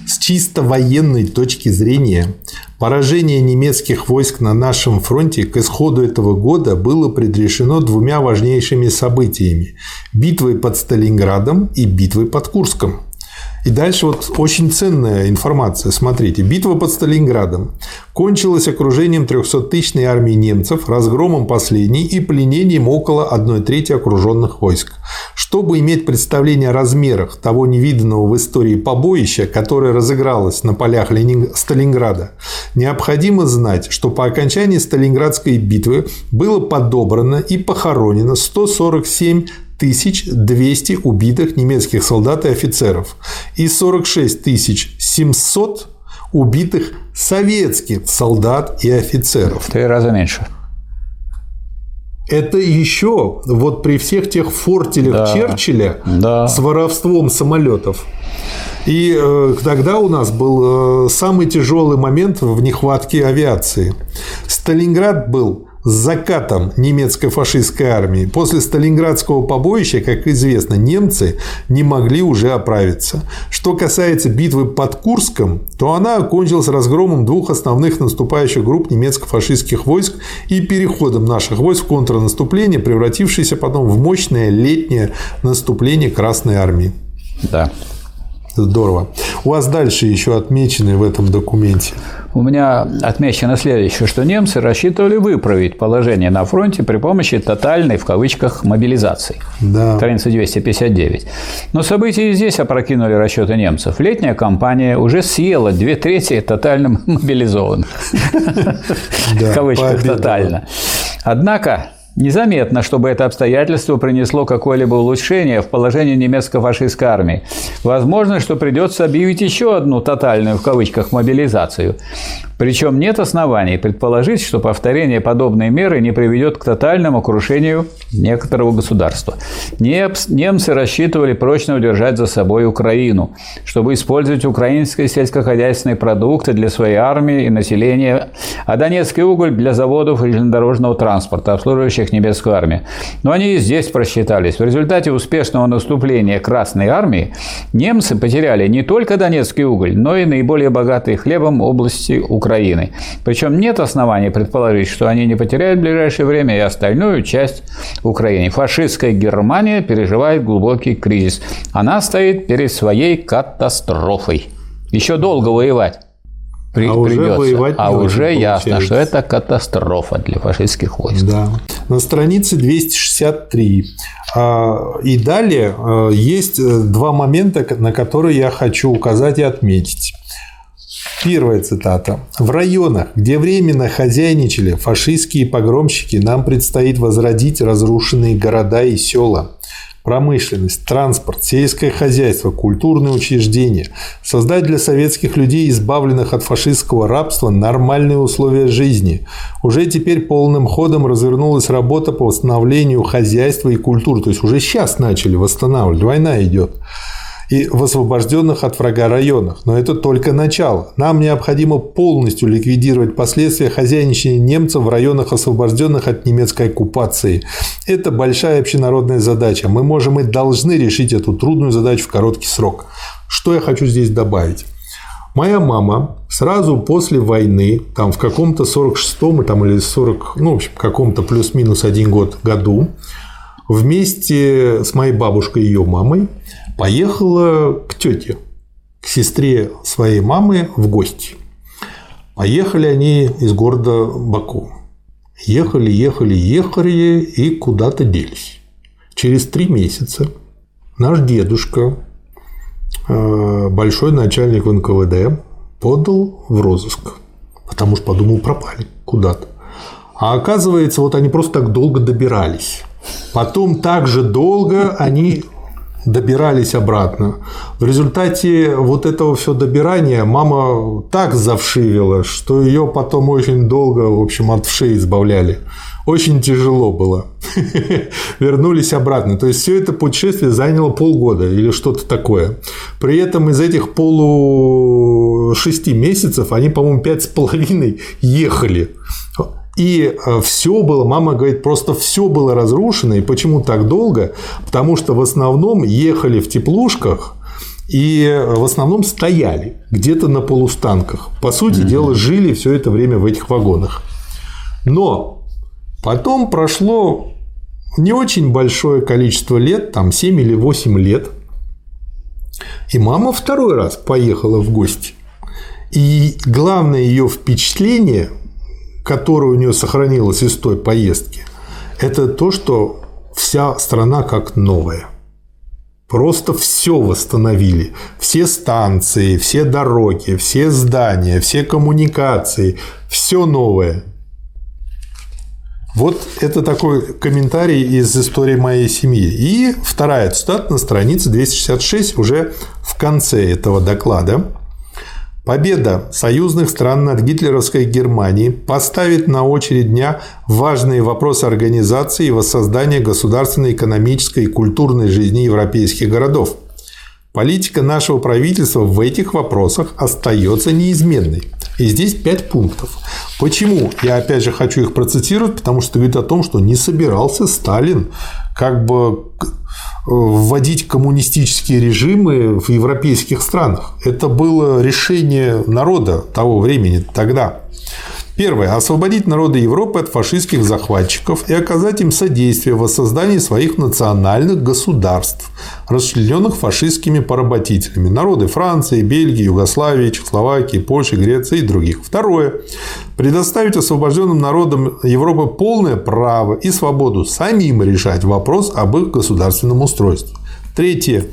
с 0.07 0.19
чисто 0.19 0.63
военной 0.63 1.27
точки 1.27 1.69
зрения, 1.69 2.35
поражение 2.79 3.41
немецких 3.41 4.09
войск 4.09 4.41
на 4.41 4.55
нашем 4.55 5.01
фронте 5.01 5.45
к 5.45 5.57
исходу 5.57 6.03
этого 6.03 6.35
года 6.35 6.77
было 6.77 7.09
предрешено 7.09 7.81
двумя 7.81 8.21
важнейшими 8.21 8.89
событиями– 8.89 9.77
битвой 10.13 10.59
под 10.59 10.77
Сталинградом 10.77 11.71
и 11.75 11.85
битвой 11.85 12.27
под 12.27 12.49
Курском. 12.49 13.06
И 13.67 13.71
дальше 13.71 14.07
вот 14.07 14.31
очень 14.37 14.71
ценная 14.71 15.29
информация. 15.29 15.91
Смотрите, 15.91 16.43
битва 16.43 16.77
под 16.77 16.89
Сталинградом 16.89 17.73
кончилась 18.13 18.69
окружением 18.69 19.25
300-тысячной 19.25 20.05
армии 20.05 20.35
немцев, 20.35 20.89
разгромом 20.89 21.49
последней 21.49 22.05
и 22.05 22.21
пленением 22.21 22.87
около 22.87 23.29
1 23.29 23.65
трети 23.65 23.91
окруженных 23.91 24.63
войск. 24.63 24.93
Чтобы 25.35 25.81
иметь 25.81 26.07
представление 26.07 26.71
о 26.71 26.75
размерах 26.75 27.39
того 27.39 27.67
невиданного 27.67 28.29
в 28.29 28.37
истории 28.37 28.77
побоища, 28.77 29.49
которое 29.49 29.93
разыгралось 29.93 30.63
на 30.63 30.73
полях 30.73 31.11
Ленинг... 31.11 31.57
Сталинграда, 31.57 32.31
необходимо 32.77 33.47
знать, 33.47 33.89
что 33.91 34.11
по 34.11 34.27
окончании 34.27 34.79
Сталинградской 34.79 35.59
битвы 35.59 36.07
было 36.31 36.61
подобрано 36.61 37.41
и 37.41 37.59
похоронено 37.59 38.37
147 38.37 39.47
200 39.79 41.01
убитых 41.05 41.57
немецких 41.57 42.03
солдат 42.03 42.45
и 42.45 42.49
офицеров 42.49 43.17
и 43.57 43.69
46 43.69 44.45
700 44.99 45.89
убитых 46.33 46.93
советских 47.15 48.09
солдат 48.09 48.85
и 48.85 48.91
офицеров. 48.91 49.67
Три 49.67 49.87
раза 49.87 50.11
меньше. 50.11 50.47
Это 52.29 52.59
еще 52.59 53.41
вот 53.47 53.83
при 53.85 53.99
всех 53.99 54.29
тех 54.29 54.51
фортелях 54.51 55.13
да, 55.13 55.33
Черчилля 55.33 56.01
да. 56.05 56.49
с 56.49 56.59
воровством 56.59 57.31
самолетов. 57.31 58.05
И 58.85 59.17
э, 59.17 59.55
тогда 59.63 59.99
у 59.99 60.09
нас 60.09 60.33
был 60.33 61.07
э, 61.07 61.09
самый 61.09 61.47
тяжелый 61.47 61.97
момент 61.97 62.41
в 62.41 62.61
нехватке 62.61 63.25
авиации. 63.25 63.95
Сталинград 64.49 65.31
был 65.31 65.66
с 65.87 65.91
закатом 65.91 66.73
немецкой 66.77 67.29
фашистской 67.29 67.87
армии 67.87 68.27
после 68.27 68.61
Сталинградского 68.61 69.43
побоища, 69.43 70.01
как 70.01 70.27
известно, 70.27 70.75
немцы 70.75 71.39
не 71.69 71.85
могли 71.85 72.23
уже 72.23 72.51
оправиться. 72.51 73.23
Что 73.51 73.77
касается 73.77 74.29
битвы 74.29 74.65
под 74.65 74.97
Курском, 74.97 75.61
то 75.79 75.93
она 75.93 76.17
окончилась 76.17 76.67
разгромом 76.67 77.25
двух 77.25 77.51
основных 77.51 78.01
наступающих 78.01 78.65
групп 78.65 78.91
немецко-фашистских 78.91 79.87
войск 79.87 80.15
и 80.49 80.61
переходом 80.61 81.25
наших 81.25 81.59
войск 81.59 81.85
в 81.85 81.87
контрнаступление, 81.87 82.81
превратившееся 82.81 83.55
потом 83.55 83.87
в 83.87 83.97
мощное 84.01 84.51
летнее 84.51 85.13
наступление 85.45 86.11
Красной 86.11 86.57
армии. 86.57 86.91
Да. 87.53 87.71
Здорово. 88.57 89.09
У 89.45 89.51
вас 89.51 89.69
дальше 89.69 90.07
еще 90.07 90.37
отмечены 90.37 90.97
в 90.97 91.05
этом 91.05 91.31
документе 91.31 91.93
у 92.37 92.43
меня 92.43 92.87
отмечено 93.01 93.57
следующее, 93.57 94.07
что 94.07 94.23
немцы 94.23 94.61
рассчитывали 94.61 95.17
выправить 95.17 95.79
положение 95.79 96.29
на 96.29 96.45
фронте 96.45 96.83
при 96.83 96.99
помощи 96.99 97.39
тотальной, 97.39 97.97
в 97.97 98.05
кавычках, 98.05 98.63
мобилизации. 98.63 99.37
Да. 99.63 99.97
Страница 99.97 100.29
259. 100.29 101.27
Но 101.73 101.83
события 101.83 102.31
и 102.31 102.35
здесь 102.35 102.61
опрокинули 102.61 103.15
расчеты 103.15 103.57
немцев. 103.57 104.01
Летняя 104.01 104.35
кампания 104.35 104.99
уже 104.99 105.23
съела 105.23 105.73
две 105.73 105.97
трети 105.97 106.43
тотально 106.43 107.01
мобилизованных. 107.07 107.89
В 109.33 109.55
кавычках 109.55 110.03
тотально. 110.03 110.67
Однако 111.25 111.87
Незаметно, 112.17 112.83
чтобы 112.83 113.11
это 113.11 113.27
обстоятельство 113.27 113.99
принесло 113.99 114.47
какое-либо 114.47 114.95
улучшение 114.95 115.61
в 115.61 115.67
положении 115.67 116.15
немецко-фашистской 116.15 117.09
армии. 117.09 117.43
Возможно, 117.85 118.41
что 118.41 118.57
придется 118.57 119.05
объявить 119.05 119.43
еще 119.43 119.77
одну 119.77 120.01
тотальную 120.01 120.57
в 120.57 120.63
кавычках 120.63 121.13
мобилизацию. 121.13 121.97
Причем 122.59 122.99
нет 122.99 123.21
оснований 123.21 123.77
предположить, 123.77 124.41
что 124.41 124.61
повторение 124.61 125.21
подобной 125.21 125.69
меры 125.69 126.01
не 126.01 126.13
приведет 126.13 126.57
к 126.57 126.65
тотальному 126.65 127.21
крушению 127.21 127.87
некоторого 128.15 128.73
государства. 128.73 129.35
Немцы 129.79 130.73
рассчитывали 130.73 131.35
прочно 131.35 131.75
удержать 131.77 132.17
за 132.17 132.25
собой 132.25 132.65
Украину, 132.65 133.33
чтобы 133.67 133.93
использовать 133.93 134.47
украинские 134.47 135.09
сельскохозяйственные 135.09 135.97
продукты 135.97 136.55
для 136.55 136.71
своей 136.71 136.97
армии 136.97 137.45
и 137.45 137.51
населения, 137.51 138.31
а 138.65 138.79
донецкий 138.79 139.23
уголь 139.23 139.51
для 139.51 139.75
заводов 139.75 140.25
и 140.25 140.33
железнодорожного 140.33 140.95
транспорта, 140.95 141.53
обслуживающих 141.53 142.06
немецкую 142.13 142.55
армию. 142.55 142.83
Но 143.23 143.33
они 143.33 143.55
и 143.55 143.59
здесь 143.59 143.89
просчитались. 143.89 144.59
В 144.59 144.65
результате 144.65 145.13
успешного 145.13 145.67
наступления 145.67 146.41
Красной 146.41 146.89
армии 146.89 147.35
немцы 147.73 148.17
потеряли 148.17 148.69
не 148.69 148.83
только 148.83 149.17
донецкий 149.17 149.65
уголь, 149.65 149.97
но 149.97 150.17
и 150.17 150.25
наиболее 150.25 150.71
богатые 150.71 151.17
хлебом 151.17 151.61
области 151.61 152.19
Украины. 152.19 152.93
Причем 153.25 153.59
нет 153.59 153.81
оснований 153.81 154.31
предположить, 154.31 154.89
что 154.89 155.09
они 155.09 155.27
не 155.27 155.35
потеряют 155.35 155.79
в 155.79 155.83
ближайшее 155.83 156.27
время 156.27 156.57
и 156.57 156.61
остальную 156.61 157.23
часть 157.23 157.63
Украины. 158.03 158.51
Фашистская 158.51 159.13
Германия 159.13 159.83
переживает 159.83 160.45
глубокий 160.45 160.95
кризис. 160.95 161.43
Она 161.73 162.01
стоит 162.01 162.47
перед 162.47 162.73
своей 162.73 163.17
катастрофой. 163.17 164.49
Еще 164.91 165.17
долго 165.17 165.49
воевать 165.49 166.01
при, 166.77 166.89
а 166.89 167.03
придется. 167.03 167.23
Уже 167.23 167.39
воевать 167.39 167.75
а 167.79 167.91
уже 167.91 168.35
ясно, 168.35 168.81
что 168.81 168.95
это 168.95 169.23
катастрофа 169.23 170.19
для 170.19 170.39
фашистских 170.39 170.99
войск. 170.99 171.25
Да. 171.25 171.49
На 171.89 172.01
странице 172.01 172.57
263. 172.57 173.85
А, 174.35 174.99
и 175.05 175.19
далее 175.19 175.75
а, 175.79 176.11
есть 176.11 176.59
э, 176.59 176.81
два 176.81 177.13
момента, 177.13 177.65
на 177.79 177.93
которые 177.93 178.37
я 178.37 178.51
хочу 178.51 178.91
указать 178.91 179.39
и 179.39 179.43
отметить. 179.43 180.13
Первая 181.23 181.61
цитата. 181.63 182.21
«В 182.39 182.51
районах, 182.51 183.09
где 183.15 183.39
временно 183.39 183.89
хозяйничали 183.89 184.73
фашистские 184.73 185.47
погромщики, 185.47 186.17
нам 186.17 186.45
предстоит 186.45 186.99
возродить 186.99 187.61
разрушенные 187.61 188.37
города 188.37 188.83
и 188.83 188.97
села, 188.97 189.56
промышленность, 190.07 190.87
транспорт, 190.87 191.43
сельское 191.43 191.91
хозяйство, 191.91 192.53
культурные 192.53 193.13
учреждения, 193.13 193.89
создать 194.23 194.63
для 194.63 194.79
советских 194.79 195.37
людей, 195.37 195.69
избавленных 195.69 196.33
от 196.33 196.45
фашистского 196.45 197.09
рабства, 197.09 197.51
нормальные 197.51 198.17
условия 198.17 198.69
жизни. 198.69 199.27
Уже 199.65 199.85
теперь 199.87 200.21
полным 200.21 200.69
ходом 200.69 201.09
развернулась 201.09 201.71
работа 201.71 202.13
по 202.13 202.27
восстановлению 202.27 203.03
хозяйства 203.03 203.71
и 203.71 203.77
культуры. 203.77 204.23
То 204.23 204.31
есть 204.31 204.45
уже 204.45 204.61
сейчас 204.61 205.01
начали 205.01 205.35
восстанавливать, 205.35 206.05
война 206.05 206.41
идет 206.41 206.71
и 207.51 207.69
в 207.69 207.83
освобожденных 207.83 208.65
от 208.65 208.79
врага 208.79 209.09
районах. 209.09 209.63
Но 209.65 209.79
это 209.79 209.95
только 209.95 210.33
начало. 210.33 210.93
Нам 210.97 211.21
необходимо 211.21 211.79
полностью 211.79 212.49
ликвидировать 212.49 213.17
последствия 213.17 213.71
хозяйничания 213.71 214.39
немцев 214.39 214.83
в 214.83 214.89
районах, 214.89 215.33
освобожденных 215.33 216.09
от 216.09 216.27
немецкой 216.27 216.69
оккупации. 216.69 217.43
Это 217.87 218.11
большая 218.11 218.61
общенародная 218.61 219.21
задача. 219.21 219.69
Мы 219.69 219.83
можем 219.83 220.19
и 220.21 220.25
должны 220.25 220.73
решить 220.73 221.13
эту 221.13 221.33
трудную 221.33 221.73
задачу 221.73 222.05
в 222.05 222.09
короткий 222.09 222.47
срок. 222.47 222.87
Что 223.29 223.55
я 223.55 223.61
хочу 223.61 223.87
здесь 223.87 224.11
добавить? 224.11 224.65
Моя 225.37 225.61
мама 225.61 226.17
сразу 226.31 226.79
после 226.79 227.21
войны, 227.21 227.83
там 227.95 228.11
в 228.11 228.17
каком-то 228.17 228.65
46-м 228.65 229.45
там, 229.45 229.67
или 229.67 229.79
40, 229.79 230.37
ну, 230.37 230.53
в 230.53 230.55
общем, 230.55 230.71
каком-то 230.75 231.23
плюс-минус 231.23 231.85
один 231.85 232.11
год 232.11 232.39
году, 232.43 232.89
вместе 233.69 234.85
с 234.85 234.95
моей 234.95 235.13
бабушкой 235.13 235.63
и 235.63 235.67
ее 235.67 235.85
мамой 235.85 236.29
поехала 236.77 237.73
к 237.89 237.95
тете, 237.97 238.39
к 239.01 239.07
сестре 239.07 239.71
своей 239.85 240.21
мамы 240.21 240.71
в 240.77 240.89
гости. 240.89 241.37
Поехали 242.35 242.87
они 242.87 243.25
из 243.41 243.53
города 243.53 244.05
Баку. 244.05 244.71
Ехали, 245.45 245.91
ехали, 245.91 246.35
ехали 246.35 247.21
и 247.21 247.57
куда-то 247.57 248.05
делись. 248.05 248.61
Через 249.15 249.47
три 249.47 249.69
месяца 249.69 250.29
наш 250.99 251.21
дедушка, 251.21 251.97
э, 253.09 253.69
большой 253.71 254.13
начальник 254.13 254.67
НКВД, 254.67 255.43
подал 255.81 256.45
в 256.49 256.61
розыск, 256.61 257.15
потому 257.69 257.97
что 257.97 258.07
подумал, 258.07 258.39
пропали 258.39 258.87
куда-то. 259.05 259.49
А 260.15 260.35
оказывается, 260.35 261.01
вот 261.03 261.15
они 261.15 261.29
просто 261.29 261.61
так 261.61 261.73
долго 261.73 262.01
добирались. 262.01 262.83
Потом 263.33 263.81
так 263.81 264.07
же 264.07 264.23
долго 264.23 264.91
они 264.99 265.45
добирались 266.07 266.75
обратно. 266.75 267.37
В 267.79 267.85
результате 267.85 268.77
вот 268.77 269.07
этого 269.07 269.35
все 269.35 269.55
добирания 269.55 270.25
мама 270.25 271.03
так 271.11 271.35
завшивила, 271.35 272.25
что 272.25 272.63
ее 272.63 272.87
потом 272.87 273.29
очень 273.29 273.69
долго, 273.69 274.01
в 274.03 274.23
общем, 274.23 274.51
от 274.51 274.67
вшей 274.67 274.97
избавляли. 274.97 275.59
Очень 276.07 276.41
тяжело 276.41 276.93
было. 276.93 277.27
Вернулись 278.39 278.93
обратно. 278.93 279.37
То 279.37 279.49
есть 279.49 279.61
все 279.61 279.81
это 279.81 279.93
путешествие 279.93 280.53
заняло 280.53 280.91
полгода 280.91 281.49
или 281.49 281.73
что-то 281.73 282.07
такое. 282.07 282.61
При 283.01 283.19
этом 283.19 283.51
из 283.51 283.61
этих 283.61 283.93
полу 283.95 285.53
шести 285.57 285.93
месяцев 285.93 286.53
они, 286.53 286.69
по-моему, 286.69 287.03
пять 287.03 287.25
с 287.25 287.27
половиной 287.27 288.01
ехали. 288.21 288.95
И 289.77 290.17
э, 290.27 290.41
все 290.41 290.83
было, 290.83 291.05
мама 291.05 291.35
говорит, 291.35 291.63
просто 291.63 291.95
все 291.95 292.29
было 292.29 292.55
разрушено. 292.55 293.15
И 293.15 293.21
почему 293.21 293.61
так 293.61 293.89
долго? 293.89 294.33
Потому 294.65 294.97
что 294.97 295.15
в 295.15 295.21
основном 295.21 295.83
ехали 295.83 296.41
в 296.41 296.49
теплушках 296.49 297.37
и 297.89 298.25
э, 298.25 298.55
в 298.55 298.65
основном 298.65 299.05
стояли 299.05 299.77
где-то 299.91 300.29
на 300.29 300.41
полустанках. 300.41 301.29
По 301.43 301.53
сути 301.53 301.81
mm-hmm. 301.81 301.89
дела, 301.89 302.15
жили 302.15 302.55
все 302.55 302.73
это 302.73 302.91
время 302.91 303.19
в 303.19 303.27
этих 303.27 303.51
вагонах. 303.51 304.03
Но 304.87 305.43
потом 306.03 306.51
прошло 306.51 307.33
не 307.99 308.13
очень 308.13 308.53
большое 308.53 309.03
количество 309.03 309.59
лет, 309.59 309.93
там 309.93 310.11
7 310.11 310.41
или 310.41 310.55
8 310.55 310.99
лет, 310.99 311.31
и 312.93 312.99
мама 312.99 313.33
второй 313.33 313.75
раз 313.75 313.97
поехала 313.97 314.59
в 314.59 314.71
гости. 314.71 315.15
И 315.93 316.37
главное 316.45 317.01
ее 317.01 317.29
впечатление 317.29 318.31
которое 319.07 319.53
у 319.53 319.55
нее 319.55 319.73
сохранилось 319.73 320.43
из 320.43 320.57
той 320.57 320.77
поездки, 320.77 321.45
это 322.01 322.27
то, 322.27 322.51
что 322.51 323.03
вся 323.35 323.79
страна 323.79 324.25
как 324.25 324.57
новая. 324.57 325.07
Просто 326.09 326.53
все 326.53 327.01
восстановили. 327.01 327.95
Все 328.19 328.47
станции, 328.47 329.37
все 329.37 329.65
дороги, 329.65 330.35
все 330.37 330.71
здания, 330.71 331.41
все 331.41 331.63
коммуникации, 331.63 332.79
все 333.09 333.47
новое. 333.47 334.05
Вот 335.95 336.21
это 336.41 336.63
такой 336.63 337.15
комментарий 337.15 337.83
из 337.83 338.15
истории 338.17 338.57
моей 338.57 338.89
семьи. 338.89 339.25
И 339.25 339.75
вторая 339.85 340.31
цитата 340.31 340.73
на 340.73 340.79
странице 340.79 341.31
266 341.31 342.19
уже 342.19 342.55
в 342.83 342.99
конце 342.99 343.51
этого 343.53 343.81
доклада. 343.81 344.53
Победа 345.47 346.09
союзных 346.11 346.69
стран 346.69 347.05
над 347.05 347.21
гитлеровской 347.21 347.85
Германией 347.85 348.51
поставит 348.51 349.29
на 349.29 349.47
очередь 349.47 349.91
дня 349.91 350.21
важные 350.49 351.03
вопросы 351.03 351.45
организации 351.45 352.27
и 352.27 352.31
воссоздания 352.33 352.99
государственной, 352.99 353.73
экономической 353.73 354.43
и 354.43 354.49
культурной 354.49 355.07
жизни 355.07 355.43
европейских 355.43 356.11
городов. 356.11 356.57
Политика 357.33 357.83
нашего 357.83 358.19
правительства 358.19 358.81
в 358.81 358.99
этих 358.99 359.35
вопросах 359.35 359.95
остается 359.97 360.73
неизменной. 360.73 361.45
И 361.79 361.87
здесь 361.87 362.15
пять 362.15 362.49
пунктов. 362.49 362.99
Почему? 363.39 363.93
Я 364.03 364.17
опять 364.17 364.43
же 364.43 364.51
хочу 364.51 364.81
их 364.81 364.95
процитировать, 364.95 365.55
потому 365.59 365.81
что 365.81 366.01
говорит 366.01 366.17
о 366.17 366.25
том, 366.25 366.43
что 366.43 366.59
не 366.59 366.75
собирался 366.75 367.47
Сталин 367.47 368.11
как 368.57 368.85
бы 368.85 369.27
вводить 370.07 370.87
коммунистические 370.87 371.81
режимы 371.81 372.61
в 372.61 372.69
европейских 372.69 373.43
странах. 373.43 373.95
Это 374.05 374.29
было 374.29 374.81
решение 374.81 375.63
народа 375.67 376.19
того 376.21 376.61
времени, 376.61 377.05
тогда. 377.13 377.61
Первое. 378.37 378.77
Освободить 378.77 379.27
народы 379.27 379.61
Европы 379.61 379.99
от 379.99 380.11
фашистских 380.11 380.63
захватчиков 380.63 381.49
и 381.49 381.55
оказать 381.55 382.03
им 382.03 382.13
содействие 382.13 382.75
в 382.75 382.81
воссоздании 382.81 383.39
своих 383.39 383.79
национальных 383.79 384.63
государств, 384.63 385.51
расчлененных 385.89 386.55
фашистскими 386.55 387.21
поработителями. 387.21 388.11
Народы 388.11 388.47
Франции, 388.47 389.01
Бельгии, 389.01 389.45
Югославии, 389.45 390.11
Чехословакии, 390.11 390.77
Польши, 390.77 391.17
Греции 391.17 391.61
и 391.61 391.63
других. 391.63 392.01
Второе. 392.05 392.61
Предоставить 393.17 393.77
освобожденным 393.77 394.39
народам 394.39 394.99
Европы 395.03 395.47
полное 395.47 395.97
право 395.97 396.57
и 396.57 396.71
свободу 396.71 397.25
самим 397.25 397.83
решать 397.83 398.23
вопрос 398.23 398.71
об 398.75 398.99
их 398.99 399.13
государственном 399.13 399.81
устройстве. 399.81 400.37
Третье 400.75 401.25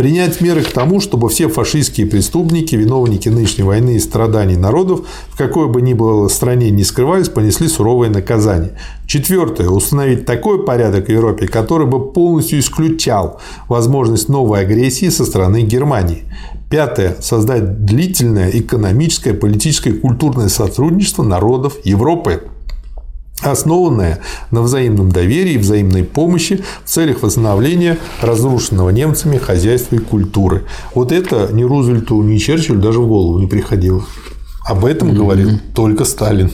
принять 0.00 0.40
меры 0.40 0.62
к 0.62 0.72
тому, 0.72 0.98
чтобы 0.98 1.28
все 1.28 1.50
фашистские 1.50 2.06
преступники, 2.06 2.74
виновники 2.74 3.28
нынешней 3.28 3.64
войны 3.64 3.96
и 3.96 4.00
страданий 4.00 4.56
народов, 4.56 5.02
в 5.28 5.36
какой 5.36 5.68
бы 5.68 5.82
ни 5.82 5.92
было 5.92 6.28
стране 6.28 6.70
не 6.70 6.84
скрывались, 6.84 7.28
понесли 7.28 7.68
суровое 7.68 8.08
наказание. 8.08 8.78
Четвертое. 9.06 9.68
Установить 9.68 10.24
такой 10.24 10.64
порядок 10.64 11.08
в 11.08 11.10
Европе, 11.10 11.46
который 11.46 11.86
бы 11.86 12.12
полностью 12.12 12.60
исключал 12.60 13.42
возможность 13.68 14.30
новой 14.30 14.62
агрессии 14.62 15.10
со 15.10 15.26
стороны 15.26 15.64
Германии. 15.64 16.24
Пятое. 16.70 17.16
Создать 17.20 17.84
длительное 17.84 18.48
экономическое, 18.48 19.34
политическое 19.34 19.90
и 19.90 19.98
культурное 19.98 20.48
сотрудничество 20.48 21.24
народов 21.24 21.74
Европы 21.84 22.44
основанная 23.42 24.20
на 24.50 24.62
взаимном 24.62 25.10
доверии 25.10 25.54
и 25.54 25.58
взаимной 25.58 26.04
помощи 26.04 26.64
в 26.84 26.88
целях 26.88 27.22
восстановления 27.22 27.98
разрушенного 28.20 28.90
немцами 28.90 29.38
хозяйства 29.38 29.96
и 29.96 29.98
культуры. 29.98 30.64
Вот 30.94 31.12
это 31.12 31.48
ни 31.52 31.62
Рузвельту, 31.62 32.22
ни 32.22 32.38
Черчиллю 32.38 32.80
даже 32.80 33.00
в 33.00 33.08
голову 33.08 33.38
не 33.38 33.46
приходило. 33.46 34.04
Об 34.64 34.84
этом 34.84 35.14
говорил 35.14 35.58
только 35.74 36.04
Сталин. 36.04 36.50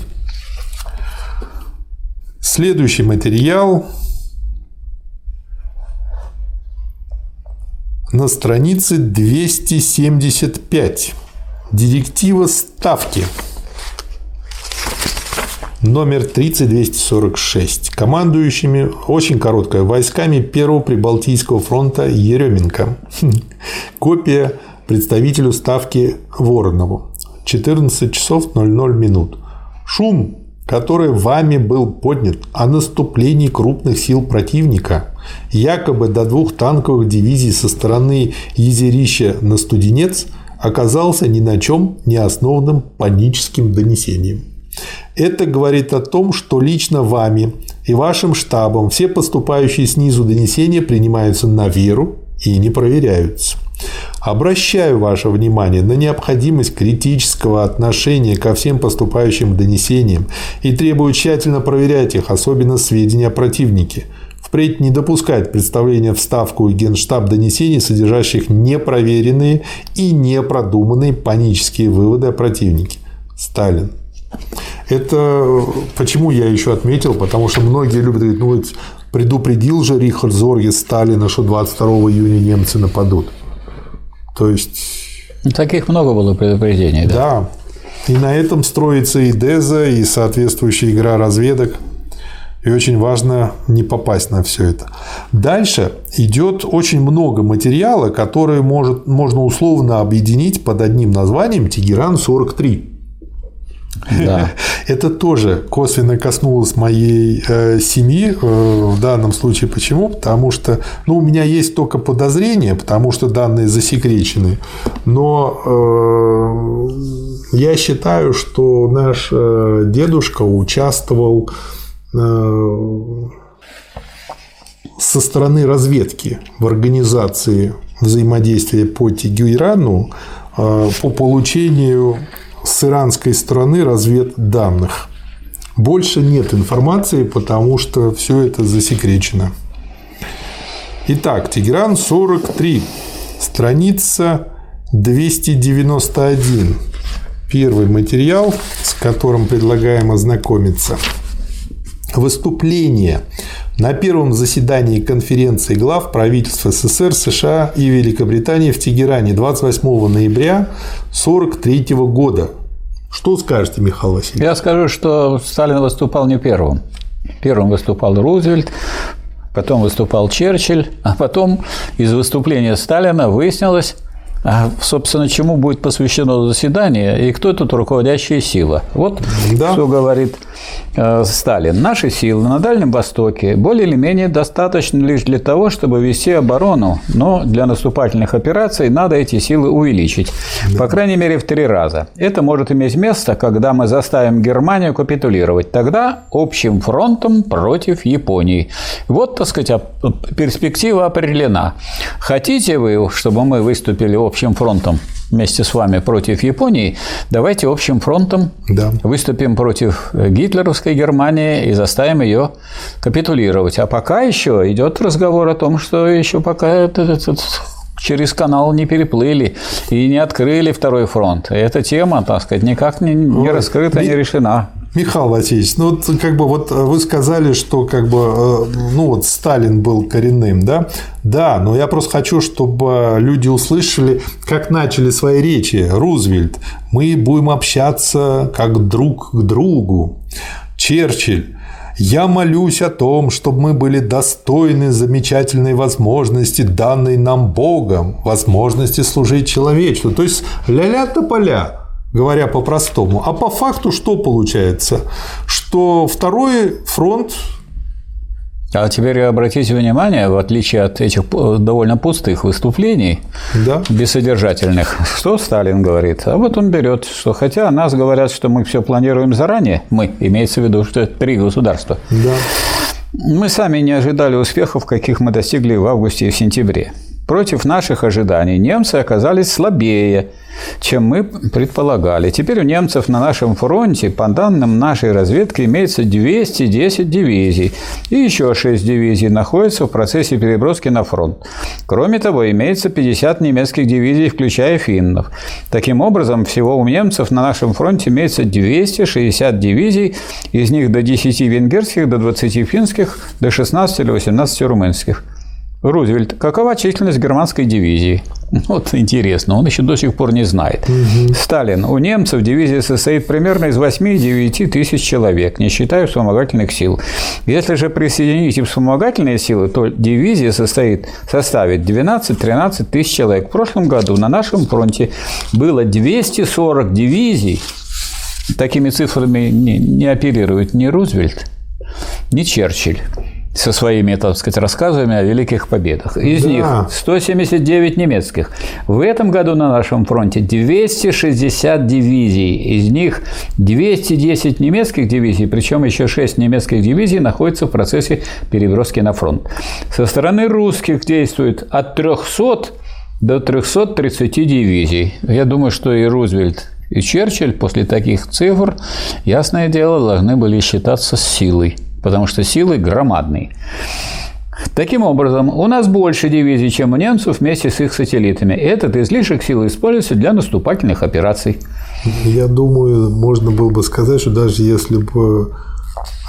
Следующий 2.40 3.02
материал 3.02 3.86
на 8.12 8.28
странице 8.28 8.98
275. 8.98 11.14
Директива 11.72 12.46
ставки 12.46 13.24
номер 15.86 16.24
30246, 16.24 17.90
командующими, 17.90 18.90
очень 19.06 19.38
короткое, 19.38 19.82
войсками 19.82 20.40
Первого 20.40 20.80
Прибалтийского 20.80 21.60
фронта 21.60 22.06
Еременко. 22.06 22.96
Копия 23.98 24.52
представителю 24.86 25.52
ставки 25.52 26.16
Воронову. 26.38 27.12
14 27.44 28.12
часов 28.12 28.54
00 28.54 28.94
минут. 28.94 29.38
Шум, 29.84 30.38
который 30.66 31.10
вами 31.10 31.56
был 31.56 31.90
поднят 31.92 32.38
о 32.52 32.66
наступлении 32.66 33.48
крупных 33.48 33.98
сил 33.98 34.22
противника, 34.22 35.14
якобы 35.50 36.08
до 36.08 36.24
двух 36.24 36.54
танковых 36.54 37.08
дивизий 37.08 37.52
со 37.52 37.68
стороны 37.68 38.34
Езерища 38.56 39.36
на 39.40 39.56
Студенец, 39.56 40.26
оказался 40.58 41.28
ни 41.28 41.40
на 41.40 41.58
чем 41.58 41.98
не 42.04 42.16
основанным 42.16 42.82
паническим 42.82 43.72
донесением. 43.72 44.44
Это 45.16 45.46
говорит 45.46 45.94
о 45.94 46.00
том, 46.00 46.34
что 46.34 46.60
лично 46.60 47.02
вами 47.02 47.54
и 47.86 47.94
вашим 47.94 48.34
штабом 48.34 48.90
все 48.90 49.08
поступающие 49.08 49.86
снизу 49.86 50.24
донесения 50.24 50.82
принимаются 50.82 51.46
на 51.46 51.68
веру 51.68 52.16
и 52.44 52.58
не 52.58 52.68
проверяются. 52.68 53.56
Обращаю 54.20 54.98
ваше 54.98 55.30
внимание 55.30 55.82
на 55.82 55.94
необходимость 55.94 56.74
критического 56.74 57.64
отношения 57.64 58.36
ко 58.36 58.54
всем 58.54 58.78
поступающим 58.78 59.56
донесениям 59.56 60.26
и 60.62 60.76
требую 60.76 61.14
тщательно 61.14 61.60
проверять 61.60 62.14
их, 62.14 62.30
особенно 62.30 62.76
сведения 62.76 63.28
о 63.28 63.30
противнике. 63.30 64.04
Впредь 64.42 64.80
не 64.80 64.90
допускать 64.90 65.50
представления 65.50 66.12
в 66.12 66.20
Ставку 66.20 66.68
и 66.68 66.74
Генштаб 66.74 67.28
донесений, 67.28 67.80
содержащих 67.80 68.50
непроверенные 68.50 69.62
и 69.94 70.12
непродуманные 70.12 71.14
панические 71.14 71.88
выводы 71.88 72.28
о 72.28 72.32
противнике. 72.32 72.98
Сталин. 73.36 73.90
Это 74.88 75.62
почему 75.96 76.30
я 76.30 76.46
еще 76.46 76.72
отметил, 76.72 77.14
потому 77.14 77.48
что 77.48 77.60
многие 77.60 78.00
любят 78.00 78.22
говорить, 78.22 78.38
ну 78.40 78.46
вот 78.46 78.66
предупредил 79.12 79.82
же 79.82 79.98
Рихард 79.98 80.32
Зорге 80.32 80.72
Сталина, 80.72 81.28
что 81.28 81.42
22 81.42 81.86
июня 82.10 82.38
немцы 82.38 82.78
нападут. 82.78 83.28
То 84.36 84.50
есть... 84.50 84.78
Таких 85.54 85.88
много 85.88 86.12
было 86.12 86.34
предупреждений, 86.34 87.06
да? 87.06 87.14
Да. 87.14 87.50
И 88.08 88.16
на 88.16 88.34
этом 88.34 88.62
строится 88.62 89.20
и 89.20 89.32
ДЕЗа, 89.32 89.86
и 89.86 90.04
соответствующая 90.04 90.90
игра 90.90 91.16
разведок. 91.16 91.76
И 92.64 92.70
очень 92.70 92.98
важно 92.98 93.52
не 93.68 93.84
попасть 93.84 94.30
на 94.32 94.42
все 94.42 94.64
это. 94.70 94.90
Дальше 95.30 95.92
идет 96.16 96.64
очень 96.64 97.00
много 97.00 97.42
материала, 97.44 98.10
которые 98.10 98.60
может, 98.60 99.06
можно 99.06 99.44
условно 99.44 100.00
объединить 100.00 100.64
под 100.64 100.80
одним 100.80 101.12
названием 101.12 101.66
Тегеран-43. 101.66 102.95
Это 104.86 105.10
тоже 105.10 105.64
косвенно 105.68 106.18
коснулось 106.18 106.76
моей 106.76 107.42
э, 107.48 107.80
семьи 107.80 108.30
э, 108.30 108.36
в 108.40 109.00
данном 109.00 109.32
случае. 109.32 109.68
Почему? 109.68 110.08
Потому 110.08 110.50
что 110.50 110.80
ну, 111.06 111.18
у 111.18 111.20
меня 111.20 111.42
есть 111.44 111.74
только 111.74 111.98
подозрения, 111.98 112.74
потому 112.74 113.12
что 113.12 113.28
данные 113.28 113.68
засекречены. 113.68 114.58
Но 115.04 115.60
э, 117.52 117.56
я 117.56 117.76
считаю, 117.76 118.32
что 118.32 118.88
наш 118.90 119.30
дедушка 119.30 120.42
участвовал 120.42 121.50
со 124.98 125.20
стороны 125.20 125.66
разведки 125.66 126.38
в 126.58 126.66
организации 126.66 127.74
взаимодействия 128.00 128.84
по 128.84 129.10
Тегерану 129.10 130.10
э, 130.56 130.90
по 131.02 131.10
получению 131.10 132.18
с 132.66 132.84
иранской 132.84 133.32
стороны 133.32 133.84
разведданных. 133.84 135.08
Больше 135.76 136.20
нет 136.20 136.52
информации, 136.52 137.24
потому 137.24 137.78
что 137.78 138.12
все 138.14 138.42
это 138.42 138.64
засекречено. 138.64 139.52
Итак, 141.08 141.50
Тегеран 141.50 141.96
43, 141.96 142.82
страница 143.38 144.48
291. 144.92 146.76
Первый 147.50 147.86
материал, 147.86 148.52
с 148.82 148.94
которым 148.94 149.46
предлагаем 149.46 150.10
ознакомиться. 150.10 150.98
Выступление 152.14 153.20
на 153.78 153.92
первом 153.92 154.32
заседании 154.32 155.00
конференции 155.00 155.74
глав 155.74 156.10
правительств 156.10 156.64
СССР, 156.64 157.14
США 157.14 157.72
и 157.76 157.86
Великобритании 157.86 158.72
в 158.72 158.78
Тегеране 158.78 159.34
28 159.34 160.08
ноября 160.08 160.68
1943 161.12 161.94
года. 161.96 162.50
Что 163.10 163.36
скажете, 163.36 163.82
Михаил 163.82 164.14
Васильевич? 164.14 164.42
Я 164.42 164.54
скажу, 164.54 164.88
что 164.88 165.38
Сталин 165.38 165.80
выступал 165.80 166.26
не 166.26 166.38
первым. 166.38 166.80
Первым 167.42 167.68
выступал 167.68 168.14
Рузвельт, 168.14 168.70
потом 169.54 169.82
выступал 169.82 170.28
Черчилль, 170.28 170.88
а 171.02 171.14
потом 171.14 171.60
из 171.98 172.12
выступления 172.12 172.76
Сталина 172.76 173.28
выяснилось, 173.28 173.96
а, 174.48 174.70
собственно, 174.80 175.28
чему 175.28 175.56
будет 175.56 175.82
посвящено 175.82 176.46
заседание 176.46 177.28
и 177.28 177.32
кто 177.32 177.52
тут 177.52 177.72
руководящая 177.72 178.40
сила. 178.40 178.84
Вот 178.94 179.20
да. 179.58 179.72
что 179.72 179.88
говорит 179.88 180.36
э, 180.94 181.24
Сталин. 181.24 181.82
Наши 181.82 182.10
силы 182.10 182.48
на 182.48 182.60
Дальнем 182.60 182.92
Востоке 182.92 183.56
более 183.56 183.88
или 183.88 183.96
менее 183.96 184.28
достаточно 184.28 185.04
лишь 185.04 185.24
для 185.24 185.40
того, 185.40 185.68
чтобы 185.68 186.00
вести 186.00 186.30
оборону, 186.30 187.00
но 187.12 187.42
для 187.44 187.66
наступательных 187.66 188.34
операций 188.34 188.88
надо 188.88 189.16
эти 189.16 189.40
силы 189.40 189.68
увеличить. 189.68 190.32
Да. 190.72 190.78
По 190.78 190.86
крайней 190.86 191.16
мере, 191.16 191.38
в 191.38 191.42
три 191.42 191.66
раза. 191.66 192.06
Это 192.16 192.40
может 192.40 192.70
иметь 192.70 192.94
место, 192.94 193.34
когда 193.34 193.72
мы 193.72 193.88
заставим 193.88 194.42
Германию 194.42 194.94
капитулировать. 194.94 195.72
Тогда 195.72 196.20
общим 196.30 196.80
фронтом 196.80 197.42
против 197.42 198.04
Японии. 198.04 198.68
Вот, 199.08 199.34
так 199.34 199.48
сказать, 199.48 199.82
перспектива 200.36 201.06
определена. 201.06 201.74
Хотите 202.20 202.78
вы, 202.78 203.08
чтобы 203.10 203.44
мы 203.44 203.60
выступили 203.60 204.14
общим 204.14 204.35
общим 204.36 204.52
фронтом 204.52 204.98
вместе 205.30 205.64
с 205.64 205.72
вами 205.72 205.98
против 206.00 206.42
Японии, 206.42 206.98
давайте 207.30 207.68
общим 207.68 208.00
фронтом 208.00 208.50
да. 208.68 208.92
выступим 209.02 209.56
против 209.56 210.10
гитлеровской 210.12 210.94
Германии 210.94 211.64
и 211.64 211.72
заставим 211.72 212.20
ее 212.20 212.50
капитулировать. 213.00 213.78
А 213.78 213.86
пока 213.86 214.20
еще 214.20 214.70
идет 214.70 215.00
разговор 215.00 215.48
о 215.48 215.54
том, 215.54 215.78
что 215.78 216.06
еще 216.06 216.42
пока 216.42 216.68
этот, 216.68 217.08
этот 217.08 217.40
через 217.98 218.34
канал 218.34 218.74
не 218.74 218.84
переплыли 218.84 219.56
и 219.88 220.06
не 220.06 220.18
открыли 220.18 220.70
второй 220.72 221.06
фронт. 221.06 221.46
Эта 221.48 221.82
тема, 221.82 222.22
так 222.22 222.42
сказать, 222.42 222.62
никак 222.62 223.00
не, 223.00 223.14
не 223.14 223.50
раскрыта, 223.50 224.02
не 224.02 224.14
решена. 224.14 224.68
Михаил 224.96 225.28
Васильевич, 225.28 225.76
ну 225.76 225.90
вот 225.90 226.06
как 226.22 226.38
бы 226.38 226.48
вот 226.48 226.70
вы 226.70 226.98
сказали, 227.00 227.52
что 227.52 227.84
как 227.84 228.08
бы 228.08 228.16
э, 228.16 228.64
ну 228.94 229.08
вот 229.08 229.26
Сталин 229.26 229.82
был 229.82 230.08
коренным, 230.08 230.64
да? 230.64 230.88
Да, 231.22 231.58
но 231.58 231.76
я 231.76 231.86
просто 231.86 232.12
хочу, 232.12 232.40
чтобы 232.40 233.18
люди 233.20 233.46
услышали, 233.46 234.22
как 234.46 234.70
начали 234.70 235.10
свои 235.10 235.42
речи 235.42 235.86
Рузвельт. 235.90 236.58
Мы 236.92 237.14
будем 237.14 237.50
общаться 237.50 238.50
как 238.56 238.88
друг 238.88 239.32
к 239.32 239.42
другу. 239.42 240.16
Черчилль. 240.78 241.54
Я 241.98 242.26
молюсь 242.26 242.80
о 242.80 242.88
том, 242.88 243.28
чтобы 243.28 243.60
мы 243.60 243.74
были 243.74 243.98
достойны 243.98 244.92
замечательной 244.92 245.74
возможности, 245.74 246.62
данной 246.62 247.18
нам 247.18 247.52
Богом, 247.52 248.22
возможности 248.24 249.02
служить 249.02 249.46
человечеству. 249.46 250.10
То 250.10 250.22
есть 250.22 250.42
ля-ля 250.68 251.06
поля 251.06 251.85
говоря 252.12 252.46
по-простому. 252.46 253.22
А 253.24 253.32
по 253.32 253.50
факту 253.50 253.92
что 253.92 254.16
получается? 254.16 255.00
Что 255.46 256.06
второй 256.06 256.80
фронт 256.86 257.32
А 258.72 258.88
теперь 258.88 259.22
обратите 259.22 259.74
внимание, 259.74 260.28
в 260.28 260.36
отличие 260.36 260.82
от 260.82 261.00
этих 261.00 261.28
довольно 261.30 261.96
пустых 261.96 262.44
выступлений, 262.44 263.20
да. 263.66 263.82
бессодержательных, 263.88 264.98
что 265.16 265.38
Сталин 265.38 265.82
говорит. 265.82 266.22
А 266.26 266.36
вот 266.36 266.58
он 266.58 266.70
берет, 266.70 267.04
что 267.04 267.32
хотя 267.32 267.70
нас 267.70 267.94
говорят, 267.94 268.30
что 268.30 268.48
мы 268.48 268.64
все 268.64 268.82
планируем 268.82 269.34
заранее, 269.34 269.82
мы, 269.90 270.10
имеется 270.20 270.60
в 270.60 270.64
виду, 270.64 270.84
что 270.84 271.00
это 271.00 271.18
три 271.18 271.36
государства. 271.36 271.98
Да. 272.10 272.34
Мы 273.12 273.48
сами 273.48 273.78
не 273.78 273.92
ожидали 273.92 274.34
успехов, 274.34 274.84
каких 274.84 275.20
мы 275.20 275.30
достигли 275.30 275.76
в 275.76 275.86
августе 275.86 276.26
и 276.26 276.30
в 276.30 276.36
сентябре. 276.36 276.92
Против 277.26 277.64
наших 277.64 278.04
ожиданий 278.04 278.56
немцы 278.56 278.94
оказались 278.94 279.50
слабее, 279.50 280.28
чем 280.80 281.02
мы 281.02 281.24
предполагали. 281.24 282.30
Теперь 282.30 282.60
у 282.60 282.62
немцев 282.62 283.08
на 283.08 283.18
нашем 283.18 283.56
фронте, 283.56 284.10
по 284.10 284.28
данным 284.28 284.78
нашей 284.78 285.10
разведки, 285.10 285.62
имеется 285.62 286.04
210 286.04 287.10
дивизий, 287.10 287.72
и 288.10 288.16
еще 288.16 288.54
6 288.54 288.86
дивизий 288.86 289.28
находятся 289.28 289.86
в 289.86 289.90
процессе 289.90 290.38
переброски 290.38 290.88
на 290.88 291.02
фронт. 291.02 291.38
Кроме 291.86 292.20
того, 292.20 292.48
имеется 292.48 292.90
50 292.90 293.40
немецких 293.40 293.88
дивизий, 293.88 294.28
включая 294.28 294.78
финнов. 294.78 295.32
Таким 295.68 296.02
образом, 296.02 296.44
всего 296.44 296.78
у 296.78 296.86
немцев 296.86 297.32
на 297.32 297.42
нашем 297.42 297.72
фронте 297.72 298.10
имеется 298.10 298.44
260 298.44 299.58
дивизий, 299.58 300.14
из 300.52 300.70
них 300.70 300.92
до 300.92 301.02
10 301.02 301.40
венгерских, 301.40 302.08
до 302.08 302.18
20 302.18 302.68
финских, 302.68 303.18
до 303.40 303.50
16 303.50 303.98
или 303.98 304.12
18 304.12 304.62
румынских. 304.62 305.24
Рузвельт, 305.82 306.34
какова 306.38 306.74
численность 306.74 307.18
германской 307.18 307.64
дивизии? 307.64 308.22
Вот 308.68 308.94
интересно, 308.94 309.58
он 309.58 309.66
еще 309.66 309.82
до 309.82 309.96
сих 309.96 310.14
пор 310.14 310.32
не 310.32 310.44
знает. 310.44 310.88
Угу. 310.88 311.34
Сталин, 311.34 311.84
у 311.84 311.98
немцев 311.98 312.42
дивизия 312.42 312.80
состоит 312.80 313.26
примерно 313.26 313.66
из 313.66 313.78
8-9 313.78 314.68
тысяч 314.68 315.02
человек, 315.02 315.58
не 315.58 315.68
считая 315.68 316.06
вспомогательных 316.06 316.72
сил. 316.72 317.00
Если 317.46 317.74
же 317.74 317.90
присоединить 317.90 318.56
и 318.56 318.62
вспомогательные 318.62 319.38
силы, 319.38 319.68
то 319.68 319.88
дивизия 319.88 320.52
состоит, 320.52 321.08
составит 321.30 321.80
12-13 321.80 322.84
тысяч 322.84 323.14
человек. 323.14 323.48
В 323.48 323.50
прошлом 323.50 323.88
году 323.88 324.16
на 324.16 324.28
нашем 324.28 324.66
фронте 324.66 325.10
было 325.52 325.84
240 325.84 326.92
дивизий. 326.92 327.60
Такими 328.56 328.90
цифрами 328.90 329.50
не, 329.50 329.78
не 329.78 330.06
оперирует 330.06 330.72
ни 330.72 330.86
Рузвельт, 330.86 331.50
ни 332.30 332.44
Черчилль 332.44 333.00
со 333.56 333.72
своими, 333.72 334.14
так 334.16 334.36
сказать, 334.36 334.58
рассказами 334.58 335.16
о 335.16 335.22
великих 335.22 335.68
победах. 335.68 336.16
Из 336.16 336.42
да. 336.42 336.48
них 336.48 336.66
179 336.90 337.96
немецких. 337.96 338.50
В 338.86 339.00
этом 339.00 339.30
году 339.30 339.54
на 339.54 339.70
нашем 339.70 340.04
фронте 340.04 340.40
260 340.40 341.86
дивизий. 341.86 342.56
Из 342.76 342.90
них 342.90 343.22
210 343.58 344.60
немецких 344.60 345.08
дивизий, 345.08 345.46
причем 345.46 345.84
еще 345.84 346.06
6 346.06 346.38
немецких 346.38 346.82
дивизий 346.82 347.18
находятся 347.18 347.66
в 347.66 347.70
процессе 347.70 348.22
переброски 348.50 349.00
на 349.00 349.12
фронт. 349.12 349.48
Со 349.90 350.06
стороны 350.06 350.48
русских 350.48 351.04
действует 351.04 351.66
от 351.70 351.94
300 351.96 352.68
до 353.20 353.40
330 353.40 354.32
дивизий. 354.32 355.14
Я 355.22 355.46
думаю, 355.46 355.70
что 355.70 355.94
и 355.94 356.04
Рузвельт, 356.04 356.70
и 356.90 357.00
Черчилль 357.00 357.52
после 357.52 357.86
таких 357.86 358.26
цифр, 358.26 358.76
ясное 359.24 359.68
дело, 359.68 360.06
должны 360.06 360.36
были 360.36 360.60
считаться 360.60 361.16
силой 361.16 361.76
потому 362.06 362.28
что 362.28 362.44
силы 362.44 362.78
громадные. 362.78 363.50
Таким 364.76 365.02
образом, 365.02 365.48
у 365.48 365.66
нас 365.66 365.88
больше 365.88 366.28
дивизий, 366.28 366.70
чем 366.70 366.92
у 366.92 366.96
немцев 366.96 367.40
вместе 367.40 367.68
с 367.68 367.80
их 367.80 367.92
сателлитами. 367.92 368.54
Этот 368.54 368.94
излишек 368.94 369.42
силы 369.42 369.66
используется 369.66 370.14
для 370.14 370.32
наступательных 370.32 371.02
операций. 371.02 371.58
Я 372.24 372.46
думаю, 372.46 373.10
можно 373.10 373.50
было 373.50 373.70
бы 373.70 373.82
сказать, 373.82 374.20
что 374.20 374.30
даже 374.30 374.62
если 374.62 374.98
бы 374.98 375.52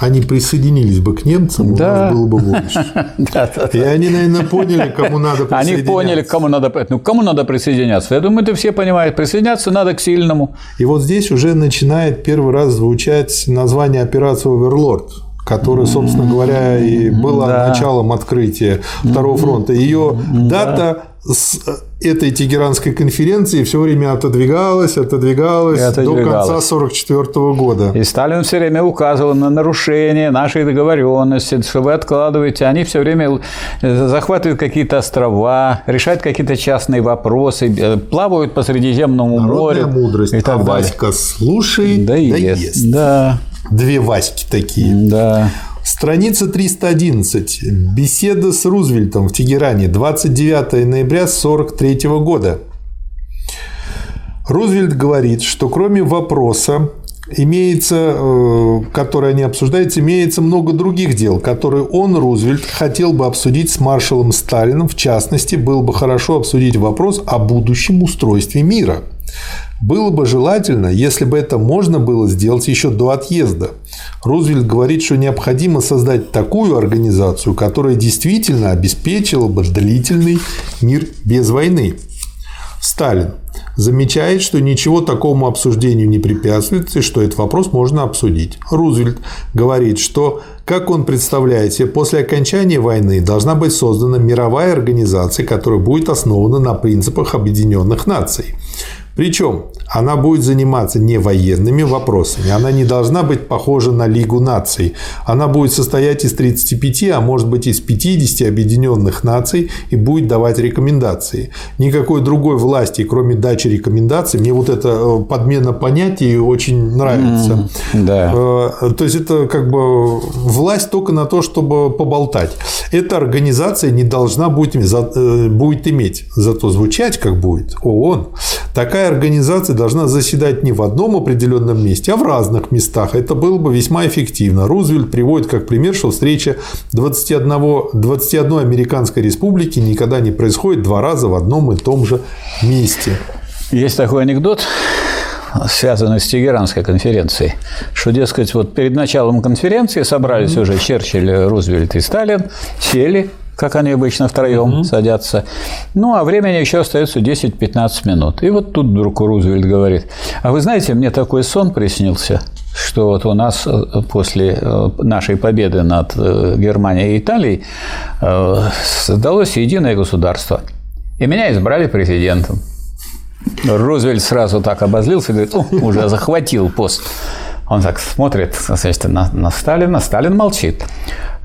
они 0.00 0.20
присоединились 0.20 0.98
бы 0.98 1.14
к 1.14 1.24
немцам, 1.24 1.76
да. 1.76 1.92
у 1.92 1.96
нас 1.96 2.12
было 2.12 2.26
бы 2.26 2.38
больше. 2.40 3.72
И 3.72 3.80
они, 3.80 4.08
наверное, 4.08 4.42
поняли, 4.42 4.92
кому 4.96 5.18
надо 5.18 5.44
присоединяться. 5.44 5.74
Они 5.74 5.82
поняли, 5.82 6.22
кому 6.22 6.48
надо, 6.48 6.86
ну, 6.88 6.98
кому 6.98 7.22
надо 7.22 7.44
присоединяться. 7.44 8.16
Я 8.16 8.20
думаю, 8.20 8.42
это 8.42 8.56
все 8.56 8.72
понимают. 8.72 9.14
Присоединяться 9.14 9.70
надо 9.70 9.94
к 9.94 10.00
сильному. 10.00 10.56
И 10.78 10.84
вот 10.84 11.02
здесь 11.02 11.30
уже 11.30 11.54
начинает 11.54 12.24
первый 12.24 12.52
раз 12.52 12.72
звучать 12.72 13.44
название 13.46 14.02
операции 14.02 14.48
«Оверлорд» 14.48 15.27
которая, 15.48 15.86
собственно 15.86 16.26
говоря, 16.30 16.78
и 16.78 17.08
была 17.08 17.46
да. 17.46 17.68
началом 17.68 18.12
открытия 18.12 18.82
Второго 19.02 19.38
фронта. 19.38 19.72
Ее 19.72 20.14
дата 20.30 21.04
с 21.24 21.58
этой 22.00 22.30
Тегеранской 22.30 22.92
конференции 22.92 23.64
все 23.64 23.80
время 23.80 24.12
отодвигалась, 24.12 24.96
отодвигалась, 24.98 25.80
отодвигалась. 25.80 26.24
до 26.24 26.30
конца 26.30 26.74
1944 26.74 27.54
года. 27.54 27.98
И 27.98 28.04
Сталин 28.04 28.42
все 28.42 28.58
время 28.58 28.82
указывал 28.82 29.34
на 29.34 29.50
нарушение 29.50 30.30
нашей 30.30 30.64
договоренности, 30.64 31.60
что 31.62 31.80
вы 31.80 31.94
откладываете. 31.94 32.66
Они 32.66 32.84
все 32.84 33.00
время 33.00 33.40
захватывают 33.82 34.60
какие-то 34.60 34.98
острова, 34.98 35.82
решают 35.86 36.20
какие-то 36.22 36.56
частные 36.56 37.00
вопросы, 37.00 37.74
э, 37.76 37.96
плавают 37.96 38.52
по 38.52 38.62
Средиземному 38.62 39.40
Народная 39.40 39.86
морю. 39.86 40.00
мудрость. 40.00 40.34
И 40.34 40.40
так 40.40 40.60
а 40.60 40.64
далее. 40.64 40.84
Васька 40.84 41.12
слушает, 41.12 42.04
да, 42.04 42.12
да 42.12 42.18
ест. 42.18 42.62
ест. 42.62 42.90
Да. 42.92 43.38
Две 43.70 44.00
Васьки 44.00 44.44
такие. 44.50 44.94
Да. 44.94 45.50
Страница 45.84 46.48
311. 46.48 47.62
Беседа 47.94 48.52
с 48.52 48.64
Рузвельтом 48.64 49.28
в 49.28 49.32
Тегеране 49.32 49.88
29 49.88 50.86
ноября 50.86 51.22
1943 51.22 52.08
года. 52.20 52.58
Рузвельт 54.46 54.96
говорит, 54.96 55.42
что 55.42 55.68
кроме 55.68 56.02
вопроса, 56.02 56.90
имеется, 57.36 58.14
э, 58.16 58.80
который 58.92 59.30
они 59.30 59.42
обсуждают, 59.42 59.96
имеется 59.98 60.40
много 60.40 60.72
других 60.72 61.14
дел, 61.14 61.38
которые 61.38 61.84
он, 61.84 62.16
Рузвельт, 62.16 62.64
хотел 62.64 63.12
бы 63.12 63.26
обсудить 63.26 63.70
с 63.70 63.80
маршалом 63.80 64.32
Сталином. 64.32 64.88
В 64.88 64.94
частности, 64.94 65.56
было 65.56 65.82
бы 65.82 65.92
хорошо 65.92 66.36
обсудить 66.36 66.76
вопрос 66.76 67.22
о 67.26 67.38
будущем 67.38 68.02
устройстве 68.02 68.62
мира. 68.62 69.02
Было 69.80 70.10
бы 70.10 70.26
желательно, 70.26 70.88
если 70.88 71.24
бы 71.24 71.38
это 71.38 71.56
можно 71.56 72.00
было 72.00 72.28
сделать 72.28 72.66
еще 72.66 72.90
до 72.90 73.10
отъезда. 73.10 73.70
Рузвельт 74.24 74.66
говорит, 74.66 75.02
что 75.02 75.16
необходимо 75.16 75.80
создать 75.80 76.32
такую 76.32 76.76
организацию, 76.76 77.54
которая 77.54 77.94
действительно 77.94 78.72
обеспечила 78.72 79.46
бы 79.46 79.62
длительный 79.62 80.38
мир 80.80 81.06
без 81.24 81.50
войны. 81.50 81.94
Сталин 82.80 83.34
замечает, 83.76 84.42
что 84.42 84.60
ничего 84.60 85.00
такому 85.00 85.46
обсуждению 85.46 86.08
не 86.08 86.18
препятствует 86.18 86.94
и 86.96 87.00
что 87.00 87.22
этот 87.22 87.38
вопрос 87.38 87.72
можно 87.72 88.02
обсудить. 88.02 88.58
Рузвельт 88.70 89.18
говорит, 89.54 89.98
что, 90.00 90.42
как 90.64 90.90
он 90.90 91.04
представляет 91.04 91.72
себе, 91.72 91.86
после 91.86 92.20
окончания 92.20 92.80
войны 92.80 93.20
должна 93.20 93.54
быть 93.54 93.72
создана 93.72 94.18
мировая 94.18 94.72
организация, 94.72 95.46
которая 95.46 95.80
будет 95.80 96.08
основана 96.08 96.58
на 96.58 96.74
принципах 96.74 97.34
Объединенных 97.34 98.06
Наций. 98.06 98.56
Причем 99.18 99.64
она 99.88 100.14
будет 100.14 100.44
заниматься 100.44 101.00
не 101.00 101.18
военными 101.18 101.82
вопросами, 101.82 102.50
она 102.50 102.70
не 102.70 102.84
должна 102.84 103.24
быть 103.24 103.48
похожа 103.48 103.90
на 103.90 104.06
Лигу 104.06 104.38
наций. 104.38 104.94
Она 105.26 105.48
будет 105.48 105.72
состоять 105.72 106.24
из 106.24 106.34
35, 106.34 107.10
а 107.10 107.20
может 107.20 107.48
быть 107.48 107.66
из 107.66 107.80
50 107.80 108.46
объединенных 108.46 109.24
наций 109.24 109.72
и 109.90 109.96
будет 109.96 110.28
давать 110.28 110.60
рекомендации. 110.60 111.50
Никакой 111.78 112.20
другой 112.20 112.58
власти, 112.58 113.02
кроме 113.02 113.34
дачи 113.34 113.66
рекомендаций, 113.66 114.38
мне 114.38 114.52
вот 114.52 114.68
эта 114.68 114.90
э, 114.90 115.24
подмена 115.24 115.72
понятий 115.72 116.38
очень 116.38 116.94
нравится. 116.94 117.68
Mm, 117.94 118.04
да. 118.04 118.32
Э, 118.32 118.90
то 118.92 119.02
есть 119.02 119.16
это 119.16 119.48
как 119.48 119.68
бы 119.68 120.20
власть 120.20 120.90
только 120.90 121.10
на 121.10 121.24
то, 121.24 121.42
чтобы 121.42 121.90
поболтать. 121.90 122.56
Эта 122.92 123.16
организация 123.16 123.90
не 123.90 124.04
должна 124.04 124.48
будет, 124.48 124.76
э, 124.76 125.48
будет 125.48 125.88
иметь, 125.88 126.26
зато 126.36 126.70
звучать 126.70 127.18
как 127.18 127.40
будет 127.40 127.74
ООН. 127.82 128.28
Такая 128.74 129.07
организация 129.08 129.74
должна 129.74 130.06
заседать 130.06 130.62
не 130.62 130.72
в 130.72 130.82
одном 130.82 131.16
определенном 131.16 131.84
месте, 131.84 132.12
а 132.12 132.16
в 132.16 132.22
разных 132.22 132.70
местах. 132.70 133.14
Это 133.14 133.34
было 133.34 133.58
бы 133.58 133.74
весьма 133.74 134.06
эффективно. 134.06 134.66
Рузвельт 134.66 135.10
приводит 135.10 135.48
как 135.48 135.66
пример, 135.66 135.94
что 135.94 136.10
встреча 136.10 136.56
21, 136.92 138.00
21 138.00 138.58
американской 138.58 139.22
республики 139.22 139.78
никогда 139.78 140.20
не 140.20 140.30
происходит 140.30 140.82
два 140.82 141.00
раза 141.00 141.28
в 141.28 141.34
одном 141.34 141.72
и 141.72 141.76
том 141.76 142.04
же 142.04 142.20
месте. 142.62 143.16
Есть 143.70 143.96
такой 143.96 144.22
анекдот, 144.22 144.66
связанный 145.68 146.20
с 146.20 146.26
Тегеранской 146.26 146.82
конференцией, 146.82 147.54
что, 147.92 148.12
дескать, 148.12 148.54
вот 148.54 148.74
перед 148.74 148.94
началом 148.94 149.42
конференции 149.42 150.02
собрались 150.02 150.52
mm-hmm. 150.52 150.62
уже 150.62 150.78
Черчилль, 150.78 151.30
Рузвельт 151.44 151.94
и 151.96 152.00
Сталин, 152.00 152.44
сели, 152.80 153.30
как 153.58 153.74
они 153.74 153.90
обычно 153.90 154.28
втроем 154.28 154.72
угу. 154.72 154.84
садятся. 154.84 155.44
Ну, 155.92 156.14
а 156.14 156.22
времени 156.22 156.54
еще 156.54 156.78
остается 156.78 157.18
10-15 157.18 157.90
минут. 158.08 158.42
И 158.44 158.50
вот 158.50 158.72
тут 158.72 158.86
вдруг 158.86 159.20
Рузвельт 159.20 159.64
говорит, 159.64 160.06
а 160.44 160.52
вы 160.52 160.60
знаете, 160.60 160.94
мне 160.94 161.10
такой 161.10 161.42
сон 161.42 161.72
приснился, 161.72 162.40
что 162.72 163.08
вот 163.08 163.26
у 163.26 163.34
нас 163.34 163.66
э, 163.66 164.02
после 164.08 164.56
э, 164.60 164.90
нашей 164.98 165.36
победы 165.36 165.82
над 165.82 166.12
э, 166.16 166.54
Германией 166.56 167.16
и 167.16 167.18
Италией 167.18 167.64
создалось 168.84 169.56
единое 169.56 169.96
государство. 169.96 170.60
И 171.18 171.26
меня 171.26 171.52
избрали 171.52 171.88
президентом. 171.88 172.60
Рузвельт 173.64 174.22
сразу 174.22 174.60
так 174.60 174.82
обозлился 174.82 175.32
и 175.32 175.34
говорит, 175.34 175.54
О, 175.56 175.66
уже 175.84 176.08
захватил 176.08 176.70
пост. 176.70 177.02
Он 177.66 177.82
так 177.82 177.98
смотрит 177.98 178.54
значит, 178.54 179.02
на, 179.04 179.30
на 179.32 179.50
Сталина, 179.50 179.98
Сталин 179.98 180.36
молчит. 180.36 180.84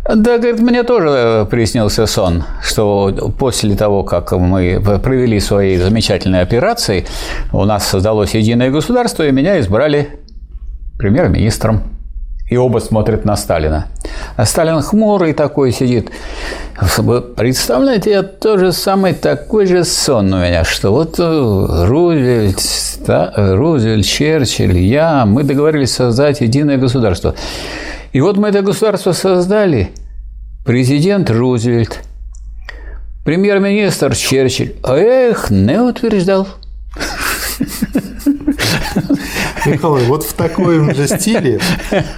Да, 0.05 0.37
говорит, 0.37 0.59
мне 0.59 0.83
тоже 0.83 1.47
приснился 1.49 2.05
сон, 2.07 2.43
что 2.61 3.31
после 3.39 3.75
того, 3.75 4.03
как 4.03 4.33
мы 4.33 4.81
провели 5.01 5.39
свои 5.39 5.77
замечательные 5.77 6.41
операции, 6.41 7.05
у 7.53 7.63
нас 7.63 7.87
создалось 7.87 8.35
единое 8.35 8.69
государство, 8.69 9.25
и 9.25 9.31
меня 9.31 9.59
избрали 9.61 10.19
премьер-министром. 10.97 11.83
И 12.49 12.57
оба 12.57 12.79
смотрят 12.79 13.23
на 13.23 13.37
Сталина. 13.37 13.87
А 14.35 14.45
Сталин 14.45 14.81
хмурый 14.81 15.33
такой 15.33 15.71
сидит. 15.71 16.11
Представляете, 17.37 18.11
я 18.11 18.23
тоже 18.23 18.73
самый 18.73 19.13
такой 19.13 19.65
же 19.65 19.85
сон 19.85 20.33
у 20.33 20.37
меня, 20.37 20.65
что 20.65 20.91
вот 20.91 21.15
э, 21.17 21.85
Рузвельт, 21.85 22.59
Рузвельт, 23.07 24.05
Черчилль, 24.05 24.77
я, 24.77 25.25
мы 25.25 25.43
договорились 25.43 25.93
создать 25.93 26.41
единое 26.41 26.77
государство. 26.77 27.33
И 28.13 28.21
вот 28.21 28.37
мы 28.37 28.49
это 28.49 28.61
государство 28.61 29.11
создали. 29.11 29.91
Президент 30.65 31.29
Рузвельт, 31.31 31.99
премьер-министр 33.25 34.15
Черчилль. 34.15 34.75
А 34.83 34.97
их 34.97 35.49
не 35.49 35.81
утверждал. 35.81 36.47
Николай, 39.65 40.05
вот 40.05 40.23
в 40.23 40.33
таком 40.33 40.93
же 40.93 41.07
стиле, 41.07 41.59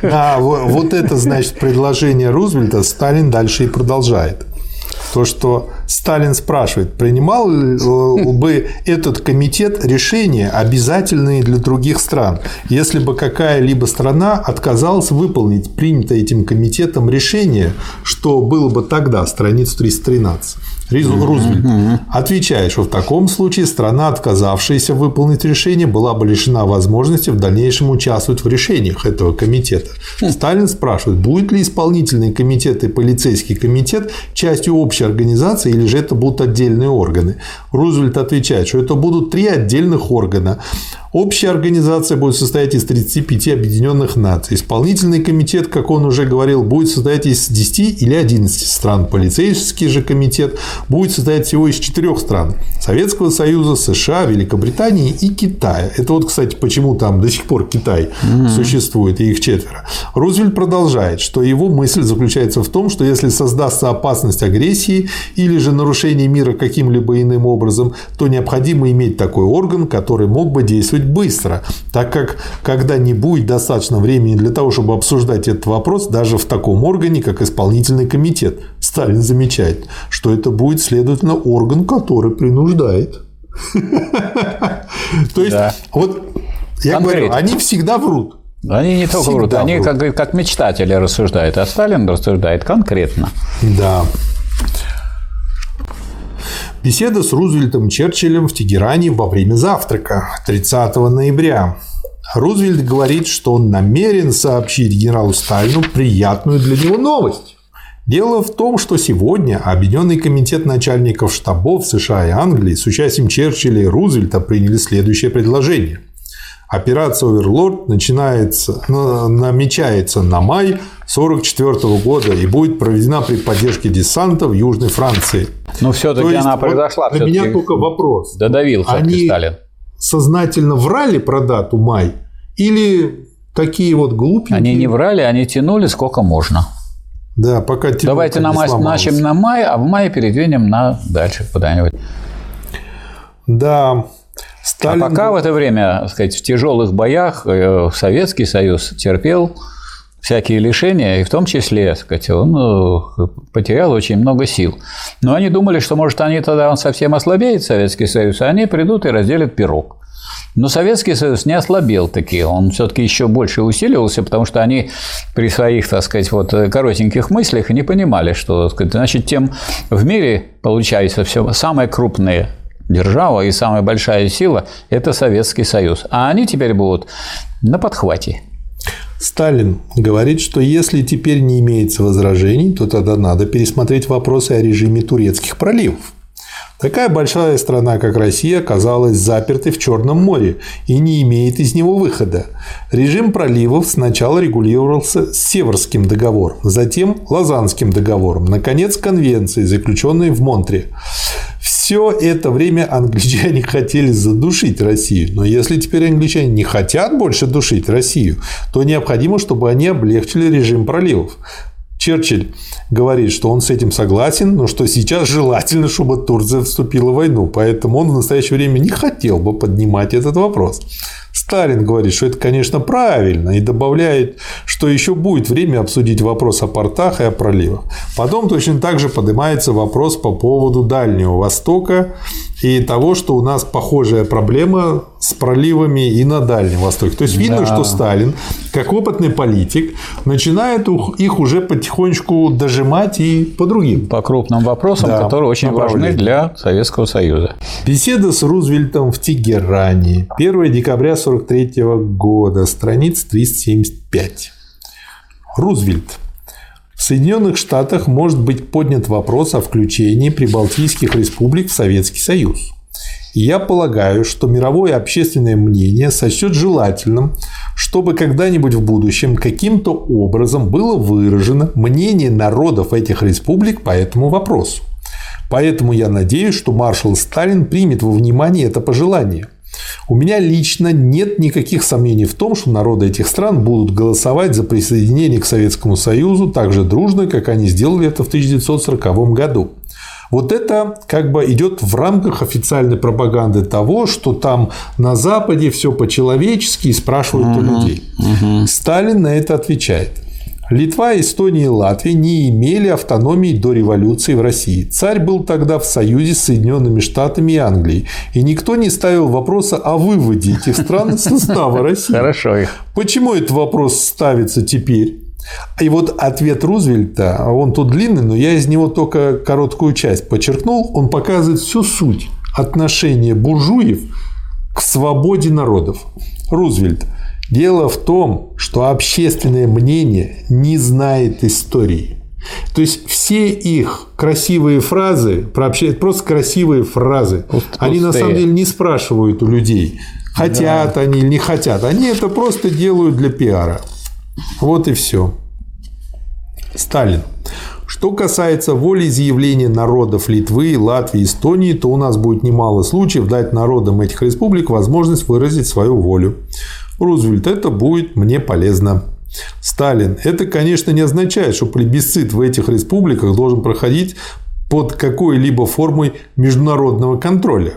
а, 0.04 0.40
вот 0.40 0.94
это, 0.94 1.16
значит, 1.16 1.54
предложение 1.60 2.30
Рузвельта 2.30 2.84
Сталин 2.84 3.32
дальше 3.32 3.64
и 3.64 3.68
продолжает 3.68 4.46
то, 5.16 5.24
что 5.24 5.70
Сталин 5.88 6.36
спрашивает, 6.36 6.96
принимал 6.96 7.50
э, 7.50 8.34
бы 8.34 8.68
этот 8.86 9.22
комитет 9.22 9.86
решения, 9.86 10.50
обязательные 10.50 11.42
для 11.42 11.56
других 11.56 12.02
стран, 12.02 12.40
если 12.68 13.00
бы 13.00 13.16
какая-либо 13.16 13.86
страна 13.86 14.34
отказалась 14.34 15.12
выполнить 15.12 15.74
принятое 15.74 16.20
этим 16.20 16.44
комитетом 16.44 17.10
решение, 17.10 17.72
что 18.04 18.42
было 18.42 18.68
бы 18.68 18.82
тогда, 18.84 19.26
страница 19.26 19.78
313. 19.78 20.58
Рузвельт 21.26 21.66
отвечает, 22.10 22.72
что 22.72 22.84
в 22.84 22.90
таком 22.90 23.28
случае 23.28 23.66
страна, 23.66 24.10
отказавшаяся 24.10 24.94
выполнить 24.94 25.44
решение, 25.44 25.88
была 25.88 26.14
бы 26.14 26.28
лишена 26.28 26.66
возможности 26.66 27.32
в 27.32 27.38
дальнейшем 27.38 27.90
участвовать 27.90 28.44
в 28.44 28.48
решениях 28.48 29.06
этого 29.06 29.34
комитета. 29.34 29.90
Сталин 30.30 30.68
спрашивает, 30.68 31.20
будет 31.20 31.52
ли 31.52 31.62
исполнительный 31.62 32.32
комитет 32.32 32.84
и 32.84 32.88
полицейский 32.88 33.56
комитет 33.56 34.12
частью 34.34 34.76
общей 34.76 35.06
организации 35.06 35.72
или 35.72 35.88
же 35.88 35.98
это 35.98 36.14
будут 36.14 36.42
отдельные 36.42 36.90
органы. 36.90 37.38
Рузвельт 37.72 38.18
отвечает, 38.18 38.68
что 38.68 38.80
это 38.80 38.94
будут 38.94 39.32
три 39.32 39.48
отдельных 39.48 40.12
органа. 40.12 40.60
Общая 41.16 41.52
организация 41.52 42.18
будет 42.18 42.36
состоять 42.36 42.76
из 42.76 42.84
35 42.84 43.48
объединенных 43.48 44.18
наций. 44.18 44.56
Исполнительный 44.58 45.24
комитет, 45.24 45.70
как 45.70 45.90
он 45.90 46.04
уже 46.04 46.26
говорил, 46.26 46.62
будет 46.62 46.90
состоять 46.90 47.26
из 47.26 47.48
10 47.48 48.04
или 48.04 48.14
11 48.14 48.68
стран. 48.68 49.06
Полицейский 49.06 49.88
же 49.88 50.02
комитет 50.02 50.60
будет 50.90 51.14
состоять 51.14 51.48
всего 51.48 51.70
из 51.70 51.80
четырех 51.80 52.20
стран– 52.20 52.56
Советского 52.82 53.30
Союза, 53.30 53.78
США, 53.78 54.26
Великобритании 54.26 55.10
и 55.10 55.30
Китая. 55.30 55.90
Это 55.96 56.12
вот, 56.12 56.28
кстати, 56.28 56.56
почему 56.56 56.96
там 56.96 57.22
до 57.22 57.30
сих 57.30 57.46
пор 57.46 57.68
Китай 57.70 58.10
mm 58.22 58.50
существует, 58.50 59.22
и 59.22 59.32
их 59.32 59.40
четверо. 59.40 59.88
Рузвельт 60.14 60.54
продолжает, 60.54 61.22
что 61.22 61.42
его 61.42 61.70
мысль 61.70 62.04
заключается 62.04 62.62
в 62.62 62.68
том, 62.68 62.90
что 62.90 63.06
если 63.06 63.30
создастся 63.30 63.90
опасность 63.90 64.44
агрессии 64.44 65.10
или 65.36 65.58
же 65.58 65.72
нарушение 65.72 66.28
мира 66.28 66.52
каким-либо 66.52 67.22
иным 67.22 67.46
образом, 67.46 67.94
то 68.18 68.28
необходимо 68.28 68.92
иметь 68.92 69.18
такой 69.18 69.46
орган, 69.46 69.88
который 69.88 70.28
мог 70.28 70.52
бы 70.52 70.62
действовать 70.62 71.05
быстро, 71.06 71.64
так 71.92 72.12
как 72.12 72.38
когда 72.64 72.98
не 72.98 73.14
будет 73.14 73.46
достаточно 73.46 74.00
времени 74.00 74.36
для 74.36 74.52
того, 74.52 74.72
чтобы 74.72 74.94
обсуждать 74.94 75.48
этот 75.48 75.66
вопрос 75.66 76.08
даже 76.08 76.38
в 76.38 76.46
таком 76.46 76.84
органе, 76.84 77.22
как 77.22 77.42
исполнительный 77.42 78.08
комитет. 78.08 78.60
Сталин 78.80 79.22
замечает, 79.22 79.88
что 80.10 80.34
это 80.34 80.50
будет, 80.50 80.82
следовательно, 80.82 81.36
орган, 81.36 81.86
который 81.86 82.32
принуждает. 82.32 83.22
То 85.34 85.44
есть, 85.44 85.56
вот 85.94 86.22
я 86.84 87.00
говорю, 87.00 87.32
они 87.32 87.58
всегда 87.58 87.98
врут. 87.98 88.38
Они 88.70 88.96
не 88.96 89.08
только 89.08 89.32
врут, 89.32 89.54
они 89.54 89.80
как, 89.80 90.16
как 90.16 90.34
мечтатели 90.34 90.94
рассуждают, 90.94 91.58
а 91.58 91.66
Сталин 91.66 92.10
рассуждает 92.10 92.64
конкретно. 92.64 93.30
Да. 93.62 94.04
Беседа 96.86 97.24
с 97.24 97.34
Рузвельтом 97.34 97.90
Черчиллем 97.90 98.48
в 98.48 98.54
Тегеране 98.54 99.10
во 99.10 99.28
время 99.28 99.56
завтрака 99.56 100.40
30 100.46 100.96
ноября. 100.98 101.78
Рузвельт 102.36 102.86
говорит, 102.86 103.26
что 103.26 103.56
он 103.56 103.72
намерен 103.72 104.32
сообщить 104.32 104.92
генералу 104.92 105.34
Сталину 105.34 105.82
приятную 105.82 106.60
для 106.60 106.78
него 106.78 106.98
новость. 106.98 107.58
Дело 108.06 108.44
в 108.44 108.56
том, 108.56 108.78
что 108.78 108.98
сегодня 108.98 109.58
Объединенный 109.58 110.18
комитет 110.18 110.68
начальников 110.68 111.34
штабов 111.34 111.88
США 111.88 112.28
и 112.28 112.30
Англии 112.30 112.76
с 112.76 112.86
участием 112.86 113.30
Черчилля 113.30 113.82
и 113.82 113.88
Рузвельта 113.88 114.40
приняли 114.40 114.78
следующее 114.78 115.32
предложение– 115.32 116.02
Операция 116.68 117.30
«Оверлорд» 117.30 117.88
начинается, 117.88 118.82
намечается 118.88 120.24
на 120.24 120.42
май 120.42 120.80
1944 121.06 121.98
года 122.00 122.34
и 122.34 122.48
будет 122.48 122.80
проведена 122.80 123.22
при 123.22 123.38
поддержке 123.38 123.90
десанта 123.90 124.48
в 124.48 124.54
Южной 124.54 124.90
Франции. 124.90 125.48
Но 125.82 125.92
все-таки 125.92 126.34
она 126.34 126.58
произошла. 126.58 127.10
Вот 127.10 127.22
меня 127.22 127.52
только 127.52 127.76
вопрос. 127.76 128.36
Додавил 128.36 128.84
Они 128.88 129.26
Сталин. 129.26 129.58
сознательно 129.98 130.76
врали 130.76 131.20
про 131.20 131.42
дату 131.42 131.78
май 131.78 132.14
или 132.56 133.28
такие 133.54 133.96
вот 133.96 134.14
глупенькие? 134.14 134.58
Они 134.58 134.76
не 134.76 134.88
врали, 134.88 135.22
они 135.22 135.46
тянули 135.46 135.86
сколько 135.88 136.24
можно. 136.24 136.68
Да, 137.36 137.62
пока 137.62 137.92
Давайте 137.92 138.40
на 138.40 138.54
май, 138.54 138.70
начнем 138.80 139.22
на 139.22 139.34
май, 139.34 139.64
а 139.64 139.78
в 139.78 139.82
мае 139.86 140.10
передвинем 140.10 140.70
на 140.70 141.00
дальше 141.10 141.46
куда-нибудь. 141.52 141.94
Да, 143.46 144.06
Сталин... 144.66 145.04
А 145.04 145.10
пока 145.10 145.32
в 145.32 145.36
это 145.36 145.54
время, 145.54 146.00
так 146.02 146.10
сказать, 146.10 146.36
в 146.36 146.42
тяжелых 146.42 146.92
боях 146.92 147.44
э, 147.46 147.90
Советский 147.94 148.46
Союз 148.46 148.90
терпел 148.98 149.56
всякие 150.22 150.58
лишения, 150.58 151.22
и 151.22 151.24
в 151.24 151.30
том 151.30 151.46
числе, 151.46 151.90
так 151.90 152.00
сказать, 152.00 152.32
он 152.32 152.58
э, 152.58 153.28
потерял 153.54 153.92
очень 153.92 154.18
много 154.18 154.48
сил. 154.48 154.80
Но 155.22 155.36
они 155.36 155.52
думали, 155.52 155.78
что, 155.78 155.96
может, 155.96 156.20
они 156.20 156.42
тогда 156.42 156.72
он 156.72 156.78
совсем 156.78 157.14
ослабеет, 157.14 157.62
Советский 157.62 158.08
Союз, 158.08 158.42
а 158.42 158.48
они 158.48 158.66
придут 158.66 159.06
и 159.06 159.10
разделят 159.10 159.56
пирог. 159.56 159.98
Но 160.56 160.68
Советский 160.68 161.14
Союз 161.14 161.46
не 161.46 161.54
ослабел 161.54 162.08
таки, 162.08 162.44
он 162.44 162.72
все-таки 162.72 163.04
еще 163.04 163.28
больше 163.28 163.62
усиливался, 163.62 164.24
потому 164.24 164.46
что 164.46 164.64
они 164.64 164.90
при 165.36 165.48
своих, 165.48 165.88
так 165.88 166.02
сказать, 166.02 166.32
вот 166.32 166.50
коротеньких 166.50 167.30
мыслях 167.30 167.70
не 167.70 167.84
понимали, 167.84 168.34
что, 168.34 168.64
так 168.64 168.72
сказать, 168.72 168.94
значит, 168.94 169.26
тем 169.28 169.52
в 169.92 170.04
мире 170.06 170.44
получается 170.64 171.24
все 171.24 171.52
самые 171.52 171.88
крупные 171.88 172.50
держава 172.90 173.46
и 173.46 173.52
самая 173.52 173.82
большая 173.82 174.30
сила– 174.30 174.68
это 174.90 175.14
Советский 175.14 175.64
Союз. 175.64 176.06
А 176.10 176.30
они 176.30 176.46
теперь 176.46 176.74
будут 176.74 177.08
на 177.62 177.80
подхвате. 177.80 178.42
Сталин 179.20 179.80
говорит, 179.96 180.42
что 180.42 180.60
если 180.60 181.02
теперь 181.02 181.40
не 181.40 181.60
имеется 181.60 182.04
возражений, 182.04 182.74
то 182.74 182.86
тогда 182.86 183.16
надо 183.16 183.46
пересмотреть 183.46 184.10
вопросы 184.10 184.52
о 184.52 184.62
режиме 184.62 185.02
турецких 185.02 185.58
проливов. 185.58 186.14
Такая 186.78 187.08
большая 187.08 187.58
страна, 187.58 187.98
как 187.98 188.18
Россия, 188.18 188.60
оказалась 188.60 189.16
запертой 189.16 189.72
в 189.72 189.78
Черном 189.78 190.22
море 190.22 190.58
и 190.88 191.00
не 191.00 191.22
имеет 191.22 191.60
из 191.60 191.74
него 191.74 191.98
выхода. 191.98 192.48
Режим 192.92 193.32
проливов 193.32 193.88
сначала 193.88 194.40
регулировался 194.40 195.34
Северским 195.34 196.06
договором, 196.06 196.58
затем 196.64 197.22
Лозаннским 197.30 197.92
договором, 197.92 198.46
наконец, 198.46 198.98
конвенцией, 198.98 199.66
заключенной 199.66 200.32
в 200.32 200.42
Монтре. 200.42 200.88
Все 201.86 202.10
это 202.10 202.50
время 202.50 202.92
англичане 202.92 203.62
хотели 203.68 204.10
задушить 204.10 204.82
Россию. 204.82 205.30
Но 205.36 205.46
если 205.46 205.80
теперь 205.80 206.08
англичане 206.10 206.48
не 206.48 206.64
хотят 206.64 207.16
больше 207.16 207.46
душить 207.46 207.88
Россию, 207.90 208.38
то 208.74 208.82
необходимо, 208.82 209.38
чтобы 209.38 209.70
они 209.70 209.86
облегчили 209.86 210.52
режим 210.52 210.88
проливов. 210.88 211.38
Черчилль 212.00 212.54
говорит, 212.90 213.32
что 213.32 213.52
он 213.52 213.62
с 213.62 213.70
этим 213.70 213.92
согласен, 213.92 214.56
но 214.56 214.66
что 214.66 214.88
сейчас 214.88 215.30
желательно, 215.30 215.88
чтобы 215.88 216.26
Турция 216.26 216.62
вступила 216.62 217.12
в 217.12 217.16
войну. 217.16 217.46
Поэтому 217.46 218.00
он 218.00 218.10
в 218.10 218.14
настоящее 218.16 218.58
время 218.58 218.80
не 218.80 218.90
хотел 218.90 219.38
бы 219.38 219.54
поднимать 219.54 220.16
этот 220.16 220.36
вопрос. 220.38 220.82
Сталин 221.36 221.86
говорит, 221.86 222.14
что 222.14 222.28
это, 222.28 222.38
конечно, 222.38 222.80
правильно, 222.80 223.58
и 223.58 223.60
добавляет, 223.60 224.40
что 224.66 224.88
еще 224.88 225.16
будет 225.16 225.50
время 225.50 225.82
обсудить 225.82 226.22
вопрос 226.22 226.64
о 226.64 226.68
портах 226.68 227.20
и 227.20 227.26
о 227.26 227.32
проливах. 227.32 227.84
Потом 228.16 228.48
точно 228.48 228.80
так 228.80 229.00
же 229.00 229.10
поднимается 229.10 229.74
вопрос 229.74 230.16
по 230.16 230.32
поводу 230.32 230.84
Дальнего 230.84 231.38
Востока 231.38 232.16
и 232.64 232.80
того, 232.80 233.16
что 233.16 233.36
у 233.36 233.42
нас 233.42 233.66
похожая 233.66 234.24
проблема 234.24 235.04
с 235.26 235.34
проливами 235.34 236.08
и 236.08 236.24
на 236.24 236.40
Дальнем 236.40 236.82
Востоке. 236.82 237.18
То 237.18 237.24
есть 237.24 237.36
видно, 237.36 237.62
да. 237.62 237.66
что 237.66 237.84
Сталин, 237.84 238.36
как 238.72 238.94
опытный 238.94 239.32
политик, 239.32 239.96
начинает 240.24 240.88
их 240.88 241.40
уже 241.40 241.62
потихонечку 241.62 242.52
дожимать 242.52 243.20
и 243.20 243.44
по 243.44 243.66
другим. 243.66 244.06
По 244.06 244.22
крупным 244.22 244.64
вопросам, 244.64 245.10
да, 245.10 245.24
которые 245.24 245.50
очень 245.50 245.72
важны 245.72 246.14
для 246.14 246.56
Советского 246.58 247.06
Союза. 247.06 247.56
Беседа 247.88 248.32
с 248.32 248.44
Рузвельтом 248.44 249.12
в 249.12 249.18
Тегеране. 249.18 250.28
1 250.38 250.72
декабря 250.72 251.14
1943 251.14 251.84
года, 252.16 252.68
страница 252.68 253.28
375. 253.28 254.52
Рузвельт. 255.58 256.20
В 256.94 257.02
Соединенных 257.02 257.58
Штатах 257.58 258.06
может 258.06 258.40
быть 258.40 258.70
поднят 258.70 259.08
вопрос 259.08 259.56
о 259.56 259.62
включении 259.62 260.30
прибалтийских 260.30 261.16
республик 261.16 261.70
в 261.70 261.74
Советский 261.74 262.20
Союз. 262.20 262.75
Я 263.36 263.60
полагаю, 263.60 264.24
что 264.24 264.48
мировое 264.48 264.96
общественное 264.96 265.58
мнение 265.58 266.10
сочтет 266.10 266.54
желательным, 266.54 267.34
чтобы 267.76 268.14
когда-нибудь 268.14 268.76
в 268.76 268.82
будущем 268.82 269.36
каким-то 269.36 269.92
образом 269.92 270.70
было 270.70 270.96
выражено 270.96 271.70
мнение 271.76 272.32
народов 272.32 272.94
этих 272.94 273.24
республик 273.24 273.82
по 273.82 273.90
этому 273.90 274.30
вопросу. 274.30 274.84
Поэтому 275.50 275.92
я 275.92 276.08
надеюсь, 276.08 276.56
что 276.56 276.72
маршал 276.72 277.18
Сталин 277.18 277.66
примет 277.66 278.04
во 278.04 278.12
внимание 278.12 278.68
это 278.68 278.80
пожелание. 278.80 279.50
У 280.08 280.16
меня 280.16 280.40
лично 280.40 280.94
нет 280.94 281.38
никаких 281.38 281.84
сомнений 281.84 282.24
в 282.24 282.36
том, 282.36 282.56
что 282.56 282.70
народы 282.70 283.08
этих 283.08 283.28
стран 283.28 283.66
будут 283.66 283.94
голосовать 283.94 284.56
за 284.56 284.64
присоединение 284.64 285.42
к 285.42 285.46
Советскому 285.46 285.98
Союзу 285.98 286.52
так 286.52 286.72
же 286.72 286.86
дружно, 286.86 287.28
как 287.28 287.50
они 287.50 287.68
сделали 287.68 288.08
это 288.08 288.24
в 288.24 288.28
1940 288.30 289.34
году. 289.34 289.72
Вот 290.36 290.52
это 290.52 290.96
как 291.08 291.32
бы 291.32 291.50
идет 291.50 291.82
в 291.82 291.96
рамках 291.96 292.42
официальной 292.42 292.98
пропаганды 292.98 293.64
того, 293.64 294.06
что 294.06 294.34
там 294.34 294.72
на 294.98 295.16
Западе 295.16 295.70
все 295.70 295.94
по-человечески 295.94 296.90
и 296.90 296.94
спрашивают 296.94 297.56
угу, 297.56 297.60
у 297.60 297.62
людей. 297.62 298.04
Угу. 298.20 298.68
Сталин 298.68 299.22
на 299.22 299.34
это 299.34 299.56
отвечает. 299.56 300.10
Литва, 300.70 301.18
Эстония 301.18 301.64
и 301.64 301.68
Латвия 301.70 302.14
не 302.14 302.50
имели 302.50 302.90
автономии 302.90 303.54
до 303.54 303.72
революции 303.72 304.34
в 304.34 304.42
России. 304.42 304.84
Царь 304.84 305.22
был 305.22 305.46
тогда 305.46 305.80
в 305.80 305.86
союзе 305.86 306.34
с 306.34 306.40
Соединенными 306.40 307.00
Штатами 307.00 307.54
и 307.54 307.58
Англией. 307.58 308.06
И 308.34 308.44
никто 308.44 308.76
не 308.76 308.90
ставил 308.90 309.30
вопроса 309.30 309.78
о 309.78 309.98
выводе 309.98 310.58
этих 310.58 310.76
стран 310.76 311.16
из 311.16 311.24
состава 311.24 311.82
России. 311.82 312.14
Хорошо. 312.14 312.58
Почему 312.94 313.36
этот 313.36 313.52
вопрос 313.52 314.04
ставится 314.04 314.64
теперь? 314.64 315.25
И 315.80 315.90
вот 315.90 316.16
ответ 316.18 316.64
Рузвельта, 316.64 317.46
он 317.48 317.74
тут 317.74 317.92
длинный, 317.92 318.24
но 318.24 318.36
я 318.36 318.54
из 318.54 318.68
него 318.68 318.88
только 318.88 319.38
короткую 319.38 319.94
часть 319.94 320.30
подчеркнул, 320.30 320.92
он 320.94 321.10
показывает 321.10 321.60
всю 321.60 321.84
суть 321.84 322.30
отношения 322.56 323.36
буржуев 323.36 324.00
к 324.74 324.82
свободе 324.82 325.52
народов. 325.52 326.06
Рузвельт. 326.50 327.06
Дело 327.52 327.90
в 327.90 327.98
том, 327.98 328.54
что 328.58 328.90
общественное 328.90 329.68
мнение 329.68 330.46
не 330.50 330.78
знает 330.78 331.44
истории. 331.44 332.18
То 332.74 332.82
есть 332.82 333.08
все 333.08 333.50
их 333.50 334.10
красивые 334.16 334.80
фразы, 334.80 335.42
про 335.42 335.68
общение, 335.68 335.96
просто 335.96 336.24
красивые 336.24 336.84
фразы, 336.84 337.46
Пуст, 337.50 337.66
они 337.80 338.00
на 338.00 338.14
самом 338.14 338.36
деле 338.36 338.52
не 338.52 338.66
спрашивают 338.66 339.42
у 339.42 339.48
людей, 339.48 340.00
хотят 340.34 340.96
да. 340.96 341.02
они 341.02 341.20
или 341.20 341.28
не 341.28 341.38
хотят. 341.40 341.84
Они 341.84 342.08
это 342.08 342.28
просто 342.28 342.70
делают 342.70 343.16
для 343.16 343.30
пиара. 343.30 343.82
Вот 344.62 344.88
и 344.88 344.94
все. 344.94 345.34
Сталин. 346.76 347.22
Что 347.88 348.12
касается 348.12 348.74
волеизъявления 348.74 349.70
народов 349.70 350.28
Литвы, 350.28 350.78
Латвии, 350.78 351.24
Эстонии, 351.24 351.74
то 351.74 351.90
у 351.90 351.98
нас 351.98 352.18
будет 352.18 352.44
немало 352.44 352.84
случаев 352.84 353.28
дать 353.28 353.54
народам 353.54 354.02
этих 354.02 354.22
республик 354.22 354.70
возможность 354.70 355.28
выразить 355.28 355.68
свою 355.68 355.98
волю. 355.98 356.38
Рузвельт, 357.00 357.48
это 357.48 357.70
будет 357.70 358.16
мне 358.16 358.40
полезно. 358.40 359.04
Сталин. 359.62 360.18
Это, 360.24 360.46
конечно, 360.46 360.92
не 360.92 361.02
означает, 361.02 361.56
что 361.56 361.66
плебисцит 361.66 362.34
в 362.34 362.42
этих 362.42 362.70
республиках 362.70 363.36
должен 363.36 363.62
проходить 363.62 364.16
под 364.70 364.94
какой-либо 364.94 365.66
формой 365.66 366.14
международного 366.36 367.18
контроля. 367.18 367.74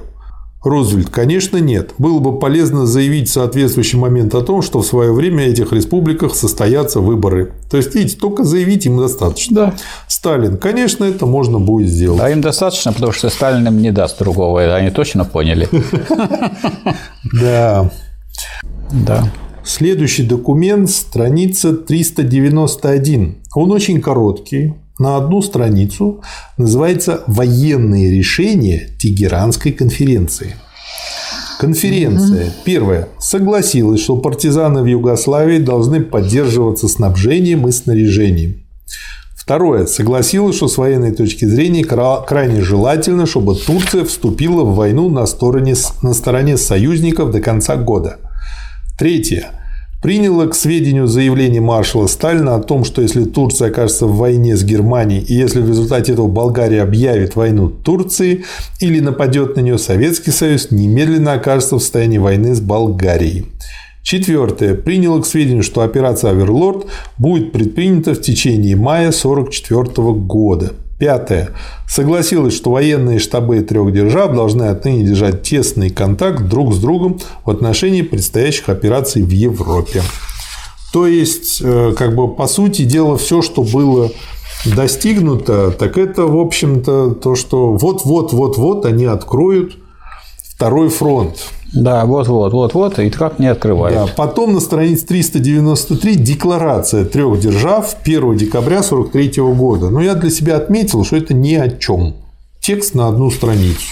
Рузвельт, 0.62 1.08
конечно, 1.08 1.58
нет. 1.58 1.94
Было 1.98 2.18
бы 2.18 2.38
полезно 2.38 2.84
заявить 2.84 3.28
в 3.28 3.32
соответствующий 3.32 3.98
момент 3.98 4.34
о 4.34 4.40
том, 4.40 4.60
что 4.62 4.80
в 4.80 4.86
свое 4.86 5.12
время 5.12 5.44
в 5.44 5.48
этих 5.48 5.72
республиках 5.72 6.34
состоятся 6.34 7.00
выборы. 7.00 7.52
То 7.70 7.76
есть, 7.76 7.94
видите, 7.94 8.16
только 8.16 8.42
заявить 8.42 8.84
им 8.84 8.98
достаточно. 8.98 9.54
Да. 9.54 9.74
Сталин, 10.08 10.56
конечно, 10.56 11.04
это 11.04 11.26
можно 11.26 11.60
будет 11.60 11.88
сделать. 11.88 12.20
А 12.20 12.30
им 12.30 12.40
достаточно, 12.40 12.92
потому 12.92 13.12
что 13.12 13.30
Сталин 13.30 13.66
им 13.68 13.80
не 13.80 13.92
даст 13.92 14.18
другого. 14.18 14.74
Они 14.74 14.90
точно 14.90 15.24
поняли. 15.24 15.68
Да. 17.32 17.90
Да. 18.92 19.30
Следующий 19.64 20.22
документ, 20.22 20.88
страница 20.88 21.74
391. 21.74 23.36
Он 23.54 23.70
очень 23.70 24.00
короткий, 24.00 24.74
на 24.98 25.16
одну 25.16 25.42
страницу, 25.42 26.22
называется 26.56 27.22
«Военные 27.26 28.10
решения 28.10 28.88
Тегеранской 28.98 29.72
конференции». 29.72 30.56
Конференция, 31.58 32.46
угу. 32.46 32.52
первое, 32.64 33.08
согласилась, 33.18 34.00
что 34.00 34.16
партизаны 34.16 34.82
в 34.82 34.86
Югославии 34.86 35.58
должны 35.58 36.00
поддерживаться 36.00 36.86
снабжением 36.86 37.66
и 37.66 37.72
снаряжением. 37.72 38.62
Второе, 39.34 39.86
согласилась, 39.86 40.56
что 40.56 40.68
с 40.68 40.78
военной 40.78 41.10
точки 41.10 41.46
зрения 41.46 41.84
крайне 41.84 42.60
желательно, 42.60 43.26
чтобы 43.26 43.56
Турция 43.56 44.04
вступила 44.04 44.62
в 44.62 44.76
войну 44.76 45.08
на 45.08 45.26
стороне, 45.26 45.74
на 46.02 46.14
стороне 46.14 46.56
союзников 46.56 47.32
до 47.32 47.40
конца 47.40 47.76
года. 47.76 48.18
Третье 48.98 49.58
приняла 50.00 50.46
к 50.46 50.54
сведению 50.54 51.06
заявление 51.06 51.60
маршала 51.60 52.06
Сталина 52.06 52.54
о 52.54 52.62
том, 52.62 52.84
что 52.84 53.02
если 53.02 53.24
Турция 53.24 53.68
окажется 53.68 54.06
в 54.06 54.16
войне 54.16 54.56
с 54.56 54.62
Германией, 54.62 55.22
и 55.22 55.34
если 55.34 55.60
в 55.60 55.68
результате 55.68 56.12
этого 56.12 56.28
Болгария 56.28 56.82
объявит 56.82 57.36
войну 57.36 57.68
Турции 57.68 58.44
или 58.80 59.00
нападет 59.00 59.56
на 59.56 59.60
нее 59.60 59.78
Советский 59.78 60.30
Союз, 60.30 60.70
немедленно 60.70 61.32
окажется 61.32 61.76
в 61.76 61.80
состоянии 61.80 62.18
войны 62.18 62.54
с 62.54 62.60
Болгарией. 62.60 63.46
Четвертое. 64.02 64.74
Приняла 64.74 65.20
к 65.20 65.26
сведению, 65.26 65.62
что 65.62 65.82
операция 65.82 66.30
«Аверлорд» 66.30 66.86
будет 67.18 67.52
предпринята 67.52 68.14
в 68.14 68.20
течение 68.22 68.74
мая 68.74 69.08
1944 69.08 70.12
года. 70.12 70.72
Пятое. 70.98 71.50
Согласилась, 71.86 72.54
что 72.54 72.72
военные 72.72 73.20
штабы 73.20 73.60
трех 73.60 73.92
держав 73.92 74.34
должны 74.34 74.64
отныне 74.64 75.04
держать 75.04 75.42
тесный 75.42 75.90
контакт 75.90 76.42
друг 76.42 76.74
с 76.74 76.78
другом 76.78 77.20
в 77.44 77.50
отношении 77.50 78.02
предстоящих 78.02 78.68
операций 78.68 79.22
в 79.22 79.30
Европе. 79.30 80.02
То 80.92 81.06
есть, 81.06 81.60
э, 81.62 81.92
как 81.96 82.16
бы 82.16 82.34
по 82.34 82.48
сути 82.48 82.82
дела, 82.82 83.16
все, 83.16 83.42
что 83.42 83.62
было 83.62 84.10
достигнуто, 84.64 85.70
так 85.70 85.98
это, 85.98 86.26
в 86.26 86.36
общем-то, 86.36 87.10
то, 87.14 87.36
что 87.36 87.74
вот-вот-вот-вот 87.74 88.84
они 88.84 89.04
откроют 89.04 89.76
второй 90.58 90.88
фронт. 90.88 91.36
Да, 91.72 92.04
вот-вот, 92.04 92.52
вот-вот, 92.52 92.98
и 92.98 93.10
как 93.10 93.38
не 93.38 93.46
открывают. 93.46 93.94
Да. 93.94 94.12
Потом 94.16 94.54
на 94.54 94.60
странице 94.60 95.06
393 95.06 96.16
декларация 96.16 97.04
трех 97.04 97.38
держав 97.38 97.94
1 98.02 98.36
декабря 98.36 98.80
1943 98.80 99.42
года. 99.54 99.90
Но 99.90 100.00
я 100.00 100.16
для 100.16 100.30
себя 100.30 100.56
отметил, 100.56 101.04
что 101.04 101.14
это 101.14 101.32
ни 101.32 101.54
о 101.54 101.68
чем. 101.68 102.16
Текст 102.60 102.96
на 102.96 103.06
одну 103.06 103.30
страницу. 103.30 103.86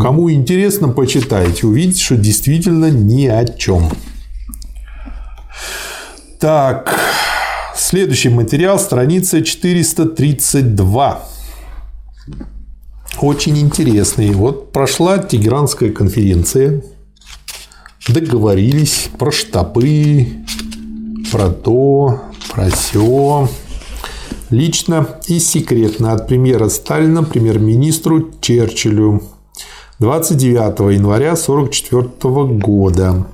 Кому 0.00 0.32
интересно, 0.32 0.88
почитайте, 0.88 1.68
увидите, 1.68 2.02
что 2.02 2.16
действительно 2.16 2.90
ни 2.90 3.26
о 3.26 3.46
чем. 3.46 3.84
Так, 6.40 6.98
следующий 7.76 8.30
материал, 8.30 8.80
страница 8.80 9.42
432 9.42 11.22
очень 13.20 13.58
интересный. 13.58 14.30
Вот 14.32 14.72
прошла 14.72 15.18
Тегеранская 15.18 15.90
конференция, 15.90 16.82
договорились 18.08 19.10
про 19.18 19.30
штабы, 19.30 20.28
про 21.30 21.48
то, 21.50 22.20
про 22.50 22.70
все. 22.70 23.48
Лично 24.50 25.08
и 25.28 25.38
секретно 25.38 26.12
от 26.12 26.28
премьера 26.28 26.68
Сталина 26.68 27.22
премьер-министру 27.22 28.30
Черчиллю 28.40 29.22
29 29.98 30.94
января 30.94 31.32
1944 31.32 32.58
года. 32.58 33.26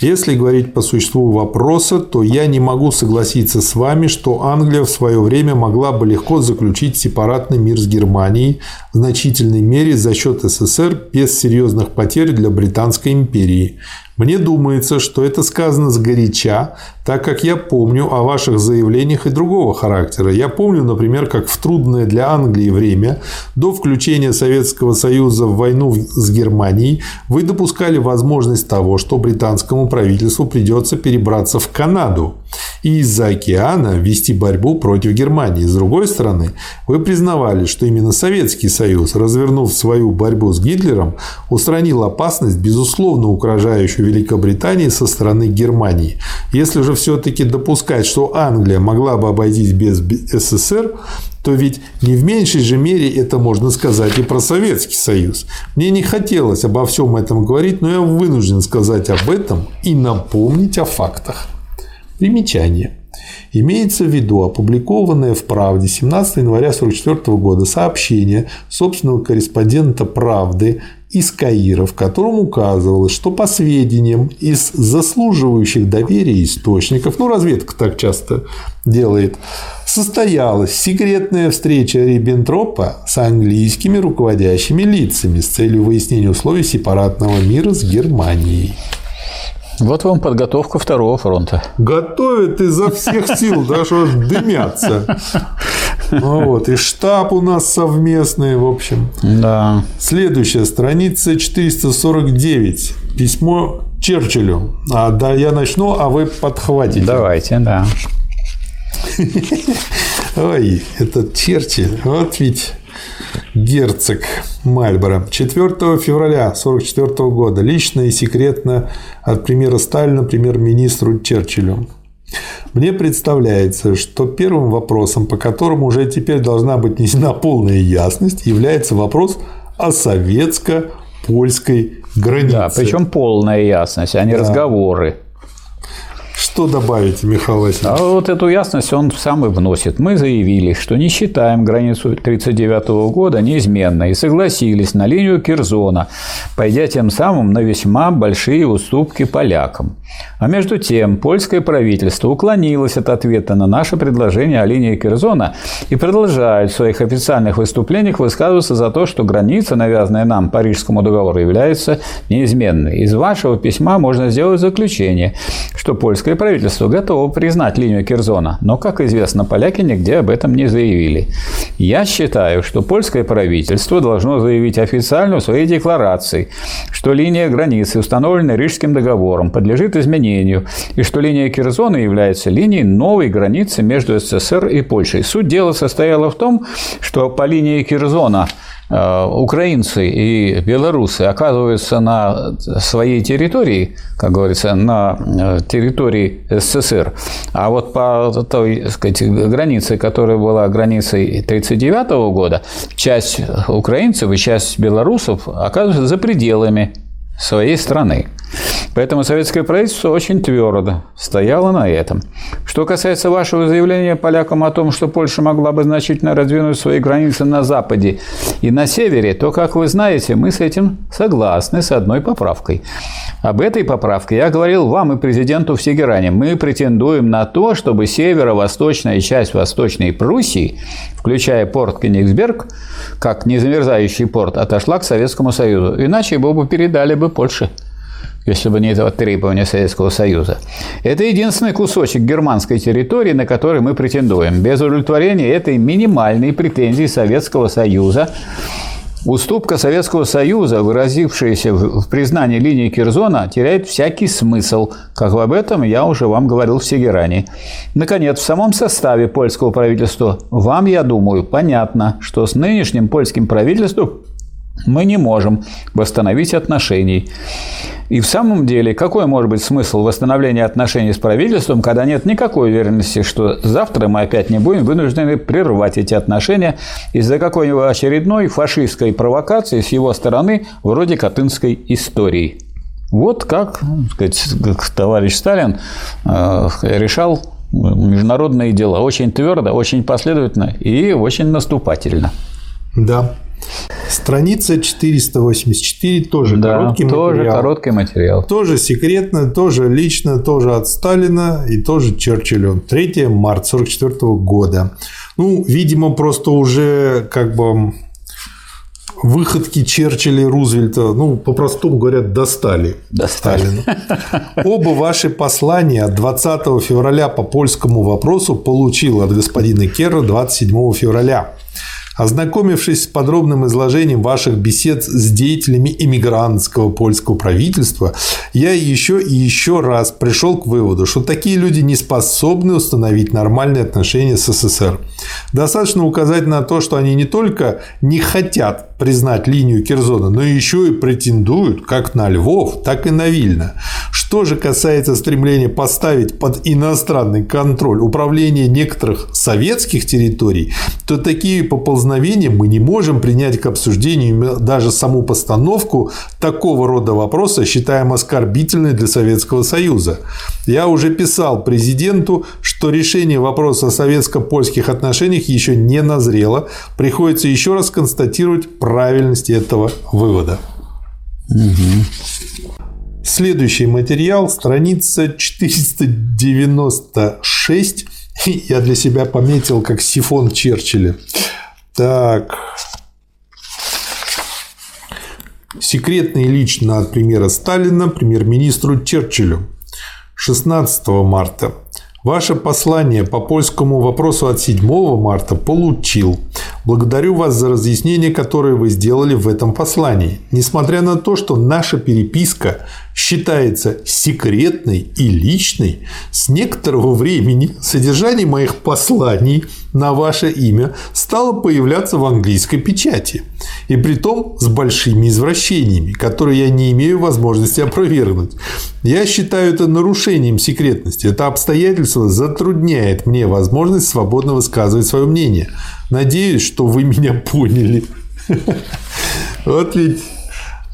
Если 0.00 0.34
говорить 0.34 0.72
по 0.72 0.80
существу 0.80 1.30
вопроса, 1.30 2.00
то 2.00 2.22
я 2.22 2.46
не 2.46 2.58
могу 2.58 2.90
согласиться 2.90 3.60
с 3.60 3.74
вами, 3.74 4.06
что 4.06 4.44
Англия 4.44 4.82
в 4.82 4.88
свое 4.88 5.20
время 5.20 5.54
могла 5.54 5.92
бы 5.92 6.06
легко 6.06 6.40
заключить 6.40 6.96
сепаратный 6.96 7.58
мир 7.58 7.78
с 7.78 7.86
Германией 7.86 8.60
в 8.94 8.96
значительной 8.96 9.60
мере 9.60 9.94
за 9.98 10.14
счет 10.14 10.40
СССР 10.42 11.08
без 11.12 11.38
серьезных 11.38 11.90
потерь 11.90 12.32
для 12.32 12.48
Британской 12.48 13.12
империи. 13.12 13.78
Мне 14.20 14.36
думается, 14.36 15.00
что 15.00 15.24
это 15.24 15.42
сказано 15.42 15.88
сгоряча, 15.88 16.74
так 17.06 17.24
как 17.24 17.42
я 17.42 17.56
помню 17.56 18.04
о 18.12 18.22
ваших 18.22 18.58
заявлениях 18.58 19.26
и 19.26 19.30
другого 19.30 19.72
характера. 19.72 20.30
Я 20.30 20.50
помню, 20.50 20.84
например, 20.84 21.26
как 21.26 21.48
в 21.48 21.56
трудное 21.56 22.04
для 22.04 22.28
Англии 22.28 22.68
время, 22.68 23.22
до 23.56 23.72
включения 23.72 24.34
Советского 24.34 24.92
Союза 24.92 25.46
в 25.46 25.56
войну 25.56 25.94
с 25.94 26.30
Германией, 26.30 27.02
вы 27.30 27.44
допускали 27.44 27.96
возможность 27.96 28.68
того, 28.68 28.98
что 28.98 29.16
британскому 29.16 29.88
правительству 29.88 30.44
придется 30.44 30.98
перебраться 30.98 31.58
в 31.58 31.68
Канаду. 31.68 32.34
И 32.82 32.98
из-за 33.00 33.28
океана 33.28 33.98
вести 33.98 34.32
борьбу 34.32 34.78
против 34.78 35.12
Германии. 35.12 35.64
С 35.64 35.74
другой 35.74 36.08
стороны, 36.08 36.52
вы 36.86 36.98
признавали, 37.00 37.66
что 37.66 37.86
именно 37.86 38.12
Советский 38.12 38.68
Союз, 38.68 39.14
развернув 39.14 39.72
свою 39.72 40.10
борьбу 40.10 40.52
с 40.52 40.60
Гитлером, 40.60 41.14
устранил 41.50 42.02
опасность, 42.02 42.58
безусловно 42.58 43.28
угрожающую 43.28 44.06
Великобритании 44.06 44.88
со 44.88 45.06
стороны 45.06 45.48
Германии. 45.48 46.18
Если 46.52 46.82
же 46.82 46.94
все-таки 46.94 47.44
допускать, 47.44 48.06
что 48.06 48.34
Англия 48.34 48.80
могла 48.80 49.16
бы 49.16 49.28
обойтись 49.28 49.72
без 49.72 49.98
СССР, 49.98 50.92
то 51.42 51.52
ведь 51.52 51.80
не 52.02 52.16
в 52.16 52.24
меньшей 52.24 52.60
же 52.60 52.76
мере 52.76 53.08
это 53.10 53.38
можно 53.38 53.70
сказать 53.70 54.18
и 54.18 54.22
про 54.22 54.40
Советский 54.40 54.94
Союз. 54.94 55.46
Мне 55.74 55.90
не 55.90 56.02
хотелось 56.02 56.64
обо 56.64 56.84
всем 56.84 57.16
этом 57.16 57.46
говорить, 57.46 57.80
но 57.80 57.90
я 57.90 58.00
вынужден 58.00 58.60
сказать 58.60 59.08
об 59.08 59.30
этом 59.30 59.66
и 59.82 59.94
напомнить 59.94 60.76
о 60.78 60.84
фактах. 60.84 61.46
Примечание. 62.20 62.90
Имеется 63.54 64.04
в 64.04 64.08
виду 64.08 64.42
опубликованное 64.42 65.32
в 65.32 65.42
«Правде» 65.44 65.88
17 65.88 66.36
января 66.36 66.68
1944 66.68 67.38
года 67.38 67.64
сообщение 67.64 68.50
собственного 68.68 69.24
корреспондента 69.24 70.04
«Правды» 70.04 70.82
из 71.08 71.32
Каира, 71.32 71.86
в 71.86 71.94
котором 71.94 72.38
указывалось, 72.38 73.12
что 73.12 73.30
по 73.30 73.46
сведениям 73.46 74.30
из 74.38 74.70
заслуживающих 74.72 75.88
доверия 75.88 76.44
источников, 76.44 77.18
ну, 77.18 77.28
разведка 77.28 77.74
так 77.74 77.96
часто 77.96 78.44
делает, 78.84 79.38
состоялась 79.86 80.74
секретная 80.74 81.50
встреча 81.50 82.00
Риббентропа 82.00 82.98
с 83.06 83.16
английскими 83.16 83.96
руководящими 83.96 84.82
лицами 84.82 85.40
с 85.40 85.46
целью 85.46 85.84
выяснения 85.84 86.28
условий 86.28 86.64
сепаратного 86.64 87.40
мира 87.40 87.72
с 87.72 87.82
Германией. 87.82 88.74
Вот 89.80 90.04
вам 90.04 90.20
подготовка 90.20 90.78
второго 90.78 91.16
фронта. 91.16 91.62
Готовят 91.78 92.60
изо 92.60 92.90
всех 92.90 93.26
сил, 93.38 93.64
даже 93.64 94.02
аж 94.02 94.10
дымятся. 94.10 95.18
Ну 96.10 96.44
вот, 96.44 96.68
и 96.68 96.76
штаб 96.76 97.32
у 97.32 97.40
нас 97.40 97.72
совместный, 97.72 98.56
в 98.56 98.66
общем. 98.66 99.08
Да. 99.22 99.84
Следующая 99.98 100.66
страница 100.66 101.38
449. 101.38 102.94
Письмо 103.16 103.84
Черчиллю. 104.00 104.76
А, 104.92 105.10
да, 105.10 105.32
я 105.32 105.52
начну, 105.52 105.98
а 105.98 106.08
вы 106.08 106.26
подхватите. 106.26 107.06
Давайте, 107.06 107.58
да. 107.60 107.86
Ой, 110.36 110.82
этот 110.98 111.34
Черчилль, 111.34 112.00
вот 112.04 112.38
ведь 112.38 112.72
герцог 113.54 114.20
Мальборо. 114.64 115.26
4 115.30 115.68
февраля 115.98 116.48
1944 116.48 117.30
года 117.30 117.62
лично 117.62 118.02
и 118.02 118.10
секретно 118.10 118.90
от 119.22 119.44
премьера 119.44 119.78
Сталина 119.78 120.22
премьер-министру 120.22 121.20
Черчиллю. 121.20 121.86
Мне 122.72 122.92
представляется, 122.92 123.96
что 123.96 124.26
первым 124.26 124.70
вопросом, 124.70 125.26
по 125.26 125.36
которому 125.36 125.86
уже 125.86 126.06
теперь 126.06 126.38
должна 126.40 126.76
быть 126.76 127.00
несена 127.00 127.32
полная 127.32 127.78
ясность, 127.78 128.46
является 128.46 128.94
вопрос 128.94 129.38
о 129.76 129.90
советско-польской 129.90 132.04
границе. 132.14 132.52
Да, 132.52 132.70
причем 132.74 133.06
полная 133.06 133.62
ясность, 133.62 134.14
а 134.14 134.24
не 134.24 134.32
да. 134.32 134.38
разговоры. 134.38 135.16
Что 136.52 136.66
добавить, 136.66 137.22
Михаил 137.22 137.60
Васильевич? 137.60 138.00
А 138.00 138.02
вот 138.02 138.28
эту 138.28 138.48
ясность 138.48 138.92
он 138.92 139.12
сам 139.12 139.46
и 139.46 139.48
вносит. 139.48 140.00
Мы 140.00 140.16
заявили, 140.16 140.72
что 140.72 140.96
не 140.96 141.06
считаем 141.08 141.64
границу 141.64 142.08
1939 142.08 142.88
года 143.12 143.40
неизменной 143.40 144.10
и 144.10 144.14
согласились 144.14 144.92
на 144.94 145.06
линию 145.06 145.40
Кирзона, 145.40 146.08
пойдя 146.56 146.88
тем 146.88 147.10
самым 147.10 147.52
на 147.52 147.60
весьма 147.60 148.10
большие 148.10 148.66
уступки 148.66 149.24
полякам. 149.24 149.94
А 150.40 150.48
между 150.48 150.76
тем, 150.78 151.18
польское 151.18 151.60
правительство 151.60 152.28
уклонилось 152.28 152.96
от 152.96 153.10
ответа 153.10 153.54
на 153.54 153.68
наше 153.68 153.96
предложение 153.96 154.60
о 154.60 154.66
линии 154.66 154.96
Кирзона 154.96 155.54
и 155.88 155.94
продолжает 155.94 156.72
в 156.72 156.74
своих 156.74 157.00
официальных 157.00 157.58
выступлениях 157.58 158.18
высказываться 158.18 158.74
за 158.74 158.90
то, 158.90 159.06
что 159.06 159.22
граница, 159.22 159.76
навязанная 159.76 160.24
нам 160.24 160.50
Парижскому 160.50 161.02
договору, 161.02 161.38
является 161.38 162.00
неизменной. 162.28 162.98
Из 163.00 163.14
вашего 163.14 163.56
письма 163.56 164.00
можно 164.00 164.30
сделать 164.30 164.60
заключение, 164.60 165.34
что 165.76 165.94
польское 165.94 166.34
правительство 166.40 166.88
готово 166.88 167.30
признать 167.30 167.76
линию 167.76 168.02
Кирзона, 168.02 168.56
но, 168.62 168.78
как 168.78 169.02
известно, 169.02 169.44
поляки 169.44 169.82
нигде 169.82 170.16
об 170.16 170.30
этом 170.30 170.54
не 170.54 170.68
заявили. 170.68 171.28
Я 171.76 172.06
считаю, 172.06 172.62
что 172.62 172.80
польское 172.80 173.24
правительство 173.24 174.00
должно 174.00 174.40
заявить 174.40 174.78
официально 174.78 175.36
в 175.36 175.42
своей 175.42 175.66
декларации, 175.66 176.48
что 176.90 177.12
линия 177.12 177.50
границы, 177.50 177.98
установленная 177.98 178.56
Рижским 178.56 178.94
договором, 178.94 179.50
подлежит 179.50 179.96
изменению, 179.96 180.64
и 180.96 181.02
что 181.02 181.20
линия 181.20 181.50
Кирзона 181.50 181.96
является 181.98 182.48
линией 182.48 182.84
новой 182.84 183.28
границы 183.28 183.82
между 183.82 184.18
СССР 184.18 184.68
и 184.68 184.80
Польшей. 184.80 185.22
Суть 185.22 185.46
дела 185.46 185.72
состояла 185.72 186.30
в 186.30 186.36
том, 186.36 186.64
что 187.02 187.28
по 187.28 187.44
линии 187.44 187.82
Кирзона 187.82 188.48
украинцы 188.90 190.08
и 190.08 190.60
белорусы 190.60 191.22
оказываются 191.22 192.00
на 192.00 192.52
своей 192.58 193.22
территории, 193.22 193.96
как 194.16 194.32
говорится, 194.32 194.74
на 194.74 195.16
э, 195.20 195.58
территории 195.68 196.40
СССР, 196.50 197.12
а 197.52 197.70
вот 197.70 197.92
по 197.92 198.32
той 198.50 198.90
сказать, 198.90 199.22
границе, 199.22 199.96
которая 199.96 200.38
была 200.38 200.68
границей 200.68 201.40
1939 201.40 202.32
года, 202.34 202.62
часть 202.96 203.40
украинцев 203.68 204.30
и 204.32 204.36
часть 204.36 204.78
белорусов 204.78 205.48
оказываются 205.48 206.06
за 206.06 206.18
пределами 206.18 206.92
своей 207.38 207.76
страны. 207.76 208.26
Поэтому 208.94 209.22
советское 209.22 209.62
правительство 209.62 210.10
очень 210.10 210.42
твердо 210.42 211.04
стояло 211.16 211.70
на 211.70 211.88
этом. 211.88 212.22
Что 212.66 212.84
касается 212.84 213.30
вашего 213.30 213.68
заявления 213.68 214.16
полякам 214.16 214.64
о 214.64 214.70
том, 214.70 214.90
что 214.90 215.06
Польша 215.06 215.42
могла 215.42 215.72
бы 215.72 215.84
значительно 215.84 216.34
раздвинуть 216.34 216.78
свои 216.78 216.98
границы 216.98 217.44
на 217.44 217.62
западе 217.62 218.18
и 218.60 218.70
на 218.70 218.86
севере, 218.86 219.34
то, 219.34 219.52
как 219.52 219.76
вы 219.76 219.86
знаете, 219.86 220.34
мы 220.34 220.50
с 220.50 220.60
этим 220.60 220.98
согласны 221.12 221.82
с 221.82 221.92
одной 221.92 222.20
поправкой. 222.20 222.82
Об 223.42 223.60
этой 223.60 223.84
поправке 223.84 224.36
я 224.36 224.50
говорил 224.50 224.88
вам 224.88 225.12
и 225.12 225.16
президенту 225.16 225.76
в. 225.76 225.80
Мы 226.30 226.56
претендуем 226.56 227.30
на 227.30 227.46
то, 227.46 227.74
чтобы 227.74 228.06
северо-восточная 228.06 229.20
часть 229.20 229.54
Восточной 229.54 230.12
Пруссии, 230.12 230.78
включая 231.16 231.64
порт 231.64 232.00
Кенигсберг, 232.00 232.66
как 233.18 233.46
незамерзающий 233.46 234.26
порт, 234.26 234.56
отошла 234.56 234.98
к 234.98 235.04
Советскому 235.04 235.52
Союзу. 235.52 236.04
Иначе 236.04 236.34
его 236.34 236.52
бы 236.52 236.66
передали 236.66 237.14
бы 237.14 237.28
Польше 237.28 237.70
если 238.50 238.68
бы 238.68 238.80
не 238.80 238.92
этого 238.92 239.10
требования 239.10 239.66
Советского 239.66 240.10
Союза. 240.10 240.58
Это 241.02 241.24
единственный 241.24 241.72
кусочек 241.72 242.22
германской 242.22 242.78
территории, 242.78 243.32
на 243.32 243.46
который 243.46 243.80
мы 243.80 243.94
претендуем. 243.94 244.62
Без 244.62 244.80
удовлетворения 244.80 245.48
этой 245.48 245.78
минимальной 245.78 246.52
претензии 246.52 247.06
Советского 247.06 247.68
Союза 247.68 248.30
Уступка 249.26 249.76
Советского 249.76 250.24
Союза, 250.24 250.82
выразившаяся 250.82 251.74
в 251.74 252.08
признании 252.08 252.58
линии 252.58 252.88
Кирзона, 252.88 253.48
теряет 253.48 253.86
всякий 253.86 254.26
смысл, 254.26 254.92
как 255.14 255.34
об 255.34 255.52
этом 255.52 255.82
я 255.82 256.06
уже 256.06 256.26
вам 256.26 256.48
говорил 256.48 256.78
в 256.78 256.84
Сегеране. 256.84 257.44
Наконец, 257.94 258.38
в 258.38 258.42
самом 258.42 258.72
составе 258.72 259.28
польского 259.28 259.72
правительства 259.72 260.38
вам, 260.50 260.86
я 260.86 261.02
думаю, 261.02 261.44
понятно, 261.44 262.16
что 262.20 262.46
с 262.46 262.54
нынешним 262.54 263.08
польским 263.08 263.46
правительством 263.46 264.22
мы 264.86 265.04
не 265.04 265.16
можем 265.16 265.64
восстановить 265.94 266.54
отношений. 266.54 267.28
И 268.08 268.20
в 268.20 268.26
самом 268.26 268.66
деле, 268.66 268.92
какой 268.92 269.26
может 269.26 269.48
быть 269.50 269.62
смысл 269.62 270.02
восстановления 270.02 270.64
отношений 270.64 271.12
с 271.12 271.18
правительством, 271.18 271.80
когда 271.80 272.04
нет 272.04 272.26
никакой 272.26 272.70
уверенности, 272.70 273.22
что 273.22 273.60
завтра 273.62 274.08
мы 274.08 274.22
опять 274.22 274.50
не 274.50 274.58
будем 274.58 274.84
вынуждены 274.84 275.36
прервать 275.36 275.96
эти 275.96 276.14
отношения 276.14 276.76
из-за 277.12 277.38
какой-нибудь 277.38 277.90
очередной 277.90 278.48
фашистской 278.48 279.12
провокации 279.12 279.80
с 279.80 279.88
его 279.88 280.12
стороны, 280.12 280.66
вроде 280.82 281.16
Катынской 281.16 281.78
истории. 281.88 282.58
Вот 283.12 283.44
как, 283.44 283.80
сказать, 284.10 284.42
товарищ 284.94 285.34
Сталин 285.34 285.78
э, 286.24 286.68
решал 286.82 287.40
международные 287.72 288.72
дела. 288.72 288.98
Очень 289.00 289.32
твердо, 289.32 289.70
очень 289.72 290.02
последовательно 290.02 290.74
и 290.80 291.12
очень 291.12 291.46
наступательно. 291.46 292.30
Да. 292.96 293.34
Страница 294.08 294.80
484 294.80 296.24
тоже 296.24 296.56
да, 296.56 296.78
короткий 296.78 297.08
тоже 297.08 297.36
материал. 297.36 297.56
короткий 297.56 297.90
материал. 297.90 298.42
Тоже 298.42 298.78
секретно, 298.78 299.50
тоже 299.50 299.88
лично, 299.88 300.38
тоже 300.38 300.74
от 300.74 300.88
Сталина 300.88 301.64
и 301.68 301.80
тоже 301.80 302.16
Черчиллю. 302.16 302.82
3 302.88 303.28
марта 303.28 303.76
1944 303.76 304.32
года. 304.34 304.96
Ну, 305.36 305.64
видимо, 305.66 306.10
просто 306.10 306.50
уже 306.50 307.28
как 307.30 307.54
бы 307.54 307.92
выходки 309.22 309.84
Черчилля 309.84 310.42
и 310.42 310.46
Рузвельта, 310.46 311.12
ну, 311.12 311.36
по-простому 311.36 311.98
говорят, 311.98 312.32
достали, 312.32 312.96
достали. 313.10 313.84
Оба 314.64 314.90
ваши 314.90 315.30
послания 315.30 316.06
20 316.08 316.82
февраля 316.82 317.28
по 317.28 317.42
польскому 317.42 318.02
вопросу 318.02 318.56
получил 318.56 319.22
от 319.22 319.32
господина 319.34 319.86
Керра 319.86 320.22
27 320.22 320.92
февраля. 320.92 321.54
Ознакомившись 322.20 323.04
с 323.04 323.06
подробным 323.06 323.64
изложением 323.64 324.20
ваших 324.20 324.58
бесед 324.58 325.02
с 325.04 325.30
деятелями 325.30 325.96
иммигрантского 325.98 326.90
польского 326.90 327.34
правительства, 327.34 328.12
я 328.52 328.72
еще 328.72 329.22
и 329.22 329.34
еще 329.34 329.80
раз 329.80 330.10
пришел 330.10 330.58
к 330.58 330.66
выводу, 330.66 331.06
что 331.06 331.22
такие 331.22 331.56
люди 331.56 331.80
не 331.80 331.96
способны 331.96 332.74
установить 332.74 333.32
нормальные 333.32 333.84
отношения 333.84 334.36
с 334.36 334.52
СССР. 334.52 335.00
Достаточно 335.54 336.04
указать 336.04 336.46
на 336.46 336.60
то, 336.60 336.82
что 336.82 336.96
они 336.96 337.14
не 337.14 337.24
только 337.24 337.80
не 338.02 338.18
хотят 338.18 338.89
признать 339.00 339.48
линию 339.48 339.82
Кирзона, 339.82 340.30
но 340.30 340.42
еще 340.42 340.88
и 340.88 340.92
претендуют 340.92 341.86
как 341.86 342.14
на 342.14 342.28
Львов, 342.28 342.84
так 342.84 343.06
и 343.06 343.10
на 343.10 343.28
Вильно. 343.28 343.74
Что 344.12 344.44
же 344.44 344.54
касается 344.54 345.16
стремления 345.16 345.68
поставить 345.68 346.38
под 346.38 346.60
иностранный 346.64 347.44
контроль 347.44 347.98
управление 347.98 348.68
некоторых 348.68 349.30
советских 349.32 350.06
территорий, 350.06 350.72
то 351.04 351.18
такие 351.18 351.64
поползновения 351.64 352.50
мы 352.50 352.68
не 352.68 352.78
можем 352.78 353.20
принять 353.20 353.60
к 353.60 353.66
обсуждению 353.66 354.60
даже 354.60 354.92
саму 354.92 355.24
постановку 355.24 356.12
такого 356.38 356.86
рода 356.86 357.12
вопроса 357.12 357.64
считаем 357.64 358.12
оскорбительной 358.12 358.92
для 358.92 359.08
Советского 359.08 359.64
Союза. 359.64 360.20
Я 360.66 360.86
уже 360.86 361.10
писал 361.10 361.64
президенту, 361.64 362.44
что 362.60 362.90
решение 362.90 363.40
вопроса 363.40 363.88
о 363.88 363.90
советско-польских 363.90 364.88
отношениях 364.88 365.48
еще 365.48 365.74
не 365.74 366.02
назрело. 366.02 366.68
Приходится 366.96 367.48
еще 367.48 367.74
раз 367.74 367.90
констатировать 367.90 368.78
правильности 368.90 369.52
этого 369.52 369.92
вывода. 370.12 370.58
Угу. 371.48 372.04
Следующий 373.24 373.86
материал, 373.86 374.48
страница 374.48 375.28
496. 375.28 378.06
Я 378.44 378.80
для 378.80 378.96
себя 378.96 379.26
пометил 379.26 379.82
как 379.82 380.00
сифон 380.00 380.50
Черчилля. 380.50 381.14
Так. 381.94 382.52
Секретный 385.80 386.48
лично 386.48 386.98
от 386.98 387.12
премьера 387.12 387.48
Сталина 387.48 388.08
премьер-министру 388.08 389.04
Черчиллю. 389.04 389.68
16 390.34 391.06
марта. 391.08 391.74
Ваше 392.22 392.54
послание 392.54 393.24
по 393.24 393.40
польскому 393.40 394.00
вопросу 394.00 394.48
от 394.48 394.60
7 394.60 394.86
марта 395.18 395.54
получил. 395.54 396.38
Благодарю 396.84 397.34
вас 397.34 397.54
за 397.54 397.70
разъяснение, 397.70 398.30
которое 398.30 398.74
вы 398.74 398.90
сделали 398.90 399.34
в 399.34 399.48
этом 399.48 399.72
послании. 399.72 400.38
Несмотря 400.52 401.00
на 401.00 401.16
то, 401.16 401.34
что 401.34 401.56
наша 401.56 401.96
переписка 401.98 402.86
считается 403.20 403.98
секретной 404.06 405.12
и 405.14 405.28
личной, 405.28 406.08
с 406.30 406.48
некоторого 406.48 407.14
времени 407.14 407.76
содержание 407.82 408.46
моих 408.46 408.76
посланий 408.76 409.64
на 409.92 410.14
ваше 410.14 410.50
имя 410.50 410.94
стало 411.12 411.60
появляться 411.60 412.16
в 412.16 412.24
английской 412.24 412.78
печати. 412.78 413.42
И 413.88 413.96
при 413.96 414.14
том 414.14 414.56
с 414.58 414.68
большими 414.68 415.28
извращениями, 415.28 416.12
которые 416.12 416.60
я 416.60 416.70
не 416.70 416.92
имею 416.92 417.18
возможности 417.18 417.82
опровергнуть. 417.82 418.52
Я 419.02 419.26
считаю 419.26 419.74
это 419.74 419.86
нарушением 419.86 420.58
секретности. 420.58 421.26
Это 421.26 421.46
обстоятельство 421.46 422.28
затрудняет 422.28 423.26
мне 423.26 423.46
возможность 423.46 424.08
свободно 424.08 424.54
высказывать 424.54 425.06
свое 425.06 425.26
мнение. 425.26 425.68
Надеюсь, 426.08 426.62
что 426.62 426.86
вы 426.86 427.04
меня 427.04 427.34
поняли. 427.34 428.02
Вот 429.66 429.94
ведь 429.94 430.20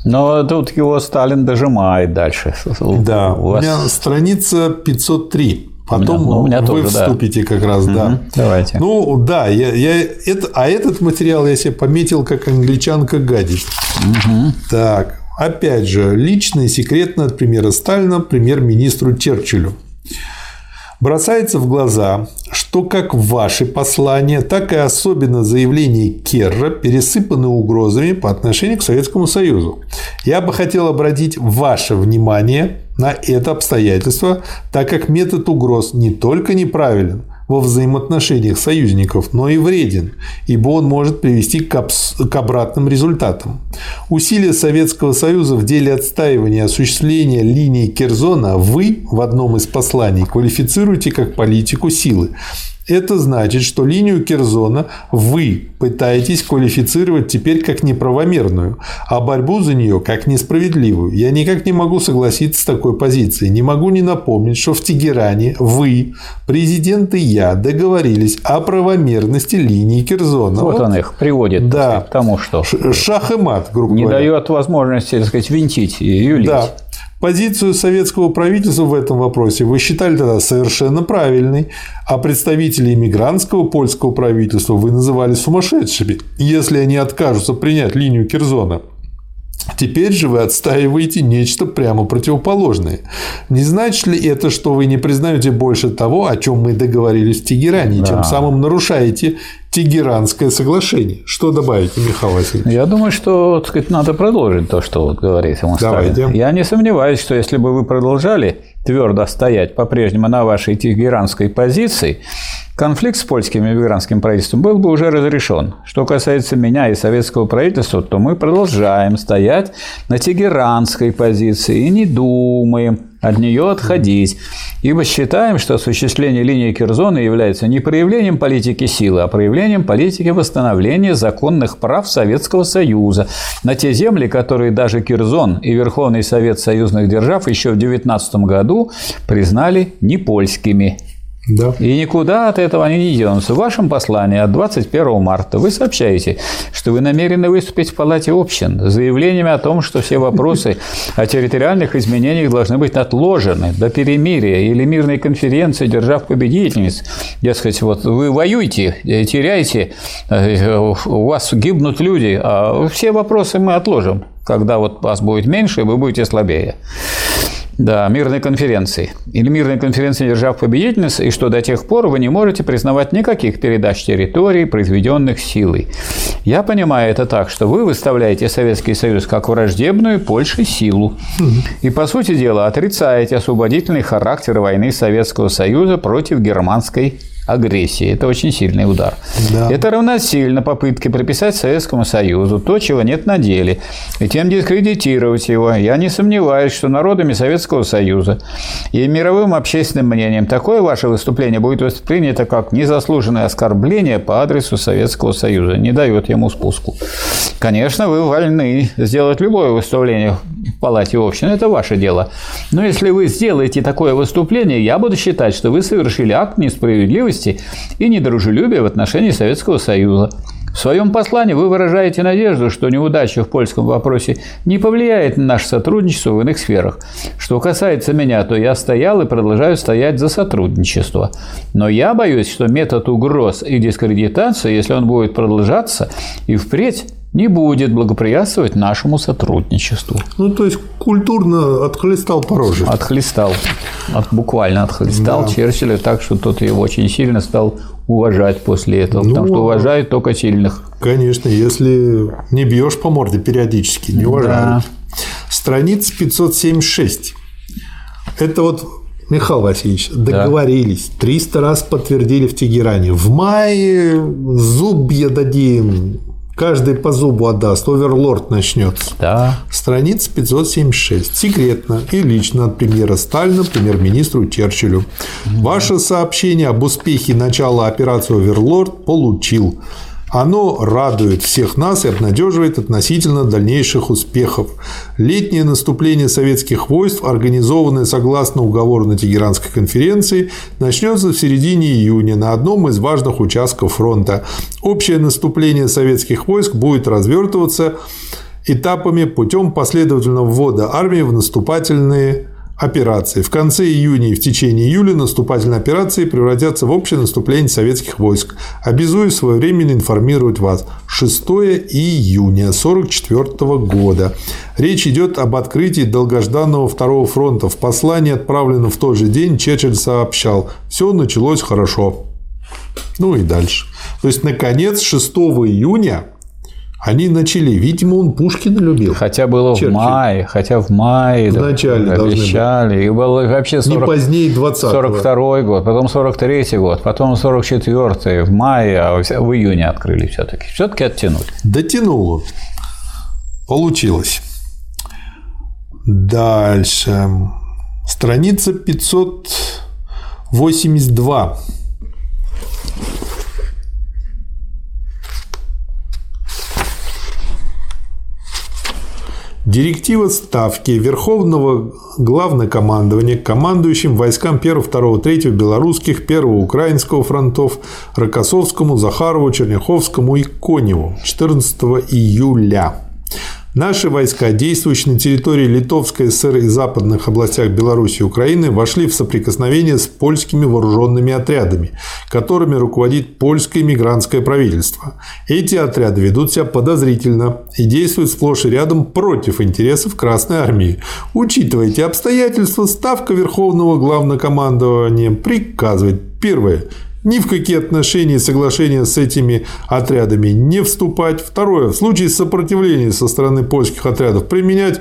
но 0.07 0.45
тут 0.45 0.77
его 0.77 0.99
Сталин 1.01 1.45
дожимает 1.45 2.15
дальше. 2.15 2.55
Да, 2.81 3.35
у, 3.35 3.51
вас... 3.51 3.65
у 3.65 3.66
меня 3.66 3.89
страница 3.89 4.70
503. 4.70 5.70
Потом 5.89 6.16
у 6.16 6.19
меня, 6.19 6.31
ну, 6.31 6.41
у 6.41 6.47
меня 6.47 6.61
вы 6.61 6.83
тоже, 6.83 6.89
вступите 6.89 7.43
да. 7.43 7.47
как 7.47 7.65
раз, 7.65 7.85
угу, 7.85 7.93
да. 7.93 8.20
Давайте. 8.35 8.78
Ну 8.78 9.19
да, 9.19 9.47
я, 9.47 9.73
я 9.73 10.03
это, 10.03 10.49
а 10.53 10.69
этот 10.69 11.01
материал 11.01 11.47
я 11.47 11.55
себе 11.55 11.73
пометил 11.73 12.24
как 12.24 12.49
англичанка 12.49 13.19
гадит. 13.19 13.65
Угу. 14.01 14.53
Так, 14.70 15.20
опять 15.39 15.89
же, 15.89 16.16
лично 16.16 16.62
и 16.62 16.69
секретно 16.69 17.27
от 17.27 17.37
премьера 17.37 17.70
Сталина 17.70 18.20
премьер-министру 18.20 19.16
Черчиллю. 19.16 19.74
Бросается 20.98 21.59
в 21.59 21.68
глаза, 21.68 22.27
что 22.51 22.82
как 22.82 23.14
ваши 23.14 23.66
послания, 23.66 24.40
так 24.40 24.73
и 24.73 24.77
особенно 24.77 25.44
заявления 25.44 26.10
Керра 26.10 26.70
пересыпаны 26.70 27.48
угрозами 27.48 28.12
по 28.12 28.31
отношению 28.31 28.78
к 28.78 28.82
Советскому 28.82 29.27
Союзу. 29.27 29.81
Я 30.24 30.40
бы 30.40 30.55
хотел 30.55 30.86
обратить 30.86 31.36
ваше 31.36 31.97
внимание 31.97 32.81
на 32.97 33.12
это 33.12 33.51
обстоятельство, 33.51 34.43
так 34.73 34.89
как 34.89 35.10
метод 35.10 35.48
угроз 35.51 35.93
не 35.93 36.10
только 36.10 36.55
неправилен– 36.55 37.24
во 37.48 37.60
взаимоотношениях 37.60 38.59
союзников, 38.59 39.32
но 39.32 39.48
и 39.48 39.56
вреден, 39.56 40.14
ибо 40.47 40.70
он 40.70 40.85
может 40.85 41.20
привести 41.20 41.60
к, 41.60 41.89
к 42.31 42.36
обратным 42.36 42.89
результатам. 42.89 43.60
Усилия 44.10 44.52
Советского 44.52 45.12
Союза 45.12 45.56
в 45.56 45.64
деле 45.64 45.94
отстаивания 45.94 46.62
и 46.62 46.66
осуществления 46.66 47.43
линии 47.43 47.86
Керзона 47.86 48.56
вы 48.56 49.05
в 49.10 49.20
одном 49.20 49.56
из 49.56 49.66
посланий 49.66 50.27
квалифицируете 50.27 51.12
как 51.12 51.35
политику 51.35 51.90
силы. 51.90 52.31
Это 52.88 53.18
значит, 53.18 53.62
что 53.62 53.84
линию 53.84 54.22
Керзона 54.22 54.86
вы 55.10 55.70
пытаетесь 55.78 56.42
квалифицировать 56.42 57.28
теперь 57.28 57.64
как 57.64 57.82
неправомерную, 57.82 58.78
а 59.08 59.20
борьбу 59.20 59.60
за 59.60 59.74
нее 59.74 60.00
как 60.00 60.26
несправедливую. 60.26 61.12
Я 61.12 61.32
никак 61.32 61.66
не 61.66 61.72
могу 61.72 61.98
согласиться 61.98 62.62
с 62.62 62.64
такой 62.64 62.96
позицией. 62.96 63.50
Не 63.50 63.62
могу 63.62 63.90
не 63.90 64.02
напомнить, 64.02 64.56
что 64.56 64.72
в 64.72 64.80
Тегеране 64.82 65.56
вы, 65.58 66.14
президент 66.46 67.14
и 67.14 67.18
я 67.18 67.54
договорились 67.54 68.38
о 68.44 68.60
правомерности 68.60 69.56
линии 69.56 70.02
Керзона. 70.02 70.62
Вот, 70.62 70.74
вот 70.74 70.82
он 70.82 70.94
их 70.94 71.14
приводит 71.14 71.68
да. 71.68 72.02
к 72.02 72.10
тому, 72.10 72.38
что 72.38 72.62
шах 72.62 73.32
и 73.32 73.36
мат, 73.36 73.70
грубо 73.72 73.94
не 73.94 74.04
говоря. 74.04 74.20
Не 74.20 74.28
дает 74.28 74.48
возможности, 74.48 75.18
так 75.18 75.26
сказать, 75.26 75.50
винтить 75.50 76.00
и 76.00 76.06
юлить. 76.06 76.46
Да. 76.46 76.70
Позицию 77.20 77.72
советского 77.72 78.28
правительства 78.28 78.84
в 78.84 78.93
этом 78.93 79.18
вопросе 79.18 79.64
вы 79.64 79.78
считали 79.78 80.18
тогда 80.18 80.38
совершенно 80.38 81.02
правильной, 81.02 81.68
а 82.06 82.18
представителей 82.18 82.93
иммигрантского 82.93 83.64
польского 83.64 84.10
правительства 84.10 84.74
вы 84.74 84.90
называли 84.90 85.32
сумасшедшими, 85.32 86.18
если 86.36 86.76
они 86.76 86.97
откажутся 86.97 87.55
принять 87.55 87.94
линию 87.94 88.28
Кирзона. 88.28 88.82
Теперь 89.76 90.12
же 90.12 90.28
вы 90.28 90.40
отстаиваете 90.40 91.22
нечто 91.22 91.66
прямо 91.66 92.05
противоположное. 92.05 93.01
Не 93.48 93.62
значит 93.62 94.06
ли 94.06 94.26
это, 94.26 94.51
что 94.51 94.74
вы 94.74 94.86
не 94.86 94.97
признаете 94.97 95.51
больше 95.51 95.90
того, 95.90 96.26
о 96.28 96.36
чем 96.36 96.60
мы 96.60 96.72
договорились 96.72 97.43
в 97.43 97.44
Тегеране, 97.44 98.01
да. 98.01 98.06
тем 98.06 98.24
самым 98.24 98.60
нарушаете 98.60 99.36
Тегеранское 99.70 100.48
соглашение. 100.48 101.18
Что 101.26 101.52
добавите, 101.52 102.01
Михаил 102.01 102.32
Васильевич? 102.32 102.72
Я 102.72 102.86
думаю, 102.86 103.12
что 103.12 103.60
так 103.60 103.68
сказать, 103.68 103.90
надо 103.90 104.14
продолжить 104.14 104.70
то, 104.70 104.80
что 104.80 105.05
вот 105.05 105.18
говорит 105.18 105.62
ему 105.62 105.76
Давайте. 105.78 106.30
Я 106.32 106.51
не 106.52 106.64
сомневаюсь, 106.64 107.20
что 107.20 107.34
если 107.34 107.59
бы 107.59 107.74
вы 107.74 107.84
продолжали 107.84 108.62
твердо 108.86 109.26
стоять 109.26 109.74
по-прежнему 109.74 110.28
на 110.28 110.44
вашей 110.44 110.76
тегеранской 110.76 111.51
позиции, 111.51 112.20
конфликт 112.77 113.16
с 113.16 113.24
польским 113.24 113.66
иммигрантским 113.66 114.20
правительством 114.20 114.61
был 114.61 114.78
бы 114.78 114.90
уже 114.90 115.11
разрешен. 115.11 115.74
Что 115.85 116.05
касается 116.05 116.57
меня 116.57 116.90
и 116.90 116.94
советского 116.94 117.47
правительства, 117.47 118.03
то 118.03 118.19
мы 118.19 118.36
продолжаем 118.36 119.16
стоять 119.16 119.73
на 120.09 120.19
тегеранской 120.19 121.11
позиции 121.11 121.86
и 121.86 121.90
не 121.90 122.05
думаем 122.05 123.01
от 123.23 123.39
нее 123.39 123.70
отходить, 123.70 124.36
ибо 124.82 125.05
считаем, 125.05 125.59
что 125.59 125.74
осуществление 125.74 126.43
линии 126.43 126.73
Кирзона 126.73 127.19
является 127.19 127.66
не 127.66 127.81
проявлением 127.81 128.36
политики 128.36 128.85
силы, 128.85 129.23
а 129.23 129.27
проявлением 129.27 129.85
политики 129.85 130.28
восстановления 130.28 131.15
законных 131.15 131.78
прав 131.78 132.07
Советского 132.07 132.65
Союза 132.65 133.27
на 133.65 133.74
те 133.74 133.94
земли, 133.94 134.28
которые 134.28 134.70
даже 134.70 135.01
Кирзон 135.01 135.59
и 135.59 135.73
Верховный 135.73 136.23
Совет 136.23 136.61
союзных 136.61 137.09
держав 137.09 137.48
еще 137.48 137.70
в 137.70 137.78
19 137.78 138.35
году 138.36 138.93
признали 139.27 139.94
непольскими. 140.03 140.98
Да. 141.48 141.74
И 141.78 141.97
никуда 141.97 142.48
от 142.48 142.59
этого 142.59 142.85
они 142.85 142.98
не 142.98 143.16
денутся. 143.16 143.55
В 143.55 143.59
вашем 143.59 143.89
послании 143.89 144.39
от 144.39 144.51
21 144.51 145.23
марта 145.23 145.59
вы 145.59 145.70
сообщаете, 145.70 146.39
что 146.73 146.90
вы 146.90 147.01
намерены 147.01 147.48
выступить 147.48 147.90
в 147.90 147.94
Палате 147.94 148.32
общин 148.32 148.81
с 148.90 148.93
заявлениями 148.93 149.51
о 149.51 149.59
том, 149.59 149.81
что 149.81 150.01
все 150.01 150.18
вопросы 150.18 150.77
о 151.14 151.24
территориальных 151.27 151.94
изменениях 151.94 152.51
должны 152.51 152.78
быть 152.78 152.94
отложены 152.94 153.73
до 153.78 153.90
перемирия 153.90 154.70
или 154.70 154.85
мирной 154.85 155.18
конференции 155.18 155.86
держав-победительниц. 155.86 157.05
Дескать, 157.43 157.81
вот 157.81 158.05
вы 158.05 158.32
воюете, 158.32 158.97
теряете, 159.05 159.93
э, 160.28 160.77
у 160.77 161.27
вас 161.27 161.52
гибнут 161.52 162.01
люди, 162.01 162.40
а 162.43 162.89
все 162.89 163.12
вопросы 163.12 163.60
мы 163.60 163.74
отложим, 163.74 164.24
когда 164.44 164.78
вот 164.78 165.02
вас 165.02 165.20
будет 165.20 165.47
меньше, 165.47 165.85
вы 165.85 165.97
будете 165.97 166.24
слабее. 166.24 166.74
Да, 167.78 168.09
мирной 168.09 168.40
конференции. 168.40 169.12
Или 169.32 169.51
мирной 169.51 169.78
конференции 169.78 170.27
держав 170.27 170.59
победительниц, 170.59 171.20
и 171.20 171.31
что 171.31 171.51
до 171.51 171.61
тех 171.61 171.86
пор 171.86 172.09
вы 172.09 172.19
не 172.19 172.31
можете 172.31 172.62
признавать 172.62 173.12
никаких 173.12 173.61
передач 173.61 174.03
территорий, 174.05 174.65
произведенных 174.65 175.39
силой. 175.39 175.89
Я 176.44 176.62
понимаю 176.62 177.11
это 177.11 177.27
так, 177.27 177.51
что 177.51 177.66
вы 177.66 177.85
выставляете 177.85 178.48
Советский 178.48 178.94
Союз 178.94 179.27
как 179.27 179.48
враждебную 179.48 180.20
Польше 180.20 180.65
силу. 180.65 181.19
И, 181.82 181.90
по 181.90 182.07
сути 182.07 182.35
дела, 182.35 182.66
отрицаете 182.66 183.36
освободительный 183.36 184.03
характер 184.03 184.59
войны 184.59 184.90
Советского 184.90 185.48
Союза 185.48 185.98
против 185.98 186.40
германской 186.40 187.19
агрессии. 187.47 188.12
Это 188.12 188.27
очень 188.27 188.52
сильный 188.52 188.90
удар. 188.90 189.14
Да. 189.52 189.70
Это 189.70 189.90
равносильно 189.90 190.62
попытке 190.62 191.10
приписать 191.10 191.55
Советскому 191.55 192.05
Союзу 192.05 192.59
то, 192.59 192.78
чего 192.78 193.02
нет 193.02 193.27
на 193.27 193.39
деле, 193.39 193.78
и 194.18 194.28
тем 194.28 194.51
дискредитировать 194.51 195.48
его. 195.48 195.73
Я 195.73 195.97
не 195.97 196.09
сомневаюсь, 196.09 196.73
что 196.73 196.89
народами 196.89 197.32
Советского 197.32 197.85
Союза 197.85 198.40
и 198.93 199.06
мировым 199.06 199.55
общественным 199.55 200.09
мнением 200.09 200.47
такое 200.47 200.82
ваше 200.82 201.09
выступление 201.09 201.60
будет 201.60 201.82
воспринято 201.82 202.44
как 202.47 202.73
незаслуженное 202.73 203.44
оскорбление 203.44 204.18
по 204.18 204.43
адресу 204.43 204.77
Советского 204.77 205.32
Союза. 205.32 205.77
Не 205.77 205.93
дает 205.93 206.28
ему 206.28 206.51
спуску. 206.51 206.97
Конечно, 207.60 208.09
вы 208.09 208.23
вольны 208.23 208.90
сделать 208.97 209.40
любое 209.40 209.70
выступление 209.70 210.36
в 210.77 210.81
Палате 210.81 211.18
общин. 211.18 211.48
Это 211.48 211.68
ваше 211.68 211.97
дело. 211.97 212.31
Но 212.73 212.85
если 212.85 213.10
вы 213.10 213.28
сделаете 213.28 213.82
такое 213.82 214.14
выступление, 214.14 214.85
я 214.85 214.98
буду 214.98 215.16
считать, 215.16 215.55
что 215.55 215.70
вы 215.70 215.82
совершили 215.82 216.32
акт 216.32 216.59
несправедливости 216.59 217.35
и 217.98 218.08
недружелюбия 218.08 218.82
в 218.82 218.86
отношении 218.86 219.30
Советского 219.30 219.78
Союза. 219.78 220.30
В 220.76 220.78
своем 220.78 221.10
послании 221.10 221.54
вы 221.54 221.70
выражаете 221.70 222.22
надежду, 222.22 222.68
что 222.68 222.90
неудача 222.90 223.42
в 223.44 223.48
польском 223.48 223.86
вопросе 223.86 224.36
не 224.66 224.76
повлияет 224.76 225.38
на 225.38 225.44
наше 225.44 225.68
сотрудничество 225.68 226.32
в 226.32 226.42
иных 226.42 226.58
сферах. 226.58 226.98
Что 227.38 227.60
касается 227.60 228.12
меня, 228.12 228.44
то 228.44 228.54
я 228.54 228.74
стоял 228.74 229.22
и 229.22 229.26
продолжаю 229.26 229.78
стоять 229.78 230.18
за 230.18 230.28
сотрудничество. 230.28 231.30
Но 231.72 231.88
я 231.88 232.12
боюсь, 232.12 232.52
что 232.52 232.66
метод 232.66 233.08
угроз 233.08 233.62
и 233.62 233.78
дискредитации, 233.78 234.74
если 234.74 234.92
он 234.92 235.06
будет 235.06 235.34
продолжаться 235.34 236.10
и 236.46 236.56
впредь, 236.56 237.06
не 237.36 237.48
будет 237.48 237.92
благоприятствовать 237.92 238.76
нашему 238.76 239.18
сотрудничеству. 239.18 240.18
Ну, 240.38 240.48
то 240.48 240.64
есть 240.64 240.78
культурно 240.98 241.84
отхлестал 241.84 242.40
по 242.40 242.56
роже. 242.56 242.86
Отхлестал. 242.86 243.52
От, 244.14 244.28
буквально 244.32 244.84
отхлестал 244.84 245.42
да. 245.42 245.48
Черчилля 245.48 245.98
так, 245.98 246.22
что 246.22 246.36
тот 246.36 246.62
его 246.62 246.80
очень 246.80 247.10
сильно 247.10 247.42
стал 247.42 247.78
уважать 248.06 248.62
после 248.62 249.02
этого, 249.02 249.22
ну, 249.22 249.28
потому 249.28 249.48
что 249.48 249.62
уважает 249.64 250.08
только 250.08 250.32
сильных. 250.32 250.90
Конечно, 250.98 251.50
если 251.50 252.30
не 252.52 252.64
бьешь 252.64 252.98
по 252.98 253.10
морде 253.10 253.38
периодически, 253.38 254.12
не 254.12 254.24
уважают. 254.24 254.82
Да. 254.82 254.84
Страница 255.50 256.14
576. 256.18 257.34
Это 258.38 258.62
вот 258.62 258.88
Михаил 259.28 259.60
Васильевич, 259.60 260.08
договорились, 260.10 261.10
да. 261.12 261.26
300 261.26 261.60
раз 261.60 261.82
подтвердили 261.82 262.46
в 262.46 262.54
Тегеране. 262.54 263.12
В 263.12 263.28
мае 263.28 264.24
зубья 264.56 265.28
дадим, 265.28 266.18
Каждый 266.57 266.95
по 266.95 267.12
зубу 267.12 267.49
отдаст, 267.49 267.87
оверлорд 267.87 268.51
начнется. 268.51 269.12
Да. 269.19 269.59
Страница 269.70 270.31
576. 270.31 271.37
Секретно 271.37 272.01
и 272.11 272.23
лично 272.23 272.65
от 272.65 272.78
премьера 272.78 273.16
Сталина 273.16 273.62
премьер-министру 273.62 274.49
Черчиллю. 274.49 275.05
Ваше 275.45 275.99
сообщение 275.99 276.69
об 276.69 276.83
успехе 276.83 277.35
начала 277.35 277.87
операции 277.87 278.35
«Оверлорд» 278.35 279.05
получил. 279.05 279.78
Оно 280.38 280.84
радует 280.84 281.42
всех 281.42 281.78
нас 281.78 282.04
и 282.04 282.08
обнадеживает 282.08 282.78
относительно 282.78 283.44
дальнейших 283.44 284.10
успехов. 284.10 284.68
Летнее 285.16 285.64
наступление 285.64 286.28
советских 286.28 286.90
войск, 286.90 287.24
организованное 287.24 288.04
согласно 288.04 288.60
уговору 288.60 289.06
на 289.06 289.16
Тегеранской 289.16 289.72
конференции, 289.72 290.50
начнется 290.78 291.28
в 291.28 291.38
середине 291.38 291.90
июня 291.90 292.36
на 292.36 292.52
одном 292.52 292.86
из 292.86 292.98
важных 292.98 293.40
участков 293.40 293.94
фронта. 293.94 294.44
Общее 294.82 295.16
наступление 295.16 295.88
советских 295.88 296.48
войск 296.48 296.74
будет 296.74 297.08
развертываться 297.08 297.94
этапами 298.66 299.24
путем 299.24 299.72
последовательного 299.72 300.44
ввода 300.44 300.94
армии 300.94 301.22
в 301.22 301.32
наступательные 301.32 302.48
операции. 302.77 303.40
В 303.40 303.51
конце 303.51 303.85
июня 303.85 304.31
и 304.31 304.35
в 304.35 304.40
течение 304.40 304.89
июля 304.89 305.15
наступательные 305.15 305.78
операции 305.78 306.27
превратятся 306.27 306.86
в 306.86 306.90
общее 306.90 307.19
наступление 307.19 307.69
советских 307.69 308.19
войск. 308.19 308.55
Обязуюсь 308.82 309.36
своевременно 309.36 309.93
информировать 309.93 310.59
вас. 310.59 310.86
6 311.07 311.43
июня 311.48 312.69
1944 312.69 313.78
года. 313.78 314.35
Речь 314.77 315.07
идет 315.07 315.39
об 315.39 315.57
открытии 315.57 316.03
долгожданного 316.03 316.89
второго 316.89 317.27
фронта. 317.27 317.69
В 317.69 317.77
послании, 317.77 318.32
отправленном 318.32 318.90
в 318.90 318.97
тот 318.98 319.16
же 319.16 319.27
день, 319.27 319.57
Черчилль 319.57 319.94
сообщал, 319.94 320.70
все 320.89 321.12
началось 321.12 321.62
хорошо. 321.62 322.27
Ну 323.19 323.35
и 323.35 323.43
дальше. 323.43 323.86
То 324.20 324.28
есть, 324.28 324.44
наконец, 324.44 325.01
6 325.01 325.35
июня 325.36 326.27
они 326.98 327.28
начали. 327.28 327.73
Видимо, 327.73 328.14
он 328.16 328.32
Пушкина 328.32 328.78
любил. 328.78 329.14
Хотя 329.14 329.47
было 329.47 329.77
Черчилль. 329.77 329.90
в 329.90 329.94
мае, 329.94 330.44
хотя 330.44 330.81
в 330.81 330.89
мае. 330.90 331.51
В 331.51 331.60
начале 331.60 332.12
обещали. 332.12 333.05
И 333.05 333.10
было 333.10 333.47
вообще 333.47 333.82
40, 333.82 334.01
Не 334.01 334.06
позднее 334.06 334.51
20 334.52 334.90
42 334.90 335.62
год, 335.62 335.85
потом 335.85 336.09
43 336.09 336.78
год, 336.78 337.02
потом 337.02 337.36
44 337.36 338.44
в 338.44 338.51
мае, 338.51 339.01
а 339.01 339.18
в 339.18 339.52
июне 339.55 339.86
открыли 339.89 340.27
все-таки. 340.27 340.66
Все-таки 340.73 341.05
оттянули. 341.05 341.44
Дотянул 341.64 342.31
он. 342.31 342.43
Получилось. 343.68 344.40
Дальше. 346.06 347.28
Страница 348.06 348.73
582. 348.73 351.59
Директива 359.66 360.28
Ставки 360.28 360.93
Верховного 360.93 361.90
Главнокомандования 362.18 363.36
командующим 363.36 364.14
войскам 364.14 364.60
1, 364.62 364.80
2, 364.80 365.18
3 365.18 365.51
белорусских, 365.51 366.20
1 366.20 366.44
украинского 366.44 367.24
фронтов 367.24 367.78
Рокоссовскому, 368.14 368.97
Захарову, 368.97 369.51
Черняховскому 369.51 370.36
и 370.36 370.44
Коневу. 370.44 371.16
14 371.24 371.82
июля 372.12 373.06
Наши 373.77 374.09
войска, 374.09 374.53
действующие 374.53 375.12
на 375.12 375.20
территории 375.20 375.66
Литовской 375.66 376.31
ССР 376.31 376.57
и 376.57 376.66
западных 376.66 377.28
областях 377.28 377.69
Беларуси 377.69 378.20
и 378.20 378.23
Украины, 378.23 378.70
вошли 378.70 379.07
в 379.07 379.12
соприкосновение 379.12 379.98
с 379.98 380.07
польскими 380.07 380.65
вооруженными 380.65 381.31
отрядами, 381.31 381.90
которыми 382.31 382.77
руководит 382.77 383.39
польское 383.39 383.82
мигрантское 383.82 384.40
правительство. 384.40 385.20
Эти 385.47 385.74
отряды 385.74 386.23
ведут 386.23 386.55
себя 386.55 386.65
подозрительно 386.65 387.65
и 387.77 387.85
действуют 387.85 388.31
сплошь 388.31 388.65
и 388.65 388.70
рядом 388.70 389.05
против 389.05 389.61
интересов 389.61 390.16
Красной 390.16 390.57
Армии. 390.57 391.03
Учитывая 391.35 391.89
эти 391.89 392.01
обстоятельства, 392.01 392.86
Ставка 392.86 393.35
Верховного 393.35 393.98
Главнокомандования 393.98 395.32
приказывает 395.32 396.23
Первое 396.40 396.85
ни 397.27 397.40
в 397.40 397.48
какие 397.48 397.78
отношения 397.78 398.36
и 398.36 398.39
соглашения 398.39 399.05
с 399.05 399.19
этими 399.19 399.66
отрядами 399.89 400.51
не 400.51 400.82
вступать. 400.82 401.40
Второе. 401.40 401.89
В 401.89 401.97
случае 401.97 402.28
сопротивления 402.28 403.11
со 403.12 403.27
стороны 403.27 403.65
польских 403.65 404.07
отрядов 404.07 404.47
применять 404.47 405.01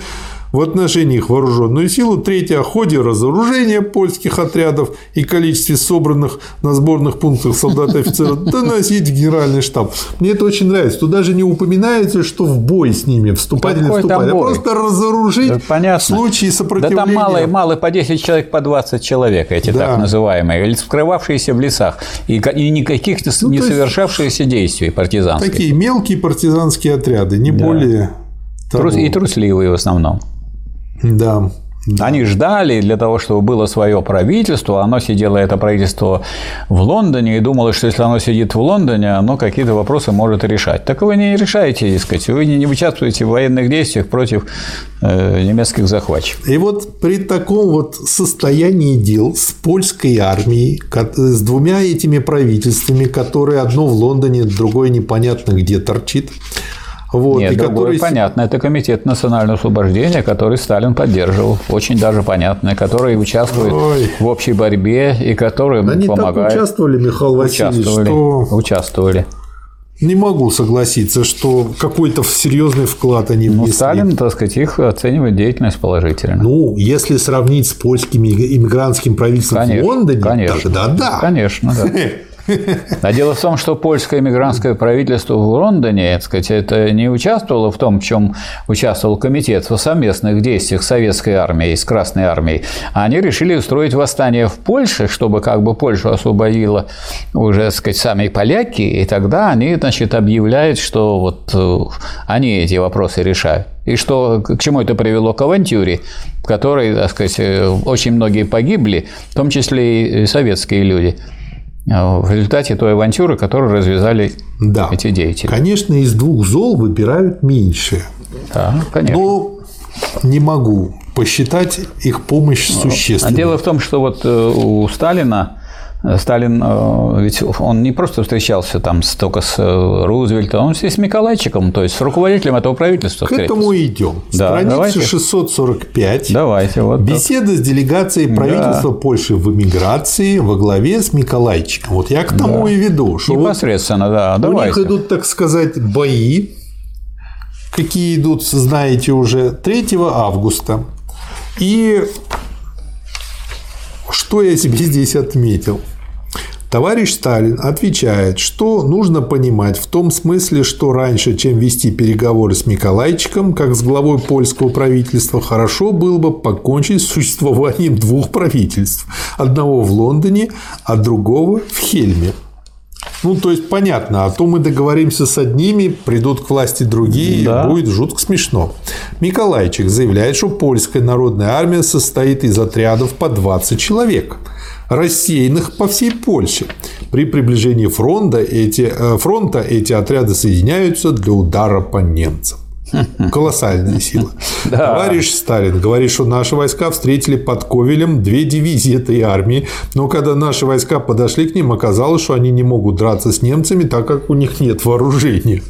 в 0.55 0.61
отношении 0.61 1.17
их 1.17 1.29
вооруженную 1.29 1.89
силу. 1.89 2.17
Третье– 2.17 2.59
о 2.61 2.63
ходе 2.63 2.99
разоружения 2.99 3.81
польских 3.81 4.39
отрядов 4.39 4.91
и 5.13 5.23
количестве 5.23 5.75
собранных 5.75 6.39
на 6.61 6.73
сборных 6.73 7.19
пунктах 7.19 7.55
солдат 7.55 7.93
и 7.95 7.99
офицеров 7.99 8.43
доносить 8.43 9.09
в 9.09 9.13
генеральный 9.13 9.61
штаб. 9.61 9.93
Мне 10.19 10.31
это 10.31 10.45
очень 10.45 10.67
нравится. 10.67 10.99
Тут 10.99 11.11
даже 11.11 11.33
не 11.33 11.43
упоминается, 11.43 12.23
что 12.23 12.45
в 12.45 12.59
бой 12.59 12.93
с 12.93 13.05
ними 13.05 13.31
вступать 13.31 13.75
Какой 13.75 13.87
или 13.87 13.95
вступать, 13.95 14.29
а 14.29 14.31
просто 14.31 14.73
разоружить 14.73 15.49
да, 15.49 15.59
понятно. 15.67 15.99
в 15.99 16.03
случае 16.03 16.51
сопротивления. 16.51 16.95
Да 16.95 17.05
там 17.05 17.13
мало, 17.13 17.47
мало 17.47 17.75
по 17.75 17.91
10 17.91 18.23
человек, 18.23 18.49
по 18.49 18.61
20 18.61 19.01
человек, 19.01 19.51
эти 19.51 19.71
да. 19.71 19.87
так 19.87 19.97
называемые, 19.97 20.65
или 20.65 20.75
скрывавшиеся 20.75 21.53
в 21.53 21.59
лесах, 21.59 21.97
и, 22.27 22.35
и 22.37 22.69
никаких 22.69 23.17
ну, 23.41 23.49
не 23.49 23.61
совершавшиеся 23.61 24.45
действий 24.45 24.89
партизанских. 24.89 25.51
Такие 25.51 25.73
мелкие 25.73 26.17
партизанские 26.17 26.95
отряды, 26.95 27.37
не 27.37 27.51
да. 27.51 27.65
более 27.65 28.11
того. 28.71 28.89
И 28.89 29.09
трусливые 29.09 29.69
в 29.69 29.73
основном. 29.73 30.21
Да. 31.03 31.51
Да. 31.87 32.05
Они 32.07 32.23
ждали 32.23 32.81
для 32.81 32.97
того, 32.97 33.19
чтобы 33.19 33.41
было 33.41 33.67
свое 33.67 34.01
правительство. 34.01 34.81
Оно 34.81 34.99
сидело, 34.99 35.37
это 35.37 35.57
правительство, 35.57 36.23
в 36.67 36.81
Лондоне 36.81 37.37
и 37.37 37.39
думало, 37.39 37.73
что 37.73 37.87
если 37.87 38.01
оно 38.01 38.17
сидит 38.17 38.55
в 38.55 38.59
Лондоне, 38.59 39.13
оно 39.15 39.37
какие-то 39.37 39.75
вопросы 39.75 40.11
может 40.11 40.43
решать. 40.43 40.83
Так 40.85 41.03
вы 41.03 41.15
не 41.15 41.35
решаете, 41.35 41.91
дескать. 41.91 42.27
Вы 42.27 42.45
не 42.45 42.65
участвуете 42.65 43.25
в 43.25 43.29
военных 43.29 43.69
действиях 43.69 44.07
против 44.07 44.45
э, 45.01 45.43
немецких 45.43 45.87
захватчиков. 45.87 46.47
И 46.49 46.57
вот 46.57 46.99
при 46.99 47.17
таком 47.17 47.69
вот 47.69 47.95
состоянии 47.95 48.97
дел 48.97 49.35
с 49.35 49.51
польской 49.51 50.17
армией, 50.17 50.81
с 51.15 51.41
двумя 51.41 51.81
этими 51.81 52.17
правительствами, 52.17 53.05
которые 53.05 53.61
одно 53.61 53.85
в 53.85 53.93
Лондоне, 53.93 54.43
другое 54.45 54.89
непонятно 54.89 55.51
где 55.51 55.79
торчит, 55.79 56.31
вот, 57.13 57.39
Нет, 57.39 57.53
и 57.53 57.55
другой, 57.55 57.93
который... 57.93 57.99
понятно, 57.99 58.41
это 58.41 58.59
комитет 58.59 59.05
национального 59.05 59.57
освобождения, 59.57 60.23
который 60.23 60.57
Сталин 60.57 60.93
поддерживал, 60.93 61.57
очень 61.69 61.97
даже 61.97 62.23
понятно, 62.23 62.75
который 62.75 63.19
участвует 63.19 63.73
Ой. 63.73 64.11
в 64.19 64.25
общей 64.25 64.53
борьбе 64.53 65.15
и 65.19 65.33
который 65.33 65.81
Они 65.81 66.07
помогает. 66.07 66.49
Так 66.49 66.57
участвовали, 66.57 66.97
Михаил 66.97 67.35
Васильевич, 67.35 67.79
участвовали, 67.79 68.05
что... 68.05 68.55
участвовали. 68.55 69.25
Не 70.01 70.15
могу 70.15 70.51
согласиться, 70.51 71.23
что 71.23 71.71
какой-то 71.77 72.21
серьезный 72.23 72.85
вклад 72.85 73.31
они 73.31 73.47
внесли. 73.47 73.67
Ну, 73.67 73.73
Сталин, 73.73 74.17
так 74.17 74.31
сказать, 74.33 74.57
их 74.57 74.77
оценивает 74.77 75.37
деятельность 75.37 75.77
положительно. 75.77 76.43
Ну, 76.43 76.75
если 76.75 77.15
сравнить 77.15 77.67
с 77.67 77.73
польским 77.73 78.25
иммигрантским 78.25 79.15
правительством 79.15 79.59
конечно, 79.59 79.83
в 79.83 79.87
Лондоне, 79.87 80.19
конечно, 80.19 80.69
тогда 80.69 80.87
да. 80.89 81.19
Конечно, 81.21 81.73
да. 81.73 81.89
А 83.01 83.13
дело 83.13 83.33
в 83.33 83.41
том, 83.41 83.57
что 83.57 83.75
польское 83.75 84.19
эмигрантское 84.19 84.75
правительство 84.75 85.35
в 85.35 85.47
Лондоне, 85.47 86.13
так 86.13 86.23
сказать, 86.23 86.51
это 86.51 86.91
не 86.91 87.09
участвовало 87.09 87.71
в 87.71 87.77
том, 87.77 87.99
в 87.99 88.03
чем 88.03 88.35
участвовал 88.67 89.17
комитет 89.17 89.69
в 89.69 89.77
совместных 89.77 90.41
действиях 90.41 90.83
советской 90.83 91.33
армии 91.33 91.73
с 91.73 91.83
Красной 91.83 92.23
армией. 92.23 92.63
А 92.93 93.05
они 93.05 93.19
решили 93.19 93.55
устроить 93.55 93.93
восстание 93.93 94.47
в 94.47 94.55
Польше, 94.55 95.07
чтобы 95.07 95.41
как 95.41 95.63
бы 95.63 95.73
Польшу 95.73 96.09
освободила 96.09 96.87
уже, 97.33 97.65
так 97.65 97.73
сказать, 97.73 97.97
сами 97.97 98.27
поляки, 98.27 98.81
и 98.81 99.05
тогда 99.05 99.49
они, 99.49 99.75
значит, 99.75 100.13
объявляют, 100.13 100.77
что 100.77 101.19
вот 101.19 101.51
э, 101.53 101.79
они 102.27 102.59
эти 102.59 102.75
вопросы 102.75 103.23
решают. 103.23 103.67
И 103.85 103.95
что, 103.97 104.41
к 104.41 104.57
чему 104.59 104.81
это 104.81 104.95
привело 104.95 105.33
к 105.33 105.41
авантюре, 105.41 106.01
в 106.43 106.47
которой, 106.47 106.95
так 106.95 107.11
сказать, 107.11 107.35
э, 107.39 107.67
очень 107.85 108.13
многие 108.13 108.43
погибли, 108.43 109.07
в 109.29 109.35
том 109.35 109.49
числе 109.49 110.23
и 110.23 110.25
советские 110.25 110.83
люди. 110.83 111.15
А 111.89 112.19
в 112.19 112.31
результате 112.31 112.75
той 112.75 112.93
авантюры, 112.93 113.37
которую 113.37 113.71
развязали 113.71 114.33
да. 114.59 114.89
эти 114.91 115.11
деятели. 115.11 115.49
Конечно, 115.49 115.93
из 115.93 116.13
двух 116.13 116.45
зол 116.45 116.77
выбирают 116.77 117.43
меньшее. 117.43 118.03
Да, 118.53 118.73
конечно. 118.91 119.15
Но 119.15 119.59
не 120.23 120.39
могу 120.39 120.95
посчитать 121.13 121.79
их 122.01 122.21
помощь 122.23 122.69
ну, 122.69 122.89
существенной. 122.89 123.33
А 123.33 123.35
дело 123.35 123.57
в 123.57 123.61
том, 123.61 123.79
что 123.79 123.99
вот 123.99 124.21
э, 124.25 124.53
у 124.55 124.87
Сталина 124.89 125.59
Сталин, 126.17 126.61
э, 126.63 127.21
ведь 127.21 127.43
он 127.59 127.83
не 127.83 127.91
просто 127.91 128.21
встречался 128.23 128.79
там 128.79 129.01
только 129.17 129.41
с 129.41 129.55
э, 129.57 130.05
Рузвельтом, 130.05 130.65
он 130.65 130.75
и 130.79 130.89
с 130.89 130.97
Миколайчиком, 130.97 131.71
то 131.71 131.83
есть 131.83 131.95
с 131.95 132.01
руководителем 132.01 132.55
этого 132.55 132.73
правительства. 132.73 133.25
К 133.25 133.33
этому 133.33 133.71
и 133.71 133.85
идем. 133.85 134.21
Да, 134.31 134.49
Страница 134.49 134.69
давайте. 134.69 135.01
645. 135.01 136.33
Давайте. 136.33 136.81
Вот 136.81 137.01
Беседа 137.01 137.47
так. 137.47 137.55
с 137.57 137.61
делегацией 137.61 138.33
правительства 138.33 138.91
да. 138.91 138.97
Польши 138.97 139.35
в 139.35 139.51
эмиграции 139.53 140.37
во 140.37 140.55
главе 140.55 141.01
с 141.01 141.13
Миколайчиком. 141.13 141.95
Вот 141.95 142.11
я 142.11 142.23
к 142.23 142.37
тому 142.37 142.65
да. 142.65 142.71
и 142.71 142.75
веду. 142.75 143.17
Что 143.17 143.33
Непосредственно, 143.33 144.05
вот 144.05 144.13
да. 144.13 144.37
Давайте. 144.37 144.73
У 144.73 144.77
них 144.77 144.87
идут, 144.87 145.07
так 145.07 145.25
сказать, 145.25 145.81
бои, 145.81 146.49
какие 147.71 148.17
идут, 148.17 148.43
знаете, 148.43 149.11
уже 149.11 149.51
3 149.51 149.87
августа. 149.99 150.83
И 151.59 152.03
что 154.11 154.41
я 154.41 154.55
себе 154.57 154.77
здесь 154.77 155.15
отметил? 155.15 155.79
Товарищ 156.75 157.13
Сталин 157.13 157.57
отвечает, 157.57 158.37
что 158.37 158.83
нужно 158.83 159.21
понимать 159.21 159.77
в 159.77 159.87
том 159.87 160.11
смысле, 160.11 160.63
что 160.65 160.91
раньше, 160.91 161.37
чем 161.37 161.57
вести 161.57 161.89
переговоры 161.89 162.53
с 162.53 162.65
Миколайчиком, 162.65 163.53
как 163.53 163.73
с 163.75 163.81
главой 163.81 164.19
польского 164.19 164.67
правительства, 164.67 165.39
хорошо 165.39 165.93
было 165.93 166.17
бы 166.17 166.37
покончить 166.37 167.01
с 167.01 167.07
существованием 167.07 167.97
двух 167.97 168.29
правительств. 168.29 169.05
Одного 169.37 169.83
в 169.83 169.91
Лондоне, 169.93 170.49
а 170.83 170.97
другого 170.97 171.61
в 171.65 171.79
Хельме. 171.79 172.33
Ну, 173.23 173.35
то 173.35 173.51
есть, 173.51 173.69
понятно, 173.69 174.25
а 174.25 174.29
то 174.29 174.45
мы 174.45 174.59
договоримся 174.59 175.25
с 175.25 175.37
одними, 175.37 175.87
придут 175.87 176.45
к 176.45 176.49
власти 176.49 176.83
другие, 176.83 177.45
да. 177.45 177.69
будет 177.69 177.87
жутко 177.87 178.19
смешно. 178.19 178.73
Миколайчик 179.21 179.89
заявляет, 179.89 180.35
что 180.35 180.49
польская 180.49 181.01
народная 181.01 181.51
армия 181.51 181.83
состоит 181.83 182.43
из 182.43 182.59
отрядов 182.59 183.13
по 183.13 183.29
20 183.29 183.79
человек– 183.79 184.35
рассеянных 184.89 185.77
по 185.77 185.87
всей 185.87 186.11
Польше. 186.11 186.65
При 187.11 187.25
приближении 187.25 187.87
фронта 187.87 188.39
эти, 188.39 188.81
э, 188.81 189.17
фронта 189.17 189.61
эти 189.61 189.93
отряды 189.93 190.33
соединяются 190.35 191.11
для 191.11 191.33
удара 191.33 191.81
по 191.81 191.99
немцам. 191.99 192.59
Колоссальная 193.31 193.99
сила. 193.99 194.31
Да. 194.65 194.77
Товарищ 194.77 195.31
Сталин 195.31 195.79
говорит, 195.79 196.09
что 196.09 196.25
наши 196.25 196.55
войска 196.55 196.89
встретили 196.89 197.35
под 197.35 197.65
Ковелем 197.65 198.23
две 198.23 198.45
дивизии 198.45 198.95
этой 198.95 199.21
армии, 199.21 199.67
но 199.93 200.07
когда 200.07 200.33
наши 200.33 200.65
войска 200.65 200.99
подошли 200.99 201.47
к 201.47 201.53
ним, 201.53 201.71
оказалось, 201.71 202.23
что 202.23 202.33
они 202.33 202.49
не 202.49 202.63
могут 202.63 202.95
драться 202.95 203.31
с 203.31 203.43
немцами, 203.43 203.83
так 203.83 204.07
как 204.07 204.31
у 204.31 204.33
них 204.33 204.59
нет 204.59 204.83
вооружения. 204.83 205.61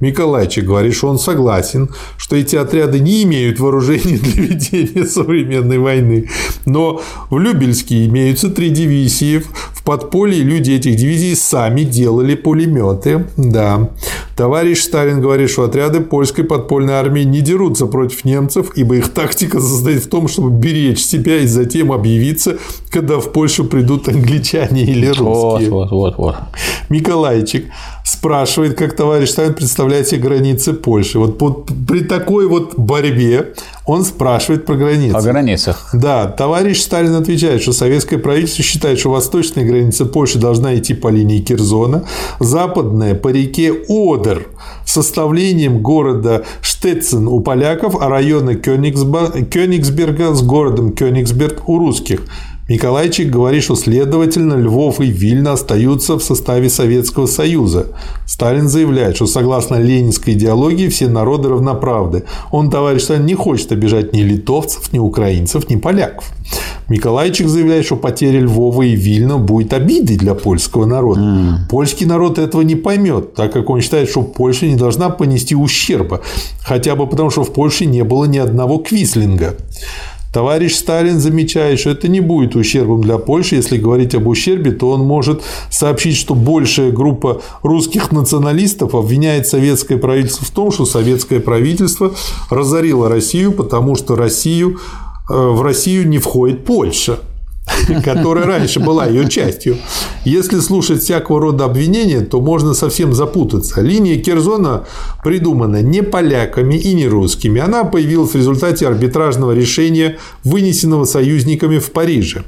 Миколайчик 0.00 0.64
говорит, 0.64 0.94
что 0.94 1.08
он 1.08 1.18
согласен, 1.18 1.90
что 2.16 2.36
эти 2.36 2.56
отряды 2.56 3.00
не 3.00 3.24
имеют 3.24 3.58
вооружения 3.58 4.16
для 4.18 4.42
ведения 4.44 5.04
современной 5.04 5.78
войны. 5.78 6.28
Но 6.64 7.02
в 7.30 7.38
Любельске 7.38 8.06
имеются 8.06 8.50
три 8.50 8.70
дивизии. 8.70 9.42
В 9.72 9.82
подполье 9.82 10.42
люди 10.42 10.72
этих 10.72 10.96
дивизий 10.96 11.34
сами 11.34 11.82
делали 11.82 12.34
пулеметы. 12.34 13.26
Да. 13.36 13.90
Товарищ 14.38 14.82
Сталин 14.84 15.20
говорит, 15.20 15.50
что 15.50 15.64
отряды 15.64 15.98
польской 15.98 16.44
подпольной 16.44 16.94
армии 16.94 17.22
не 17.22 17.40
дерутся 17.40 17.86
против 17.86 18.24
немцев, 18.24 18.70
ибо 18.76 18.94
их 18.94 19.08
тактика 19.08 19.58
состоит 19.58 20.04
в 20.04 20.08
том, 20.08 20.28
чтобы 20.28 20.50
беречь 20.50 21.00
себя 21.00 21.38
и 21.40 21.46
затем 21.46 21.90
объявиться, 21.90 22.56
когда 22.88 23.18
в 23.18 23.32
Польшу 23.32 23.64
придут 23.64 24.06
англичане 24.06 24.84
или 24.84 25.08
русские. 25.08 25.70
Вот, 25.70 25.90
вот, 25.90 25.90
вот, 25.90 26.18
вот. 26.18 26.36
Миколайчик 26.88 27.66
спрашивает, 28.04 28.78
как 28.78 28.94
товарищ 28.94 29.30
Сталин 29.30 29.54
представляет 29.54 30.06
себе 30.06 30.20
границы 30.20 30.72
Польши. 30.72 31.18
Вот 31.18 31.36
при 31.88 32.04
такой 32.04 32.46
вот 32.46 32.78
борьбе 32.78 33.54
он 33.88 34.04
спрашивает 34.04 34.66
про 34.66 34.76
границы. 34.76 35.16
О 35.16 35.22
границах. 35.22 35.88
Да, 35.94 36.26
товарищ 36.26 36.82
Сталин 36.82 37.14
отвечает, 37.14 37.62
что 37.62 37.72
советское 37.72 38.18
правительство 38.18 38.62
считает, 38.62 38.98
что 38.98 39.10
восточная 39.10 39.64
граница 39.64 40.04
Польши 40.04 40.38
должна 40.38 40.76
идти 40.76 40.92
по 40.92 41.08
линии 41.08 41.40
Кирзона, 41.40 42.04
западная 42.38 43.14
по 43.14 43.28
реке 43.28 43.72
Одер 43.88 44.48
с 44.84 44.92
составлением 44.92 45.80
города 45.80 46.44
Штетцен 46.60 47.28
у 47.28 47.40
поляков, 47.40 47.96
а 47.98 48.10
района 48.10 48.56
Кёнигсберга 48.56 50.34
с 50.34 50.42
городом 50.42 50.92
Кёнигсберг 50.92 51.66
у 51.66 51.78
русских. 51.78 52.20
Николайчик 52.68 53.30
говорит, 53.30 53.62
что, 53.62 53.76
следовательно, 53.76 54.52
Львов 54.52 55.00
и 55.00 55.06
Вильна 55.06 55.52
остаются 55.52 56.18
в 56.18 56.22
составе 56.22 56.68
Советского 56.68 57.24
Союза. 57.24 57.86
Сталин 58.26 58.68
заявляет, 58.68 59.16
что 59.16 59.26
согласно 59.26 59.76
ленинской 59.76 60.34
идеологии 60.34 60.88
все 60.88 61.08
народы 61.08 61.48
равноправны. 61.48 62.24
Он, 62.50 62.70
товарищ 62.70 63.04
Сталин, 63.04 63.24
не 63.24 63.34
хочет 63.34 63.72
обижать 63.72 64.12
ни 64.12 64.20
литовцев, 64.20 64.92
ни 64.92 64.98
украинцев, 64.98 65.70
ни 65.70 65.76
поляков. 65.76 66.30
Николайчик 66.90 67.48
заявляет, 67.48 67.86
что 67.86 67.96
потеря 67.96 68.40
Львова 68.40 68.82
и 68.82 68.94
Вильна 68.94 69.38
будет 69.38 69.72
обидой 69.72 70.16
для 70.16 70.34
польского 70.34 70.84
народа. 70.84 71.20
Mm. 71.20 71.54
Польский 71.70 72.06
народ 72.06 72.38
этого 72.38 72.60
не 72.62 72.74
поймет, 72.74 73.34
так 73.34 73.52
как 73.52 73.70
он 73.70 73.80
считает, 73.80 74.10
что 74.10 74.22
Польша 74.22 74.66
не 74.66 74.76
должна 74.76 75.08
понести 75.08 75.54
ущерба, 75.54 76.20
хотя 76.62 76.96
бы 76.96 77.06
потому, 77.06 77.30
что 77.30 77.44
в 77.44 77.52
Польше 77.52 77.86
не 77.86 78.04
было 78.04 78.26
ни 78.26 78.38
одного 78.38 78.78
квислинга. 78.78 79.56
Товарищ 80.32 80.74
Сталин 80.74 81.20
замечает, 81.20 81.80
что 81.80 81.90
это 81.90 82.06
не 82.08 82.20
будет 82.20 82.54
ущербом 82.54 83.00
для 83.00 83.18
Польши. 83.18 83.56
Если 83.56 83.78
говорить 83.78 84.14
об 84.14 84.26
ущербе, 84.26 84.72
то 84.72 84.90
он 84.90 85.00
может 85.00 85.42
сообщить, 85.70 86.16
что 86.16 86.34
большая 86.34 86.92
группа 86.92 87.40
русских 87.62 88.12
националистов 88.12 88.94
обвиняет 88.94 89.46
советское 89.46 89.96
правительство 89.96 90.44
в 90.44 90.50
том, 90.50 90.70
что 90.70 90.84
советское 90.84 91.40
правительство 91.40 92.14
разорило 92.50 93.08
Россию, 93.08 93.52
потому 93.52 93.94
что 93.94 94.16
Россию, 94.16 94.78
э, 95.30 95.34
в 95.34 95.62
Россию 95.62 96.06
не 96.08 96.18
входит 96.18 96.64
Польша. 96.64 97.20
которая 98.04 98.46
раньше 98.46 98.80
была 98.80 99.06
ее 99.06 99.28
частью. 99.28 99.76
Если 100.24 100.60
слушать 100.60 101.02
всякого 101.02 101.40
рода 101.40 101.64
обвинения, 101.64 102.20
то 102.20 102.40
можно 102.40 102.74
совсем 102.74 103.12
запутаться. 103.12 103.80
Линия 103.80 104.20
Керзона 104.20 104.84
придумана 105.24 105.82
не 105.82 106.02
поляками 106.02 106.74
и 106.74 106.94
не 106.94 107.08
русскими. 107.08 107.60
Она 107.60 107.84
появилась 107.84 108.32
в 108.32 108.36
результате 108.36 108.86
арбитражного 108.86 109.52
решения, 109.52 110.18
вынесенного 110.44 111.04
союзниками 111.04 111.78
в 111.78 111.92
Париже. 111.92 112.44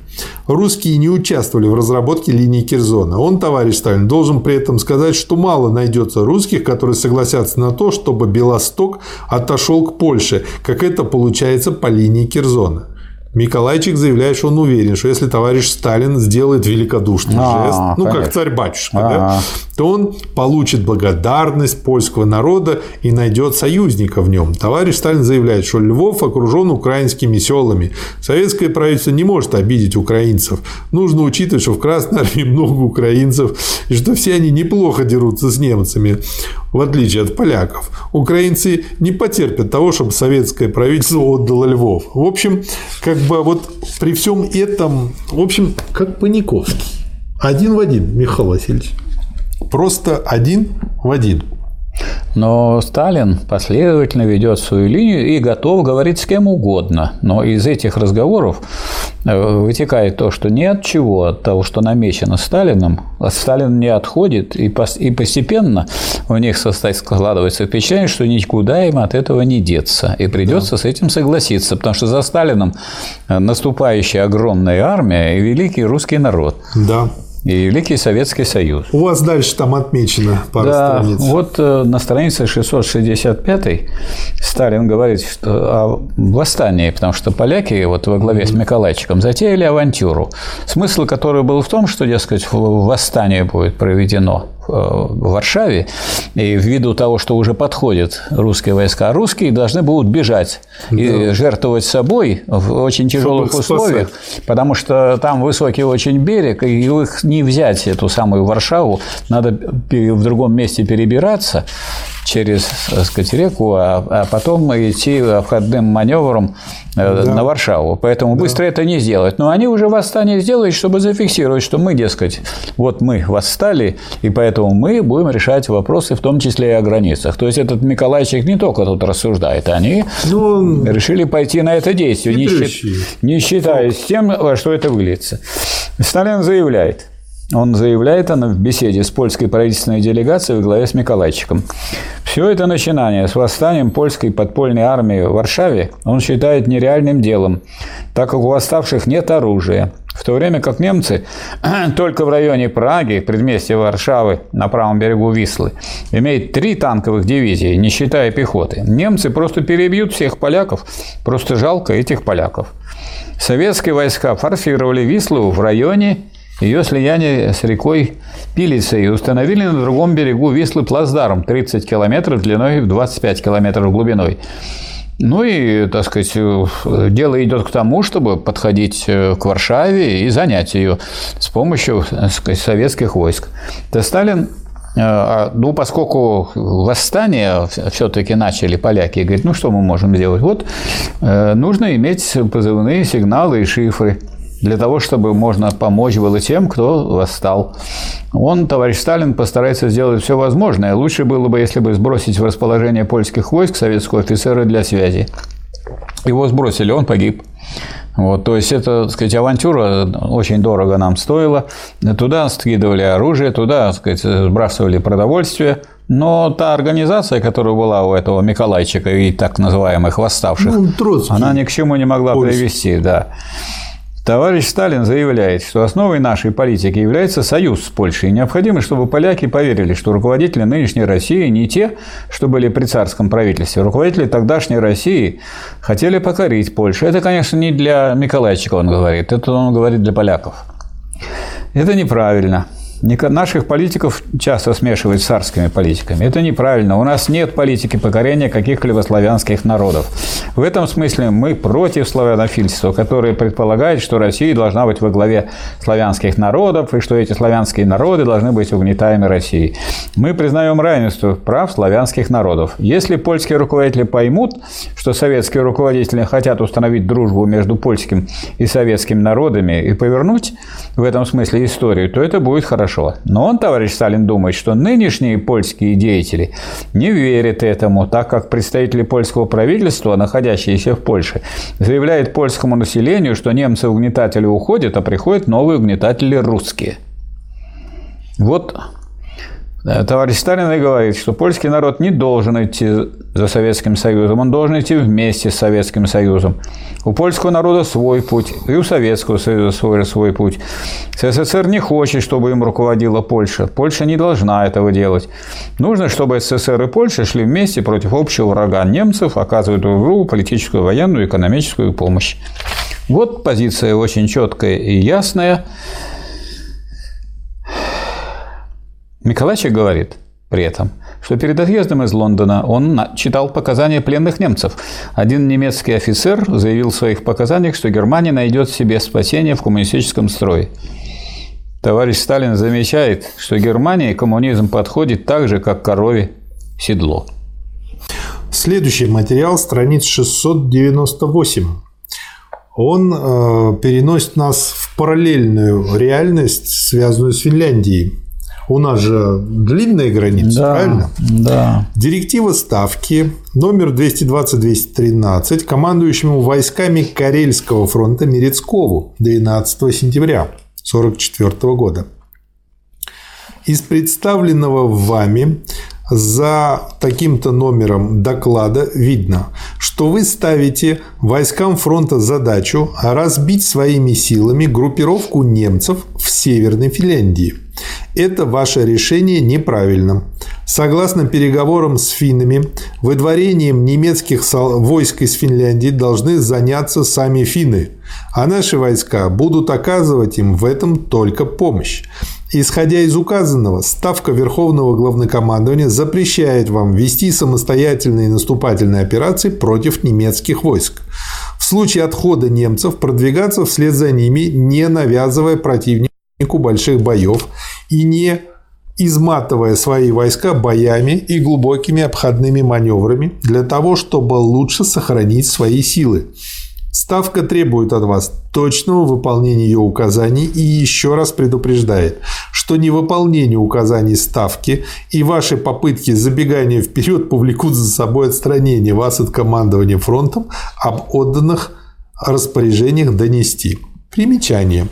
Русские 0.46 0.98
не 0.98 1.08
участвовали 1.08 1.68
в 1.68 1.74
разработке 1.74 2.32
линии 2.32 2.62
Керзона. 2.62 3.18
Он, 3.18 3.38
товарищ 3.38 3.76
Сталин, 3.76 4.08
должен 4.08 4.40
при 4.40 4.54
этом 4.56 4.78
сказать, 4.78 5.14
что 5.14 5.36
мало 5.36 5.70
найдется 5.70 6.24
русских, 6.24 6.64
которые 6.64 6.96
согласятся 6.96 7.60
на 7.60 7.70
то, 7.70 7.90
чтобы 7.90 8.26
Белосток 8.26 8.98
отошел 9.28 9.86
к 9.86 9.98
Польше, 9.98 10.44
как 10.62 10.82
это 10.82 11.04
получается 11.04 11.72
по 11.72 11.86
линии 11.86 12.26
Керзона. 12.26 12.88
Миколайчик 13.32 13.96
заявляет, 13.96 14.36
что 14.36 14.48
он 14.48 14.58
уверен, 14.58 14.96
что 14.96 15.06
если 15.06 15.28
товарищ 15.28 15.68
Сталин 15.68 16.18
сделает 16.18 16.66
великодушный 16.66 17.36
а, 17.38 17.66
жест, 17.66 17.98
ну, 17.98 18.04
как 18.06 18.32
царь-батюшка, 18.32 18.96
да, 18.96 19.40
то 19.80 19.86
он 19.86 20.14
получит 20.34 20.84
благодарность 20.84 21.82
польского 21.82 22.26
народа 22.26 22.82
и 23.00 23.10
найдет 23.12 23.56
союзника 23.56 24.20
в 24.20 24.28
нем. 24.28 24.54
Товарищ 24.54 24.96
Сталин 24.96 25.24
заявляет, 25.24 25.64
что 25.64 25.78
Львов 25.78 26.22
окружен 26.22 26.70
украинскими 26.70 27.38
селами. 27.38 27.92
Советское 28.20 28.68
правительство 28.68 29.10
не 29.10 29.24
может 29.24 29.54
обидеть 29.54 29.96
украинцев. 29.96 30.60
Нужно 30.92 31.22
учитывать, 31.22 31.62
что 31.62 31.72
в 31.72 31.78
Красной 31.78 32.20
Армии 32.20 32.42
много 32.42 32.78
украинцев, 32.78 33.58
и 33.88 33.94
что 33.94 34.14
все 34.14 34.34
они 34.34 34.50
неплохо 34.50 35.04
дерутся 35.04 35.50
с 35.50 35.56
немцами, 35.56 36.18
в 36.74 36.80
отличие 36.82 37.22
от 37.22 37.34
поляков. 37.34 37.90
Украинцы 38.12 38.84
не 38.98 39.12
потерпят 39.12 39.70
того, 39.70 39.92
чтобы 39.92 40.12
советское 40.12 40.68
правительство 40.68 41.20
отдало 41.20 41.64
Львов. 41.64 42.04
В 42.12 42.20
общем, 42.20 42.64
как 43.02 43.16
бы 43.16 43.42
вот 43.42 43.62
при 43.98 44.12
всем 44.12 44.42
этом, 44.42 45.14
в 45.30 45.40
общем, 45.40 45.74
как 45.94 46.20
Паниковский. 46.20 46.84
Один 47.40 47.76
в 47.76 47.78
один, 47.78 48.14
Михаил 48.18 48.50
Васильевич. 48.50 48.92
Просто 49.70 50.16
один 50.16 50.68
в 51.02 51.10
один. 51.10 51.42
Но 52.34 52.80
Сталин 52.80 53.38
последовательно 53.48 54.22
ведет 54.22 54.58
свою 54.60 54.88
линию 54.88 55.26
и 55.26 55.38
готов 55.40 55.82
говорить 55.82 56.18
с 56.18 56.26
кем 56.26 56.46
угодно. 56.46 57.14
Но 57.22 57.42
из 57.42 57.66
этих 57.66 57.96
разговоров 57.96 58.60
э, 59.24 59.58
вытекает 59.58 60.16
то, 60.16 60.30
что 60.30 60.48
ни 60.48 60.62
от 60.62 60.84
чего, 60.84 61.24
от 61.24 61.42
того, 61.42 61.64
что 61.64 61.80
намечено 61.80 62.36
Сталином, 62.36 63.00
Сталин 63.28 63.80
не 63.80 63.88
отходит, 63.88 64.54
и 64.54 64.68
постепенно 64.68 65.86
у 66.28 66.36
них 66.36 66.56
складывается 66.56 67.66
впечатление, 67.66 68.08
что 68.08 68.26
никуда 68.26 68.84
им 68.84 68.98
от 68.98 69.14
этого 69.14 69.42
не 69.42 69.60
деться, 69.60 70.14
и 70.18 70.28
придется 70.28 70.72
да. 70.72 70.76
с 70.78 70.84
этим 70.84 71.10
согласиться, 71.10 71.76
потому 71.76 71.94
что 71.94 72.06
за 72.06 72.22
Сталином 72.22 72.74
наступающая 73.28 74.24
огромная 74.24 74.84
армия 74.84 75.36
и 75.36 75.40
великий 75.40 75.84
русский 75.84 76.18
народ. 76.18 76.56
Да 76.76 77.08
и 77.44 77.66
Великий 77.66 77.96
Советский 77.96 78.44
Союз. 78.44 78.86
У 78.92 79.00
вас 79.04 79.22
дальше 79.22 79.56
там 79.56 79.74
отмечено 79.74 80.42
пару 80.52 80.68
да, 80.68 80.98
страниц. 80.98 81.18
Вот 81.20 81.54
э, 81.58 81.82
на 81.84 81.98
странице 81.98 82.46
665 82.46 83.80
Сталин 84.40 84.86
говорит 84.86 85.22
что 85.22 85.50
о 85.50 86.02
восстании, 86.16 86.90
потому 86.90 87.12
что 87.12 87.30
поляки 87.30 87.84
вот 87.84 88.06
во 88.06 88.18
главе 88.18 88.46
с 88.46 88.52
Миколайчиком 88.52 89.20
затеяли 89.20 89.64
авантюру, 89.64 90.30
смысл 90.66 91.06
которой 91.06 91.42
был 91.42 91.62
в 91.62 91.68
том, 91.68 91.86
что, 91.86 92.06
дескать, 92.06 92.46
восстание 92.52 93.44
будет 93.44 93.76
проведено 93.76 94.48
в 94.70 95.30
Варшаве, 95.30 95.86
и 96.34 96.56
ввиду 96.56 96.94
того, 96.94 97.18
что 97.18 97.36
уже 97.36 97.54
подходят 97.54 98.22
русские 98.30 98.74
войска, 98.74 99.12
русские 99.12 99.52
должны 99.52 99.82
будут 99.82 100.10
бежать 100.10 100.60
да. 100.90 100.96
и 100.96 101.30
жертвовать 101.32 101.84
собой 101.84 102.42
в 102.46 102.72
очень 102.72 103.08
тяжелых 103.08 103.48
Чтобы 103.48 103.60
условиях, 103.60 104.08
спасать. 104.08 104.46
потому 104.46 104.74
что 104.74 105.18
там 105.20 105.42
высокий 105.42 105.82
очень 105.82 106.18
берег, 106.18 106.62
и 106.62 106.80
их 106.80 107.24
не 107.24 107.42
взять, 107.42 107.86
эту 107.86 108.08
самую 108.08 108.44
Варшаву, 108.44 109.00
надо 109.28 109.50
в 109.50 110.22
другом 110.22 110.54
месте 110.54 110.84
перебираться 110.84 111.64
через, 112.30 112.68
так 112.88 113.04
сказать, 113.04 113.32
реку, 113.32 113.74
а, 113.74 114.04
а 114.08 114.24
потом 114.30 114.70
идти 114.72 115.18
обходным 115.18 115.86
маневром 115.86 116.54
э, 116.96 117.22
да. 117.24 117.34
на 117.34 117.42
Варшаву. 117.42 117.96
Поэтому 117.96 118.36
да. 118.36 118.40
быстро 118.42 118.64
это 118.64 118.84
не 118.84 119.00
сделать. 119.00 119.38
Но 119.38 119.48
они 119.48 119.66
уже 119.66 119.88
восстание 119.88 120.40
сделают, 120.40 120.74
чтобы 120.74 121.00
зафиксировать, 121.00 121.62
что 121.62 121.78
мы, 121.78 121.94
дескать, 121.94 122.40
вот 122.76 123.00
мы 123.00 123.24
восстали, 123.26 123.98
и 124.22 124.30
поэтому 124.30 124.59
мы 124.68 125.02
будем 125.02 125.30
решать 125.30 125.68
вопросы, 125.68 126.14
в 126.14 126.20
том 126.20 126.38
числе 126.38 126.68
и 126.68 126.72
о 126.72 126.82
границах. 126.82 127.36
То 127.36 127.46
есть 127.46 127.58
этот 127.58 127.82
Миколайчик 127.82 128.44
не 128.44 128.56
только 128.56 128.84
тут 128.84 129.02
рассуждает, 129.02 129.68
они 129.68 130.04
ну, 130.30 130.84
решили 130.84 131.24
пойти 131.24 131.62
на 131.62 131.74
это 131.76 131.94
действие, 131.94 132.36
не, 132.36 132.46
счит, 132.46 133.18
не 133.22 133.40
считаясь 133.40 134.04
тем, 134.04 134.28
во 134.28 134.56
что 134.56 134.72
это 134.72 134.90
выльется. 134.90 135.40
Сталин 135.98 136.42
заявляет, 136.42 137.06
он 137.52 137.74
заявляет 137.74 138.30
она 138.30 138.46
в 138.46 138.58
беседе 138.58 139.02
с 139.02 139.10
польской 139.10 139.48
правительственной 139.48 140.00
делегацией 140.00 140.58
во 140.58 140.62
главе 140.62 140.86
с 140.86 140.94
Миколайчиком. 140.94 141.64
Все 142.24 142.48
это 142.48 142.66
начинание 142.66 143.26
с 143.26 143.34
восстанием 143.34 143.90
польской 143.90 144.30
подпольной 144.30 144.82
армии 144.82 145.22
в 145.22 145.32
Варшаве 145.32 145.90
он 146.04 146.20
считает 146.20 146.68
нереальным 146.68 147.20
делом, 147.20 147.62
так 148.14 148.30
как 148.30 148.38
у 148.38 148.48
восставших 148.48 149.08
нет 149.08 149.32
оружия, 149.32 149.92
в 150.14 150.24
то 150.24 150.34
время 150.34 150.60
как 150.60 150.80
немцы 150.80 151.24
только 151.96 152.24
в 152.24 152.28
районе 152.28 152.68
Праги, 152.68 153.20
предместья 153.20 153.76
Варшавы, 153.76 154.40
на 154.52 154.68
правом 154.68 154.98
берегу 154.98 155.30
Вислы, 155.30 155.72
имеют 156.12 156.52
три 156.52 156.74
танковых 156.74 157.24
дивизии, 157.24 157.74
не 157.74 157.88
считая 157.88 158.30
пехоты. 158.30 158.82
Немцы 158.86 159.30
просто 159.30 159.62
перебьют 159.62 160.12
всех 160.12 160.38
поляков, 160.38 160.84
просто 161.24 161.56
жалко 161.56 161.92
этих 161.92 162.22
поляков. 162.22 162.68
Советские 163.38 163.94
войска 163.94 164.34
форсировали 164.36 165.00
Вислу 165.00 165.50
в 165.50 165.60
районе 165.60 166.18
ее 166.60 166.84
слияние 166.84 167.54
с 167.54 167.64
рекой 167.64 168.18
Пилицей 168.54 169.10
установили 169.10 169.64
на 169.64 169.80
другом 169.80 170.14
берегу 170.14 170.50
Вислы 170.50 170.82
плацдарм 170.82 171.42
30 171.42 171.88
километров 171.88 172.42
длиной, 172.42 172.82
25 172.82 173.42
километров 173.42 173.90
глубиной. 173.90 174.36
Ну 175.22 175.42
и, 175.42 175.86
так 175.86 176.04
сказать, 176.04 176.32
дело 177.12 177.44
идет 177.44 177.64
к 177.64 177.70
тому, 177.70 178.02
чтобы 178.02 178.38
подходить 178.38 179.04
э, 179.06 179.36
к 179.38 179.44
Варшаве 179.44 180.22
и 180.22 180.30
занять 180.30 180.72
ее 180.72 180.96
с 181.38 181.48
помощью 181.48 182.06
сказать, 182.30 182.58
советских 182.58 183.14
войск. 183.16 183.48
То 183.92 184.00
Сталин 184.00 184.44
э, 184.44 184.46
а, 184.96 185.52
ну, 185.54 185.74
поскольку 185.74 186.48
восстание 186.54 187.68
все-таки 187.90 188.34
начали 188.34 188.76
поляки, 188.76 189.20
говорит, 189.20 189.44
ну, 189.44 189.52
что 189.52 189.70
мы 189.70 189.82
можем 189.82 190.16
сделать? 190.16 190.40
Вот 190.40 190.64
э, 191.20 191.52
нужно 191.52 191.94
иметь 191.96 192.38
позывные 192.50 193.04
сигналы 193.04 193.60
и 193.60 193.64
шифры 193.66 194.20
для 194.60 194.76
того, 194.76 195.00
чтобы 195.00 195.34
можно 195.34 195.70
помочь 195.70 196.16
было 196.16 196.40
тем, 196.40 196.68
кто 196.68 197.04
восстал. 197.06 197.76
Он, 198.32 198.66
товарищ 198.66 198.98
Сталин, 198.98 199.34
постарается 199.34 199.88
сделать 199.88 200.22
все 200.22 200.36
возможное. 200.36 200.94
Лучше 200.94 201.24
было 201.24 201.48
бы, 201.48 201.60
если 201.60 201.80
бы 201.80 201.94
сбросить 201.94 202.38
в 202.38 202.44
расположение 202.44 203.04
польских 203.04 203.52
войск 203.52 203.76
советского 203.76 204.20
офицера 204.20 204.64
для 204.64 204.84
связи. 204.84 205.26
Его 206.24 206.46
сбросили, 206.48 206.92
он 206.92 207.06
погиб. 207.06 207.42
Вот, 208.16 208.44
то 208.44 208.56
есть 208.56 208.72
это, 208.72 209.04
так 209.04 209.12
сказать, 209.12 209.34
авантюра 209.34 210.04
очень 210.04 210.60
дорого 210.60 210.98
нам 210.98 211.16
стоила. 211.16 211.66
Туда 212.18 212.48
скидывали 212.48 213.02
оружие, 213.02 213.50
туда, 213.52 213.92
так 213.92 213.96
сказать, 213.96 214.20
сбрасывали 214.20 214.98
продовольствие. 214.98 215.82
Но 216.08 216.50
та 216.50 216.74
организация, 216.74 217.40
которая 217.40 217.72
была 217.74 218.04
у 218.04 218.14
этого 218.14 218.40
Миколайчика 218.40 219.10
и 219.10 219.32
так 219.32 219.58
называемых 219.58 220.18
восставших, 220.18 220.72
ну, 220.72 221.22
она 221.30 221.52
ни 221.52 221.62
к 221.62 221.70
чему 221.70 221.94
не 221.94 222.04
могла 222.04 222.34
Польский. 222.34 222.58
привести. 222.58 222.98
Да. 222.98 223.28
Товарищ 224.30 224.68
Сталин 224.68 225.04
заявляет, 225.04 225.64
что 225.64 225.82
основой 225.82 226.20
нашей 226.20 226.52
политики 226.52 227.00
является 227.00 227.42
союз 227.42 227.86
с 227.86 227.88
Польшей. 227.88 228.30
Необходимо, 228.30 228.80
чтобы 228.80 229.08
поляки 229.08 229.46
поверили, 229.46 229.92
что 229.92 230.12
руководители 230.12 230.62
нынешней 230.62 231.04
России 231.04 231.48
не 231.48 231.66
те, 231.66 231.96
что 232.30 232.46
были 232.46 232.68
при 232.68 232.84
царском 232.84 233.28
правительстве. 233.28 233.82
Руководители 233.82 234.26
тогдашней 234.26 234.78
России 234.78 235.40
хотели 235.80 236.18
покорить 236.18 236.76
Польшу. 236.76 237.06
Это, 237.06 237.20
конечно, 237.20 237.56
не 237.56 237.72
для 237.72 238.14
Миколайчика 238.14 238.76
он 238.76 238.86
говорит, 238.86 239.32
это 239.32 239.50
он 239.50 239.74
говорит 239.74 240.00
для 240.00 240.12
поляков. 240.12 240.54
Это 241.74 241.96
неправильно. 241.96 242.68
Наших 243.02 243.66
политиков 243.66 244.22
часто 244.38 244.74
смешивают 244.74 245.22
с 245.22 245.24
царскими 245.24 245.68
политиками. 245.68 246.26
Это 246.26 246.42
неправильно. 246.42 246.98
У 246.98 247.04
нас 247.04 247.30
нет 247.30 247.54
политики 247.54 247.96
покорения 247.96 248.50
каких-либо 248.50 249.00
славянских 249.00 249.64
народов. 249.64 250.06
В 250.54 250.62
этом 250.62 250.86
смысле 250.86 251.30
мы 251.30 251.54
против 251.54 252.06
славянофильства, 252.06 252.92
которое 252.92 253.32
предполагает, 253.32 254.02
что 254.02 254.18
Россия 254.18 254.54
должна 254.54 254.84
быть 254.84 255.00
во 255.00 255.08
главе 255.08 255.48
славянских 255.82 256.36
народов, 256.36 256.92
и 256.92 257.00
что 257.00 257.14
эти 257.14 257.32
славянские 257.32 257.86
народы 257.86 258.26
должны 258.26 258.52
быть 258.52 258.70
угнетаемы 258.70 259.28
Россией. 259.28 259.78
Мы 260.16 260.34
признаем 260.34 260.78
равенство 260.78 261.34
прав 261.34 261.72
славянских 261.72 262.28
народов. 262.28 262.74
Если 262.78 263.16
польские 263.16 263.56
руководители 263.56 264.02
поймут, 264.02 264.56
что 264.94 265.14
советские 265.14 265.62
руководители 265.62 266.24
хотят 266.24 266.60
установить 266.60 267.06
дружбу 267.06 267.46
между 267.46 267.76
польским 267.76 268.28
и 268.58 268.66
советскими 268.66 269.22
народами 269.22 269.80
и 269.82 269.94
повернуть 269.94 270.52
в 270.96 271.02
этом 271.02 271.24
смысле 271.24 271.64
историю, 271.64 272.10
то 272.10 272.22
это 272.22 272.40
будет 272.40 272.66
хорошо 272.66 272.89
хорошо. 272.90 273.14
Но 273.24 273.46
он, 273.46 273.58
товарищ 273.58 273.92
Сталин, 273.92 274.26
думает, 274.26 274.54
что 274.54 274.74
нынешние 274.74 275.38
польские 275.38 275.94
деятели 275.94 276.50
не 276.94 277.10
верят 277.10 277.62
этому, 277.62 278.06
так 278.06 278.28
как 278.28 278.50
представители 278.50 279.02
польского 279.02 279.46
правительства, 279.46 280.16
находящиеся 280.16 280.94
в 280.94 281.00
Польше, 281.00 281.42
заявляют 281.78 282.32
польскому 282.32 282.76
населению, 282.76 283.36
что 283.36 283.52
немцы-угнетатели 283.52 284.46
уходят, 284.46 284.96
а 284.96 285.02
приходят 285.02 285.48
новые 285.48 285.78
угнетатели 285.78 286.36
русские. 286.36 286.96
Вот 288.38 288.74
Товарищ 289.82 290.36
Сталин 290.36 290.70
и 290.72 290.78
говорит, 290.78 291.16
что 291.16 291.32
польский 291.32 291.70
народ 291.70 292.00
не 292.00 292.10
должен 292.10 292.62
идти 292.62 292.86
за 293.34 293.46
Советским 293.46 293.96
Союзом, 293.96 294.38
он 294.40 294.50
должен 294.50 294.78
идти 294.78 294.94
вместе 294.94 295.50
с 295.50 295.54
Советским 295.54 296.06
Союзом. 296.06 296.60
У 297.06 297.14
польского 297.14 297.50
народа 297.50 297.82
свой 297.84 298.20
путь, 298.20 298.52
и 298.68 298.74
у 298.74 298.82
Советского 298.82 299.38
Союза 299.38 299.74
свой, 299.74 300.04
свой 300.04 300.34
путь. 300.34 300.58
СССР 301.16 301.66
не 301.66 301.78
хочет, 301.78 302.22
чтобы 302.22 302.50
им 302.50 302.62
руководила 302.62 303.22
Польша. 303.22 303.68
Польша 303.68 304.04
не 304.04 304.18
должна 304.18 304.66
этого 304.66 304.92
делать. 304.92 305.30
Нужно, 305.78 306.10
чтобы 306.10 306.40
СССР 306.40 306.82
и 306.82 306.86
Польша 306.86 307.24
шли 307.24 307.44
вместе 307.44 307.80
против 307.80 308.12
общего 308.12 308.48
врага 308.48 308.84
немцев, 308.84 309.38
оказывают 309.38 309.80
друг 309.80 310.02
другу 310.02 310.26
политическую, 310.26 310.82
военную, 310.82 311.26
экономическую 311.26 311.94
помощь. 311.94 312.36
Вот 313.08 313.42
позиция 313.44 313.94
очень 313.94 314.28
четкая 314.28 314.76
и 314.76 314.98
ясная. 314.98 315.64
Миколайчик 319.22 319.72
говорит 319.72 320.16
при 320.48 320.64
этом, 320.64 320.90
что 321.20 321.36
перед 321.36 321.60
отъездом 321.60 322.02
из 322.02 322.12
Лондона 322.12 322.62
он 322.64 323.00
читал 323.16 323.52
показания 323.52 324.00
пленных 324.00 324.40
немцев. 324.40 324.76
Один 325.14 325.46
немецкий 325.46 325.92
офицер 325.92 326.44
заявил 326.48 326.90
в 326.90 326.94
своих 326.94 327.22
показаниях, 327.22 327.74
что 327.76 327.90
Германия 327.90 328.32
найдет 328.32 328.70
себе 328.70 328.98
спасение 328.98 329.54
в 329.54 329.62
коммунистическом 329.62 330.28
строе. 330.28 330.70
Товарищ 331.82 332.16
Сталин 332.16 332.56
замечает, 332.56 333.26
что 333.36 333.58
Германии 333.58 334.14
коммунизм 334.14 334.68
подходит 334.68 335.26
так 335.26 335.48
же, 335.48 335.60
как 335.60 335.82
корове 335.82 336.32
седло. 336.78 337.26
Следующий 338.50 339.06
материал, 339.06 339.58
страниц 339.58 340.04
698. 340.04 341.66
Он 342.74 343.14
э, 343.14 343.76
переносит 343.82 344.36
нас 344.36 344.72
в 344.74 344.96
параллельную 344.96 345.96
реальность, 345.96 346.68
связанную 346.68 347.32
с 347.32 347.40
Финляндией. 347.40 348.18
У 348.70 348.78
нас 348.78 349.00
же 349.00 349.38
длинная 349.48 350.12
граница, 350.12 350.60
Да, 350.60 350.72
правильно? 350.74 351.10
да. 351.18 351.90
Директива 351.96 352.52
Ставки 352.52 353.32
номер 353.52 353.88
220-213 353.88 355.64
командующему 355.64 356.40
войсками 356.40 357.02
Карельского 357.02 357.88
фронта 357.88 358.26
Мерецкову 358.26 359.16
12 359.18 359.92
сентября 359.92 360.42
1944 360.84 361.74
года. 361.74 362.06
Из 363.66 363.80
представленного 363.80 364.86
вами 364.86 365.62
за 366.08 366.80
таким-то 367.00 367.50
номером 367.50 368.22
доклада 368.22 368.88
видно, 368.94 369.48
что 369.80 370.08
вы 370.08 370.22
ставите 370.22 371.00
войскам 371.20 371.76
фронта 371.76 372.20
задачу 372.20 372.90
разбить 373.02 373.64
своими 373.64 374.12
силами 374.12 374.66
группировку 374.66 375.42
немцев 375.42 376.06
в 376.16 376.30
Северной 376.30 376.88
Финляндии. 376.90 377.54
Это 378.14 378.44
ваше 378.44 378.84
решение 378.84 379.40
неправильно. 379.40 380.24
Согласно 380.66 381.26
переговорам 381.26 381.98
с 381.98 382.08
финнами, 382.08 382.64
выдворением 383.02 383.84
немецких 383.84 384.42
войск 384.52 385.22
из 385.22 385.34
Финляндии 385.34 385.90
должны 385.90 386.38
заняться 386.38 387.04
сами 387.04 387.44
финны, 387.44 387.90
а 388.32 388.46
наши 388.46 388.78
войска 388.78 389.28
будут 389.28 389.70
оказывать 389.70 390.38
им 390.38 390.54
в 390.54 390.64
этом 390.64 390.96
только 390.96 391.44
помощь. 391.44 392.04
Исходя 392.52 392.98
из 393.00 393.14
указанного, 393.14 393.80
Ставка 393.80 394.32
Верховного 394.32 394.96
Главнокомандования 394.96 395.88
запрещает 395.88 396.68
вам 396.68 396.92
вести 396.92 397.30
самостоятельные 397.30 398.28
наступательные 398.28 399.02
операции 399.02 399.50
против 399.50 400.02
немецких 400.02 400.64
войск. 400.64 401.02
В 401.58 401.64
случае 401.64 402.04
отхода 402.04 402.48
немцев 402.48 402.96
продвигаться 402.96 403.64
вслед 403.64 403.94
за 403.94 404.10
ними, 404.10 404.50
не 404.50 404.88
навязывая 404.88 405.56
противнику 405.56 406.09
больших 406.48 407.00
боев 407.02 407.48
и 407.88 408.04
не 408.04 408.40
изматывая 408.96 409.76
свои 409.76 410.10
войска 410.12 410.52
боями 410.54 411.12
и 411.12 411.40
глубокими 411.40 412.02
обходными 412.02 412.60
маневрами 412.62 413.32
для 413.42 413.62
того, 413.62 413.96
чтобы 413.96 414.34
лучше 414.34 414.84
сохранить 414.84 415.46
свои 415.46 415.82
силы. 415.82 416.28
Ставка 416.92 417.42
требует 417.42 417.92
от 417.92 418.02
вас 418.02 418.32
точного 418.52 419.04
выполнения 419.04 419.64
ее 419.64 419.78
указаний 419.78 420.44
и 420.44 420.60
еще 420.60 421.14
раз 421.14 421.32
предупреждает, 421.32 422.18
что 422.52 422.76
невыполнение 422.76 423.56
указаний 423.56 424.16
Ставки 424.16 424.84
и 425.10 425.22
ваши 425.22 425.56
попытки 425.56 426.10
забегания 426.12 426.82
вперед 426.82 427.30
повлекут 427.30 427.74
за 427.74 427.88
собой 427.88 428.28
отстранение 428.28 428.92
вас 428.92 429.20
от 429.20 429.30
командования 429.30 429.98
фронтом 429.98 430.48
об 430.82 431.14
отданных 431.14 431.72
распоряжениях 432.20 433.16
донести. 433.16 433.78
Примечание. 434.10 434.88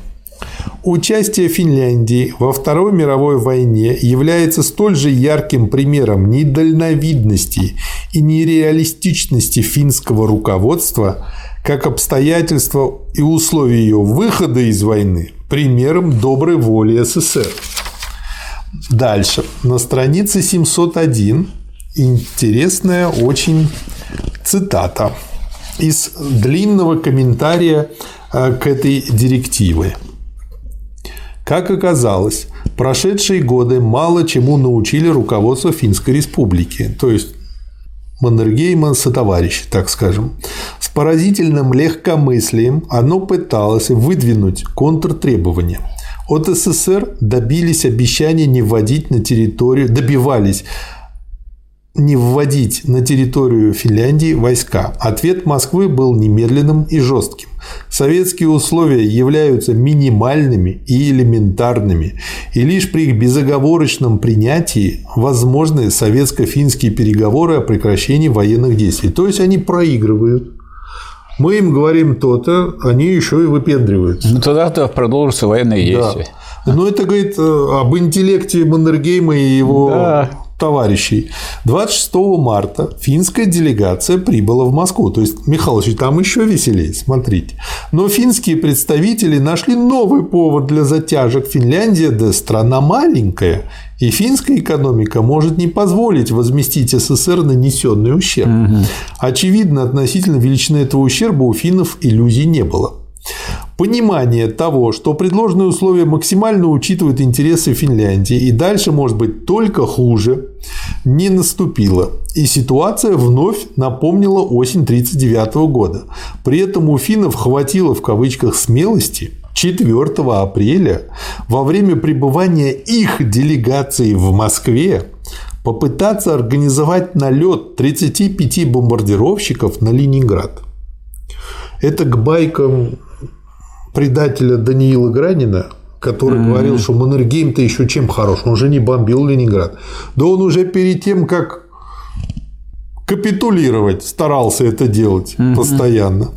Участие 0.84 1.48
Финляндии 1.48 2.34
во 2.38 2.52
Второй 2.52 2.92
мировой 2.92 3.38
войне 3.38 3.96
является 4.00 4.62
столь 4.62 4.96
же 4.96 5.10
ярким 5.10 5.68
примером 5.68 6.30
недальновидности 6.30 7.76
и 8.12 8.20
нереалистичности 8.20 9.60
финского 9.60 10.26
руководства, 10.26 11.26
как 11.64 11.86
обстоятельства 11.86 13.02
и 13.14 13.22
условия 13.22 13.80
ее 13.80 14.00
выхода 14.00 14.60
из 14.60 14.82
войны 14.82 15.32
примером 15.48 16.18
доброй 16.20 16.56
воли 16.56 17.02
СССР. 17.02 17.48
Дальше. 18.90 19.44
На 19.62 19.78
странице 19.78 20.42
701 20.42 21.50
интересная 21.94 23.08
очень 23.08 23.68
цитата 24.44 25.12
из 25.78 26.10
длинного 26.18 26.96
комментария 26.96 27.90
э, 28.32 28.52
к 28.52 28.66
этой 28.66 29.00
директиве. 29.00 29.96
Как 31.48 31.70
оказалось, 31.70 32.46
прошедшие 32.76 33.42
годы 33.42 33.80
мало 33.80 34.28
чему 34.28 34.58
научили 34.58 35.08
руководство 35.08 35.72
Финской 35.72 36.12
Республики, 36.12 36.94
то 37.00 37.10
есть 37.10 37.28
Маннергейма 38.20 38.92
сотоварищи, 38.92 39.64
так 39.70 39.88
скажем. 39.88 40.34
С 40.78 40.90
поразительным 40.90 41.72
легкомыслием 41.72 42.84
оно 42.90 43.20
пыталось 43.20 43.88
выдвинуть 43.88 44.64
контртребования. 44.64 45.80
От 46.28 46.48
СССР 46.48 47.16
добились 47.22 47.86
обещания 47.86 48.44
не 48.44 48.60
вводить 48.60 49.10
на 49.10 49.20
территорию, 49.20 49.88
добивались 49.88 50.64
не 51.94 52.16
вводить 52.16 52.82
на 52.86 53.00
территорию 53.04 53.74
Финляндии 53.74 54.34
войска. 54.34 54.92
Ответ 55.00 55.46
Москвы 55.46 55.88
был 55.88 56.14
немедленным 56.14 56.84
и 56.84 57.00
жестким. 57.00 57.48
Советские 57.90 58.50
условия 58.50 59.04
являются 59.04 59.74
минимальными 59.74 60.80
и 60.86 61.10
элементарными, 61.10 62.20
и 62.54 62.62
лишь 62.62 62.90
при 62.92 63.08
их 63.08 63.18
безоговорочном 63.18 64.18
принятии 64.18 65.04
возможны 65.16 65.90
советско-финские 65.90 66.92
переговоры 66.92 67.56
о 67.56 67.60
прекращении 67.62 68.28
военных 68.28 68.76
действий. 68.76 69.10
То 69.10 69.26
есть 69.26 69.40
они 69.40 69.58
проигрывают. 69.58 70.52
Мы 71.38 71.56
им 71.58 71.72
говорим 71.72 72.16
то-то, 72.16 72.74
они 72.82 73.06
еще 73.06 73.42
и 73.42 73.46
выпендриваются. 73.46 74.28
Ну, 74.28 74.40
тогда-то 74.40 74.88
продолжатся 74.88 75.46
военные 75.46 75.92
Да. 75.96 76.02
действия. 76.14 76.34
Но 76.66 76.86
это 76.86 77.04
говорит 77.04 77.34
э, 77.38 77.66
об 77.80 77.96
интеллекте 77.96 78.64
Маннергейма 78.64 79.36
и 79.36 79.56
его 79.56 79.90
Да. 79.90 80.30
Товарищей. 80.58 81.30
26 81.64 82.14
марта 82.38 82.90
финская 83.00 83.46
делегация 83.46 84.18
прибыла 84.18 84.64
в 84.64 84.72
Москву. 84.72 85.10
То 85.10 85.20
есть, 85.20 85.46
Михалыч, 85.46 85.96
там 85.96 86.18
еще 86.18 86.44
веселее, 86.44 86.92
смотрите. 86.92 87.56
Но 87.92 88.08
финские 88.08 88.56
представители 88.56 89.38
нашли 89.38 89.74
новый 89.74 90.24
повод 90.24 90.66
для 90.66 90.84
затяжек. 90.84 91.46
Финляндия, 91.46 92.10
да 92.10 92.32
страна 92.32 92.80
маленькая, 92.80 93.70
и 94.00 94.10
финская 94.10 94.58
экономика 94.58 95.22
может 95.22 95.58
не 95.58 95.66
позволить 95.66 96.30
возместить 96.30 96.90
СССР 96.90 97.42
нанесенный 97.42 98.16
ущерб. 98.16 98.48
Очевидно, 99.18 99.82
относительно 99.82 100.36
величины 100.36 100.78
этого 100.78 101.00
ущерба 101.02 101.44
у 101.44 101.52
финнов 101.52 101.98
иллюзий 102.00 102.46
не 102.46 102.62
было. 102.62 103.07
Понимание 103.78 104.48
того, 104.48 104.90
что 104.90 105.14
предложенные 105.14 105.68
условия 105.68 106.04
максимально 106.04 106.66
учитывают 106.66 107.20
интересы 107.20 107.74
Финляндии 107.74 108.36
и 108.36 108.50
дальше 108.50 108.90
может 108.90 109.16
быть 109.16 109.46
только 109.46 109.86
хуже, 109.86 110.48
не 111.04 111.28
наступило. 111.28 112.10
И 112.34 112.46
ситуация 112.46 113.16
вновь 113.16 113.68
напомнила 113.76 114.40
осень 114.40 114.82
1939 114.82 115.54
года. 115.70 116.06
При 116.42 116.58
этом 116.58 116.88
у 116.90 116.98
финнов 116.98 117.36
хватило 117.36 117.94
в 117.94 118.02
кавычках 118.02 118.56
смелости 118.56 119.30
4 119.54 119.88
апреля 120.32 121.02
во 121.48 121.62
время 121.62 121.94
пребывания 121.94 122.72
их 122.72 123.30
делегации 123.30 124.12
в 124.14 124.32
Москве 124.32 125.04
попытаться 125.62 126.34
организовать 126.34 127.14
налет 127.14 127.76
35 127.76 128.72
бомбардировщиков 128.72 129.80
на 129.80 129.90
Ленинград. 129.90 130.62
Это 131.80 132.04
к 132.04 132.18
байкам 132.20 132.98
предателя 133.98 134.58
Даниила 134.58 135.10
Гранина, 135.10 135.66
который 135.98 136.38
говорил, 136.38 136.78
что 136.78 136.92
Маннергейм-то 136.92 137.60
еще 137.60 137.88
чем 137.88 138.06
хорош, 138.06 138.42
он 138.44 138.54
же 138.54 138.68
не 138.68 138.78
бомбил 138.78 139.26
Ленинград. 139.26 139.74
Да 140.14 140.26
он 140.26 140.40
уже 140.40 140.64
перед 140.64 141.02
тем, 141.02 141.26
как 141.26 141.64
капитулировать, 143.08 144.04
старался 144.04 144.66
это 144.66 144.86
делать 144.86 145.34
постоянно. 145.56 146.28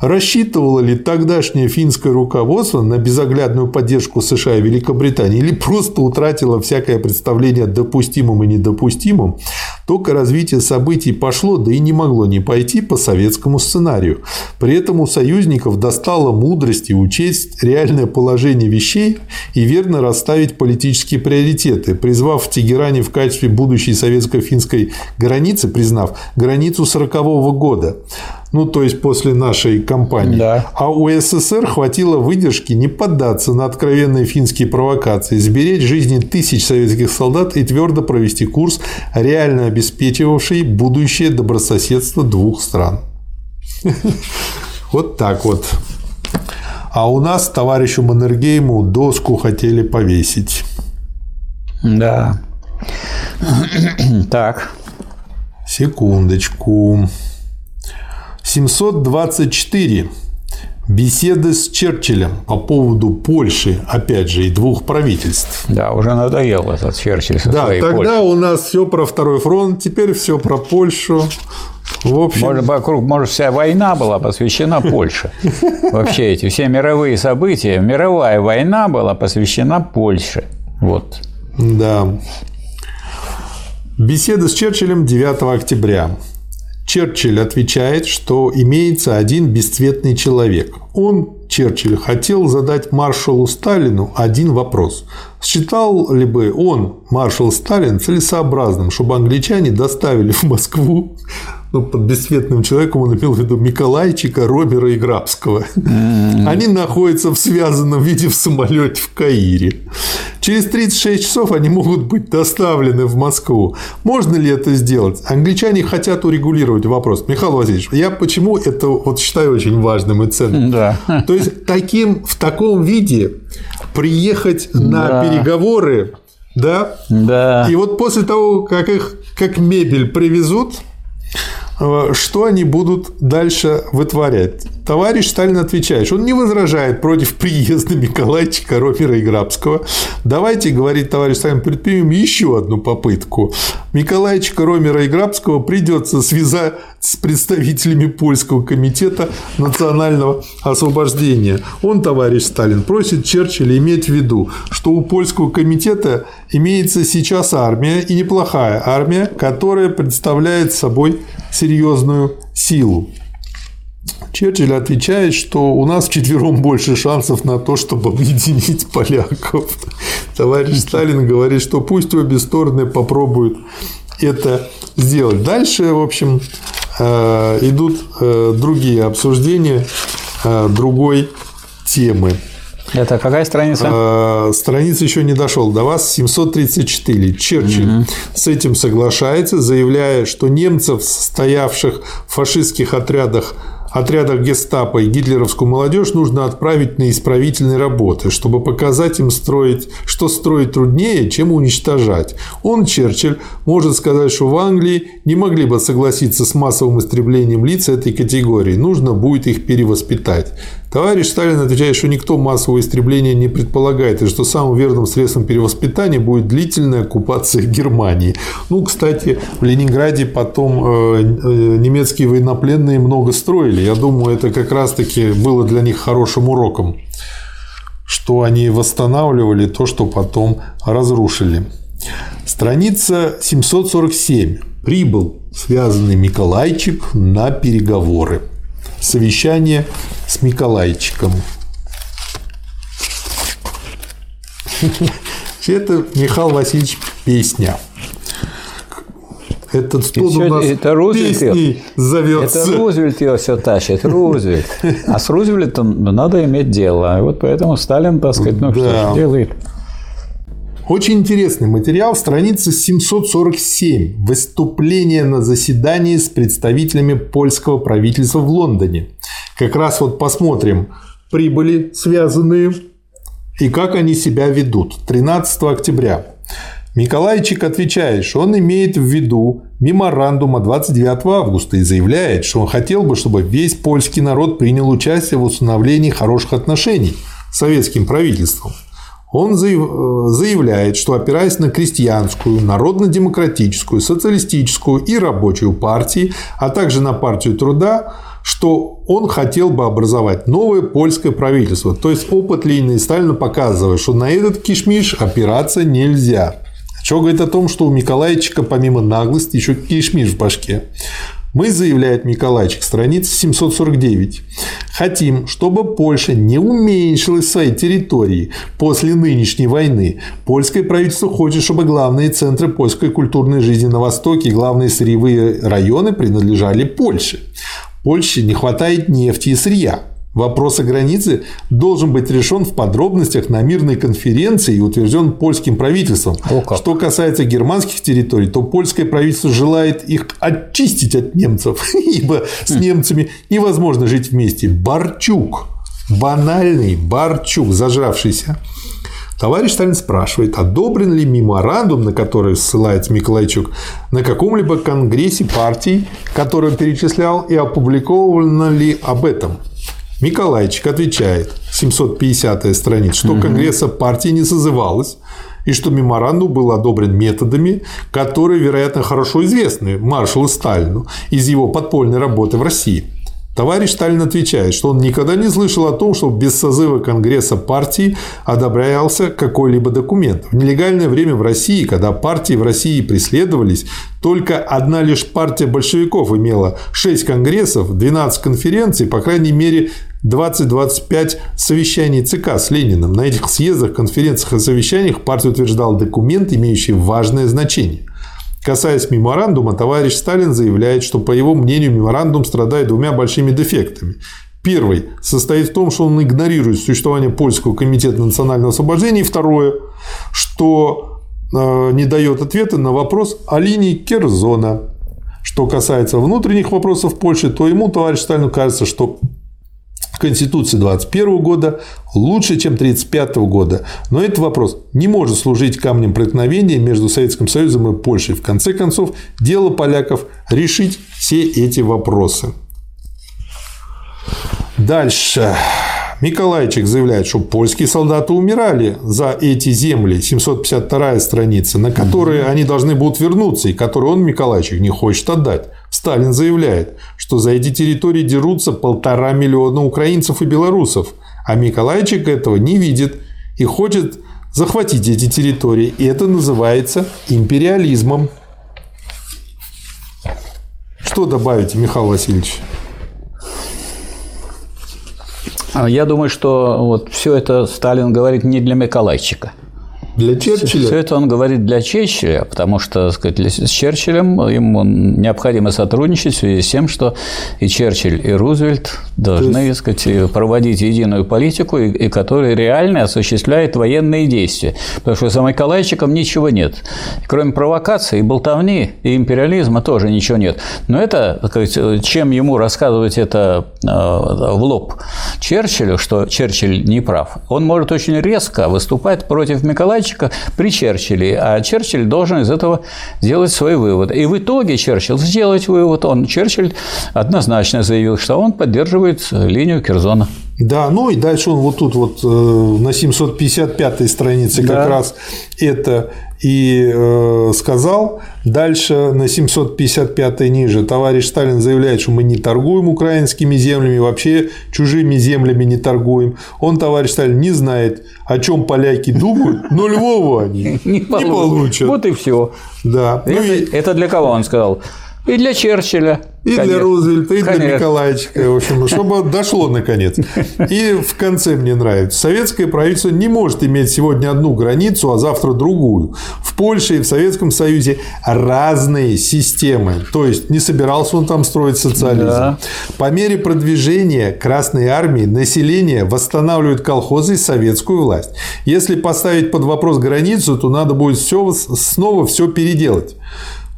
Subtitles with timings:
[0.00, 7.00] Рассчитывало ли тогдашнее финское руководство на безоглядную поддержку США и Великобритании или просто утратило всякое
[7.00, 9.38] представление о допустимом и недопустимом,
[9.88, 14.20] только развитие событий пошло, да и не могло не пойти по советскому сценарию.
[14.60, 19.18] При этом у союзников достало мудрости учесть реальное положение вещей
[19.54, 26.84] и верно расставить политические приоритеты, призвав в Тегеране в качестве будущей советско-финской границы, признав границу
[26.84, 27.12] 40
[27.58, 27.96] года.
[28.52, 30.36] Ну, то есть после нашей кампании.
[30.36, 30.70] Да.
[30.74, 37.10] А у СССР хватило выдержки не поддаться на откровенные финские провокации, сберечь жизни тысяч советских
[37.10, 38.80] солдат и твердо провести курс,
[39.14, 43.00] реально обеспечивавший будущее добрососедство двух стран.
[44.92, 45.64] Вот так вот.
[46.92, 50.64] А у нас товарищу Маннергейму доску хотели повесить.
[51.84, 52.40] Да.
[54.30, 54.72] Так.
[55.70, 57.08] Секундочку.
[58.42, 60.08] 724.
[60.88, 65.66] Беседы с Черчиллем по поводу Польши, опять же, и двух правительств.
[65.68, 68.18] Да, уже надоел этот Черчилль со Да, своей тогда Польшей.
[68.18, 71.22] у нас все про второй фронт, теперь все про Польшу.
[72.02, 75.30] В общем, Может, вокруг, может, вся война была посвящена Польше.
[75.92, 80.46] Вообще эти все мировые события, мировая война была посвящена Польше.
[80.80, 81.20] Вот.
[81.56, 82.08] Да.
[84.02, 86.16] Беседа с Черчиллем 9 октября.
[86.86, 90.74] Черчилль отвечает, что имеется один бесцветный человек.
[90.94, 95.04] Он, Черчилль, хотел задать маршалу Сталину один вопрос.
[95.42, 101.16] Считал ли бы он, маршал Сталин, целесообразным, чтобы англичане доставили в Москву
[101.72, 105.64] ну, под бесцветным человеком он имел в виду Миколайчика, Робера и Грабского.
[106.46, 109.82] Они находятся в связанном виде в самолете в Каире.
[110.40, 113.76] Через 36 часов они могут быть доставлены в Москву.
[114.04, 115.22] Можно ли это сделать?
[115.26, 117.24] Англичане хотят урегулировать вопрос.
[117.28, 120.70] Михаил Васильевич, я почему это вот считаю очень важным и ценным?
[120.70, 120.98] Да.
[121.26, 123.32] То есть таким, в таком виде
[123.94, 125.24] приехать на Да.
[125.24, 126.14] переговоры,
[126.54, 127.66] да, Да.
[127.68, 130.74] и вот после того, как их как мебель привезут,
[132.12, 134.66] что они будут дальше вытворять?
[134.84, 139.86] Товарищ Сталин отвечает, он не возражает против приезда Николайчика, Ромера и Грабского.
[140.24, 143.54] Давайте, говорит товарищ Сталин, предпримем еще одну попытку.
[143.92, 149.28] Николайчика, Ромера и Грабского придется связать с представителями Польского комитета
[149.58, 151.60] национального освобождения.
[151.82, 158.00] Он, товарищ Сталин, просит Черчилля иметь в виду, что у Польского комитета имеется сейчас армия,
[158.00, 161.20] и неплохая армия, которая представляет собой
[161.52, 161.69] серьезную
[162.54, 163.10] силу.
[164.32, 169.70] Черчилль отвечает, что у нас вчетвером больше шансов на то, чтобы объединить поляков.
[170.36, 173.58] Товарищ Сталин говорит, что пусть обе стороны попробуют
[174.20, 175.42] это сделать.
[175.42, 176.40] Дальше, в общем,
[176.98, 179.86] э, идут э, другие обсуждения
[180.44, 181.30] э, другой
[181.86, 182.36] темы.
[182.92, 183.88] Это какая страница?
[183.92, 186.10] Э, Страница еще не дошел до вас.
[186.12, 187.34] 734.
[187.34, 193.54] Черчилль с этим соглашается, заявляя, что немцев, состоявших в фашистских отрядах
[193.90, 200.28] отрядах гестапо и гитлеровскую молодежь нужно отправить на исправительные работы, чтобы показать им, строить, что
[200.28, 202.36] строить труднее, чем уничтожать.
[202.62, 207.88] Он, Черчилль, может сказать, что в Англии не могли бы согласиться с массовым истреблением лиц
[207.88, 208.76] этой категории.
[208.76, 210.52] Нужно будет их перевоспитать.
[210.90, 216.18] Товарищ Сталин отвечает, что никто массового истребления не предполагает, и что самым верным средством перевоспитания
[216.18, 218.34] будет длительная оккупация Германии.
[218.70, 223.82] Ну, кстати, в Ленинграде потом э, э, немецкие военнопленные много строили.
[223.82, 226.96] Я думаю, это как раз-таки было для них хорошим уроком,
[228.04, 231.66] что они восстанавливали то, что потом разрушили.
[232.46, 234.58] Страница 747.
[234.82, 238.42] Прибыл связанный Миколайчик на переговоры.
[239.00, 239.86] Совещание
[240.26, 241.32] с Миколайчиком.
[245.66, 247.76] Это Михаил Васильевич песня.
[249.72, 252.58] Этот стол у нас это Рузвельт песней зовется.
[252.58, 254.66] Это Рузвельт его все тащит, Рузвельт.
[255.06, 257.18] А с Рузвельтом надо иметь дело.
[257.20, 259.12] Вот поэтому Сталин, так сказать, ну что Да.
[259.12, 259.52] ж делает.
[260.90, 264.26] Очень интересный материал, страница 747.
[264.26, 269.10] Выступление на заседании с представителями польского правительства в Лондоне.
[269.56, 270.88] Как раз вот посмотрим,
[271.30, 272.72] прибыли связанные
[273.60, 274.96] и как они себя ведут.
[275.06, 276.34] 13 октября.
[276.96, 282.66] Николайчик отвечает, что он имеет в виду меморандум от 29 августа и заявляет, что он
[282.66, 287.16] хотел бы, чтобы весь польский народ принял участие в установлении хороших отношений
[287.52, 288.72] с советским правительством.
[289.32, 297.12] Он заяв- заявляет, что опираясь на крестьянскую, народно-демократическую, социалистическую и рабочую партии, а также на
[297.12, 301.94] партию труда, что он хотел бы образовать новое польское правительство.
[301.94, 306.56] То есть опыт Ленина и Сталина показывает, что на этот кишмиш опираться нельзя.
[307.02, 310.84] Что говорит о том, что у Миколайчика помимо наглости еще кишмиш в башке.
[311.52, 314.42] Мы, заявляет Миколайчик, страница 749,
[314.92, 320.20] хотим, чтобы Польша не уменьшилась в своей территории после нынешней войны.
[320.44, 326.12] Польское правительство хочет, чтобы главные центры польской культурной жизни на Востоке и главные сырьевые районы
[326.12, 327.40] принадлежали Польше.
[328.04, 330.04] Польше не хватает нефти и сырья.
[330.32, 336.36] Вопрос о границе должен быть решен в подробностях на мирной конференции и утвержден польским правительством.
[336.48, 336.78] О, как.
[336.78, 343.30] Что касается германских территорий, то польское правительство желает их очистить от немцев, ибо с немцами
[343.50, 344.68] невозможно жить вместе.
[344.68, 345.66] Барчук,
[346.08, 348.56] банальный Барчук, зажравшийся.
[349.40, 353.70] Товарищ Сталин спрашивает, одобрен ли меморандум, на который ссылается Миколайчук,
[354.12, 359.56] на каком-либо конгрессе партий, который он перечислял, и опубликовано ли об этом.
[360.20, 363.42] Миколайчик отвечает, 750 страница, что угу.
[363.42, 365.16] Конгресса партии не созывалось,
[365.64, 372.18] и что меморандум был одобрен методами, которые, вероятно, хорошо известны маршалу Сталину из его подпольной
[372.18, 373.04] работы в России.
[373.56, 378.16] Товарищ Сталин отвечает, что он никогда не слышал о том, что без созыва Конгресса партии
[378.44, 380.44] одобрялся какой-либо документ.
[380.50, 383.86] В нелегальное время в России, когда партии в России преследовались,
[384.22, 389.90] только одна лишь партия большевиков имела 6 конгрессов, 12 конференций, по крайней мере
[390.24, 393.12] 20-25 совещаний ЦК с Лениным.
[393.12, 398.06] На этих съездах, конференциях и совещаниях партия утверждала документ, имеющий важное значение.
[398.62, 404.16] Касаясь меморандума, товарищ Сталин заявляет, что, по его мнению, меморандум страдает двумя большими дефектами.
[404.62, 409.20] Первый состоит в том, что он игнорирует существование Польского комитета национального освобождения.
[409.20, 409.72] И второе,
[410.32, 411.22] что
[411.54, 414.82] э, не дает ответа на вопрос о линии Керзона.
[415.42, 419.18] Что касается внутренних вопросов Польши, то ему, товарищ Сталину, кажется, что
[420.20, 421.80] Конституции 21 года
[422.14, 423.86] лучше, чем 35 года.
[424.10, 428.34] Но этот вопрос не может служить камнем преткновения между Советским Союзом и Польшей.
[428.34, 432.52] В конце концов, дело поляков решить все эти вопросы.
[434.78, 435.56] Дальше.
[436.20, 442.94] Миколайчик заявляет, что польские солдаты умирали за эти земли, 752 страница, на которые они должны
[442.94, 445.70] будут вернуться, и которые он, Миколайчик, не хочет отдать.
[446.00, 451.12] Сталин заявляет, что за эти территории дерутся полтора миллиона украинцев и белорусов,
[451.46, 453.20] а Миколайчик этого не видит
[453.58, 454.18] и хочет
[454.50, 455.92] захватить эти территории.
[455.98, 458.30] И это называется империализмом.
[461.00, 462.60] Что добавите, Михаил Васильевич?
[465.74, 469.52] А я думаю, что вот все это Сталин говорит не для Миколайчика.
[470.16, 470.86] Для Черчилля?
[470.86, 476.34] Все это он говорит для Черчилля, потому что так сказать, с Черчиллем ему необходимо сотрудничать
[476.34, 477.14] в связи с тем, что
[477.60, 479.80] и Черчилль, и Рузвельт должны есть...
[479.80, 484.74] сказать, проводить единую политику, и, и которая реально осуществляет военные действия.
[484.96, 486.82] Потому что за Николайчиком ничего нет.
[487.26, 490.58] Кроме провокации, и болтовни, и империализма тоже ничего нет.
[490.88, 494.94] Но это, сказать, чем ему рассказывать это э, в лоб
[495.40, 501.38] Черчиллю, что Черчилль не прав, он может очень резко выступать против Николаевича, мальчика при Черчилле,
[501.38, 502.80] а Черчилль должен из этого
[503.20, 504.10] сделать свой вывод.
[504.10, 506.72] И в итоге Черчилль сделать вывод, он, Черчилль
[507.12, 510.26] однозначно заявил, что он поддерживает линию Керзона.
[510.60, 514.74] Да, ну и дальше он вот тут вот э, на 755 странице да.
[514.74, 515.14] как раз
[515.58, 516.10] это
[516.42, 518.20] и э, сказал.
[518.44, 525.16] Дальше на 755 ниже товарищ Сталин заявляет, что мы не торгуем украинскими землями, вообще чужими
[525.16, 526.36] землями не торгуем.
[526.60, 531.88] Он, товарищ Сталин, не знает, о чем поляки думают, но Львову они не получат.
[531.88, 532.52] Вот и все.
[532.84, 533.22] Да.
[533.26, 533.40] Ну
[533.72, 534.80] это для кого он сказал?
[535.26, 536.20] И для Черчилля.
[536.44, 536.64] И Конечно.
[536.64, 537.66] для Рузвельта, и Конечно.
[537.66, 540.16] для Николаевича, в общем, чтобы дошло наконец.
[540.70, 542.18] И в конце мне нравится.
[542.18, 546.14] Советское правительство не может иметь сегодня одну границу, а завтра другую.
[546.42, 549.96] В Польше и в Советском Союзе разные системы.
[550.12, 552.26] То есть не собирался он там строить социализм.
[552.26, 552.58] Да.
[552.96, 558.30] По мере продвижения Красной Армии население восстанавливает колхозы и советскую власть.
[558.64, 563.16] Если поставить под вопрос границу, то надо будет все, снова все переделать.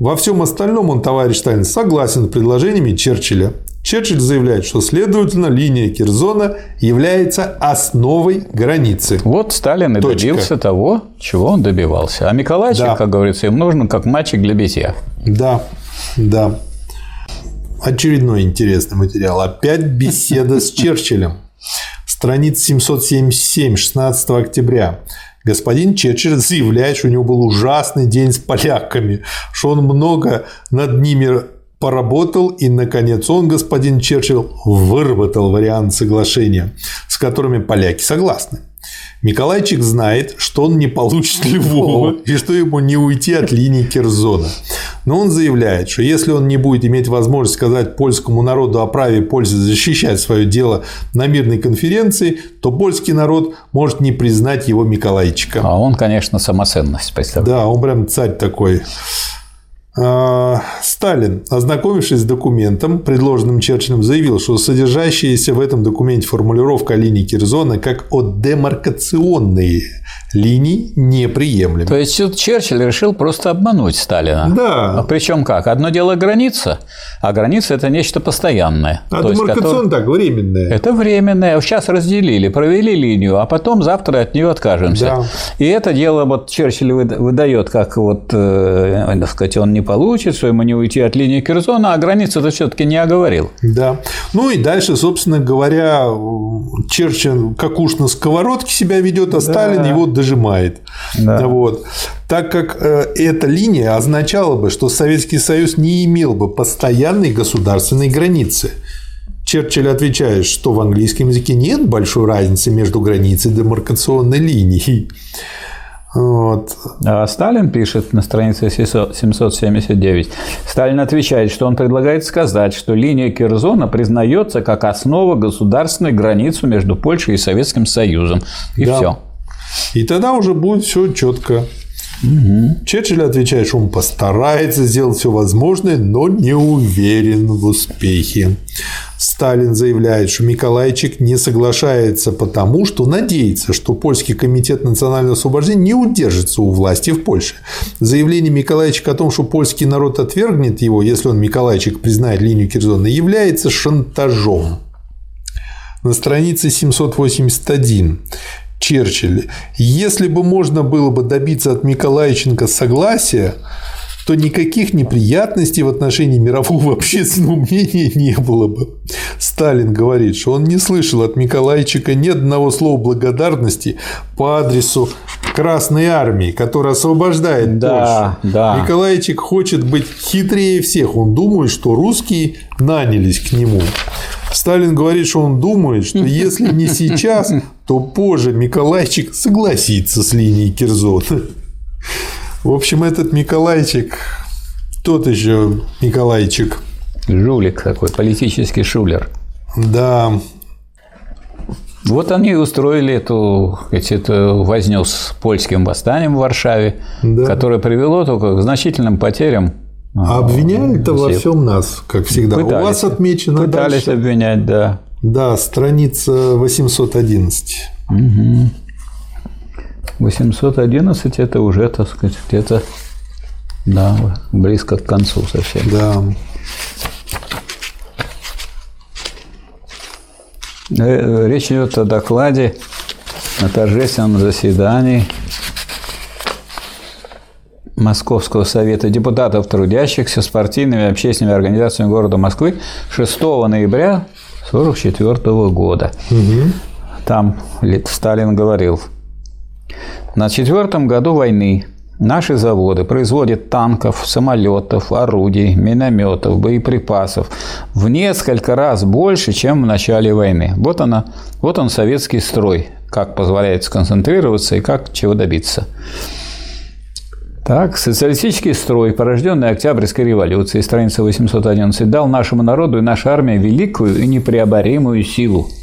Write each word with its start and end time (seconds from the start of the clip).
Во 0.02 0.16
всем 0.16 0.42
остальном 0.42 0.90
он, 0.90 1.00
товарищ 1.00 1.36
Сталин, 1.36 1.62
согласен 1.62 2.24
с 2.24 2.28
предложениями 2.28 2.96
Черчилля. 2.96 3.52
Черчилль 3.84 4.18
заявляет, 4.18 4.64
что, 4.64 4.80
следовательно, 4.80 5.46
линия 5.46 5.90
Кирзона 5.90 6.56
является 6.80 7.44
основой 7.60 8.44
границы. 8.52 9.20
Вот 9.22 9.52
Сталин 9.52 9.96
и 9.96 10.00
Точка. 10.00 10.18
добился 10.18 10.56
того, 10.56 11.04
чего 11.20 11.46
он 11.46 11.62
добивался. 11.62 12.28
А 12.28 12.32
Миколайчик, 12.32 12.84
да. 12.84 12.96
как 12.96 13.10
говорится, 13.10 13.46
им 13.46 13.56
нужен 13.56 13.86
как 13.86 14.04
мальчик 14.04 14.42
для 14.42 14.54
битья. 14.54 14.96
Да, 15.24 15.62
да. 16.16 16.58
Очередной 17.80 18.42
интересный 18.42 18.96
материал. 18.96 19.40
Опять 19.40 19.84
беседа 19.84 20.58
с 20.58 20.72
Черчиллем. 20.72 21.34
Страница 22.06 22.60
777, 22.64 23.76
16 23.76 24.30
октября. 24.30 24.98
Господин 25.44 25.94
Черчилль 25.94 26.36
заявляет, 26.36 26.96
что 26.96 27.08
у 27.08 27.10
него 27.10 27.24
был 27.24 27.44
ужасный 27.44 28.06
день 28.06 28.32
с 28.32 28.38
поляками, 28.38 29.22
что 29.52 29.70
он 29.70 29.84
много 29.84 30.46
над 30.70 31.00
ними 31.00 31.42
поработал, 31.78 32.48
и, 32.48 32.68
наконец, 32.68 33.28
он, 33.28 33.48
господин 33.48 33.98
Черчилль, 33.98 34.46
выработал 34.64 35.50
вариант 35.50 35.92
соглашения, 35.94 36.72
с 37.08 37.18
которыми 37.18 37.58
поляки 37.58 38.02
согласны. 38.02 38.60
Миколайчик 39.22 39.82
знает, 39.82 40.34
что 40.36 40.64
он 40.64 40.78
не 40.78 40.88
получит 40.88 41.44
Львова 41.46 42.16
и 42.24 42.36
что 42.36 42.52
ему 42.52 42.80
не 42.80 42.96
уйти 42.96 43.34
от 43.34 43.52
линии 43.52 43.84
Керзона. 43.84 44.48
Но 45.04 45.18
он 45.18 45.30
заявляет, 45.30 45.88
что 45.88 46.02
если 46.02 46.32
он 46.32 46.48
не 46.48 46.56
будет 46.56 46.84
иметь 46.84 47.08
возможность 47.08 47.54
сказать 47.54 47.96
польскому 47.96 48.42
народу 48.42 48.80
о 48.80 48.86
праве 48.86 49.22
пользы 49.22 49.56
защищать 49.56 50.20
свое 50.20 50.44
дело 50.44 50.84
на 51.14 51.26
мирной 51.26 51.58
конференции, 51.58 52.38
то 52.60 52.72
польский 52.72 53.12
народ 53.12 53.54
может 53.72 54.00
не 54.00 54.12
признать 54.12 54.68
его 54.68 54.84
Миколайчика. 54.84 55.60
А 55.62 55.78
он, 55.78 55.94
конечно, 55.94 56.38
самоценность 56.38 57.14
представляет. 57.14 57.56
Да, 57.56 57.66
он 57.66 57.80
прям 57.80 58.08
царь 58.08 58.36
такой. 58.36 58.82
А, 59.94 60.62
Сталин, 60.82 61.44
ознакомившись 61.50 62.20
с 62.20 62.24
документом, 62.24 62.98
предложенным 62.98 63.60
Черчиллем, 63.60 64.02
заявил, 64.02 64.40
что 64.40 64.56
содержащаяся 64.56 65.52
в 65.52 65.60
этом 65.60 65.82
документе 65.82 66.26
формулировка 66.26 66.94
линии 66.94 67.24
Кирзона 67.24 67.78
как 67.78 68.06
о 68.10 68.22
демаркационные 68.22 69.82
линии 70.32 70.92
неприемлемы. 70.96 71.86
То 71.86 71.96
есть 71.96 72.16
Черчилль 72.36 72.82
решил 72.82 73.12
просто 73.12 73.50
обмануть 73.50 73.96
Сталина. 73.96 74.50
Да. 74.54 74.98
А 74.98 75.02
причем 75.02 75.44
как? 75.44 75.66
Одно 75.66 75.90
дело 75.90 76.14
граница, 76.14 76.78
а 77.20 77.32
граница 77.32 77.74
это 77.74 77.90
нечто 77.90 78.18
постоянное. 78.20 79.02
А 79.10 79.22
демаркацион 79.22 79.90
так, 79.90 80.06
временное. 80.06 80.70
Это 80.70 80.92
временное. 80.92 81.60
Сейчас 81.60 81.90
разделили, 81.90 82.48
провели 82.48 82.94
линию, 82.94 83.38
а 83.38 83.46
потом 83.46 83.82
завтра 83.82 84.20
от 84.20 84.34
нее 84.34 84.50
откажемся. 84.50 85.04
Да. 85.04 85.24
И 85.58 85.66
это 85.66 85.92
дело 85.92 86.24
вот 86.24 86.48
Черчилль 86.48 86.92
выдает 86.92 87.68
как 87.68 87.98
вот, 87.98 88.30
э, 88.32 89.16
так 89.20 89.28
сказать, 89.28 89.56
он 89.58 89.72
не 89.72 89.81
не 89.82 89.86
получится, 89.86 90.46
ему 90.46 90.62
не 90.62 90.74
уйти 90.74 91.00
от 91.00 91.16
линии 91.16 91.40
Керзона, 91.40 91.94
а 91.94 91.98
границы-то 91.98 92.50
все-таки 92.50 92.84
не 92.84 92.96
оговорил. 92.96 93.50
Да. 93.62 94.00
Ну 94.32 94.50
и 94.50 94.58
дальше, 94.58 94.96
собственно 94.96 95.40
говоря, 95.40 96.06
Черчилль 96.88 97.54
как 97.56 97.78
уж 97.80 97.96
на 97.96 98.08
сковородке 98.08 98.72
себя 98.72 99.00
ведет, 99.00 99.30
а 99.30 99.32
да. 99.32 99.40
Сталин 99.40 99.84
его 99.84 100.06
дожимает. 100.06 100.80
Да. 101.18 101.46
Вот. 101.48 101.84
Так 102.28 102.52
как 102.52 102.76
э, 102.80 103.12
эта 103.16 103.46
линия 103.48 103.96
означала 103.96 104.56
бы, 104.56 104.70
что 104.70 104.88
Советский 104.88 105.38
Союз 105.38 105.76
не 105.76 106.04
имел 106.04 106.34
бы 106.34 106.48
постоянной 106.48 107.32
государственной 107.32 108.08
границы. 108.08 108.70
Черчилль 109.44 109.88
отвечает, 109.88 110.46
что 110.46 110.72
в 110.72 110.80
английском 110.80 111.28
языке 111.28 111.54
нет 111.54 111.88
большой 111.88 112.26
разницы 112.26 112.70
между 112.70 113.00
границей 113.00 113.50
и 113.50 113.54
демаркационной 113.54 114.38
линией. 114.38 115.08
Вот. 116.14 116.76
А 117.06 117.26
Сталин 117.26 117.70
пишет 117.70 118.12
на 118.12 118.20
странице 118.20 118.68
779. 118.68 120.30
Сталин 120.66 121.00
отвечает, 121.00 121.50
что 121.50 121.66
он 121.66 121.74
предлагает 121.74 122.24
сказать, 122.24 122.74
что 122.74 122.94
линия 122.94 123.30
Керзона 123.30 123.88
признается 123.88 124.60
как 124.60 124.84
основа 124.84 125.36
государственной 125.36 126.12
границы 126.12 126.66
между 126.66 126.96
Польшей 126.96 127.34
и 127.34 127.38
Советским 127.38 127.86
Союзом. 127.86 128.42
И 128.76 128.84
да. 128.84 128.96
все. 128.96 129.18
И 129.94 130.04
тогда 130.04 130.32
уже 130.32 130.52
будет 130.52 130.84
все 130.84 131.12
четко. 131.12 131.64
Угу. 132.22 132.84
Черчилль 132.86 133.22
отвечает, 133.22 133.66
что 133.66 133.78
он 133.78 133.88
постарается 133.88 134.84
сделать 134.84 135.18
все 135.18 135.30
возможное, 135.30 135.96
но 135.96 136.28
не 136.28 136.54
уверен 136.54 137.46
в 137.46 137.64
успехе. 137.64 138.56
Сталин 139.18 139.74
заявляет, 139.74 140.30
что 140.30 140.44
Миколайчик 140.44 141.20
не 141.20 141.36
соглашается 141.36 142.32
потому, 142.32 142.86
что 142.86 143.06
надеется, 143.06 143.72
что 143.72 143.94
польский 143.94 144.34
комитет 144.34 144.84
национального 144.84 145.34
освобождения 145.34 145.82
не 145.82 145.94
удержится 145.94 146.62
у 146.62 146.70
власти 146.70 147.10
в 147.10 147.24
Польше. 147.24 147.54
Заявление 148.00 148.52
Миколайчика 148.52 149.12
о 149.12 149.14
том, 149.14 149.30
что 149.30 149.42
польский 149.42 149.86
народ 149.86 150.18
отвергнет 150.18 150.80
его, 150.82 151.02
если 151.02 151.28
он 151.28 151.38
Миколайчик 151.38 152.00
признает 152.00 152.40
линию 152.40 152.68
Кирзона, 152.68 153.06
является 153.06 153.70
шантажом. 153.70 154.78
На 156.02 156.12
странице 156.14 156.68
781 156.68 158.22
Черчилль. 158.82 159.48
Если 159.76 160.26
бы 160.26 160.42
можно 160.42 160.82
было 160.82 161.10
бы 161.10 161.22
добиться 161.22 161.70
от 161.70 161.84
Миколайченко 161.84 162.66
согласия, 162.66 163.54
то 164.26 164.34
никаких 164.34 164.92
неприятностей 164.92 165.84
в 165.84 165.88
отношении 165.88 166.38
мирового 166.38 166.92
общественного 166.96 167.56
мнения 167.56 168.10
не 168.14 168.36
было 168.36 168.66
бы. 168.66 168.88
Сталин 169.38 169.92
говорит, 169.92 170.36
что 170.36 170.52
он 170.52 170.64
не 170.64 170.78
слышал 170.78 171.22
от 171.22 171.36
Миколайчика 171.36 172.16
ни 172.16 172.28
одного 172.28 172.72
слова 172.72 173.00
благодарности 173.00 173.98
по 174.36 174.58
адресу 174.58 175.08
Красной 175.54 176.06
Армии, 176.06 176.50
которая 176.50 176.94
освобождает 176.94 177.78
да, 177.78 178.38
Польшу. 178.40 178.52
Да. 178.54 178.80
Николайчик 178.82 179.40
хочет 179.40 179.84
быть 179.84 180.06
хитрее 180.06 180.82
всех. 180.82 181.16
Он 181.16 181.36
думает, 181.36 181.70
что 181.70 181.94
русские 181.94 182.56
нанялись 182.80 183.38
к 183.38 183.52
нему. 183.52 183.82
Сталин 184.52 184.94
говорит, 184.94 185.26
что 185.26 185.40
он 185.40 185.60
думает, 185.60 186.06
что 186.06 186.18
если 186.24 186.72
не 186.72 186.88
сейчас, 186.88 187.52
то 187.86 188.00
позже 188.00 188.52
Миколайчик 188.52 189.34
согласится 189.34 190.22
с 190.22 190.32
линией 190.32 190.70
Кирзона. 190.72 191.42
В 192.64 192.70
общем, 192.72 193.02
этот 193.02 193.32
Николайчик, 193.32 194.18
тот 195.02 195.26
еще 195.26 195.80
Николайчик. 196.00 196.78
Жулик 197.28 197.82
такой, 197.82 198.08
политический 198.08 198.82
шулер. 198.82 199.28
Да. 199.76 200.32
Вот 202.04 202.32
они 202.32 202.54
устроили 202.54 203.14
эту, 203.14 203.78
эту 203.92 204.64
возню 204.64 205.04
с 205.04 205.36
польским 205.40 205.84
восстанием 205.84 206.34
в 206.34 206.38
Варшаве, 206.38 206.96
да. 207.22 207.46
которое 207.46 207.78
привело 207.78 208.24
только 208.24 208.56
к 208.56 208.62
значительным 208.62 209.18
потерям. 209.18 209.74
А 210.14 210.38
обвиняли-то 210.38 211.14
во 211.14 211.30
всем 211.30 211.64
нас, 211.64 212.02
как 212.06 212.26
всегда. 212.26 212.56
Пытались, 212.56 212.82
У 212.82 212.84
вас 212.84 213.04
отмечено 213.04 213.62
Пытались 213.62 214.04
дальше. 214.04 214.12
обвинять, 214.12 214.66
да. 214.66 215.00
Да, 215.22 215.56
страница 215.56 216.56
811. 216.56 217.90
Угу. 218.10 218.70
811 220.18 221.38
это 221.38 221.60
уже, 221.60 221.88
так 221.88 222.08
сказать, 222.08 222.36
где-то 222.48 222.82
да, 223.86 224.36
близко 224.50 224.96
к 224.96 225.04
концу 225.04 225.42
совсем. 225.46 225.90
Да. 225.90 226.24
Э, 230.98 231.46
речь 231.46 231.66
идет 231.66 231.96
о 231.98 232.04
докладе 232.04 232.74
на 233.60 233.68
торжественном 233.68 234.38
заседании 234.38 235.24
Московского 237.94 238.64
совета 238.64 239.08
депутатов 239.08 239.68
трудящихся 239.68 240.42
с 240.42 240.48
партийными 240.48 241.02
и 241.02 241.06
общественными 241.06 241.54
организациями 241.54 242.10
города 242.10 242.36
Москвы 242.36 242.80
6 243.10 243.40
ноября 243.40 244.26
1944 244.72 245.68
года. 245.70 246.12
Угу. 246.30 246.72
Там 247.24 247.56
Сталин 248.06 248.56
говорил– 248.56 249.00
на 250.34 250.48
четвертом 250.48 251.08
году 251.08 251.34
войны 251.34 251.84
наши 252.18 252.56
заводы 252.56 253.04
производят 253.04 253.68
танков, 253.68 254.22
самолетов, 254.24 255.12
орудий, 255.12 255.74
минометов, 255.74 256.58
боеприпасов 256.58 257.50
в 257.92 258.08
несколько 258.08 258.74
раз 258.74 259.04
больше, 259.04 259.52
чем 259.52 259.82
в 259.82 259.86
начале 259.86 260.32
войны. 260.32 260.72
Вот, 260.76 261.02
она, 261.02 261.26
вот 261.60 261.78
он 261.78 261.90
советский 261.90 262.40
строй, 262.40 262.88
как 263.08 263.34
позволяет 263.34 263.84
сконцентрироваться 263.84 264.76
и 264.76 264.80
как 264.80 265.12
чего 265.12 265.34
добиться. 265.34 265.86
Так, 267.64 267.96
социалистический 267.96 268.74
строй, 268.74 269.12
порожденный 269.12 269.70
Октябрьской 269.70 270.24
революцией, 270.24 270.82
страница 270.82 271.22
811, 271.22 272.10
дал 272.10 272.26
нашему 272.26 272.62
народу 272.62 272.98
и 272.98 273.02
нашей 273.02 273.30
армии 273.30 273.56
великую 273.56 274.20
и 274.20 274.26
непреоборимую 274.26 275.22
силу– 275.22 275.68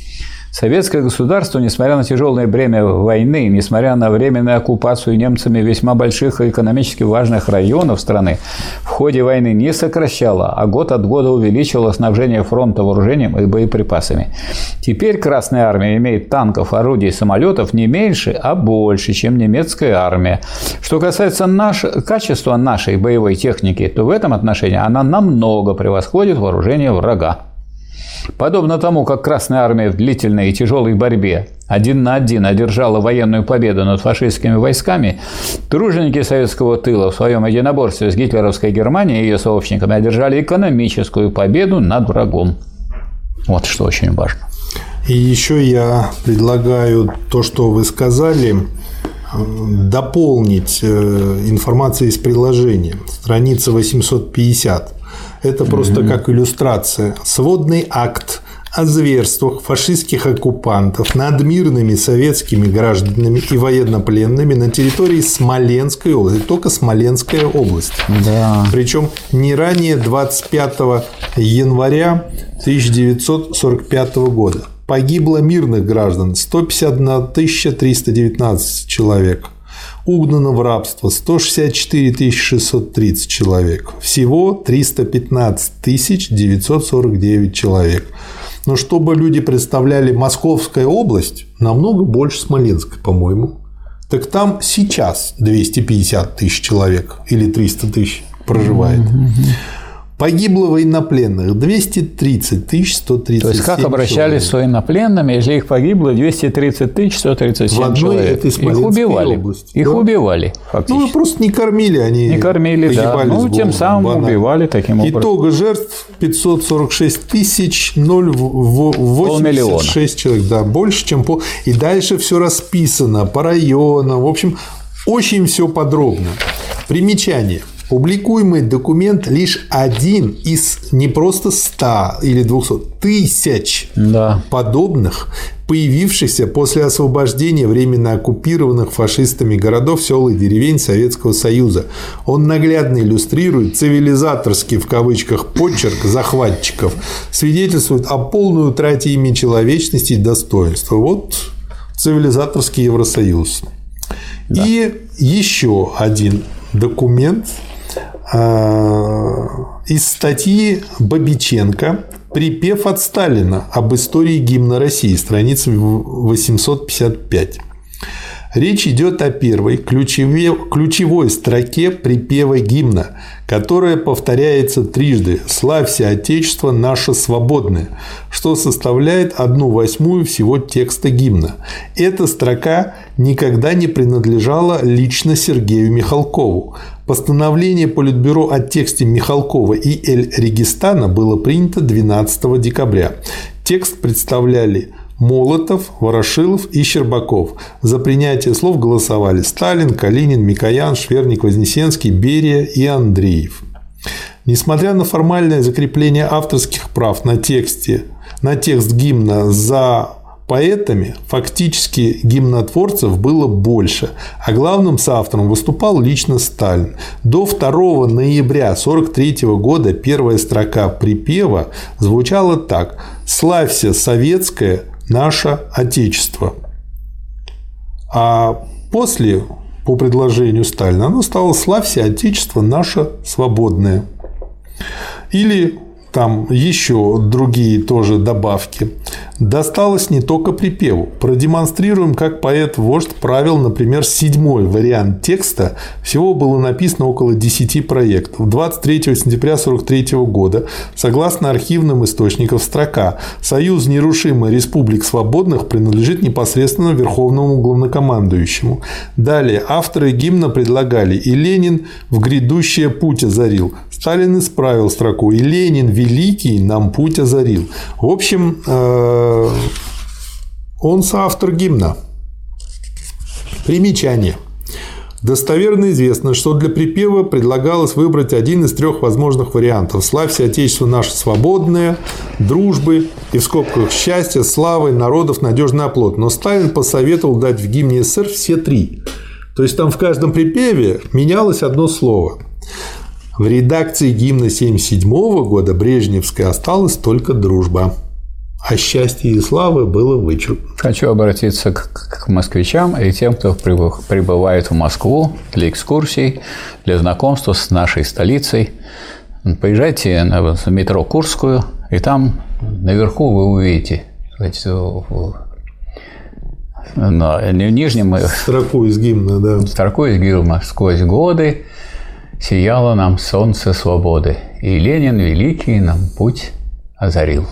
Советское 0.52 1.02
государство, 1.02 1.60
несмотря 1.60 1.96
на 1.96 2.04
тяжелое 2.04 2.48
бремя 2.48 2.84
войны, 2.84 3.48
несмотря 3.48 3.96
на 3.96 4.10
временную 4.10 4.58
оккупацию 4.58 5.18
немцами 5.18 5.60
весьма 5.60 5.96
больших 5.96 6.42
и 6.42 6.50
экономически 6.50 7.04
важных 7.04 7.50
районов 7.50 8.02
страны, 8.02 8.40
в 8.82 8.88
ходе 8.88 9.24
войны 9.24 9.54
не 9.54 9.72
сокращало, 9.74 10.52
а 10.52 10.66
год 10.66 10.92
от 10.92 11.06
года 11.06 11.30
увеличивало 11.30 11.92
снабжение 11.92 12.44
фронта 12.44 12.84
вооружением 12.84 13.38
и 13.38 13.46
боеприпасами. 13.46 14.30
Теперь 14.82 15.20
Красная 15.20 15.66
Армия 15.66 15.98
имеет 15.98 16.30
танков, 16.30 16.74
орудий, 16.74 17.12
самолетов 17.12 17.74
не 17.74 17.88
меньше, 17.88 18.32
а 18.32 18.56
больше, 18.56 19.14
чем 19.14 19.38
немецкая 19.38 19.94
армия. 19.94 20.42
Что 20.82 21.00
касается 21.00 21.46
наш... 21.46 21.86
качества 22.06 22.58
нашей 22.58 22.98
боевой 22.98 23.36
техники, 23.36 23.88
то 23.88 24.04
в 24.04 24.10
этом 24.10 24.34
отношении 24.34 24.78
она 24.78 25.04
намного 25.04 25.74
превосходит 25.74 26.38
вооружение 26.38 26.92
врага. 26.92 27.49
Подобно 28.38 28.78
тому, 28.78 29.06
как 29.06 29.24
Красная 29.24 29.62
Армия 29.62 29.90
в 29.90 29.96
длительной 29.96 30.50
и 30.50 30.54
тяжелой 30.54 30.94
борьбе 30.94 31.50
один 31.68 32.04
на 32.04 32.16
один 32.16 32.46
одержала 32.46 33.00
военную 33.00 33.44
победу 33.44 33.86
над 33.86 34.02
фашистскими 34.02 34.56
войсками, 34.56 35.20
труженики 35.70 36.24
советского 36.24 36.78
тыла 36.78 37.12
в 37.12 37.16
своем 37.16 37.46
единоборстве 37.46 38.12
с 38.12 38.16
гитлеровской 38.16 38.72
Германией 38.72 39.22
и 39.22 39.26
ее 39.26 39.38
сообщниками 39.38 39.96
одержали 39.96 40.42
экономическую 40.42 41.32
победу 41.32 41.80
над 41.80 42.08
врагом. 42.08 42.56
Вот 43.48 43.66
что 43.66 43.86
очень 43.86 44.14
важно. 44.14 44.42
И 45.08 45.14
еще 45.14 45.64
я 45.64 46.10
предлагаю 46.26 47.14
то, 47.32 47.44
что 47.44 47.70
вы 47.70 47.84
сказали, 47.84 48.56
дополнить 49.34 50.80
э, 50.82 50.88
информацией 51.48 52.10
из 52.10 52.18
приложения. 52.18 52.96
Страница 53.08 53.72
850. 53.72 54.99
Это 55.42 55.66
просто 55.66 56.04
как 56.04 56.30
иллюстрация. 56.30 57.16
Сводный 57.24 57.88
акт 57.90 58.42
о 58.72 58.86
зверствах 58.86 59.62
фашистских 59.62 60.26
оккупантов 60.26 61.16
над 61.16 61.42
мирными 61.42 61.96
советскими 61.96 62.68
гражданами 62.68 63.42
и 63.50 63.58
военнопленными 63.58 64.54
на 64.54 64.70
территории 64.70 65.22
Смоленской 65.22 66.14
области, 66.14 66.42
только 66.42 66.70
Смоленская 66.70 67.46
область. 67.46 67.94
Да. 68.26 68.66
Причем 68.72 69.10
не 69.32 69.56
ранее 69.56 69.98
25 69.98 70.80
января 71.38 72.28
1945 72.62 74.16
года. 74.18 74.66
Погибло 74.86 75.38
мирных 75.38 75.86
граждан 75.86 76.36
151 76.36 77.28
319 77.76 78.88
человек– 78.88 79.50
угнано 80.06 80.52
в 80.52 80.62
рабство 80.62 81.10
164 81.10 82.32
630 82.32 83.28
человек. 83.28 83.94
Всего 84.02 84.54
315 84.54 85.74
949 86.30 87.54
человек. 87.54 88.08
Но 88.66 88.76
чтобы 88.76 89.16
люди 89.16 89.40
представляли 89.40 90.12
Московская 90.12 90.86
область, 90.86 91.46
намного 91.60 92.04
больше 92.04 92.42
Смоленской, 92.42 93.00
по-моему. 93.00 93.62
Так 94.10 94.26
там 94.26 94.60
сейчас 94.62 95.36
250 95.38 96.36
тысяч 96.36 96.62
человек 96.62 97.18
или 97.28 97.50
300 97.50 97.88
тысяч 97.88 98.24
проживает. 98.46 99.02
Погибло 100.20 100.68
военнопленных 100.68 101.58
230 101.58 102.68
тысяч 102.68 102.98
137 102.98 103.42
То 103.42 103.48
есть, 103.50 103.62
как 103.64 103.80
обращались 103.86 104.44
с 104.44 104.52
военнопленными, 104.54 105.32
если 105.32 105.54
их 105.56 105.66
погибло 105.68 106.12
230 106.14 106.94
тысяч 106.94 107.18
137 107.20 107.80
В 107.80 107.82
одной 107.82 107.98
человек? 107.98 108.38
этой 108.38 108.52
Их 108.52 108.86
убивали. 108.86 109.36
области, 109.38 109.78
Их 109.78 109.86
да? 109.88 109.92
убивали, 109.94 110.52
Ну, 110.56 110.62
фактически. 110.72 111.14
просто 111.14 111.42
не 111.42 111.50
кормили 111.50 111.98
они. 112.00 112.28
Не 112.28 112.38
кормили, 112.38 112.94
да. 112.94 113.24
Ну, 113.24 113.48
с 113.48 113.52
тем 113.52 113.68
голоду, 113.68 113.72
самым 113.78 114.04
банально. 114.04 114.28
убивали 114.28 114.68
таким 114.68 115.00
образом. 115.00 115.20
Итога 115.22 115.52
жертв 115.52 116.08
546 116.20 117.28
тысяч 117.28 117.94
086 117.96 120.18
человек. 120.20 120.44
Да, 120.50 120.64
больше, 120.64 121.06
чем 121.06 121.24
по... 121.24 121.40
И 121.64 121.72
дальше 121.74 122.18
все 122.18 122.40
расписано 122.40 123.26
по 123.26 123.42
районам. 123.44 124.22
В 124.22 124.28
общем, 124.28 124.58
очень 125.06 125.46
все 125.46 125.70
подробно. 125.70 126.28
Примечание. 126.90 127.62
Публикуемый 127.90 128.62
документ 128.62 129.28
лишь 129.28 129.66
один 129.70 130.30
из 130.44 130.92
не 130.92 131.08
просто 131.08 131.50
100 131.50 132.20
или 132.22 132.44
200, 132.44 132.74
тысяч 133.02 133.90
Да. 133.96 134.44
подобных, 134.52 135.30
появившихся 135.68 136.46
после 136.46 136.86
освобождения 136.86 137.68
временно 137.68 138.14
оккупированных 138.14 138.92
фашистами 138.92 139.56
городов, 139.56 140.04
сел 140.04 140.30
и 140.30 140.36
деревень 140.36 140.78
Советского 140.78 141.34
Союза. 141.34 141.86
Он 142.28 142.46
наглядно 142.46 143.00
иллюстрирует 143.00 143.76
цивилизаторский 143.78 144.78
в 144.78 144.86
кавычках 144.86 145.48
почерк 145.48 146.04
захватчиков, 146.04 146.94
свидетельствует 147.32 148.06
о 148.06 148.20
полной 148.20 148.70
утрате 148.70 149.12
ими 149.12 149.34
человечности 149.34 150.14
и 150.14 150.18
достоинства. 150.18 150.96
Вот 150.96 151.36
цивилизаторский 151.98 152.84
Евросоюз. 152.84 153.64
И 154.50 154.94
еще 155.18 155.92
один 155.98 156.44
документ 156.74 157.48
из 158.34 160.08
статьи 160.08 160.84
Бабиченко 161.00 162.06
«Припев 162.34 162.86
от 162.86 163.00
Сталина 163.00 163.66
об 163.72 163.96
истории 163.96 164.38
гимна 164.38 164.78
России», 164.78 165.16
страница 165.16 165.72
855. 165.72 167.60
Речь 168.56 168.88
идет 168.88 169.22
о 169.22 169.30
первой 169.30 169.78
ключеве- 169.78 170.70
ключевой 170.72 171.30
строке 171.30 171.92
припева 171.92 172.60
гимна, 172.60 173.18
которая 173.48 173.96
повторяется 173.96 174.84
трижды 174.84 175.40
«Славься, 175.48 176.10
Отечество 176.10 176.72
наше 176.72 177.14
свободное», 177.14 177.90
что 178.32 178.56
составляет 178.56 179.34
одну 179.40 179.70
восьмую 179.70 180.26
всего 180.26 180.58
текста 180.58 181.12
гимна. 181.12 181.58
Эта 181.96 182.26
строка 182.26 182.96
никогда 183.18 183.76
не 183.76 183.86
принадлежала 183.86 184.80
лично 184.84 185.36
Сергею 185.36 185.92
Михалкову. 185.92 186.76
Постановление 187.10 187.88
Политбюро 187.88 188.52
о 188.52 188.60
тексте 188.60 189.04
Михалкова 189.04 189.74
и 189.74 190.00
Эль-Регистана 190.08 191.08
было 191.08 191.38
принято 191.38 191.82
12 191.82 192.62
декабря. 192.62 193.16
Текст 193.64 194.00
представляли 194.00 194.94
Молотов, 195.18 195.90
Ворошилов 196.02 196.68
и 196.68 196.84
Щербаков. 196.84 197.54
За 197.82 197.98
принятие 197.98 198.54
слов 198.54 198.78
голосовали 198.78 199.42
Сталин, 199.42 199.96
Калинин, 199.96 200.42
Микоян, 200.42 200.96
Шверник, 200.96 201.44
Вознесенский, 201.44 202.12
Берия 202.12 202.62
и 202.62 202.86
Андреев. 202.86 203.64
Несмотря 204.46 204.94
на 204.94 205.04
формальное 205.04 205.64
закрепление 205.64 206.28
авторских 206.30 206.92
прав 206.92 207.26
на 207.26 207.38
тексте, 207.38 208.04
на 208.44 208.56
текст 208.56 208.94
гимна 208.94 209.52
за 209.52 210.10
поэтами, 210.50 211.16
фактически 211.28 212.20
гимнотворцев 212.24 213.20
было 213.20 213.48
больше, 213.48 214.10
а 214.44 214.52
главным 214.52 214.98
соавтором 214.98 215.48
выступал 215.48 216.02
лично 216.02 216.40
Сталин. 216.40 216.98
До 217.24 217.46
2 217.46 218.08
ноября 218.08 218.72
1943 218.72 219.48
года 219.58 219.94
первая 219.94 220.40
строка 220.40 220.90
припева 220.90 221.68
звучала 222.00 222.58
так 222.58 222.98
«Славься, 223.26 223.94
советское, 223.94 224.86
наше 225.08 225.60
Отечество». 225.72 226.56
А 228.12 228.66
после, 228.92 229.44
по 229.86 229.96
предложению 229.96 230.66
Сталина, 230.66 231.06
оно 231.06 231.22
стало 231.22 231.54
«Славься, 231.54 232.04
Отечество 232.04 232.62
наше 232.62 233.12
свободное». 233.24 234.06
Или 235.32 235.78
там 236.12 236.48
еще 236.50 237.20
другие 237.20 237.84
тоже 237.84 238.18
добавки. 238.18 238.90
Досталось 239.40 240.10
не 240.10 240.22
только 240.22 240.52
припеву. 240.52 241.08
Продемонстрируем, 241.20 242.14
как 242.14 242.42
поэт-вождь 242.42 243.16
правил, 243.16 243.58
например, 243.58 244.04
седьмой 244.04 244.66
вариант 244.66 245.22
текста. 245.22 245.78
Всего 246.04 246.34
было 246.34 246.60
написано 246.60 247.08
около 247.08 247.34
10 247.34 247.88
проектов. 247.88 248.50
23 248.50 249.16
сентября 249.16 249.54
1943 249.54 250.18
года, 250.26 250.66
согласно 250.94 251.50
архивным 251.50 252.04
источникам, 252.04 252.60
строка 252.60 253.20
«Союз 253.42 253.88
нерушимый 253.88 254.54
республик 254.54 255.06
свободных 255.06 255.70
принадлежит 255.70 256.22
непосредственно 256.22 256.90
Верховному 256.90 257.62
главнокомандующему». 257.62 258.82
Далее 259.16 259.64
авторы 259.68 260.12
гимна 260.12 260.50
предлагали 260.50 261.16
«И 261.16 261.34
Ленин 261.34 261.88
в 262.10 262.20
грядущее 262.20 262.90
путь 262.90 263.24
озарил». 263.24 263.74
Сталин 263.90 264.40
исправил 264.40 264.90
строку 264.90 265.32
«И 265.32 265.40
Ленин 265.40 265.88
великий 266.00 266.60
нам 266.60 266.92
путь 266.92 267.20
озарил». 267.20 267.68
В 268.02 268.06
общем, 268.08 268.62
э, 268.66 269.50
он 270.82 271.04
соавтор 271.04 271.52
гимна. 271.52 271.98
Примечание. 273.66 274.36
Достоверно 275.22 275.92
известно, 275.92 276.34
что 276.34 276.54
для 276.54 276.70
припева 276.70 277.24
предлагалось 277.24 277.98
выбрать 277.98 278.34
один 278.34 278.64
из 278.64 278.74
трех 278.74 279.02
возможных 279.02 279.54
вариантов. 279.54 280.06
«Славься, 280.06 280.46
Отечество 280.46 280.86
наше 280.86 281.12
свободное», 281.12 281.98
«Дружбы» 282.40 283.10
и 283.34 283.38
в 283.38 283.44
скобках 283.44 283.92
«Счастья», 283.92 284.44
«Славы», 284.44 284.94
«Народов», 284.94 285.42
«Надежный 285.42 285.84
оплот». 285.84 286.18
Но 286.18 286.30
Сталин 286.30 286.70
посоветовал 286.70 287.36
дать 287.36 287.60
в 287.60 287.68
гимне 287.68 288.04
СССР 288.04 288.30
все 288.30 288.56
три. 288.56 289.04
То 289.58 289.64
есть 289.64 289.76
там 289.76 289.92
в 289.92 289.98
каждом 289.98 290.32
припеве 290.32 291.02
менялось 291.12 291.64
одно 291.64 291.90
слово. 291.90 292.40
В 293.40 293.48
редакции 293.48 294.12
гимна 294.12 294.48
1977 294.48 295.10
года 295.48 295.74
Брежневской 295.74 296.44
осталась 296.44 296.98
только 296.98 297.34
дружба. 297.34 297.94
А 298.60 298.76
счастье 298.76 299.32
и 299.32 299.40
славы 299.40 299.86
было 299.86 300.18
вычеркнуто. 300.18 300.74
Хочу 300.76 301.10
обратиться 301.10 301.72
к, 301.72 301.90
к 302.26 302.28
москвичам 302.28 302.98
и 302.98 303.14
тем, 303.14 303.34
кто 303.34 303.54
прибы- 303.54 303.94
прибывает 304.10 304.70
в 304.70 304.74
Москву 304.74 305.38
для 305.54 305.70
экскурсий, 305.70 306.42
для 306.84 306.98
знакомства 306.98 307.54
с 307.54 307.72
нашей 307.72 308.04
столицей. 308.04 308.72
Поезжайте 309.62 310.22
на 310.26 310.58
метро 310.66 311.06
Курскую, 311.06 311.64
и 311.92 312.00
там 312.00 312.42
наверху 312.60 313.34
вы 313.34 313.46
увидите 313.46 314.04
на 314.38 314.52
нижнем 317.72 318.18
Строку 318.18 318.84
из 318.84 319.00
гимна, 319.00 319.40
да. 319.40 319.66
строкой 319.66 320.18
из 320.18 320.22
гимна 320.22 320.62
«Сквозь 320.62 321.02
годы 321.04 321.64
сияло 322.40 322.96
нам 322.96 323.18
солнце 323.18 323.74
свободы, 323.74 324.38
и 324.62 324.80
Ленин 324.80 325.18
великий 325.18 325.80
нам 325.80 326.10
путь 326.18 326.52
озарил». 326.98 327.48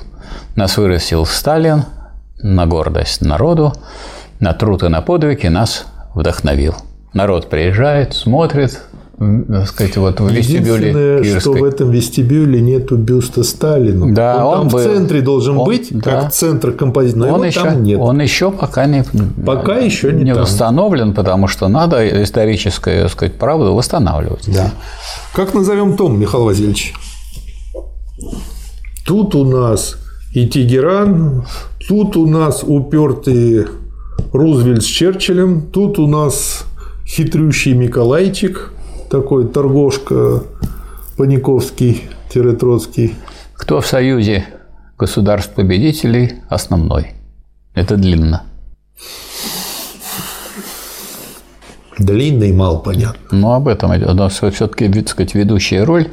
Нас 0.55 0.77
вырастил 0.77 1.25
Сталин 1.25 1.85
на 2.41 2.65
гордость 2.65 3.21
народу, 3.21 3.73
на 4.39 4.53
труд 4.53 4.83
и 4.83 4.87
на 4.87 5.01
подвиги 5.01 5.47
нас 5.47 5.85
вдохновил. 6.13 6.75
Народ 7.13 7.49
приезжает, 7.49 8.13
смотрит, 8.13 8.81
так 9.19 9.67
сказать, 9.67 9.97
вот 9.97 10.19
в 10.19 10.29
вестибюле 10.29 10.89
Единственное, 10.89 11.39
что 11.39 11.51
в 11.53 11.63
этом 11.63 11.89
вестибюле 11.89 12.61
нету 12.61 12.97
бюста 12.97 13.43
Сталину. 13.43 14.13
Да, 14.13 14.45
он, 14.45 14.53
он 14.53 14.61
там 14.61 14.67
был. 14.69 14.79
в 14.79 14.83
центре 14.83 15.21
должен 15.21 15.57
Он- 15.57 15.65
быть, 15.65 15.87
да. 15.91 16.21
как 16.21 16.31
центр 16.33 16.71
композиции, 16.71 17.17
но 17.17 17.25
он 17.29 17.33
его 17.35 17.45
еще, 17.45 17.63
там 17.63 17.81
нет. 17.83 17.99
он 17.99 18.21
еще 18.21 18.51
пока 18.51 18.85
не, 18.85 19.03
Пока 19.43 19.77
еще 19.79 20.13
не 20.13 20.33
там. 20.33 20.43
восстановлен, 20.43 21.13
потому 21.15 21.47
что 21.47 21.67
надо 21.67 22.23
историческую, 22.23 23.03
так 23.03 23.11
сказать, 23.11 23.35
правду 23.39 23.73
восстанавливать. 23.73 24.43
Да. 24.53 24.71
Как 25.33 25.55
назовем 25.55 25.97
том, 25.97 26.19
Михаил 26.19 26.43
Васильевич? 26.45 26.93
Тут 29.05 29.33
у 29.35 29.45
нас 29.45 29.97
и 30.33 30.45
Тегеран, 30.47 31.45
тут 31.87 32.17
у 32.17 32.27
нас 32.27 32.63
упертые 32.63 33.67
Рузвельт 34.31 34.83
с 34.83 34.85
Черчиллем, 34.85 35.61
тут 35.71 35.97
у 35.97 36.05
нас 36.07 36.65
хитрющий 37.07 37.73
Миколайчик, 37.73 38.73
такой 39.09 39.47
торгошка 39.47 40.43
Паниковский-Троцкий. 41.17 43.15
Кто 43.53 43.81
в 43.81 43.87
союзе 43.87 44.45
государств-победителей 44.97 46.35
основной? 46.49 47.13
Это 47.73 47.95
длинно. 47.95 48.43
Длинно 51.97 52.43
и 52.43 52.53
мало 52.53 52.79
понятно. 52.79 53.19
Но 53.31 53.53
об 53.53 53.67
этом 53.67 53.95
идет. 53.95 54.31
Все-таки, 54.31 54.87
так 54.89 55.09
сказать, 55.09 55.33
ведущая 55.33 55.83
роль 55.83 56.11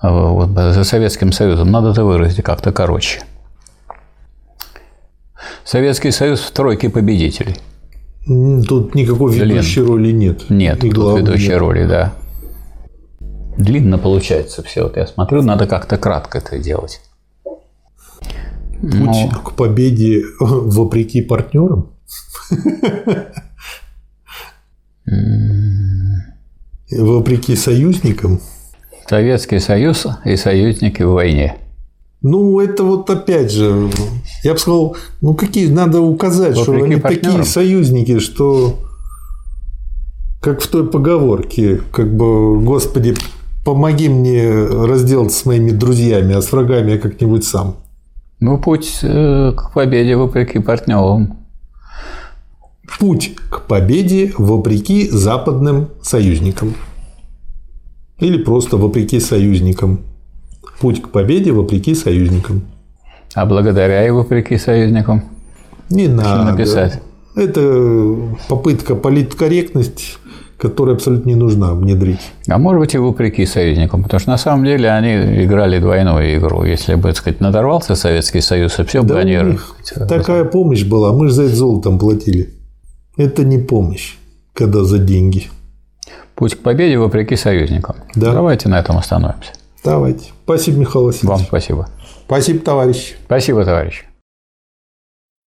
а, 0.00 0.10
вот, 0.10 0.50
за 0.50 0.84
Советским 0.84 1.32
Союзом 1.32 1.70
надо 1.70 1.90
это 1.90 2.04
выразить 2.04 2.44
как-то 2.44 2.72
короче. 2.72 3.22
Советский 5.64 6.10
Союз 6.10 6.40
в 6.40 6.50
тройке 6.50 6.90
победителей. 6.90 7.56
Тут 8.26 8.94
никакой 8.94 9.34
ведущей 9.34 9.82
роли 9.82 10.10
нет. 10.10 10.48
Нет, 10.48 10.82
И 10.82 10.90
тут 10.90 11.18
ведущей 11.18 11.48
нет. 11.48 11.58
роли, 11.58 11.86
да. 11.86 12.14
длинно 13.58 13.98
получается 13.98 14.62
все. 14.62 14.84
Вот 14.84 14.96
я 14.96 15.06
смотрю, 15.06 15.42
надо 15.42 15.66
как-то 15.66 15.98
кратко 15.98 16.38
это 16.38 16.58
делать. 16.58 17.00
Путь 18.80 18.90
Но... 18.90 19.30
к 19.44 19.52
победе 19.52 20.24
вопреки 20.40 21.22
партнерам? 21.22 21.90
Вопреки 26.90 27.56
союзникам? 27.56 28.40
Советский 29.06 29.58
Союз 29.58 30.06
и 30.24 30.36
союзники 30.36 31.02
в 31.02 31.10
войне. 31.10 31.56
Ну, 32.24 32.58
это 32.58 32.84
вот 32.84 33.10
опять 33.10 33.52
же, 33.52 33.90
я 34.44 34.54
бы 34.54 34.58
сказал, 34.58 34.96
ну 35.20 35.34
какие 35.34 35.68
надо 35.68 36.00
указать, 36.00 36.56
Вопреки 36.56 36.62
что 36.62 36.84
они 36.84 36.96
партнерам. 36.96 37.32
такие 37.32 37.44
союзники, 37.44 38.18
что 38.18 38.78
как 40.40 40.62
в 40.62 40.68
той 40.68 40.86
поговорке, 40.86 41.82
как 41.92 42.16
бы, 42.16 42.58
Господи, 42.60 43.14
помоги 43.62 44.08
мне 44.08 44.50
разделаться 44.50 45.38
с 45.38 45.44
моими 45.44 45.70
друзьями, 45.70 46.34
а 46.34 46.40
с 46.40 46.50
врагами 46.50 46.92
я 46.92 46.98
как-нибудь 46.98 47.44
сам. 47.44 47.76
Ну, 48.40 48.56
путь 48.56 49.00
э, 49.02 49.52
к 49.54 49.72
победе 49.74 50.16
вопреки 50.16 50.60
партнерам. 50.60 51.36
Путь 52.98 53.34
к 53.50 53.66
победе 53.66 54.32
вопреки 54.38 55.10
западным 55.10 55.88
союзникам. 56.00 56.72
Или 58.18 58.42
просто 58.42 58.78
вопреки 58.78 59.20
союзникам. 59.20 60.00
Путь 60.80 61.02
к 61.02 61.08
победе 61.08 61.52
вопреки 61.52 61.94
союзникам. 61.94 62.62
А 63.34 63.46
благодаря 63.46 64.06
и 64.06 64.10
вопреки 64.10 64.56
союзникам? 64.58 65.24
Не 65.90 66.08
надо. 66.08 66.52
написать? 66.52 67.00
Это 67.36 68.16
попытка 68.48 68.94
политкорректность 68.94 70.18
которая 70.56 70.94
абсолютно 70.94 71.28
не 71.28 71.34
нужна 71.34 71.74
внедрить. 71.74 72.20
А 72.48 72.58
может 72.58 72.80
быть 72.80 72.94
и 72.94 72.98
вопреки 72.98 73.44
союзникам, 73.44 74.02
потому 74.02 74.20
что 74.20 74.30
на 74.30 74.38
самом 74.38 74.64
деле 74.64 74.90
они 74.90 75.44
играли 75.44 75.78
двойную 75.78 76.38
игру. 76.38 76.64
Если 76.64 76.94
бы, 76.94 77.08
так 77.08 77.16
сказать, 77.18 77.40
надорвался 77.40 77.94
Советский 77.94 78.40
Союз, 78.40 78.72
все 78.72 79.02
да 79.02 79.14
бы 79.14 79.20
они... 79.20 79.58
Такая 80.08 80.44
помощь 80.44 80.84
была, 80.84 81.12
мы 81.12 81.28
же 81.28 81.34
за 81.34 81.42
это 81.44 81.54
золотом 81.54 81.98
платили. 81.98 82.54
Это 83.16 83.44
не 83.44 83.58
помощь, 83.58 84.16
когда 84.54 84.84
за 84.84 84.98
деньги. 84.98 85.48
Путь 86.34 86.54
к 86.54 86.58
победе 86.58 86.98
вопреки 86.98 87.36
союзникам. 87.36 87.96
Да. 88.14 88.32
Давайте 88.32 88.68
на 88.68 88.80
этом 88.80 88.96
остановимся. 88.96 89.52
Давайте. 89.84 90.32
Спасибо, 90.44 90.78
Михаил 90.78 91.04
Васильевич. 91.04 91.28
Вам 91.28 91.46
спасибо. 91.46 91.88
Спасибо, 92.26 92.60
товарищ. 92.60 93.14
Спасибо, 93.26 93.64
товарищ. 93.64 94.04